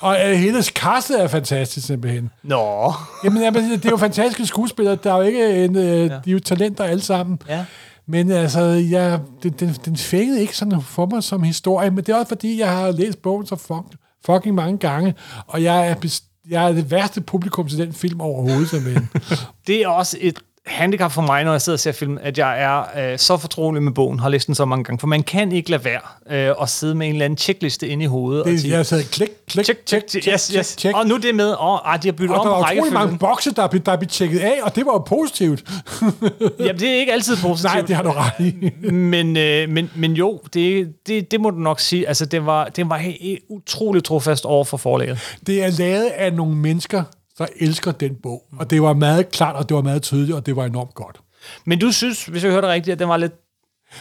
Og 0.00 0.16
uh, 0.24 0.32
hele 0.32 0.62
castet 0.62 1.22
er 1.22 1.28
fantastisk 1.28 1.86
simpelthen. 1.86 2.30
Nå. 2.42 2.92
Jamen, 3.24 3.42
jamen, 3.42 3.70
det 3.70 3.84
er 3.84 3.90
jo 3.90 3.96
fantastiske 3.96 4.46
skuespillere. 4.46 4.96
Der 5.04 5.12
er 5.12 5.16
jo 5.16 5.22
ikke 5.22 5.64
en, 5.64 5.76
uh, 5.76 5.82
ja. 5.82 6.04
De 6.04 6.10
er 6.26 6.32
jo 6.32 6.38
talenter 6.38 6.84
alle 6.84 7.02
sammen. 7.02 7.38
Ja. 7.48 7.64
Men 8.06 8.30
altså, 8.30 8.60
jeg, 8.64 9.20
den, 9.42 9.52
den, 9.52 9.76
den 9.84 9.96
fængede 9.96 10.40
ikke 10.40 10.56
sådan 10.56 10.82
for 10.82 11.06
mig 11.06 11.22
som 11.22 11.42
historie, 11.42 11.90
men 11.90 12.04
det 12.04 12.08
er 12.08 12.16
også 12.16 12.28
fordi, 12.28 12.60
jeg 12.60 12.70
har 12.76 12.90
læst 12.90 13.22
bogen 13.22 13.46
så 13.46 13.56
fuck, 13.56 14.00
fucking 14.26 14.54
mange 14.54 14.78
gange, 14.78 15.14
og 15.46 15.62
jeg 15.62 15.88
er, 15.88 16.20
jeg 16.50 16.68
er 16.68 16.72
det 16.72 16.90
værste 16.90 17.20
publikum 17.20 17.68
til 17.68 17.78
den 17.78 17.92
film 17.92 18.20
overhovedet, 18.20 18.68
simpelthen. 18.68 19.08
Det 19.66 19.82
er 19.82 19.88
også 19.88 20.16
et 20.20 20.38
handicap 20.68 21.12
for 21.12 21.22
mig, 21.22 21.44
når 21.44 21.52
jeg 21.52 21.62
sidder 21.62 21.76
og 21.76 21.80
ser 21.80 21.92
film, 21.92 22.18
at 22.22 22.38
jeg 22.38 22.62
er 22.62 23.12
øh, 23.12 23.18
så 23.18 23.36
fortrolig 23.36 23.82
med 23.82 23.92
bogen, 23.92 24.20
har 24.20 24.28
læst 24.28 24.46
den 24.46 24.54
så 24.54 24.64
mange 24.64 24.84
gange, 24.84 24.98
for 24.98 25.06
man 25.06 25.22
kan 25.22 25.52
ikke 25.52 25.70
lade 25.70 25.84
være 25.84 26.00
øh, 26.30 26.54
at 26.62 26.68
sidde 26.68 26.94
med 26.94 27.06
en 27.06 27.12
eller 27.12 27.24
anden 27.24 27.36
checkliste 27.36 27.88
inde 27.88 28.04
i 28.04 28.06
hovedet. 28.06 28.42
og 28.42 28.50
Det, 28.50 28.60
sige, 28.60 28.76
jeg 28.76 28.86
sad 28.86 29.04
klik, 29.04 29.28
klik, 29.48 29.64
check, 29.64 29.80
check, 29.86 30.08
check, 30.08 30.26
yes, 30.28 30.48
yes. 30.56 30.66
check. 30.78 30.96
Og 30.96 31.06
nu 31.06 31.16
det 31.16 31.34
med, 31.34 31.50
og 31.50 31.76
ej, 31.84 31.96
de 31.96 32.08
har 32.08 32.12
byttet 32.12 32.36
Og 32.36 32.40
om 32.40 32.46
der 32.46 32.54
var 32.54 32.72
utrolig 32.72 32.92
mange 32.92 33.18
bokse, 33.18 33.54
der 33.54 33.66
blev, 33.66 33.82
der 33.82 33.96
blev 33.96 34.08
tjekket 34.08 34.38
af, 34.38 34.58
og 34.62 34.76
det 34.76 34.86
var 34.86 34.92
jo 34.92 34.98
positivt. 34.98 35.64
Jamen, 36.58 36.80
det 36.80 36.88
er 36.88 37.00
ikke 37.00 37.12
altid 37.12 37.36
positivt. 37.36 37.72
Nej, 37.74 37.80
det 37.80 37.96
har 37.96 38.02
du 38.02 38.10
ret 38.10 38.46
i. 38.46 38.70
men, 38.92 39.36
øh, 39.36 39.68
men, 39.68 39.90
men 39.96 40.12
jo, 40.12 40.40
det, 40.54 40.88
det, 41.06 41.30
det 41.30 41.40
må 41.40 41.50
du 41.50 41.58
nok 41.58 41.80
sige. 41.80 42.08
Altså, 42.08 42.26
det 42.26 42.46
var, 42.46 42.64
det 42.64 42.88
var 42.88 43.02
utroligt 43.48 44.04
trofast 44.04 44.44
over 44.44 44.64
for 44.64 44.76
forlaget. 44.76 45.18
Det 45.46 45.64
er 45.64 45.70
lavet 45.70 46.06
af 46.06 46.32
nogle 46.32 46.56
mennesker, 46.56 47.02
der 47.38 47.46
elsker 47.56 47.92
den 47.92 48.14
bog. 48.22 48.42
Og 48.58 48.70
det 48.70 48.82
var 48.82 48.92
meget 48.92 49.30
klart, 49.30 49.56
og 49.56 49.68
det 49.68 49.74
var 49.74 49.82
meget 49.82 50.02
tydeligt, 50.02 50.36
og 50.36 50.46
det 50.46 50.56
var 50.56 50.64
enormt 50.64 50.94
godt. 50.94 51.20
Men 51.64 51.78
du 51.78 51.92
synes, 51.92 52.24
hvis 52.24 52.44
jeg 52.44 52.52
hørte 52.52 52.66
det 52.66 52.72
rigtigt, 52.74 52.92
at 52.92 52.98
den 52.98 53.08
var 53.08 53.16
lidt 53.16 53.32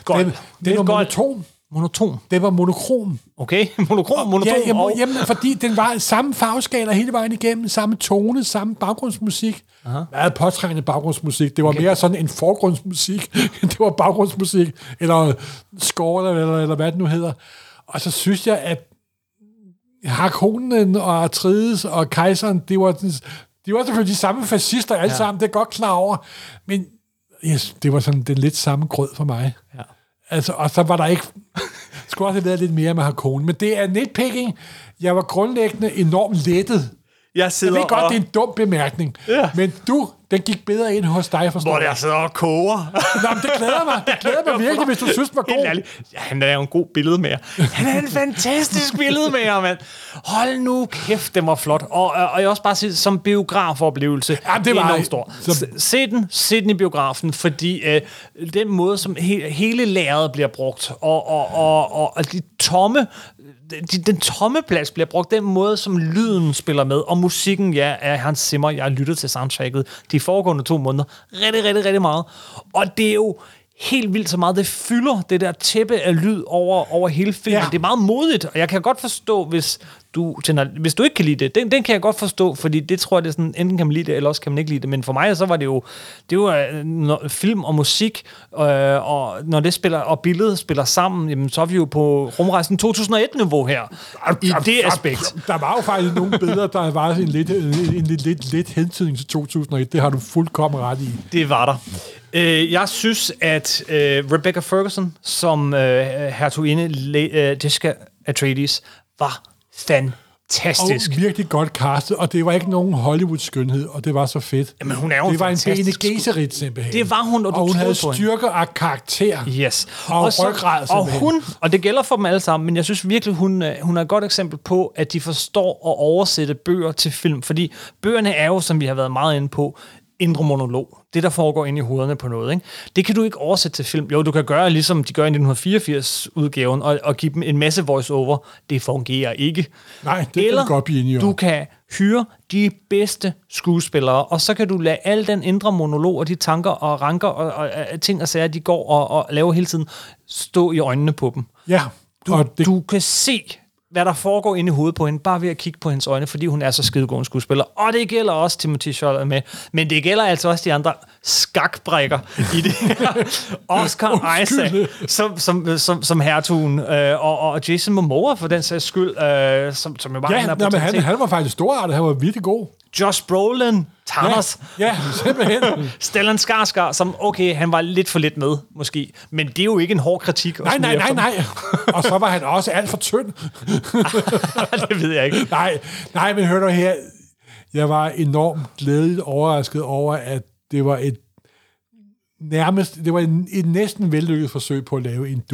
gold. 0.05 0.19
Den, 0.25 0.33
lidt 0.59 0.77
den 0.77 0.77
var 0.77 0.83
gold. 0.83 1.05
monoton. 1.17 1.45
Monoton? 1.71 2.17
Det 2.31 2.41
var 2.41 2.49
monokrom. 2.49 3.19
Okay, 3.37 3.67
monokrom, 3.89 4.27
monoton. 4.27 4.53
Ja, 4.53 4.67
jamen, 4.67 4.81
og- 4.83 4.91
jamen, 4.97 5.15
fordi 5.15 5.53
den 5.53 5.77
var 5.77 5.97
samme 5.97 6.33
farveskala 6.33 6.91
hele 6.91 7.13
vejen 7.13 7.31
igennem, 7.31 7.67
samme 7.67 7.95
tone, 7.95 8.43
samme 8.43 8.75
baggrundsmusik. 8.75 9.63
Aha. 9.85 9.99
Meget 10.11 10.33
påtrængende 10.33 10.81
baggrundsmusik. 10.81 11.55
Det 11.55 11.63
var 11.63 11.69
okay. 11.69 11.81
mere 11.81 11.95
sådan 11.95 12.17
en 12.17 12.27
forgrundsmusik, 12.27 13.35
end 13.61 13.69
det 13.69 13.79
var 13.79 13.89
baggrundsmusik, 13.89 14.67
eller 14.99 15.33
score, 15.79 16.29
eller, 16.29 16.41
eller, 16.43 16.59
eller 16.59 16.75
hvad 16.75 16.91
det 16.91 16.97
nu 16.99 17.05
hedder. 17.05 17.33
Og 17.87 18.01
så 18.01 18.11
synes 18.11 18.47
jeg, 18.47 18.57
at 18.59 18.89
Harkonnen 20.05 20.95
og 20.95 21.23
Artrides 21.23 21.85
og 21.85 22.09
Kejseren, 22.09 22.59
det 22.59 22.79
var, 22.79 22.93
sådan- 22.93 23.11
de 23.65 23.73
var 23.73 23.83
selvfølgelig 23.85 24.11
de 24.11 24.15
samme 24.17 24.45
fascister 24.45 24.95
alle 24.95 25.11
Ja. 25.11 25.17
sammen, 25.17 25.39
det 25.39 25.43
er 25.43 25.47
jeg 25.47 25.53
godt 25.53 25.69
klar 25.69 25.91
over. 25.91 26.17
Men 26.67 26.85
yes, 27.45 27.75
det 27.83 27.93
var 27.93 27.99
sådan 27.99 28.21
den 28.21 28.37
lidt 28.37 28.55
samme 28.55 28.85
grød 28.85 29.09
for 29.15 29.23
mig. 29.23 29.53
Ja. 29.75 29.81
Altså, 30.29 30.53
og 30.53 30.69
så 30.71 30.83
var 30.83 30.97
der 30.97 31.05
ikke... 31.05 31.23
skulle 32.07 32.27
også 32.29 32.39
have 32.39 32.45
været 32.45 32.59
lidt 32.59 32.73
mere 32.73 32.93
med 32.93 33.03
Harkonnen. 33.03 33.45
Men 33.45 33.55
det 33.55 33.77
er 33.79 33.87
nitpicking. 33.87 34.57
Jeg 35.01 35.15
var 35.15 35.21
grundlæggende 35.21 35.93
enormt 35.97 36.35
lettet. 36.47 36.89
Jeg 37.35 37.41
Jeg 37.43 37.51
sidder 37.51 37.73
ved 37.73 37.81
godt, 37.87 38.03
og... 38.03 38.09
det 38.09 38.17
er 38.17 38.21
en 38.21 38.27
dum 38.33 38.53
bemærkning. 38.55 39.15
Ja. 39.27 39.49
Men 39.55 39.73
du, 39.87 40.09
den 40.31 40.41
gik 40.41 40.65
bedre 40.65 40.95
ind 40.95 41.05
hos 41.05 41.27
dig, 41.27 41.53
forstår 41.53 41.71
Hvor 41.71 41.79
jeg 41.81 41.97
sidder 41.97 42.15
og 42.15 42.33
koger. 42.33 42.91
Nå, 43.23 43.29
men 43.33 43.41
det 43.41 43.51
glæder 43.57 43.85
mig. 43.85 44.01
Det 44.07 44.15
glæder 44.21 44.37
mig 44.51 44.59
virkelig, 44.67 44.85
hvis 44.85 44.97
du 44.97 45.07
synes, 45.07 45.29
den 45.29 45.35
var 45.37 45.43
god. 45.43 45.65
Ja, 46.13 46.19
han 46.19 46.43
er 46.43 46.53
jo 46.53 46.61
en 46.61 46.67
god 46.67 46.85
billedmager. 46.93 47.37
Han 47.73 47.87
er 47.87 47.99
en 47.99 48.07
fantastisk 48.07 48.97
billedmager, 48.97 49.61
mand. 49.61 49.77
Hold 50.25 50.59
nu 50.59 50.85
kæft, 50.85 51.35
det 51.35 51.45
var 51.47 51.55
flot. 51.55 51.83
Og, 51.89 52.11
og 52.11 52.41
jeg 52.41 52.49
også 52.49 52.63
bare 52.63 52.75
sige, 52.75 52.95
som 52.95 53.19
biografoplevelse, 53.19 54.37
Ja, 54.47 54.53
det 54.65 54.75
var- 54.75 54.85
enormt 54.87 55.05
stor. 55.05 55.31
så- 55.41 55.65
Se, 55.77 56.07
den, 56.07 56.25
se 56.29 56.61
den 56.61 56.69
i 56.69 56.73
biografen, 56.73 57.33
fordi 57.33 57.79
øh, 57.81 58.01
den 58.53 58.69
måde, 58.69 58.97
som 58.97 59.15
he, 59.19 59.49
hele 59.49 59.85
lærret 59.85 60.31
bliver 60.31 60.47
brugt, 60.47 60.91
og, 61.01 61.27
og, 61.29 61.55
og, 61.55 61.93
og, 61.95 62.17
og 62.17 62.31
de 62.31 62.41
tomme, 62.59 63.07
den, 63.69 63.85
den 63.85 64.19
tomme 64.19 64.59
plads 64.67 64.91
bliver 64.91 65.05
brugt, 65.05 65.31
den 65.31 65.43
måde, 65.43 65.77
som 65.77 65.97
lyden 65.97 66.53
spiller 66.53 66.83
med, 66.83 66.97
og 66.97 67.17
musikken, 67.17 67.73
ja, 67.73 67.95
er 68.01 68.15
Hans 68.15 68.39
Zimmer. 68.39 68.69
Jeg 68.69 68.83
har 68.83 68.89
lyttet 68.89 69.17
til 69.17 69.29
soundtracket 69.29 69.87
de 70.11 70.19
foregående 70.19 70.63
to 70.63 70.77
måneder 70.77 71.03
rigtig, 71.33 71.63
rigtig, 71.63 71.85
rigtig 71.85 72.01
meget. 72.01 72.25
Og 72.73 72.97
det 72.97 73.09
er 73.09 73.13
jo 73.13 73.37
helt 73.79 74.13
vildt 74.13 74.29
så 74.29 74.37
meget, 74.37 74.55
det 74.55 74.67
fylder 74.67 75.21
det 75.29 75.41
der 75.41 75.51
tæppe 75.51 75.99
af 75.99 76.21
lyd 76.21 76.43
over, 76.47 76.93
over 76.93 77.07
hele 77.09 77.33
filmen. 77.33 77.61
Ja. 77.61 77.67
Det 77.71 77.75
er 77.75 77.79
meget 77.79 77.99
modigt, 77.99 78.45
og 78.45 78.59
jeg 78.59 78.69
kan 78.69 78.81
godt 78.81 79.01
forstå, 79.01 79.45
hvis 79.45 79.79
du, 80.15 80.35
tænder, 80.43 80.65
hvis 80.79 80.93
du 80.93 81.03
ikke 81.03 81.13
kan 81.13 81.25
lide 81.25 81.35
det. 81.35 81.55
Den, 81.55 81.71
den 81.71 81.83
kan 81.83 81.93
jeg 81.93 82.01
godt 82.01 82.19
forstå, 82.19 82.55
fordi 82.55 82.79
det 82.79 82.99
tror 82.99 83.17
jeg, 83.17 83.23
det 83.23 83.29
er 83.29 83.31
sådan, 83.31 83.53
enten 83.57 83.77
kan 83.77 83.87
man 83.87 83.93
lide 83.93 84.03
det, 84.03 84.15
eller 84.15 84.29
også 84.29 84.41
kan 84.41 84.51
man 84.51 84.57
ikke 84.57 84.71
lide 84.71 84.79
det. 84.79 84.89
Men 84.89 85.03
for 85.03 85.13
mig, 85.13 85.37
så 85.37 85.45
var 85.45 85.57
det 85.57 85.65
jo, 85.65 85.83
det 86.29 86.39
var 86.39 86.67
øh, 86.73 86.83
når 86.85 87.23
film 87.27 87.63
og 87.63 87.75
musik, 87.75 88.23
øh, 88.59 88.63
og 89.11 89.35
når 89.43 89.59
det 89.59 89.73
spiller, 89.73 89.99
og 89.99 90.19
billedet 90.19 90.59
spiller 90.59 90.83
sammen, 90.83 91.29
jamen, 91.29 91.49
så 91.49 91.61
er 91.61 91.65
vi 91.65 91.75
jo 91.75 91.85
på 91.85 92.31
rumrejsen 92.39 92.79
2001-niveau 92.85 93.65
her. 93.65 93.81
I 94.41 94.51
det 94.65 94.81
aspekt. 94.83 95.35
Der 95.47 95.57
var 95.57 95.73
jo 95.77 95.81
faktisk 95.81 96.15
nogle 96.15 96.39
billeder, 96.39 96.67
der 96.67 96.91
var 96.91 97.09
en 97.09 97.27
lidt, 97.27 97.49
en, 97.49 97.55
en 97.95 98.03
lidt, 98.03 98.23
lidt, 98.23 98.51
lidt 98.51 98.69
hentydning 98.69 99.17
til 99.17 99.27
2001. 99.27 99.93
Det 99.93 100.01
har 100.01 100.09
du 100.09 100.19
fuldkommen 100.19 100.81
ret 100.81 101.01
i. 101.01 101.09
Det 101.31 101.49
var 101.49 101.65
der. 101.65 101.75
Øh, 102.33 102.71
jeg 102.71 102.89
synes, 102.89 103.31
at 103.41 103.83
øh, 103.89 104.31
Rebecca 104.31 104.59
Ferguson 104.59 105.15
som 105.21 105.73
øh, 105.73 106.05
hertuginde 106.27 106.87
Le- 106.87 107.37
øh, 107.37 107.57
Jessica 107.63 107.93
Atreides 108.25 108.81
var 109.19 109.41
fantastisk. 109.77 111.11
Og 111.11 111.17
virkelig 111.17 111.49
godt 111.49 111.69
castet, 111.69 112.17
og 112.17 112.31
det 112.33 112.45
var 112.45 112.51
ikke 112.51 112.69
nogen 112.69 112.93
Hollywood-skønhed, 112.93 113.85
og 113.87 114.05
det 114.05 114.13
var 114.13 114.25
så 114.25 114.39
fedt. 114.39 114.75
Jamen, 114.81 114.97
hun 114.97 115.11
er 115.11 115.17
jo 115.17 115.31
det 115.31 115.39
var 115.39 115.49
en 115.49 115.57
Bene 115.65 115.91
Gesserit, 115.99 116.55
simpelthen. 116.55 116.93
Det 116.93 117.09
var 117.09 117.23
hun, 117.23 117.45
og 117.45 117.53
og 117.53 117.59
hun 117.67 117.75
havde 117.75 117.95
styrker 117.95 118.49
og 118.49 118.73
karakter. 118.73 119.39
Yes. 119.49 119.87
Og 120.07 120.33
så- 120.33 120.49
ryggrad, 120.49 120.87
og 120.89 121.11
hun, 121.19 121.43
og 121.61 121.71
det 121.71 121.81
gælder 121.81 122.01
for 122.03 122.15
dem 122.15 122.25
alle 122.25 122.39
sammen, 122.39 122.65
men 122.65 122.75
jeg 122.75 122.85
synes 122.85 123.09
virkelig, 123.09 123.35
hun, 123.35 123.61
øh, 123.61 123.75
hun 123.81 123.97
er 123.97 124.01
et 124.01 124.07
godt 124.07 124.23
eksempel 124.23 124.59
på, 124.59 124.93
at 124.95 125.13
de 125.13 125.21
forstår 125.21 125.69
at 125.71 125.95
oversætte 125.99 126.53
bøger 126.55 126.91
til 126.91 127.11
film, 127.11 127.41
fordi 127.41 127.73
bøgerne 128.01 128.33
er 128.33 128.47
jo, 128.47 128.59
som 128.59 128.79
vi 128.81 128.85
har 128.85 128.93
været 128.93 129.11
meget 129.11 129.35
inde 129.35 129.49
på, 129.49 129.79
indre 130.19 130.43
monolog. 130.43 130.97
Det, 131.13 131.23
der 131.23 131.29
foregår 131.29 131.65
inde 131.65 131.79
i 131.79 131.81
hovederne 131.81 132.15
på 132.15 132.27
noget. 132.27 132.53
Ikke? 132.53 132.65
Det 132.95 133.05
kan 133.05 133.15
du 133.15 133.23
ikke 133.23 133.37
oversætte 133.37 133.75
til 133.75 133.85
film. 133.85 134.07
Jo, 134.11 134.21
du 134.23 134.31
kan 134.31 134.43
gøre 134.45 134.69
ligesom 134.69 135.03
de 135.03 135.13
gør 135.13 135.25
i 135.25 135.29
1984-udgaven, 135.29 136.81
og, 136.81 136.99
og 137.03 137.17
give 137.17 137.33
dem 137.33 137.43
en 137.43 137.57
masse 137.57 137.85
voice-over. 137.85 138.37
Det 138.69 138.81
fungerer 138.81 139.31
ikke. 139.31 139.65
Nej, 140.03 140.19
det 140.19 140.33
kan 140.33 140.43
Eller 140.43 140.63
vi 140.63 140.67
godt 140.67 140.83
blive 140.83 140.99
enige 140.99 141.17
om. 141.17 141.21
du 141.21 141.33
kan 141.33 141.67
hyre 141.99 142.25
de 142.51 142.71
bedste 142.89 143.33
skuespillere, 143.49 144.25
og 144.25 144.41
så 144.41 144.53
kan 144.53 144.67
du 144.67 144.77
lade 144.77 144.97
al 145.03 145.27
den 145.27 145.43
indre 145.43 145.71
monolog 145.71 146.15
og 146.17 146.27
de 146.27 146.35
tanker 146.35 146.69
og 146.69 147.01
ranker 147.01 147.27
og, 147.27 147.53
og, 147.53 147.69
og 147.93 148.01
ting 148.01 148.21
og 148.21 148.27
sager, 148.27 148.47
de 148.47 148.59
går 148.59 148.89
og, 148.89 149.11
og 149.11 149.25
laver 149.33 149.51
hele 149.53 149.65
tiden, 149.65 149.87
stå 150.27 150.71
i 150.71 150.79
øjnene 150.79 151.13
på 151.13 151.31
dem. 151.35 151.43
Ja, 151.67 151.81
Du, 152.27 152.33
og 152.33 152.57
det, 152.57 152.65
du 152.65 152.81
kan 152.81 153.01
se, 153.01 153.43
hvad 153.91 154.05
der 154.05 154.13
foregår 154.13 154.55
inde 154.55 154.71
i 154.71 154.73
hovedet 154.75 154.95
på 154.95 155.05
hende, 155.05 155.19
bare 155.19 155.41
ved 155.41 155.49
at 155.49 155.57
kigge 155.57 155.79
på 155.79 155.89
hendes 155.89 156.07
øjne, 156.07 156.27
fordi 156.27 156.45
hun 156.45 156.61
er 156.61 156.71
så 156.71 156.83
skidegod 156.83 157.19
en 157.19 157.25
skuespiller. 157.25 157.63
Og 157.79 157.93
det 157.93 158.09
gælder 158.09 158.33
også 158.33 158.57
Timothy 158.57 158.93
Chalamet 158.93 159.27
med, 159.27 159.41
men 159.71 159.89
det 159.89 160.03
gælder 160.03 160.23
altså 160.23 160.49
også 160.49 160.63
de 160.63 160.73
andre 160.73 160.93
skakbrækker 161.23 162.19
i 162.55 162.61
det 162.61 162.71
her. 162.71 163.13
Oscar 163.67 164.39
Isaac, 164.41 164.87
som, 165.07 165.37
som, 165.37 165.77
som, 165.77 166.03
som 166.03 166.19
hertugen, 166.19 166.79
øh, 166.79 167.25
og, 167.25 167.39
og 167.39 167.67
Jason 167.67 167.93
Momoa 167.93 168.33
for 168.33 168.47
den 168.47 168.63
sags 168.63 168.83
skyld, 168.85 169.17
øh, 169.21 169.73
som, 169.73 169.99
som 169.99 170.13
jo 170.13 170.21
bare 170.21 170.33
ja, 170.33 170.39
han 170.39 170.57
nej, 170.57 170.69
men 170.69 170.79
han, 170.79 170.95
han 170.95 171.19
var 171.19 171.27
faktisk 171.27 171.53
storartet. 171.53 171.95
Han 171.95 172.03
var 172.03 172.13
virkelig 172.13 172.43
god. 172.43 172.67
Josh 172.99 173.23
Brolin, 173.27 173.87
Thanos. 174.07 174.59
Ja, 174.79 174.85
ja 174.85 174.97
simpelthen. 175.23 175.63
Stellan 175.99 176.37
Skarsgård, 176.37 176.93
som, 176.93 177.15
okay, 177.19 177.55
han 177.55 177.71
var 177.71 177.81
lidt 177.81 178.09
for 178.09 178.19
lidt 178.19 178.37
med, 178.37 178.57
måske. 178.75 179.13
Men 179.29 179.47
det 179.47 179.59
er 179.59 179.63
jo 179.63 179.77
ikke 179.77 179.91
en 179.91 179.99
hård 179.99 180.19
kritik. 180.19 180.59
Nej, 180.59 180.77
nej, 180.77 180.95
nej, 180.95 181.13
nej. 181.13 181.43
Og 181.93 182.03
så 182.03 182.17
var 182.17 182.29
han 182.29 182.43
også 182.43 182.71
alt 182.71 182.89
for 182.89 182.97
tynd. 182.97 183.33
det 184.89 185.01
ved 185.01 185.11
jeg 185.11 185.25
ikke. 185.25 185.47
nej, 185.51 185.79
nej, 186.13 186.33
men 186.33 186.45
hør 186.45 186.59
du 186.59 186.67
her. 186.67 186.93
Jeg 187.73 187.89
var 187.89 188.09
enormt 188.09 188.61
glædeligt 188.77 189.19
overrasket 189.19 189.81
over, 189.81 190.15
at 190.15 190.41
det 190.71 190.85
var 190.85 190.97
et 190.97 191.17
nærmest, 192.41 192.95
det 193.05 193.13
var 193.13 193.19
en, 193.19 193.47
et 193.51 193.65
næsten 193.65 194.11
vellykket 194.11 194.51
forsøg 194.51 194.85
på 194.85 194.95
at 194.95 195.03
lave 195.03 195.29
en 195.29 195.43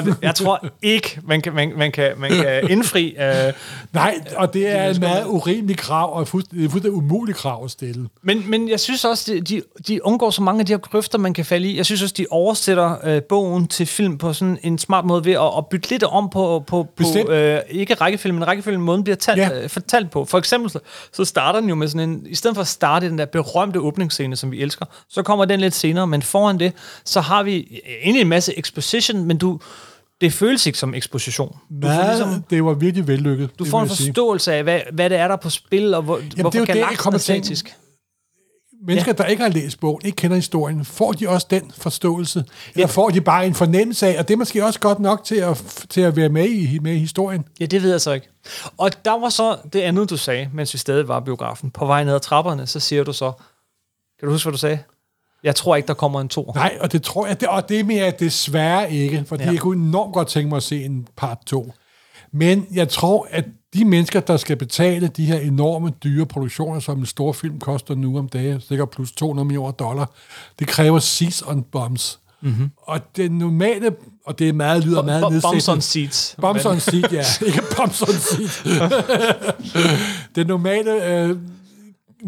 det- 0.00 0.16
jeg 0.22 0.34
tror 0.34 0.66
ikke, 0.82 1.20
man 1.24 1.40
kan, 1.40 1.54
man, 1.54 1.72
man 1.76 1.92
kan, 1.92 2.12
man 2.18 2.30
kan 2.30 2.70
indfri... 2.70 3.16
Øh, 3.20 3.52
Nej, 3.92 4.14
og 4.36 4.54
det 4.54 4.68
er 4.68 4.84
et 4.90 5.00
meget 5.00 5.24
urimeligt 5.26 5.78
krav, 5.78 6.16
og 6.16 6.28
fuldst- 6.28 6.50
det 6.50 6.64
er 6.64 6.68
fuldstændig 6.68 6.92
umuligt 6.92 7.38
krav 7.38 7.64
at 7.64 7.70
stille. 7.70 8.08
Men, 8.22 8.50
men 8.50 8.68
jeg 8.68 8.80
synes 8.80 9.04
også, 9.04 9.32
de, 9.34 9.40
de, 9.40 9.62
de 9.88 10.06
undgår 10.06 10.30
så 10.30 10.42
mange 10.42 10.60
af 10.60 10.66
de 10.66 10.72
her 10.72 10.78
grøfter, 10.78 11.18
man 11.18 11.34
kan 11.34 11.44
falde 11.44 11.68
i. 11.68 11.76
Jeg 11.76 11.86
synes 11.86 12.02
også, 12.02 12.14
de 12.18 12.26
oversætter 12.30 12.96
øh, 13.04 13.22
bogen 13.22 13.66
til 13.68 13.86
film 13.86 14.18
på 14.18 14.32
sådan 14.32 14.58
en 14.62 14.78
smart 14.78 15.04
måde 15.04 15.24
ved 15.24 15.32
at, 15.32 15.50
at 15.58 15.66
bytte 15.66 15.90
lidt 15.90 16.02
om 16.02 16.30
på, 16.30 16.64
på, 16.66 16.86
på 16.96 17.02
øh, 17.30 17.60
ikke 17.70 17.94
rækkefølgen, 17.94 18.38
men 18.38 18.48
rækkefølgen 18.48 18.82
måden 18.82 19.04
bliver 19.04 19.16
talt, 19.16 19.38
Ja. 19.38 19.62
øh, 19.62 19.68
fortalt 19.68 20.10
på. 20.10 20.24
For 20.24 20.38
eksempel, 20.38 20.70
så, 20.70 20.78
starter 21.24 21.60
den 21.60 21.68
jo 21.68 21.74
med 21.74 21.88
sådan 21.88 22.08
en, 22.10 22.26
i 22.26 22.34
stedet 22.34 22.54
for 22.56 22.60
at 22.62 22.68
starte 22.68 23.08
den 23.08 23.18
der 23.18 23.24
berømte 23.26 23.80
åbningsscene, 23.80 24.36
som 24.36 24.50
vi 24.50 24.60
elsker, 24.62 24.86
så 25.08 25.22
kommer 25.22 25.44
den 25.44 25.60
lidt 25.60 25.74
senere, 25.74 25.97
men 26.06 26.22
foran 26.22 26.58
det, 26.58 26.72
så 27.04 27.20
har 27.20 27.42
vi 27.42 27.56
øh, 27.56 27.92
egentlig 28.02 28.20
en 28.20 28.28
masse 28.28 28.58
exposition, 28.58 29.24
men 29.24 29.38
du, 29.38 29.60
det 30.20 30.32
føles 30.32 30.66
ikke 30.66 30.78
som 30.78 30.94
eksposition. 30.94 31.56
Du 31.82 31.86
Nej, 31.86 32.08
ligesom, 32.08 32.42
det 32.50 32.64
var 32.64 32.74
virkelig 32.74 33.06
vellykket. 33.06 33.58
du 33.58 33.64
får 33.64 33.80
en 33.80 33.88
jeg 33.88 33.96
sige. 33.96 34.06
forståelse 34.06 34.52
af, 34.52 34.62
hvad, 34.62 34.80
hvad 34.92 35.10
det 35.10 35.18
er, 35.18 35.28
der 35.28 35.34
er 35.34 35.40
på 35.40 35.50
spil, 35.50 35.94
og 35.94 36.02
hvor, 36.02 36.16
Jamen, 36.16 36.32
hvorfor 36.40 36.50
det 36.50 36.68
er 36.68 36.88
jo 37.04 37.10
er 37.12 37.18
statisk. 37.18 37.74
Mennesker, 38.86 39.12
der 39.12 39.24
ikke 39.24 39.42
har 39.42 39.50
læst 39.50 39.80
bogen, 39.80 40.00
ikke 40.04 40.16
kender 40.16 40.36
historien, 40.36 40.84
får 40.84 41.12
de 41.12 41.28
også 41.28 41.46
den 41.50 41.72
forståelse? 41.76 42.44
Eller 42.74 42.86
får 42.86 43.08
de 43.08 43.20
bare 43.20 43.46
en 43.46 43.54
fornemmelse 43.54 44.06
af, 44.06 44.18
og 44.18 44.28
det 44.28 44.34
er 44.34 44.38
måske 44.38 44.64
også 44.64 44.80
godt 44.80 45.00
nok 45.00 45.24
til 45.24 45.34
at, 45.34 45.84
til 45.88 46.00
at 46.00 46.16
være 46.16 46.28
med 46.28 46.48
i, 46.48 46.78
med 46.78 46.92
i 46.92 46.98
historien? 46.98 47.44
Ja, 47.60 47.66
det 47.66 47.82
ved 47.82 47.90
jeg 47.90 48.00
så 48.00 48.12
ikke. 48.12 48.28
Og 48.76 49.04
der 49.04 49.20
var 49.20 49.28
så 49.28 49.56
det 49.72 49.80
andet, 49.80 50.10
du 50.10 50.16
sagde, 50.16 50.50
mens 50.52 50.72
vi 50.74 50.78
stadig 50.78 51.08
var 51.08 51.20
biografen. 51.20 51.70
På 51.70 51.86
vej 51.86 52.04
ned 52.04 52.14
ad 52.14 52.20
trapperne, 52.20 52.66
så 52.66 52.80
siger 52.80 53.04
du 53.04 53.12
så... 53.12 53.32
Kan 54.20 54.26
du 54.26 54.32
huske, 54.32 54.44
hvad 54.44 54.52
du 54.52 54.58
sagde? 54.58 54.78
Jeg 55.44 55.54
tror 55.54 55.76
ikke, 55.76 55.86
der 55.86 55.94
kommer 55.94 56.20
en 56.20 56.28
to. 56.28 56.52
Nej, 56.54 56.78
og 56.80 56.92
det 56.92 57.02
tror 57.02 57.26
jeg, 57.26 57.40
det, 57.40 57.48
og 57.48 57.68
det 57.68 57.80
er 57.80 57.84
mere 57.84 58.10
desværre 58.10 58.92
ikke, 58.92 59.24
fordi 59.28 59.44
ja. 59.44 59.50
Jeg 59.50 59.60
kunne 59.60 59.86
enormt 59.88 60.14
godt 60.14 60.28
tænke 60.28 60.48
mig 60.48 60.56
at 60.56 60.62
se 60.62 60.84
en 60.84 61.06
part 61.16 61.38
2. 61.46 61.72
Men 62.32 62.66
jeg 62.74 62.88
tror, 62.88 63.28
at 63.30 63.44
de 63.74 63.84
mennesker, 63.84 64.20
der 64.20 64.36
skal 64.36 64.56
betale 64.56 65.08
de 65.08 65.24
her 65.24 65.38
enorme 65.38 65.90
dyre 66.04 66.26
produktioner, 66.26 66.80
som 66.80 66.98
en 66.98 67.06
stor 67.06 67.32
film 67.32 67.58
koster 67.60 67.94
nu 67.94 68.18
om 68.18 68.28
dagen, 68.28 68.60
sikkert 68.60 68.90
plus 68.90 69.12
200 69.12 69.44
millioner 69.46 69.72
dollar, 69.72 70.10
det 70.58 70.66
kræver 70.68 70.98
seats 70.98 71.42
on 71.46 71.62
bombs. 71.62 72.18
Mm-hmm. 72.42 72.70
Og 72.82 73.00
det 73.16 73.32
normale, 73.32 73.90
og 74.26 74.38
det 74.38 74.48
er 74.48 74.52
meget, 74.52 74.84
lyder 74.84 75.02
meget 75.02 75.22
Bo- 75.22 75.28
nedsættende. 75.30 75.52
bombs 75.52 75.68
on 75.68 75.80
seats. 75.80 76.36
Bombs 76.40 76.64
on 76.66 76.80
seat, 76.80 77.12
ja. 77.12 77.24
Ikke 77.46 77.62
bombs 77.76 78.02
on 78.02 78.08
seat. 78.08 78.64
det 80.34 80.46
normale 80.46 81.06
øh, 81.06 81.36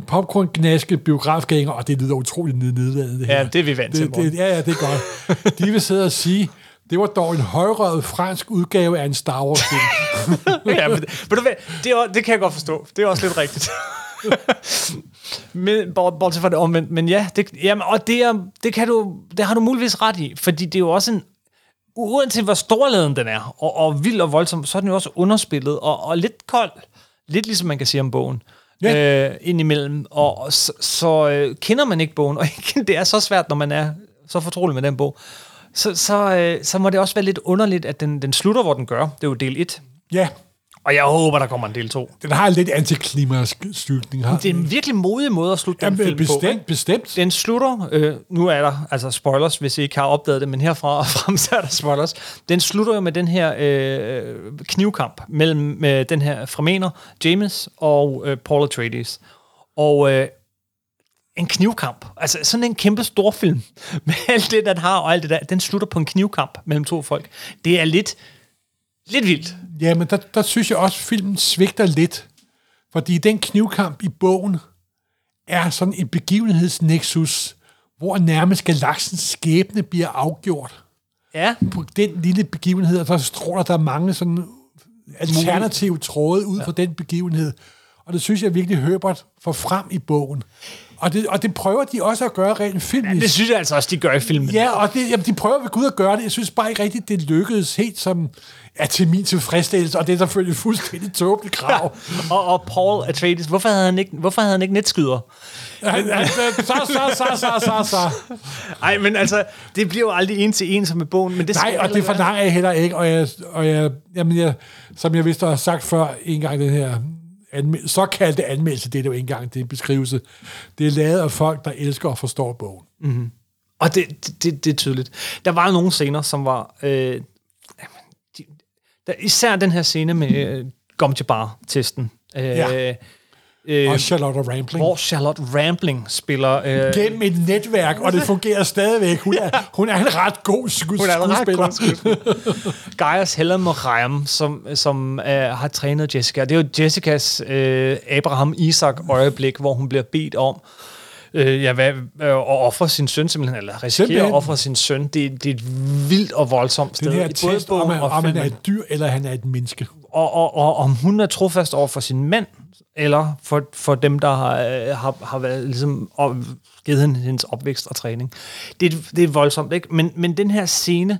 popcorn-gnaske 0.07 0.97
biografgænger, 0.97 1.73
og 1.73 1.87
det 1.89 2.03
lyder 2.03 2.15
utroligt 2.15 2.59
nedladende. 2.59 3.19
det 3.19 3.27
her. 3.27 3.39
Ja, 3.39 3.45
det 3.45 3.59
er 3.59 3.62
vi 3.62 3.77
vant 3.79 3.95
til, 3.95 4.07
Det, 4.07 4.17
det, 4.17 4.35
ja, 4.35 4.47
ja, 4.55 4.62
det 4.62 4.69
er 4.81 4.87
godt. 5.37 5.59
De 5.59 5.71
vil 5.71 5.81
sidde 5.81 6.05
og 6.05 6.12
sige, 6.12 6.51
det 6.91 6.99
var 6.99 7.07
dog 7.07 7.35
en 7.35 7.41
højrøget 7.41 8.05
fransk 8.05 8.51
udgave 8.51 8.99
af 8.99 9.05
en 9.05 9.15
Star 9.15 9.45
Wars-film. 9.45 9.81
ja, 10.79 10.89
men, 10.89 10.99
ved 11.31 11.37
du 11.37 11.45
det, 11.85 11.93
er, 11.93 12.07
det 12.15 12.25
kan 12.25 12.33
jeg 12.33 12.41
godt 12.41 12.53
forstå. 12.53 12.87
Det 12.97 13.03
er 13.03 13.07
også 13.07 13.27
lidt 13.27 13.37
rigtigt. 13.37 13.71
men, 15.53 15.95
bort- 15.95 16.19
bortset 16.21 16.41
fra 16.43 16.49
det 16.49 16.59
omvendt. 16.59 16.91
Men 16.91 17.09
ja, 17.09 17.27
det, 17.37 17.51
jamen, 17.62 17.83
og 17.87 18.07
det, 18.07 18.23
er, 18.23 18.33
det, 18.62 18.73
kan 18.75 18.89
du, 18.89 19.17
det 19.37 19.45
har 19.45 19.55
du 19.55 19.61
muligvis 19.61 20.03
ret 20.03 20.17
i, 20.21 20.35
fordi 20.37 20.65
det 20.65 20.75
er 20.75 20.79
jo 20.79 20.91
også 20.91 21.12
en... 21.12 21.23
Uanset 21.97 22.45
hvor 22.45 22.55
storladen 22.55 23.17
den 23.17 23.29
er, 23.29 23.55
og, 23.62 23.77
og 23.77 24.05
vild 24.05 24.21
og 24.21 24.33
voldsom, 24.33 24.65
så 24.65 24.79
er 24.79 24.81
den 24.81 24.89
jo 24.89 24.95
også 24.95 25.11
underspillet, 25.15 25.81
og, 25.81 26.05
og 26.05 26.19
lidt 26.19 26.47
kold. 26.47 26.71
Lidt 27.29 27.47
ligesom 27.47 27.69
man 27.69 27.79
kan 27.79 27.87
sige 27.87 28.01
om 28.01 28.11
bogen. 28.11 28.43
Ja. 28.82 29.28
Øh, 29.31 29.36
indimellem. 29.40 30.07
Og, 30.11 30.52
så, 30.52 30.73
så 30.81 31.28
øh, 31.28 31.57
kender 31.57 31.85
man 31.85 32.01
ikke 32.01 32.15
bogen, 32.15 32.39
og 32.40 32.47
det 32.74 32.97
er 32.97 33.05
så 33.05 33.20
svært, 33.20 33.48
når 33.48 33.57
man 33.57 33.73
er 33.73 33.90
så 34.28 34.40
fortrolig 34.40 34.74
med 34.74 34.82
den 34.82 34.97
bog, 34.97 35.16
så, 35.74 35.94
så, 35.94 36.36
øh, 36.36 36.65
så 36.65 36.78
må 36.78 36.90
det 36.90 37.01
også 37.01 37.15
være 37.15 37.24
lidt 37.24 37.39
underligt, 37.44 37.85
at 37.85 38.01
den, 38.01 38.23
den 38.23 38.32
slutter, 38.32 38.62
hvor 38.62 38.74
den 38.74 38.86
gør. 38.86 39.01
Det 39.01 39.24
er 39.24 39.28
jo 39.28 39.35
del 39.35 39.61
1. 39.61 39.82
ja, 40.12 40.28
Og 40.85 40.94
jeg 40.94 41.05
håber, 41.05 41.39
der 41.39 41.47
kommer 41.47 41.66
en 41.66 41.74
del 41.74 41.89
2. 41.89 42.11
den 42.23 42.32
har 42.32 42.47
en 42.47 42.52
lidt 42.52 42.69
antiklimask 42.69 43.66
slutning. 43.73 44.27
Har. 44.27 44.36
Det 44.39 44.51
er 44.51 44.55
en 44.55 44.70
virkelig 44.70 44.97
modig 44.97 45.32
måde 45.32 45.52
at 45.52 45.59
slutte 45.59 45.86
den 45.86 45.94
Jamen, 45.94 46.07
film 46.07 46.16
på. 46.16 46.19
bestemt, 46.19 46.52
ikke? 46.52 46.66
bestemt. 46.66 47.12
Den 47.16 47.31
slutter, 47.31 47.89
øh, 47.93 48.16
nu 48.31 48.47
er 48.47 48.61
der 48.62 48.86
altså 48.90 49.11
spoilers, 49.11 49.57
hvis 49.57 49.78
I 49.78 49.82
ikke 49.82 49.98
har 49.98 50.07
opdaget 50.07 50.40
det, 50.40 50.48
men 50.48 50.61
herfra 50.61 50.98
og 50.98 51.07
frem 51.16 51.36
så 51.36 51.57
er 51.57 51.61
der 51.61 51.69
spoilers. 51.69 52.15
Den 52.48 52.61
slutter 52.61 52.94
jo 52.94 53.01
med 53.01 53.12
den 53.12 53.28
her 53.28 53.55
øh, 53.59 54.36
knivkamp 54.69 55.20
mellem 55.28 55.85
øh, 55.85 56.05
den 56.09 56.23
her 56.23 56.47
fremener, 56.47 56.90
James 57.24 57.69
og 57.77 58.23
øh, 58.27 58.36
Paul 58.36 58.65
Atreides. 58.65 59.20
Og 59.77 60.12
øh, 60.12 60.28
en 61.36 61.47
knivkamp, 61.47 62.07
altså 62.16 62.39
sådan 62.43 62.65
en 62.65 62.74
kæmpe 62.74 63.05
stor 63.05 63.31
film, 63.31 63.62
med 64.05 64.15
alt 64.28 64.51
det, 64.51 64.66
den 64.66 64.78
har 64.78 64.98
og 64.98 65.12
alt 65.12 65.23
det 65.23 65.31
der, 65.31 65.39
den 65.39 65.61
slutter 65.61 65.86
på 65.86 65.98
en 65.98 66.05
knivkamp 66.05 66.59
mellem 66.65 66.85
to 66.85 67.02
folk. 67.02 67.28
Det 67.65 67.81
er 67.81 67.85
lidt, 67.85 68.15
lidt 69.12 69.27
vildt. 69.27 69.57
Ja, 69.81 69.95
men 69.95 70.07
der, 70.07 70.16
der 70.16 70.43
synes 70.43 70.70
jeg 70.70 70.78
også, 70.78 70.97
at 70.97 71.05
filmen 71.05 71.37
svigter 71.37 71.87
lidt. 71.87 72.28
Fordi 72.93 73.19
den 73.19 73.39
knivkamp 73.39 74.03
i 74.03 74.09
bogen 74.09 74.57
er 75.49 75.70
sådan 75.70 75.95
en 75.95 76.09
begivenhedsnexus, 76.09 77.57
hvor 77.99 78.19
nærmest 78.19 78.65
galaksens 78.65 79.20
skæbne 79.20 79.82
bliver 79.82 80.09
afgjort. 80.09 80.85
Ja. 81.35 81.55
På 81.70 81.85
den 81.97 82.23
lille 82.23 82.45
begivenhed, 82.45 83.01
og 83.01 83.07
der 83.07 83.19
stråler 83.19 83.62
der 83.62 83.78
mange 83.78 84.15
sådan 84.15 84.45
alternative 85.19 85.99
tråde 85.99 86.47
ud 86.47 86.59
ja. 86.59 86.65
fra 86.65 86.73
den 86.73 86.95
begivenhed. 86.95 87.53
Og 88.05 88.12
det 88.12 88.23
synes 88.23 88.43
jeg 88.43 88.55
virkelig 88.55 88.78
Herbert 88.78 89.27
får 89.41 89.53
frem 89.53 89.87
i 89.91 89.99
bogen. 89.99 90.43
Og 91.01 91.12
det, 91.12 91.27
og 91.27 91.43
det 91.43 91.55
prøver 91.55 91.85
de 91.85 92.02
også 92.02 92.24
at 92.24 92.35
gøre 92.35 92.55
rent 92.55 92.82
filmisk. 92.82 93.14
Ja, 93.14 93.20
det 93.20 93.31
synes 93.31 93.51
jeg 93.51 93.59
altså 93.59 93.77
også, 93.77 93.89
de 93.90 93.97
gør 93.97 94.12
i 94.12 94.20
filmen. 94.20 94.51
Ja, 94.51 94.70
og 94.70 94.94
det, 94.94 95.10
jamen, 95.10 95.27
de 95.27 95.32
prøver 95.32 95.60
ved 95.60 95.68
Gud 95.68 95.86
at 95.86 95.97
gøre 95.97 96.16
det. 96.16 96.22
Jeg 96.22 96.31
synes 96.31 96.51
bare 96.51 96.70
ikke 96.70 96.82
rigtigt, 96.82 97.09
det 97.09 97.22
lykkedes 97.22 97.77
helt 97.77 97.98
som 97.98 98.28
ja, 98.81 98.86
til 98.86 99.09
min 99.09 99.24
tilfredsstillelse, 99.24 99.98
og 99.98 100.06
det 100.06 100.12
er 100.12 100.18
selvfølgelig 100.18 100.56
fuldstændig 100.56 101.12
tåbeligt 101.12 101.56
krav. 101.56 101.97
og, 102.31 102.44
og 102.44 102.62
Paul 102.66 103.05
Atreides, 103.09 103.47
hvorfor 103.47 103.68
havde 103.68 103.85
han 103.85 103.98
ikke, 103.98 104.10
hvorfor 104.12 104.40
havde 104.40 104.52
han 104.52 104.62
ikke 104.62 104.74
netskyder? 104.74 105.18
Så, 105.81 105.86
så, 106.59 107.14
så, 107.14 107.24
så, 107.36 107.64
så, 107.64 107.89
så. 107.90 108.35
Ej, 108.82 108.98
men 108.98 109.16
altså, 109.16 109.44
det 109.77 109.89
bliver 109.89 110.06
jo 110.06 110.10
aldrig 110.10 110.39
en 110.39 110.52
til 110.52 110.77
en 110.77 110.86
som 110.86 110.98
med 110.98 111.06
bogen. 111.06 111.36
Men 111.36 111.48
det 111.48 111.56
Nej, 111.56 111.77
og 111.81 111.89
det 111.89 112.05
forlanger 112.05 112.43
jeg 112.43 112.52
heller 112.52 112.72
ikke, 112.72 112.97
og 112.97 113.09
jeg, 113.09 113.28
og 113.52 113.66
jeg, 113.66 113.90
jamen 114.16 114.36
jeg, 114.36 114.55
som 114.97 115.14
jeg 115.14 115.24
vist 115.24 115.40
har 115.40 115.56
sagt 115.56 115.82
før 115.82 116.06
en 116.24 116.40
gang, 116.40 116.60
den 116.60 116.70
her 116.70 116.94
anmeld- 117.52 117.89
såkaldte 117.89 118.44
anmeldelse, 118.44 118.90
det 118.90 118.98
er 118.98 119.02
det 119.02 119.06
jo 119.09 119.12
ikke 119.12 119.20
engang, 119.22 119.55
det 119.55 119.60
er 119.60 119.64
en 119.64 119.68
beskrivelse. 119.68 120.20
Det 120.78 120.86
er 120.86 120.90
lavet 120.90 121.20
af 121.20 121.31
folk, 121.31 121.64
der 121.64 121.72
elsker 121.77 122.09
og 122.09 122.18
forstår 122.18 122.52
bogen. 122.52 122.86
Mm-hmm. 123.01 123.31
Og 123.78 123.94
det, 123.94 124.27
det, 124.43 124.64
det, 124.64 124.70
er 124.70 124.74
tydeligt. 124.77 125.10
Der 125.44 125.51
var 125.51 125.70
nogle 125.72 125.90
scener, 125.90 126.22
som 126.22 126.44
var... 126.44 126.77
Øh, 126.82 127.20
der, 129.06 129.12
især 129.18 129.56
den 129.56 129.72
her 129.72 129.82
scene 129.82 130.14
med 130.14 130.35
øh, 130.35 130.66
Gom 130.97 131.14
Jabbar-testen. 131.20 132.10
Øh, 132.36 132.44
Ja. 132.44 132.94
Øh, 133.69 133.91
Og 133.91 134.01
Charlotte 134.01 134.41
Rampling. 134.41 134.85
Hvor 134.85 134.97
Charlotte 134.97 135.43
Rampling 135.55 136.05
spiller... 136.09 136.61
Øh, 136.65 136.95
Gennem 136.95 137.23
et 137.23 137.49
netværk, 137.49 138.01
og 138.01 138.12
det 138.12 138.23
fungerer 138.23 138.62
stadigvæk. 138.62 139.19
Hun 139.20 139.35
er, 139.41 139.51
hun 139.78 139.89
er 139.89 139.97
en 139.97 140.15
ret 140.16 140.43
god 140.43 140.69
sku- 140.69 140.99
Hun 141.01 141.09
er 141.11 141.16
en 141.16 141.31
ret 141.31 141.57
god 141.57 141.73
skuespiller. 141.73 142.16
Gaius 143.05 143.35
Hella 143.35 143.57
Moraim, 143.57 144.27
som, 144.27 144.66
som 144.74 145.19
øh, 145.20 145.27
har 145.27 145.69
trænet 145.69 146.15
Jessica. 146.15 146.45
Det 146.45 146.53
er 146.53 146.57
jo 146.62 146.85
Jessicas 146.85 147.43
øh, 147.47 147.97
Abraham 148.11 148.55
Isaac 148.59 148.95
øjeblik, 149.11 149.59
hvor 149.59 149.74
hun 149.74 149.89
bliver 149.89 150.03
bedt 150.12 150.35
om 150.35 150.61
øh, 151.35 151.62
ja, 151.62 151.73
hvad, 151.73 151.93
øh, 151.93 152.28
at 152.28 152.32
ofre 152.32 152.89
sin 152.89 153.09
søn, 153.09 153.28
simpelthen, 153.28 153.59
eller 153.59 153.82
risikere 153.82 154.27
at 154.27 154.32
ofre 154.32 154.57
sin 154.57 154.77
søn. 154.77 155.02
Det, 155.02 155.44
det 155.44 155.51
er 155.51 155.55
et 155.55 155.65
vildt 156.11 156.32
og 156.32 156.51
voldsomt 156.51 156.97
sted. 156.97 157.11
Den 157.11 157.19
her 157.19 157.27
både 157.43 157.55
test, 157.55 157.70
om, 157.70 157.90
og 157.90 158.11
om 158.11 158.24
han 158.24 158.36
er 158.36 158.44
et 158.44 158.66
dyr, 158.66 158.82
eller 158.89 159.07
han 159.07 159.24
er 159.24 159.32
et 159.32 159.44
menneske. 159.44 159.86
og, 160.12 160.35
og, 160.35 160.57
og 160.57 160.77
om 160.77 160.94
hun 160.94 161.20
er 161.20 161.27
trofast 161.27 161.74
over 161.74 161.89
for 161.89 162.01
sin 162.01 162.24
mand, 162.24 162.47
eller 162.97 163.32
for, 163.43 163.62
for 163.74 163.94
dem, 163.94 164.19
der 164.19 164.35
har, 164.35 164.61
øh, 164.61 164.97
har, 164.97 165.24
har 165.24 165.39
været, 165.39 165.66
ligesom, 165.66 166.11
og 166.15 166.36
givet 166.85 167.01
hende 167.01 167.20
hendes 167.20 167.44
opvækst 167.44 167.86
og 167.86 167.97
træning. 167.97 168.32
Det, 168.81 169.11
det 169.16 169.24
er 169.24 169.28
voldsomt, 169.28 169.73
ikke? 169.73 169.89
Men, 169.90 170.12
men 170.15 170.36
den 170.36 170.51
her 170.51 170.66
scene, 170.66 171.12
øh, 171.12 171.19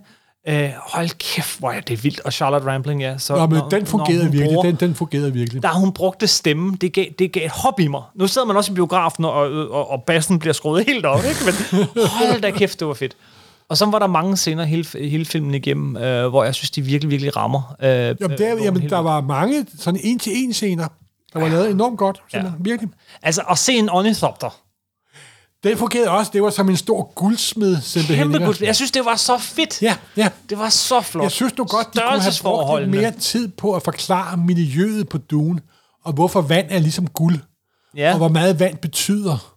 hold 0.77 1.19
kæft, 1.19 1.59
hvor 1.59 1.71
er 1.71 1.81
det 1.81 2.05
vildt. 2.05 2.21
Og 2.21 2.33
Charlotte 2.33 2.67
Rampling, 2.67 3.01
ja. 3.01 3.19
Så 3.19 3.37
Nå, 3.37 3.47
men 3.47 3.59
når- 3.59 3.69
den 3.69 3.87
fungerede 3.87 4.23
virkelig. 4.25 4.45
bruger- 4.47 4.63
Den, 4.63 4.75
den 4.77 4.95
fungerede 4.95 5.33
virkelig. 5.33 5.63
der 5.63 5.69
har 5.69 5.79
hun 5.81 5.93
brugt 5.93 6.21
det 6.21 6.31
stemme. 6.31 6.77
Det 6.81 6.93
gav, 6.93 7.07
det 7.19 7.33
gav 7.33 7.45
et 7.45 7.51
hop 7.51 7.81
i 7.81 7.87
mig. 7.89 8.03
Nu 8.15 8.27
sidder 8.27 8.47
man 8.47 8.57
også 8.57 8.73
i 8.73 8.75
biografen, 8.75 9.25
og, 9.25 9.33
og, 9.71 9.91
og 9.91 10.03
bassen 10.07 10.39
bliver 10.39 10.53
skruet 10.53 10.85
helt 10.87 11.07
op, 11.07 11.21
ikke? 11.25 11.41
Men 11.45 11.55
hold 12.07 12.41
da 12.41 12.51
kæft, 12.51 12.81
det 12.81 12.89
var 12.89 12.95
fedt. 12.95 13.17
Og 13.69 13.77
så 13.77 13.87
var 13.87 13.99
der 13.99 14.07
mange 14.07 14.37
scener 14.37 14.65
hele, 14.65 14.85
hele 15.09 15.25
filmen 15.25 15.55
igennem, 15.55 15.97
øh, 15.97 16.29
hvor 16.29 16.45
jeg 16.45 16.55
synes, 16.55 16.71
de 16.71 16.83
virkelig, 16.83 17.11
virkelig 17.11 17.37
rammer. 17.37 17.77
Øh, 17.83 17.89
Jamen, 17.89 18.15
der, 18.39 18.65
jamen, 18.65 18.91
der 18.91 18.99
var 18.99 19.21
mange 19.21 19.67
sådan 19.79 20.01
en-til-en 20.05 20.53
scener, 20.53 20.89
der 21.33 21.41
var 21.41 21.49
lavet 21.49 21.71
enormt 21.71 21.99
godt. 21.99 22.23
Ja. 22.35 22.43
Virkelig. 22.61 22.91
Altså, 23.23 23.43
at 23.51 23.59
se 23.59 23.73
en 23.73 23.89
ornithopter. 23.89 24.57
Den 25.65 25.79
fungerede 25.79 26.11
også. 26.11 26.31
Det 26.35 26.43
var 26.43 26.51
som 26.51 26.69
en 26.71 26.77
stor 26.77 27.13
guldsmed, 27.15 27.81
simpelthen. 27.81 28.17
Kæmpe 28.17 28.37
ikke? 28.37 28.45
guld. 28.47 28.57
Jeg 28.63 28.77
synes, 28.77 28.91
det 28.91 29.05
var 29.05 29.17
så 29.17 29.39
fedt. 29.39 29.83
Ja, 29.83 29.97
ja. 30.17 30.29
Det 30.51 30.59
var 30.59 30.69
så 30.69 31.01
flot. 31.01 31.23
Jeg 31.23 31.31
synes 31.31 31.57
nu 31.59 31.65
godt, 31.65 31.87
de 31.95 32.01
kunne 32.01 32.21
have 32.23 32.33
brugt 32.43 32.81
lidt 32.81 32.91
mere 32.91 33.11
tid 33.13 33.49
på 33.49 33.75
at 33.75 33.83
forklare 33.83 34.37
miljøet 34.37 35.09
på 35.09 35.19
Dune, 35.19 35.61
og 36.05 36.13
hvorfor 36.13 36.41
vand 36.41 36.67
er 36.71 36.79
ligesom 36.79 37.07
guld, 37.07 37.39
Ja. 37.97 38.11
og 38.13 38.17
hvor 38.19 38.29
meget 38.29 38.61
vand 38.61 38.77
betyder. 38.77 39.55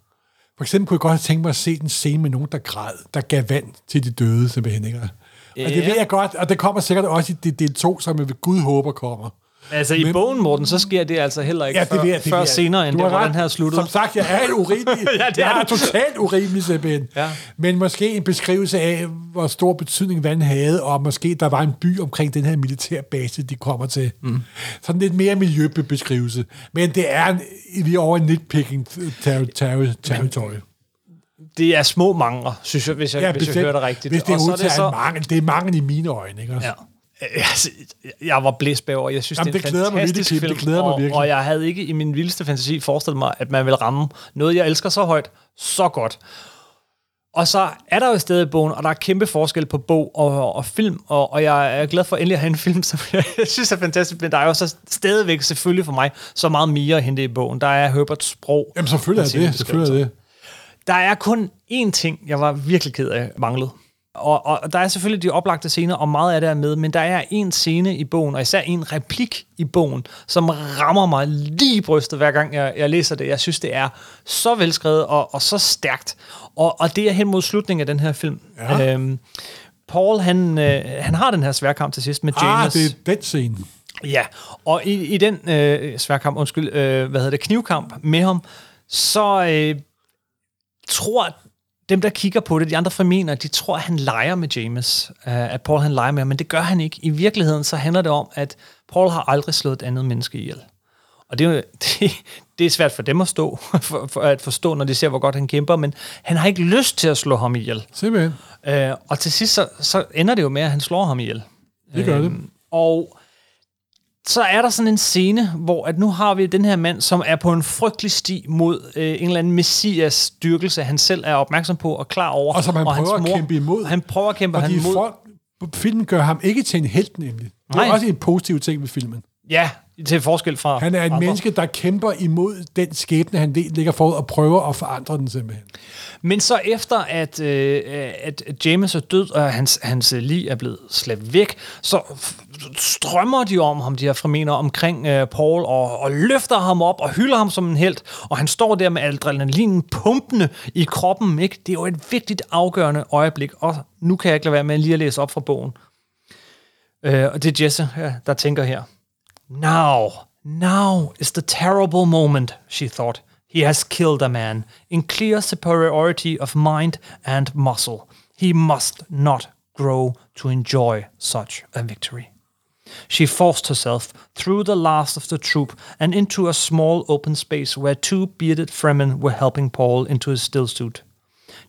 For 0.56 0.64
eksempel 0.64 0.86
kunne 0.88 0.94
jeg 0.94 1.00
godt 1.00 1.10
have 1.12 1.18
tænkt 1.18 1.42
mig 1.42 1.48
at 1.50 1.56
se 1.56 1.78
den 1.78 1.88
scene 1.88 2.22
med 2.22 2.30
nogen, 2.30 2.48
der 2.52 2.58
græd, 2.58 2.92
der 3.14 3.20
gav 3.20 3.42
vand 3.48 3.64
til 3.88 4.04
de 4.04 4.10
døde, 4.10 4.48
simpelthen. 4.48 4.84
Ikke? 4.84 5.00
Og 5.00 5.08
det 5.56 5.86
ved 5.86 5.94
jeg 5.98 6.08
godt, 6.08 6.34
og 6.34 6.48
det 6.48 6.58
kommer 6.58 6.80
sikkert 6.80 7.04
også 7.04 7.32
i 7.32 7.36
del- 7.44 7.58
del 7.58 7.74
2, 7.74 8.00
som 8.00 8.18
jeg 8.18 8.28
ved 8.28 8.40
Gud 8.40 8.60
håber 8.60 8.92
kommer. 8.92 9.30
Altså 9.72 9.94
i 9.94 10.12
bogen, 10.12 10.42
Morten, 10.42 10.66
så 10.66 10.78
sker 10.78 11.04
det 11.04 11.18
altså 11.18 11.42
heller 11.42 11.66
ikke 11.66 11.78
Ja, 11.78 11.84
det 11.84 11.92
før, 11.92 12.02
jeg, 12.04 12.24
det 12.24 12.30
før 12.32 12.38
jeg. 12.38 12.48
senere, 12.48 12.88
end 12.88 12.96
Du 12.96 12.98
der, 12.98 13.08
har 13.08 13.10
hvor 13.10 13.18
ret. 13.18 13.26
den 13.32 13.40
her 13.40 13.48
sluttede. 13.48 13.82
Som 13.82 13.88
sagt, 13.88 14.16
jeg 14.16 14.26
er 14.28 14.46
en 14.46 14.52
urimelig. 14.52 14.86
Ja, 15.18 15.26
det 15.28 15.38
jeg 15.38 15.50
er 15.56 15.60
er 15.60 15.64
du. 15.64 15.76
totalt 15.76 16.16
urimelig, 16.18 16.64
simpelthen. 16.64 17.08
Ja. 17.16 17.30
Men 17.56 17.78
måske 17.78 18.16
en 18.16 18.22
beskrivelse 18.24 18.80
af, 18.80 19.06
hvor 19.32 19.46
stor 19.46 19.72
betydning 19.72 20.24
vand 20.24 20.42
havde, 20.42 20.82
og 20.82 21.02
måske 21.02 21.34
der 21.34 21.46
var 21.46 21.60
en 21.62 21.72
by 21.80 22.00
omkring 22.00 22.34
den 22.34 22.44
her 22.44 22.56
militærbase, 22.56 23.42
de 23.42 23.54
kommer 23.54 23.86
til. 23.86 24.12
Mm. 24.22 24.42
Sådan 24.82 25.00
lidt 25.00 25.14
mere 25.14 25.34
miljøbeskrivelse. 25.34 26.44
Men 26.72 26.90
det 26.90 27.12
er 27.14 27.26
en, 27.26 27.40
vi 27.86 27.94
er 27.94 27.98
over 27.98 28.16
en 28.16 28.22
nitpicking 28.26 28.86
ter- 29.22 29.44
ter- 29.54 29.94
territory. 30.02 30.54
Det 31.58 31.76
er 31.76 31.82
små 31.82 32.12
mangler, 32.12 32.60
synes 32.62 32.88
jeg, 32.88 32.96
hvis 32.96 33.14
jeg, 33.14 33.22
ja, 33.22 33.32
hvis 33.32 33.46
jeg 33.48 33.54
hører 33.54 33.72
det 33.72 33.82
rigtigt. 33.82 34.12
Hvis 34.14 34.22
det 34.22 34.30
er 34.30 34.34
Og 34.34 34.40
så 34.40 34.52
ud 34.52 34.56
til 34.56 34.70
så... 34.70 34.86
en 34.86 34.90
mangel, 34.90 35.28
det 35.30 35.38
er 35.38 35.42
mangel 35.42 35.74
i 35.74 35.80
mine 35.80 36.08
øjne, 36.08 36.42
ikke? 36.42 36.54
Ja. 36.62 36.70
Altså, 37.20 37.70
jeg 38.22 38.44
var 38.44 38.50
blæst 38.50 38.86
bagover. 38.86 39.10
Jeg 39.10 39.24
synes, 39.24 39.38
Jamen, 39.38 39.52
det 39.52 39.58
er 39.64 39.70
det 39.70 39.76
en 39.76 39.80
mig 39.82 39.92
fantastisk 39.92 40.30
virkelig, 40.30 40.40
film. 40.40 40.54
det 40.58 40.64
glæder 40.64 40.82
mig 40.82 40.92
og, 40.92 41.00
virkelig. 41.00 41.16
og 41.16 41.28
jeg 41.28 41.44
havde 41.44 41.66
ikke 41.66 41.84
i 41.84 41.92
min 41.92 42.14
vildeste 42.14 42.44
fantasi 42.44 42.80
forestillet 42.80 43.18
mig, 43.18 43.34
at 43.38 43.50
man 43.50 43.66
vil 43.66 43.74
ramme 43.74 44.08
noget, 44.34 44.56
jeg 44.56 44.66
elsker 44.66 44.88
så 44.88 45.04
højt, 45.04 45.30
så 45.56 45.88
godt. 45.88 46.18
Og 47.34 47.48
så 47.48 47.68
er 47.88 47.98
der 47.98 48.08
jo 48.08 48.18
stadig 48.18 48.42
i 48.42 48.46
bogen, 48.50 48.72
og 48.72 48.82
der 48.82 48.88
er 48.88 48.94
kæmpe 48.94 49.26
forskel 49.26 49.66
på 49.66 49.78
bog 49.78 50.10
og, 50.14 50.54
og 50.54 50.64
film, 50.64 51.00
og, 51.06 51.32
og 51.32 51.42
jeg 51.42 51.80
er 51.80 51.86
glad 51.86 52.04
for 52.04 52.16
endelig 52.16 52.34
at 52.34 52.40
have 52.40 52.48
en 52.48 52.56
film, 52.56 52.82
som 52.92 52.98
jeg 53.12 53.24
synes 53.46 53.72
er 53.72 53.76
fantastisk, 53.76 54.20
men 54.20 54.30
der 54.32 54.38
er 54.38 54.46
jo 54.46 54.54
så 54.54 54.74
stadigvæk 54.88 55.42
selvfølgelig 55.42 55.84
for 55.84 55.92
mig 55.92 56.10
så 56.34 56.48
meget 56.48 56.68
mere 56.68 56.96
at 56.96 57.02
hente 57.02 57.24
i 57.24 57.28
bogen. 57.28 57.60
Der 57.60 57.66
er 57.66 57.90
Herberts 57.90 58.26
sprog. 58.26 58.72
Jamen 58.76 58.88
selvfølgelig 58.88 59.40
er 59.42 59.46
det, 59.46 59.54
selvfølgelig 59.54 59.94
er 59.94 59.98
det. 59.98 60.10
Der 60.86 60.94
er 60.94 61.14
kun 61.14 61.50
én 61.72 61.90
ting, 61.90 62.18
jeg 62.26 62.40
var 62.40 62.52
virkelig 62.52 62.94
ked 62.94 63.08
af 63.08 63.30
manglede. 63.38 63.70
Og, 64.14 64.46
og 64.46 64.72
der 64.72 64.78
er 64.78 64.88
selvfølgelig 64.88 65.22
de 65.22 65.30
oplagte 65.30 65.68
scener, 65.68 65.94
og 65.94 66.08
meget 66.08 66.34
af 66.34 66.40
det 66.40 66.50
er 66.50 66.54
med, 66.54 66.76
men 66.76 66.90
der 66.90 67.00
er 67.00 67.24
en 67.30 67.52
scene 67.52 67.96
i 67.96 68.04
bogen, 68.04 68.34
og 68.34 68.42
især 68.42 68.60
en 68.60 68.92
replik 68.92 69.46
i 69.58 69.64
bogen, 69.64 70.06
som 70.26 70.48
rammer 70.48 71.06
mig 71.06 71.26
lige 71.28 71.76
i 71.76 71.80
brystet, 71.80 72.18
hver 72.18 72.30
gang 72.30 72.54
jeg, 72.54 72.74
jeg 72.76 72.90
læser 72.90 73.16
det. 73.16 73.28
Jeg 73.28 73.40
synes, 73.40 73.60
det 73.60 73.74
er 73.74 73.88
så 74.24 74.54
velskrevet 74.54 75.06
og, 75.06 75.34
og 75.34 75.42
så 75.42 75.58
stærkt. 75.58 76.16
Og, 76.56 76.80
og 76.80 76.96
det 76.96 77.08
er 77.08 77.12
hen 77.12 77.28
mod 77.28 77.42
slutningen 77.42 77.80
af 77.80 77.86
den 77.86 78.00
her 78.00 78.12
film. 78.12 78.40
Ja. 78.58 78.92
Øhm, 78.92 79.18
Paul, 79.88 80.20
han, 80.20 80.58
øh, 80.58 80.84
han 81.00 81.14
har 81.14 81.30
den 81.30 81.42
her 81.42 81.52
sværkamp 81.52 81.94
til 81.94 82.02
sidst 82.02 82.24
med 82.24 82.32
James. 82.42 82.76
Ah, 82.76 82.82
det 82.82 82.90
er 82.90 83.14
den 83.14 83.22
scene. 83.22 83.56
Ja, 84.04 84.22
og 84.64 84.80
i, 84.84 85.14
i 85.14 85.18
den 85.18 85.50
øh, 85.50 85.98
sværkamp, 85.98 86.36
undskyld, 86.36 86.68
øh, 86.72 87.10
hvad 87.10 87.20
hedder 87.20 87.30
det, 87.30 87.40
knivkamp 87.40 87.94
med 88.02 88.20
ham, 88.20 88.42
så 88.88 89.46
øh, 89.50 89.80
tror 90.88 91.28
dem, 91.88 92.00
der 92.00 92.08
kigger 92.08 92.40
på 92.40 92.58
det, 92.58 92.70
de 92.70 92.76
andre 92.76 92.90
formener, 92.90 93.34
de 93.34 93.48
tror, 93.48 93.76
at 93.76 93.82
han 93.82 93.96
leger 93.96 94.34
med 94.34 94.48
James, 94.56 95.12
øh, 95.26 95.54
at 95.54 95.62
Paul 95.62 95.80
han 95.80 95.92
leger 95.92 96.12
med 96.12 96.20
ham, 96.20 96.28
men 96.28 96.38
det 96.38 96.48
gør 96.48 96.60
han 96.60 96.80
ikke. 96.80 96.98
I 97.02 97.10
virkeligheden 97.10 97.64
så 97.64 97.76
handler 97.76 98.02
det 98.02 98.12
om, 98.12 98.28
at 98.34 98.56
Paul 98.92 99.10
har 99.10 99.24
aldrig 99.28 99.54
slået 99.54 99.82
et 99.82 99.86
andet 99.86 100.04
menneske 100.04 100.38
ihjel. 100.38 100.60
Og 101.30 101.38
det 101.38 101.46
er, 101.46 101.50
det, 101.84 102.12
det 102.58 102.66
er 102.66 102.70
svært 102.70 102.92
for 102.92 103.02
dem 103.02 103.20
at 103.20 103.28
stå, 103.28 103.58
for, 103.80 104.06
for 104.06 104.20
at 104.20 104.42
forstå, 104.42 104.74
når 104.74 104.84
de 104.84 104.94
ser, 104.94 105.08
hvor 105.08 105.18
godt 105.18 105.34
han 105.34 105.46
kæmper, 105.48 105.76
men 105.76 105.94
han 106.22 106.36
har 106.36 106.46
ikke 106.46 106.62
lyst 106.62 106.98
til 106.98 107.08
at 107.08 107.16
slå 107.16 107.36
ham 107.36 107.56
ihjel. 107.56 107.86
Simpelthen. 107.92 108.34
Øh, 108.66 108.90
og 109.08 109.18
til 109.18 109.32
sidst, 109.32 109.54
så, 109.54 109.68
så 109.80 110.04
ender 110.14 110.34
det 110.34 110.42
jo 110.42 110.48
med, 110.48 110.62
at 110.62 110.70
han 110.70 110.80
slår 110.80 111.04
ham 111.04 111.20
ihjel. 111.20 111.42
Det 111.94 112.04
gør 112.04 112.18
det. 112.18 112.24
Øhm, 112.24 112.50
Og 112.70 113.18
så 114.28 114.42
er 114.42 114.62
der 114.62 114.68
sådan 114.70 114.88
en 114.88 114.98
scene, 114.98 115.50
hvor 115.50 115.86
at 115.86 115.98
nu 115.98 116.10
har 116.10 116.34
vi 116.34 116.46
den 116.46 116.64
her 116.64 116.76
mand, 116.76 117.00
som 117.00 117.22
er 117.26 117.36
på 117.36 117.52
en 117.52 117.62
frygtelig 117.62 118.10
sti 118.10 118.46
mod 118.48 118.92
øh, 118.96 119.04
en 119.20 119.26
eller 119.26 119.38
anden 119.38 119.52
messias 119.52 120.30
dyrkelse, 120.30 120.82
han 120.82 120.98
selv 120.98 121.24
er 121.26 121.34
opmærksom 121.34 121.76
på 121.76 121.94
og 121.94 122.08
klar 122.08 122.28
over. 122.28 122.54
Og 122.54 122.64
som 122.64 122.76
han 122.76 122.86
hans 122.86 122.98
prøver 123.08 123.14
at 123.16 123.22
mor- 123.22 123.36
kæmpe 123.36 123.54
imod. 123.54 123.84
Han 123.84 124.00
prøver 124.00 124.28
at 124.30 124.36
kæmpe 124.36 124.58
imod. 124.70 124.92
folk, 124.94 125.14
filmen 125.74 126.04
gør 126.04 126.22
ham 126.22 126.40
ikke 126.42 126.62
til 126.62 126.78
en 126.78 126.84
helt, 126.86 127.18
nemlig. 127.18 127.44
Det 127.68 127.74
er 127.74 127.74
Nej. 127.76 127.90
også 127.90 128.06
en 128.06 128.16
positiv 128.16 128.60
ting 128.60 128.80
ved 128.80 128.88
filmen. 128.88 129.22
Ja, 129.50 129.70
til 130.06 130.20
forskel 130.20 130.56
fra 130.56 130.78
Han 130.78 130.94
er 130.94 131.00
et 131.00 131.04
andre. 131.04 131.20
menneske, 131.20 131.50
der 131.50 131.66
kæmper 131.66 132.12
imod 132.18 132.64
den 132.76 132.94
skæbne, 132.94 133.38
han 133.38 133.52
ligger 133.52 133.92
forud, 133.92 134.14
og 134.14 134.26
prøver 134.26 134.68
at 134.68 134.76
forandre 134.76 135.18
den 135.18 135.28
simpelthen. 135.28 135.64
Men 136.22 136.40
så 136.40 136.60
efter, 136.64 136.98
at, 136.98 137.40
øh, 137.40 137.82
at 138.22 138.42
James 138.64 138.94
er 138.94 139.00
død, 139.00 139.30
og 139.30 139.52
hans, 139.52 139.78
hans 139.82 140.14
lig 140.18 140.48
er 140.48 140.54
blevet 140.54 140.78
slæbt 140.90 141.32
væk, 141.32 141.56
så 141.82 142.00
strømmer 142.76 143.44
de 143.44 143.58
om 143.58 143.80
ham, 143.80 143.96
de 143.96 144.04
her 144.04 144.12
formener, 144.12 144.52
omkring 144.52 145.06
øh, 145.06 145.26
Paul, 145.26 145.64
og, 145.64 145.98
og 145.98 146.10
løfter 146.10 146.58
ham 146.58 146.82
op 146.82 147.00
og 147.00 147.10
hylder 147.10 147.36
ham 147.36 147.50
som 147.50 147.68
en 147.68 147.76
held. 147.76 147.96
Og 148.30 148.36
han 148.38 148.46
står 148.46 148.74
der 148.74 148.88
med 148.88 149.02
adrenalinen 149.02 149.82
pumpende 149.82 150.48
i 150.74 150.84
kroppen. 150.84 151.38
Ikke? 151.38 151.60
Det 151.66 151.68
er 151.68 151.72
jo 151.72 151.86
et 151.86 152.12
vigtigt, 152.12 152.42
afgørende 152.50 153.04
øjeblik, 153.12 153.50
og 153.58 153.76
nu 154.00 154.16
kan 154.16 154.28
jeg 154.28 154.34
ikke 154.34 154.46
lade 154.46 154.52
være 154.52 154.64
med 154.64 154.78
lige 154.78 154.92
at 154.92 154.98
læse 154.98 155.22
op 155.22 155.30
fra 155.30 155.40
bogen. 155.40 155.72
Øh, 157.04 157.24
og 157.32 157.42
det 157.42 157.60
er 157.60 157.64
Jesse, 157.64 157.88
ja, 157.96 158.14
der 158.26 158.34
tænker 158.34 158.62
her. 158.62 158.82
Now, 159.48 160.28
now 160.42 161.12
is 161.18 161.32
the 161.32 161.42
terrible 161.42 162.06
moment, 162.06 162.54
she 162.66 162.88
thought. 162.88 163.20
He 163.46 163.60
has 163.60 163.84
killed 163.84 164.22
a 164.22 164.28
man 164.28 164.64
in 164.90 165.02
clear 165.02 165.40
superiority 165.40 166.38
of 166.38 166.56
mind 166.56 166.98
and 167.24 167.54
muscle. 167.54 168.08
He 168.36 168.52
must 168.52 169.10
not 169.10 169.48
grow 169.74 170.14
to 170.36 170.48
enjoy 170.48 171.06
such 171.18 171.64
a 171.74 171.82
victory. 171.82 172.30
She 173.08 173.26
forced 173.26 173.68
herself 173.68 174.12
through 174.34 174.64
the 174.64 174.76
last 174.76 175.16
of 175.16 175.28
the 175.28 175.38
troop 175.38 175.78
and 176.00 176.14
into 176.14 176.48
a 176.48 176.54
small 176.54 177.04
open 177.08 177.34
space 177.34 177.76
where 177.76 177.94
two 177.94 178.26
bearded 178.26 178.70
Fremen 178.70 179.20
were 179.20 179.30
helping 179.30 179.70
Paul 179.70 180.04
into 180.04 180.30
his 180.30 180.42
still 180.42 180.66
suit. 180.66 181.02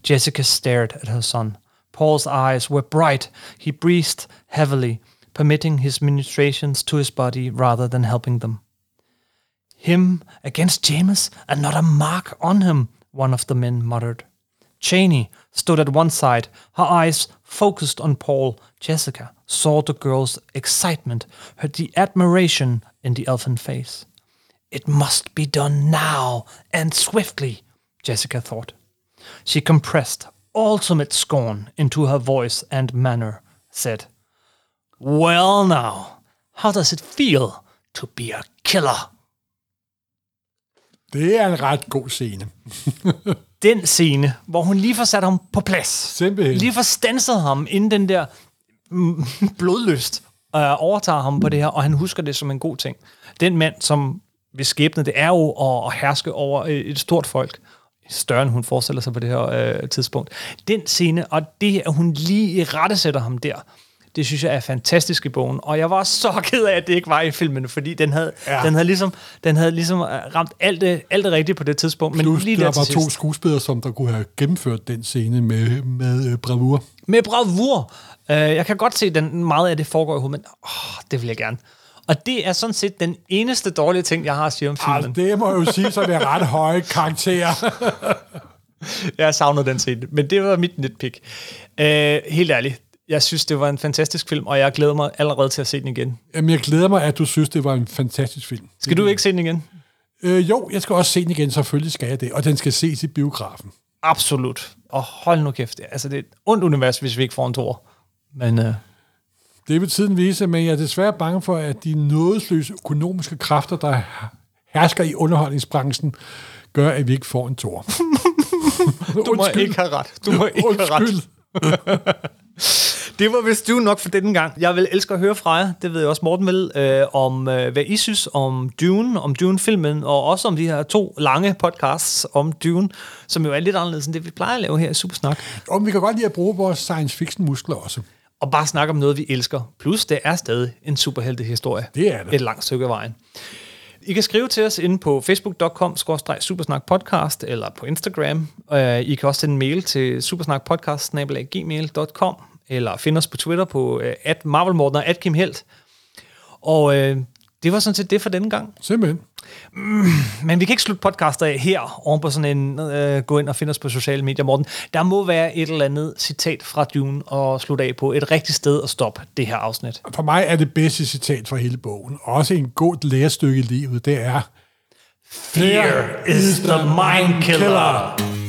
Jessica 0.04 0.44
stared 0.44 0.94
at 0.94 1.08
her 1.08 1.22
son. 1.22 1.58
Paul's 1.92 2.28
eyes 2.28 2.70
were 2.70 2.82
bright. 2.82 3.30
He 3.58 3.72
breathed 3.72 4.28
heavily, 4.48 5.00
permitting 5.36 5.80
his 5.80 6.02
ministrations 6.02 6.82
to 6.82 6.96
his 6.96 7.12
body 7.12 7.52
rather 7.52 7.88
than 7.88 8.04
helping 8.04 8.40
them. 8.40 8.62
Him 9.76 10.24
against 10.44 10.84
James 10.84 11.30
and 11.48 11.62
not 11.62 11.76
a 11.76 11.84
mark 11.84 12.36
on 12.42 12.62
him, 12.62 12.90
one 13.12 13.34
of 13.34 13.46
the 13.46 13.54
men 13.54 13.86
muttered. 13.86 14.24
Cheney 14.80 15.30
stood 15.52 15.80
at 15.80 15.90
one 15.90 16.10
side, 16.10 16.48
her 16.74 16.84
eyes 16.84 17.28
focused 17.44 18.02
on 18.02 18.16
Paul. 18.16 18.60
Jessica 18.80 19.34
saw 19.46 19.82
the 19.82 19.94
girl's 19.94 20.40
excitement, 20.54 21.26
heard 21.58 21.74
the 21.74 21.92
admiration 21.96 22.84
in 23.04 23.14
the 23.14 23.28
elfin 23.28 23.58
face. 23.58 24.06
It 24.72 24.88
must 24.88 25.36
be 25.36 25.46
done 25.46 25.92
now 25.92 26.46
and 26.74 26.94
swiftly, 26.94 27.62
Jessica 28.02 28.42
thought. 28.42 28.74
She 29.44 29.62
compressed 29.62 30.28
ultimate 30.56 31.12
scorn 31.12 31.72
into 31.76 32.06
her 32.06 32.18
voice 32.18 32.64
and 32.72 32.94
manner, 32.94 33.42
said, 33.70 34.06
Well, 35.02 35.68
now, 35.68 35.94
how 36.56 36.72
does 36.72 36.94
it 36.94 37.02
feel 37.02 37.50
to 37.94 38.08
be 38.16 38.36
a 38.36 38.42
killer? 38.64 39.12
Det 41.14 41.40
er 41.40 41.48
en 41.48 41.62
ret 41.62 41.90
god 41.90 42.10
scene. 42.10 42.48
Den 43.64 43.86
scene, 43.86 44.34
hvor 44.48 44.62
hun 44.62 44.78
lige 44.78 44.96
får 44.96 45.04
sat 45.04 45.24
ham 45.24 45.42
på 45.54 45.62
plads. 45.62 45.88
Simpelthen. 45.88 46.58
Lige 46.58 46.74
får 46.74 46.82
stanset 46.82 47.42
ham, 47.42 47.68
inden 47.70 47.92
den 47.92 48.10
der 48.10 48.26
mm, 48.92 49.24
blodlyst 49.60 50.24
øh, 50.56 50.84
overtager 50.84 51.22
ham 51.22 51.40
på 51.40 51.50
det 51.50 51.60
her, 51.60 51.68
og 51.68 51.84
han 51.84 51.94
husker 51.94 52.24
det 52.24 52.36
som 52.36 52.52
en 52.52 52.60
god 52.60 52.78
ting. 52.78 52.98
Den 53.40 53.58
mand, 53.58 53.76
som 53.80 54.22
ved 54.54 54.66
skæbne, 54.66 55.04
det 55.04 55.14
er 55.16 55.28
jo 55.28 55.52
at, 55.52 55.94
at 55.94 56.00
herske 56.02 56.34
over 56.34 56.64
øh, 56.64 56.70
et 56.72 57.00
stort 57.00 57.28
folk, 57.28 57.60
større 58.10 58.42
end 58.42 58.52
hun 58.52 58.64
forestiller 58.64 59.02
sig 59.02 59.14
på 59.14 59.20
det 59.20 59.30
her 59.30 59.42
øh, 59.42 59.90
tidspunkt. 59.90 60.30
Den 60.68 60.88
scene, 60.88 61.28
og 61.28 61.42
det, 61.62 61.82
at 61.86 61.94
hun 61.94 62.14
lige 62.14 62.52
i 62.52 62.64
rette 62.64 62.98
sætter 62.98 63.20
ham 63.20 63.38
der, 63.38 63.56
det 64.16 64.26
synes 64.26 64.44
jeg 64.44 64.56
er 64.56 64.60
fantastisk 64.60 65.26
i 65.26 65.30
bogen. 65.30 65.60
Og 65.64 65.78
jeg 65.78 65.90
var 65.90 66.04
så 66.04 66.32
ked 66.52 66.64
af, 66.64 66.78
at 66.78 66.88
det 66.88 66.94
ikke 66.94 67.10
var 67.10 67.22
i 67.22 67.32
filmen, 67.32 67.70
fordi 67.70 67.94
den 67.94 68.14
havde, 68.14 68.32
Ja. 68.48 68.62
den 68.64 68.74
havde, 68.74 68.86
ligesom, 68.86 69.14
den 69.44 69.56
havde 69.58 69.72
ligesom 69.72 70.00
øh, 70.02 70.08
ramt 70.08 70.52
alt 70.60 70.82
det, 70.82 71.02
alt 71.10 71.24
det 71.26 71.32
rigtige 71.34 71.56
på 71.56 71.64
det 71.64 71.78
tidspunkt. 71.78 72.18
Men 72.18 72.26
Plus, 72.26 72.44
lige 72.44 72.58
der 72.58 72.64
der 72.72 72.80
var 72.80 72.84
til 72.86 72.94
to 72.94 73.02
sidst. 73.02 73.14
skuespillere, 73.14 73.60
som 73.60 73.82
der 73.82 73.92
kunne 73.92 74.12
have 74.12 74.26
gennemført 74.38 74.88
den 74.88 75.04
scene 75.04 75.42
med, 75.42 75.82
med 75.82 76.32
øh, 76.32 76.38
bravur. 76.38 76.84
Med 77.08 77.24
bravur. 77.24 77.92
Uh, 78.30 78.36
jeg 78.36 78.66
kan 78.66 78.78
godt 78.78 78.98
se, 78.98 79.06
at 79.06 79.16
den, 79.16 79.44
meget 79.44 79.70
af 79.70 79.78
det 79.78 79.88
foregår 79.88 80.18
i 80.18 80.20
hovedet, 80.20 80.32
men 80.40 80.46
oh, 80.64 81.04
det 81.12 81.22
vil 81.22 81.28
jeg 81.28 81.38
gerne. 81.38 81.58
Og 82.08 82.26
det 82.26 82.48
er 82.48 82.54
sådan 82.54 82.74
set 82.74 83.00
den 83.00 83.16
eneste 83.30 83.70
dårlige 83.70 84.02
ting, 84.04 84.26
jeg 84.26 84.36
har 84.36 84.46
at 84.46 84.54
sige 84.54 84.70
om 84.70 84.78
filmen. 84.78 84.96
Altså, 84.96 85.12
det 85.22 85.40
må 85.40 85.50
jeg 85.50 85.66
jo 85.68 85.72
sige, 85.72 85.92
så 85.92 86.02
det 86.02 86.16
er 86.16 86.36
ret 86.36 86.48
høje 86.48 86.82
karakterer. 86.82 87.74
jeg 89.18 89.36
savner 89.36 89.64
den 89.64 89.80
scene, 89.80 90.02
men 90.12 90.30
det 90.30 90.44
var 90.44 90.58
mit 90.58 90.78
nitpick. 90.78 91.20
Uh, 91.82 91.86
helt 92.34 92.52
ærligt, 92.52 92.82
jeg 93.10 93.24
synes, 93.24 93.46
det 93.46 93.60
var 93.60 93.70
en 93.70 93.78
fantastisk 93.78 94.30
film, 94.30 94.48
og 94.48 94.60
jeg 94.60 94.72
glæder 94.72 94.94
mig 94.94 95.12
allerede 95.18 95.50
til 95.50 95.62
at 95.62 95.68
se 95.68 95.80
den 95.80 95.88
igen. 95.88 96.20
Jamen, 96.36 96.50
jeg 96.50 96.60
glæder 96.60 96.88
mig, 96.88 97.04
at 97.04 97.18
du 97.18 97.26
synes, 97.26 97.50
det 97.50 97.64
var 97.64 97.74
en 97.74 97.88
fantastisk 97.88 98.48
film. 98.48 98.70
Skal 98.80 98.98
du 98.98 99.06
ikke 99.06 99.22
se 99.22 99.32
den 99.32 99.40
igen? 99.40 99.64
Øh, 100.24 100.50
jo, 100.50 100.70
jeg 100.74 100.82
skal 100.82 100.96
også 100.96 101.12
se 101.12 101.22
den 101.22 101.32
igen, 101.32 101.52
selvfølgelig 101.52 101.92
skal 101.92 102.10
jeg 102.10 102.22
det. 102.22 102.32
Og 102.32 102.44
den 102.44 102.58
skal 102.58 102.74
ses 102.74 103.04
i 103.04 103.08
biografen. 103.08 103.72
Absolut. 104.04 104.72
Og 104.90 105.02
hold 105.02 105.40
nu 105.40 105.52
kæft, 105.52 105.82
altså 105.92 106.10
det 106.10 106.16
er 106.16 106.20
et 106.20 106.26
ondt 106.46 106.64
univers, 106.64 107.00
hvis 107.00 107.18
vi 107.18 107.24
ikke 107.24 107.34
får 107.34 107.48
en 107.48 107.54
tor. 107.54 107.88
Men 108.36 108.60
uh, 108.60 108.66
Det 109.68 109.82
vil 109.82 109.90
tiden 109.90 110.18
vise, 110.18 110.48
men 110.48 110.66
jeg 110.66 110.72
er 110.72 110.76
desværre 110.76 111.14
bange 111.14 111.42
for, 111.42 111.58
at 111.58 111.84
de 111.84 112.08
nådesløse 112.08 112.74
økonomiske 112.74 113.38
kræfter, 113.38 113.76
der 113.76 114.02
hersker 114.74 115.04
i 115.04 115.14
underholdningsbranchen, 115.16 116.16
gør, 116.74 116.90
at 116.90 117.08
vi 117.08 117.14
ikke 117.14 117.26
får 117.26 117.48
en 117.48 117.56
tor. 117.56 117.86
Du 119.26 119.34
må 119.36 119.48
ikke 119.60 119.76
have 119.76 119.90
ret. 119.90 120.14
Du 120.26 120.32
må 120.32 120.46
ikke 120.46 120.62
have 120.62 120.92
ret. 120.92 121.30
Det 123.20 123.32
var 123.32 123.42
vist 123.42 123.68
du 123.68 123.80
nok 123.80 124.00
for 124.00 124.10
denne 124.10 124.34
gang. 124.34 124.54
Jeg 124.58 124.76
vil 124.76 124.88
elske 124.92 125.14
at 125.14 125.20
høre 125.20 125.36
fra 125.36 125.54
jer, 125.54 125.74
det 125.82 125.94
ved 125.94 126.00
jeg 126.00 126.10
også 126.10 126.20
Morten 126.24 126.48
vil, 126.48 126.72
øh, 126.76 127.06
om 127.14 127.48
øh, 127.48 127.74
hvad 127.74 127.84
I 127.86 127.98
synes 127.98 128.28
om 128.34 128.70
Dune, 128.82 129.22
om 129.22 129.36
Dune-filmen, 129.36 130.04
og 130.04 130.24
også 130.24 130.48
om 130.48 130.56
de 130.56 130.68
her 130.68 130.84
to 130.84 131.16
lange 131.18 131.56
podcasts 131.60 132.28
om 132.34 132.52
Dune, 132.52 132.90
som 133.28 133.46
jo 133.46 133.54
er 133.54 133.60
lidt 133.60 133.76
anderledes 133.76 134.06
end 134.06 134.14
det, 134.14 134.26
vi 134.26 134.32
plejer 134.32 134.56
at 134.56 134.62
lave 134.62 134.80
her 134.80 134.90
i 134.90 134.94
Supersnak. 134.94 135.40
Og 135.70 135.86
vi 135.86 135.92
kan 135.92 136.02
godt 136.02 136.16
lide 136.16 136.26
at 136.26 136.34
bruge 136.34 136.58
vores 136.58 136.80
science 136.80 137.18
fiction 137.18 137.46
muskler 137.46 137.76
også. 137.76 138.02
Og 138.42 138.52
bare 138.52 138.68
snakke 138.68 138.92
om 138.92 138.98
noget, 138.98 139.18
vi 139.18 139.26
elsker. 139.30 139.72
Plus, 139.80 140.06
det 140.06 140.20
er 140.24 140.36
stadig 140.36 140.74
en 140.84 140.98
superheltehistorie. 140.98 141.86
Det 141.96 142.14
er 142.14 142.24
det. 142.24 142.34
Et 142.34 142.42
langt 142.42 142.64
stykke 142.64 142.86
af 142.86 142.90
vejen. 142.90 143.16
I 144.02 144.14
kan 144.14 144.24
skrive 144.24 144.48
til 144.48 144.66
os 144.66 144.80
inde 144.80 145.00
på 145.00 145.22
facebook.com 145.22 145.98
supersnakpodcast 146.40 147.44
eller 147.48 147.68
på 147.80 147.86
Instagram. 147.86 148.48
Uh, 148.72 149.00
I 149.00 149.16
kan 149.16 149.28
også 149.28 149.42
sende 149.42 149.54
en 149.54 149.60
mail 149.60 149.84
til 149.84 150.22
supersnakpodcast.gmail.com 150.22 152.36
eller 152.70 152.98
finde 152.98 153.18
os 153.18 153.28
på 153.28 153.38
Twitter 153.38 153.66
på 153.66 153.98
uh, 153.98 154.04
at 154.24 154.46
marvelmorten 154.46 154.96
og 154.96 155.06
at 155.06 155.20
Kim 155.20 155.34
Helt. 155.34 155.66
Og 156.62 156.84
uh, 156.84 157.18
det 157.66 157.74
var 157.74 157.80
sådan 157.80 157.96
set 157.96 158.10
det 158.10 158.22
for 158.22 158.30
denne 158.30 158.50
gang. 158.50 158.74
Simpelthen. 158.82 159.20
Men 160.44 160.60
vi 160.60 160.66
kan 160.66 160.74
ikke 160.74 160.82
slutte 160.82 161.02
podcaster 161.02 161.46
af 161.46 161.60
her, 161.60 162.08
oven 162.08 162.22
på 162.22 162.30
sådan 162.30 162.58
en, 162.58 162.80
øh, 162.80 163.24
gå 163.24 163.40
ind 163.40 163.50
og 163.50 163.56
finde 163.56 163.72
os 163.72 163.80
på 163.80 163.90
sociale 163.90 164.24
medier, 164.24 164.46
Morten. 164.46 164.66
Der 164.94 165.04
må 165.04 165.26
være 165.26 165.58
et 165.58 165.70
eller 165.70 165.86
andet 165.86 166.14
citat 166.18 166.64
fra 166.64 166.84
Dune 166.84 167.22
og 167.26 167.62
slutte 167.62 167.84
af 167.84 167.96
på. 167.96 168.14
Et 168.14 168.32
rigtigt 168.32 168.56
sted 168.56 168.84
at 168.84 168.90
stoppe 168.90 169.22
det 169.38 169.48
her 169.48 169.56
afsnit. 169.56 170.02
For 170.16 170.24
mig 170.24 170.44
er 170.48 170.56
det 170.56 170.74
bedste 170.74 171.06
citat 171.06 171.48
fra 171.48 171.56
hele 171.56 171.78
bogen, 171.78 172.20
også 172.24 172.54
en 172.54 172.70
god 172.70 173.10
lærestykke 173.10 173.60
i 173.60 173.62
livet, 173.62 174.06
det 174.06 174.22
er 174.22 174.42
Fear 175.32 176.26
is 176.28 176.60
the 176.60 176.84
mind 176.86 177.44
killer. 177.44 178.45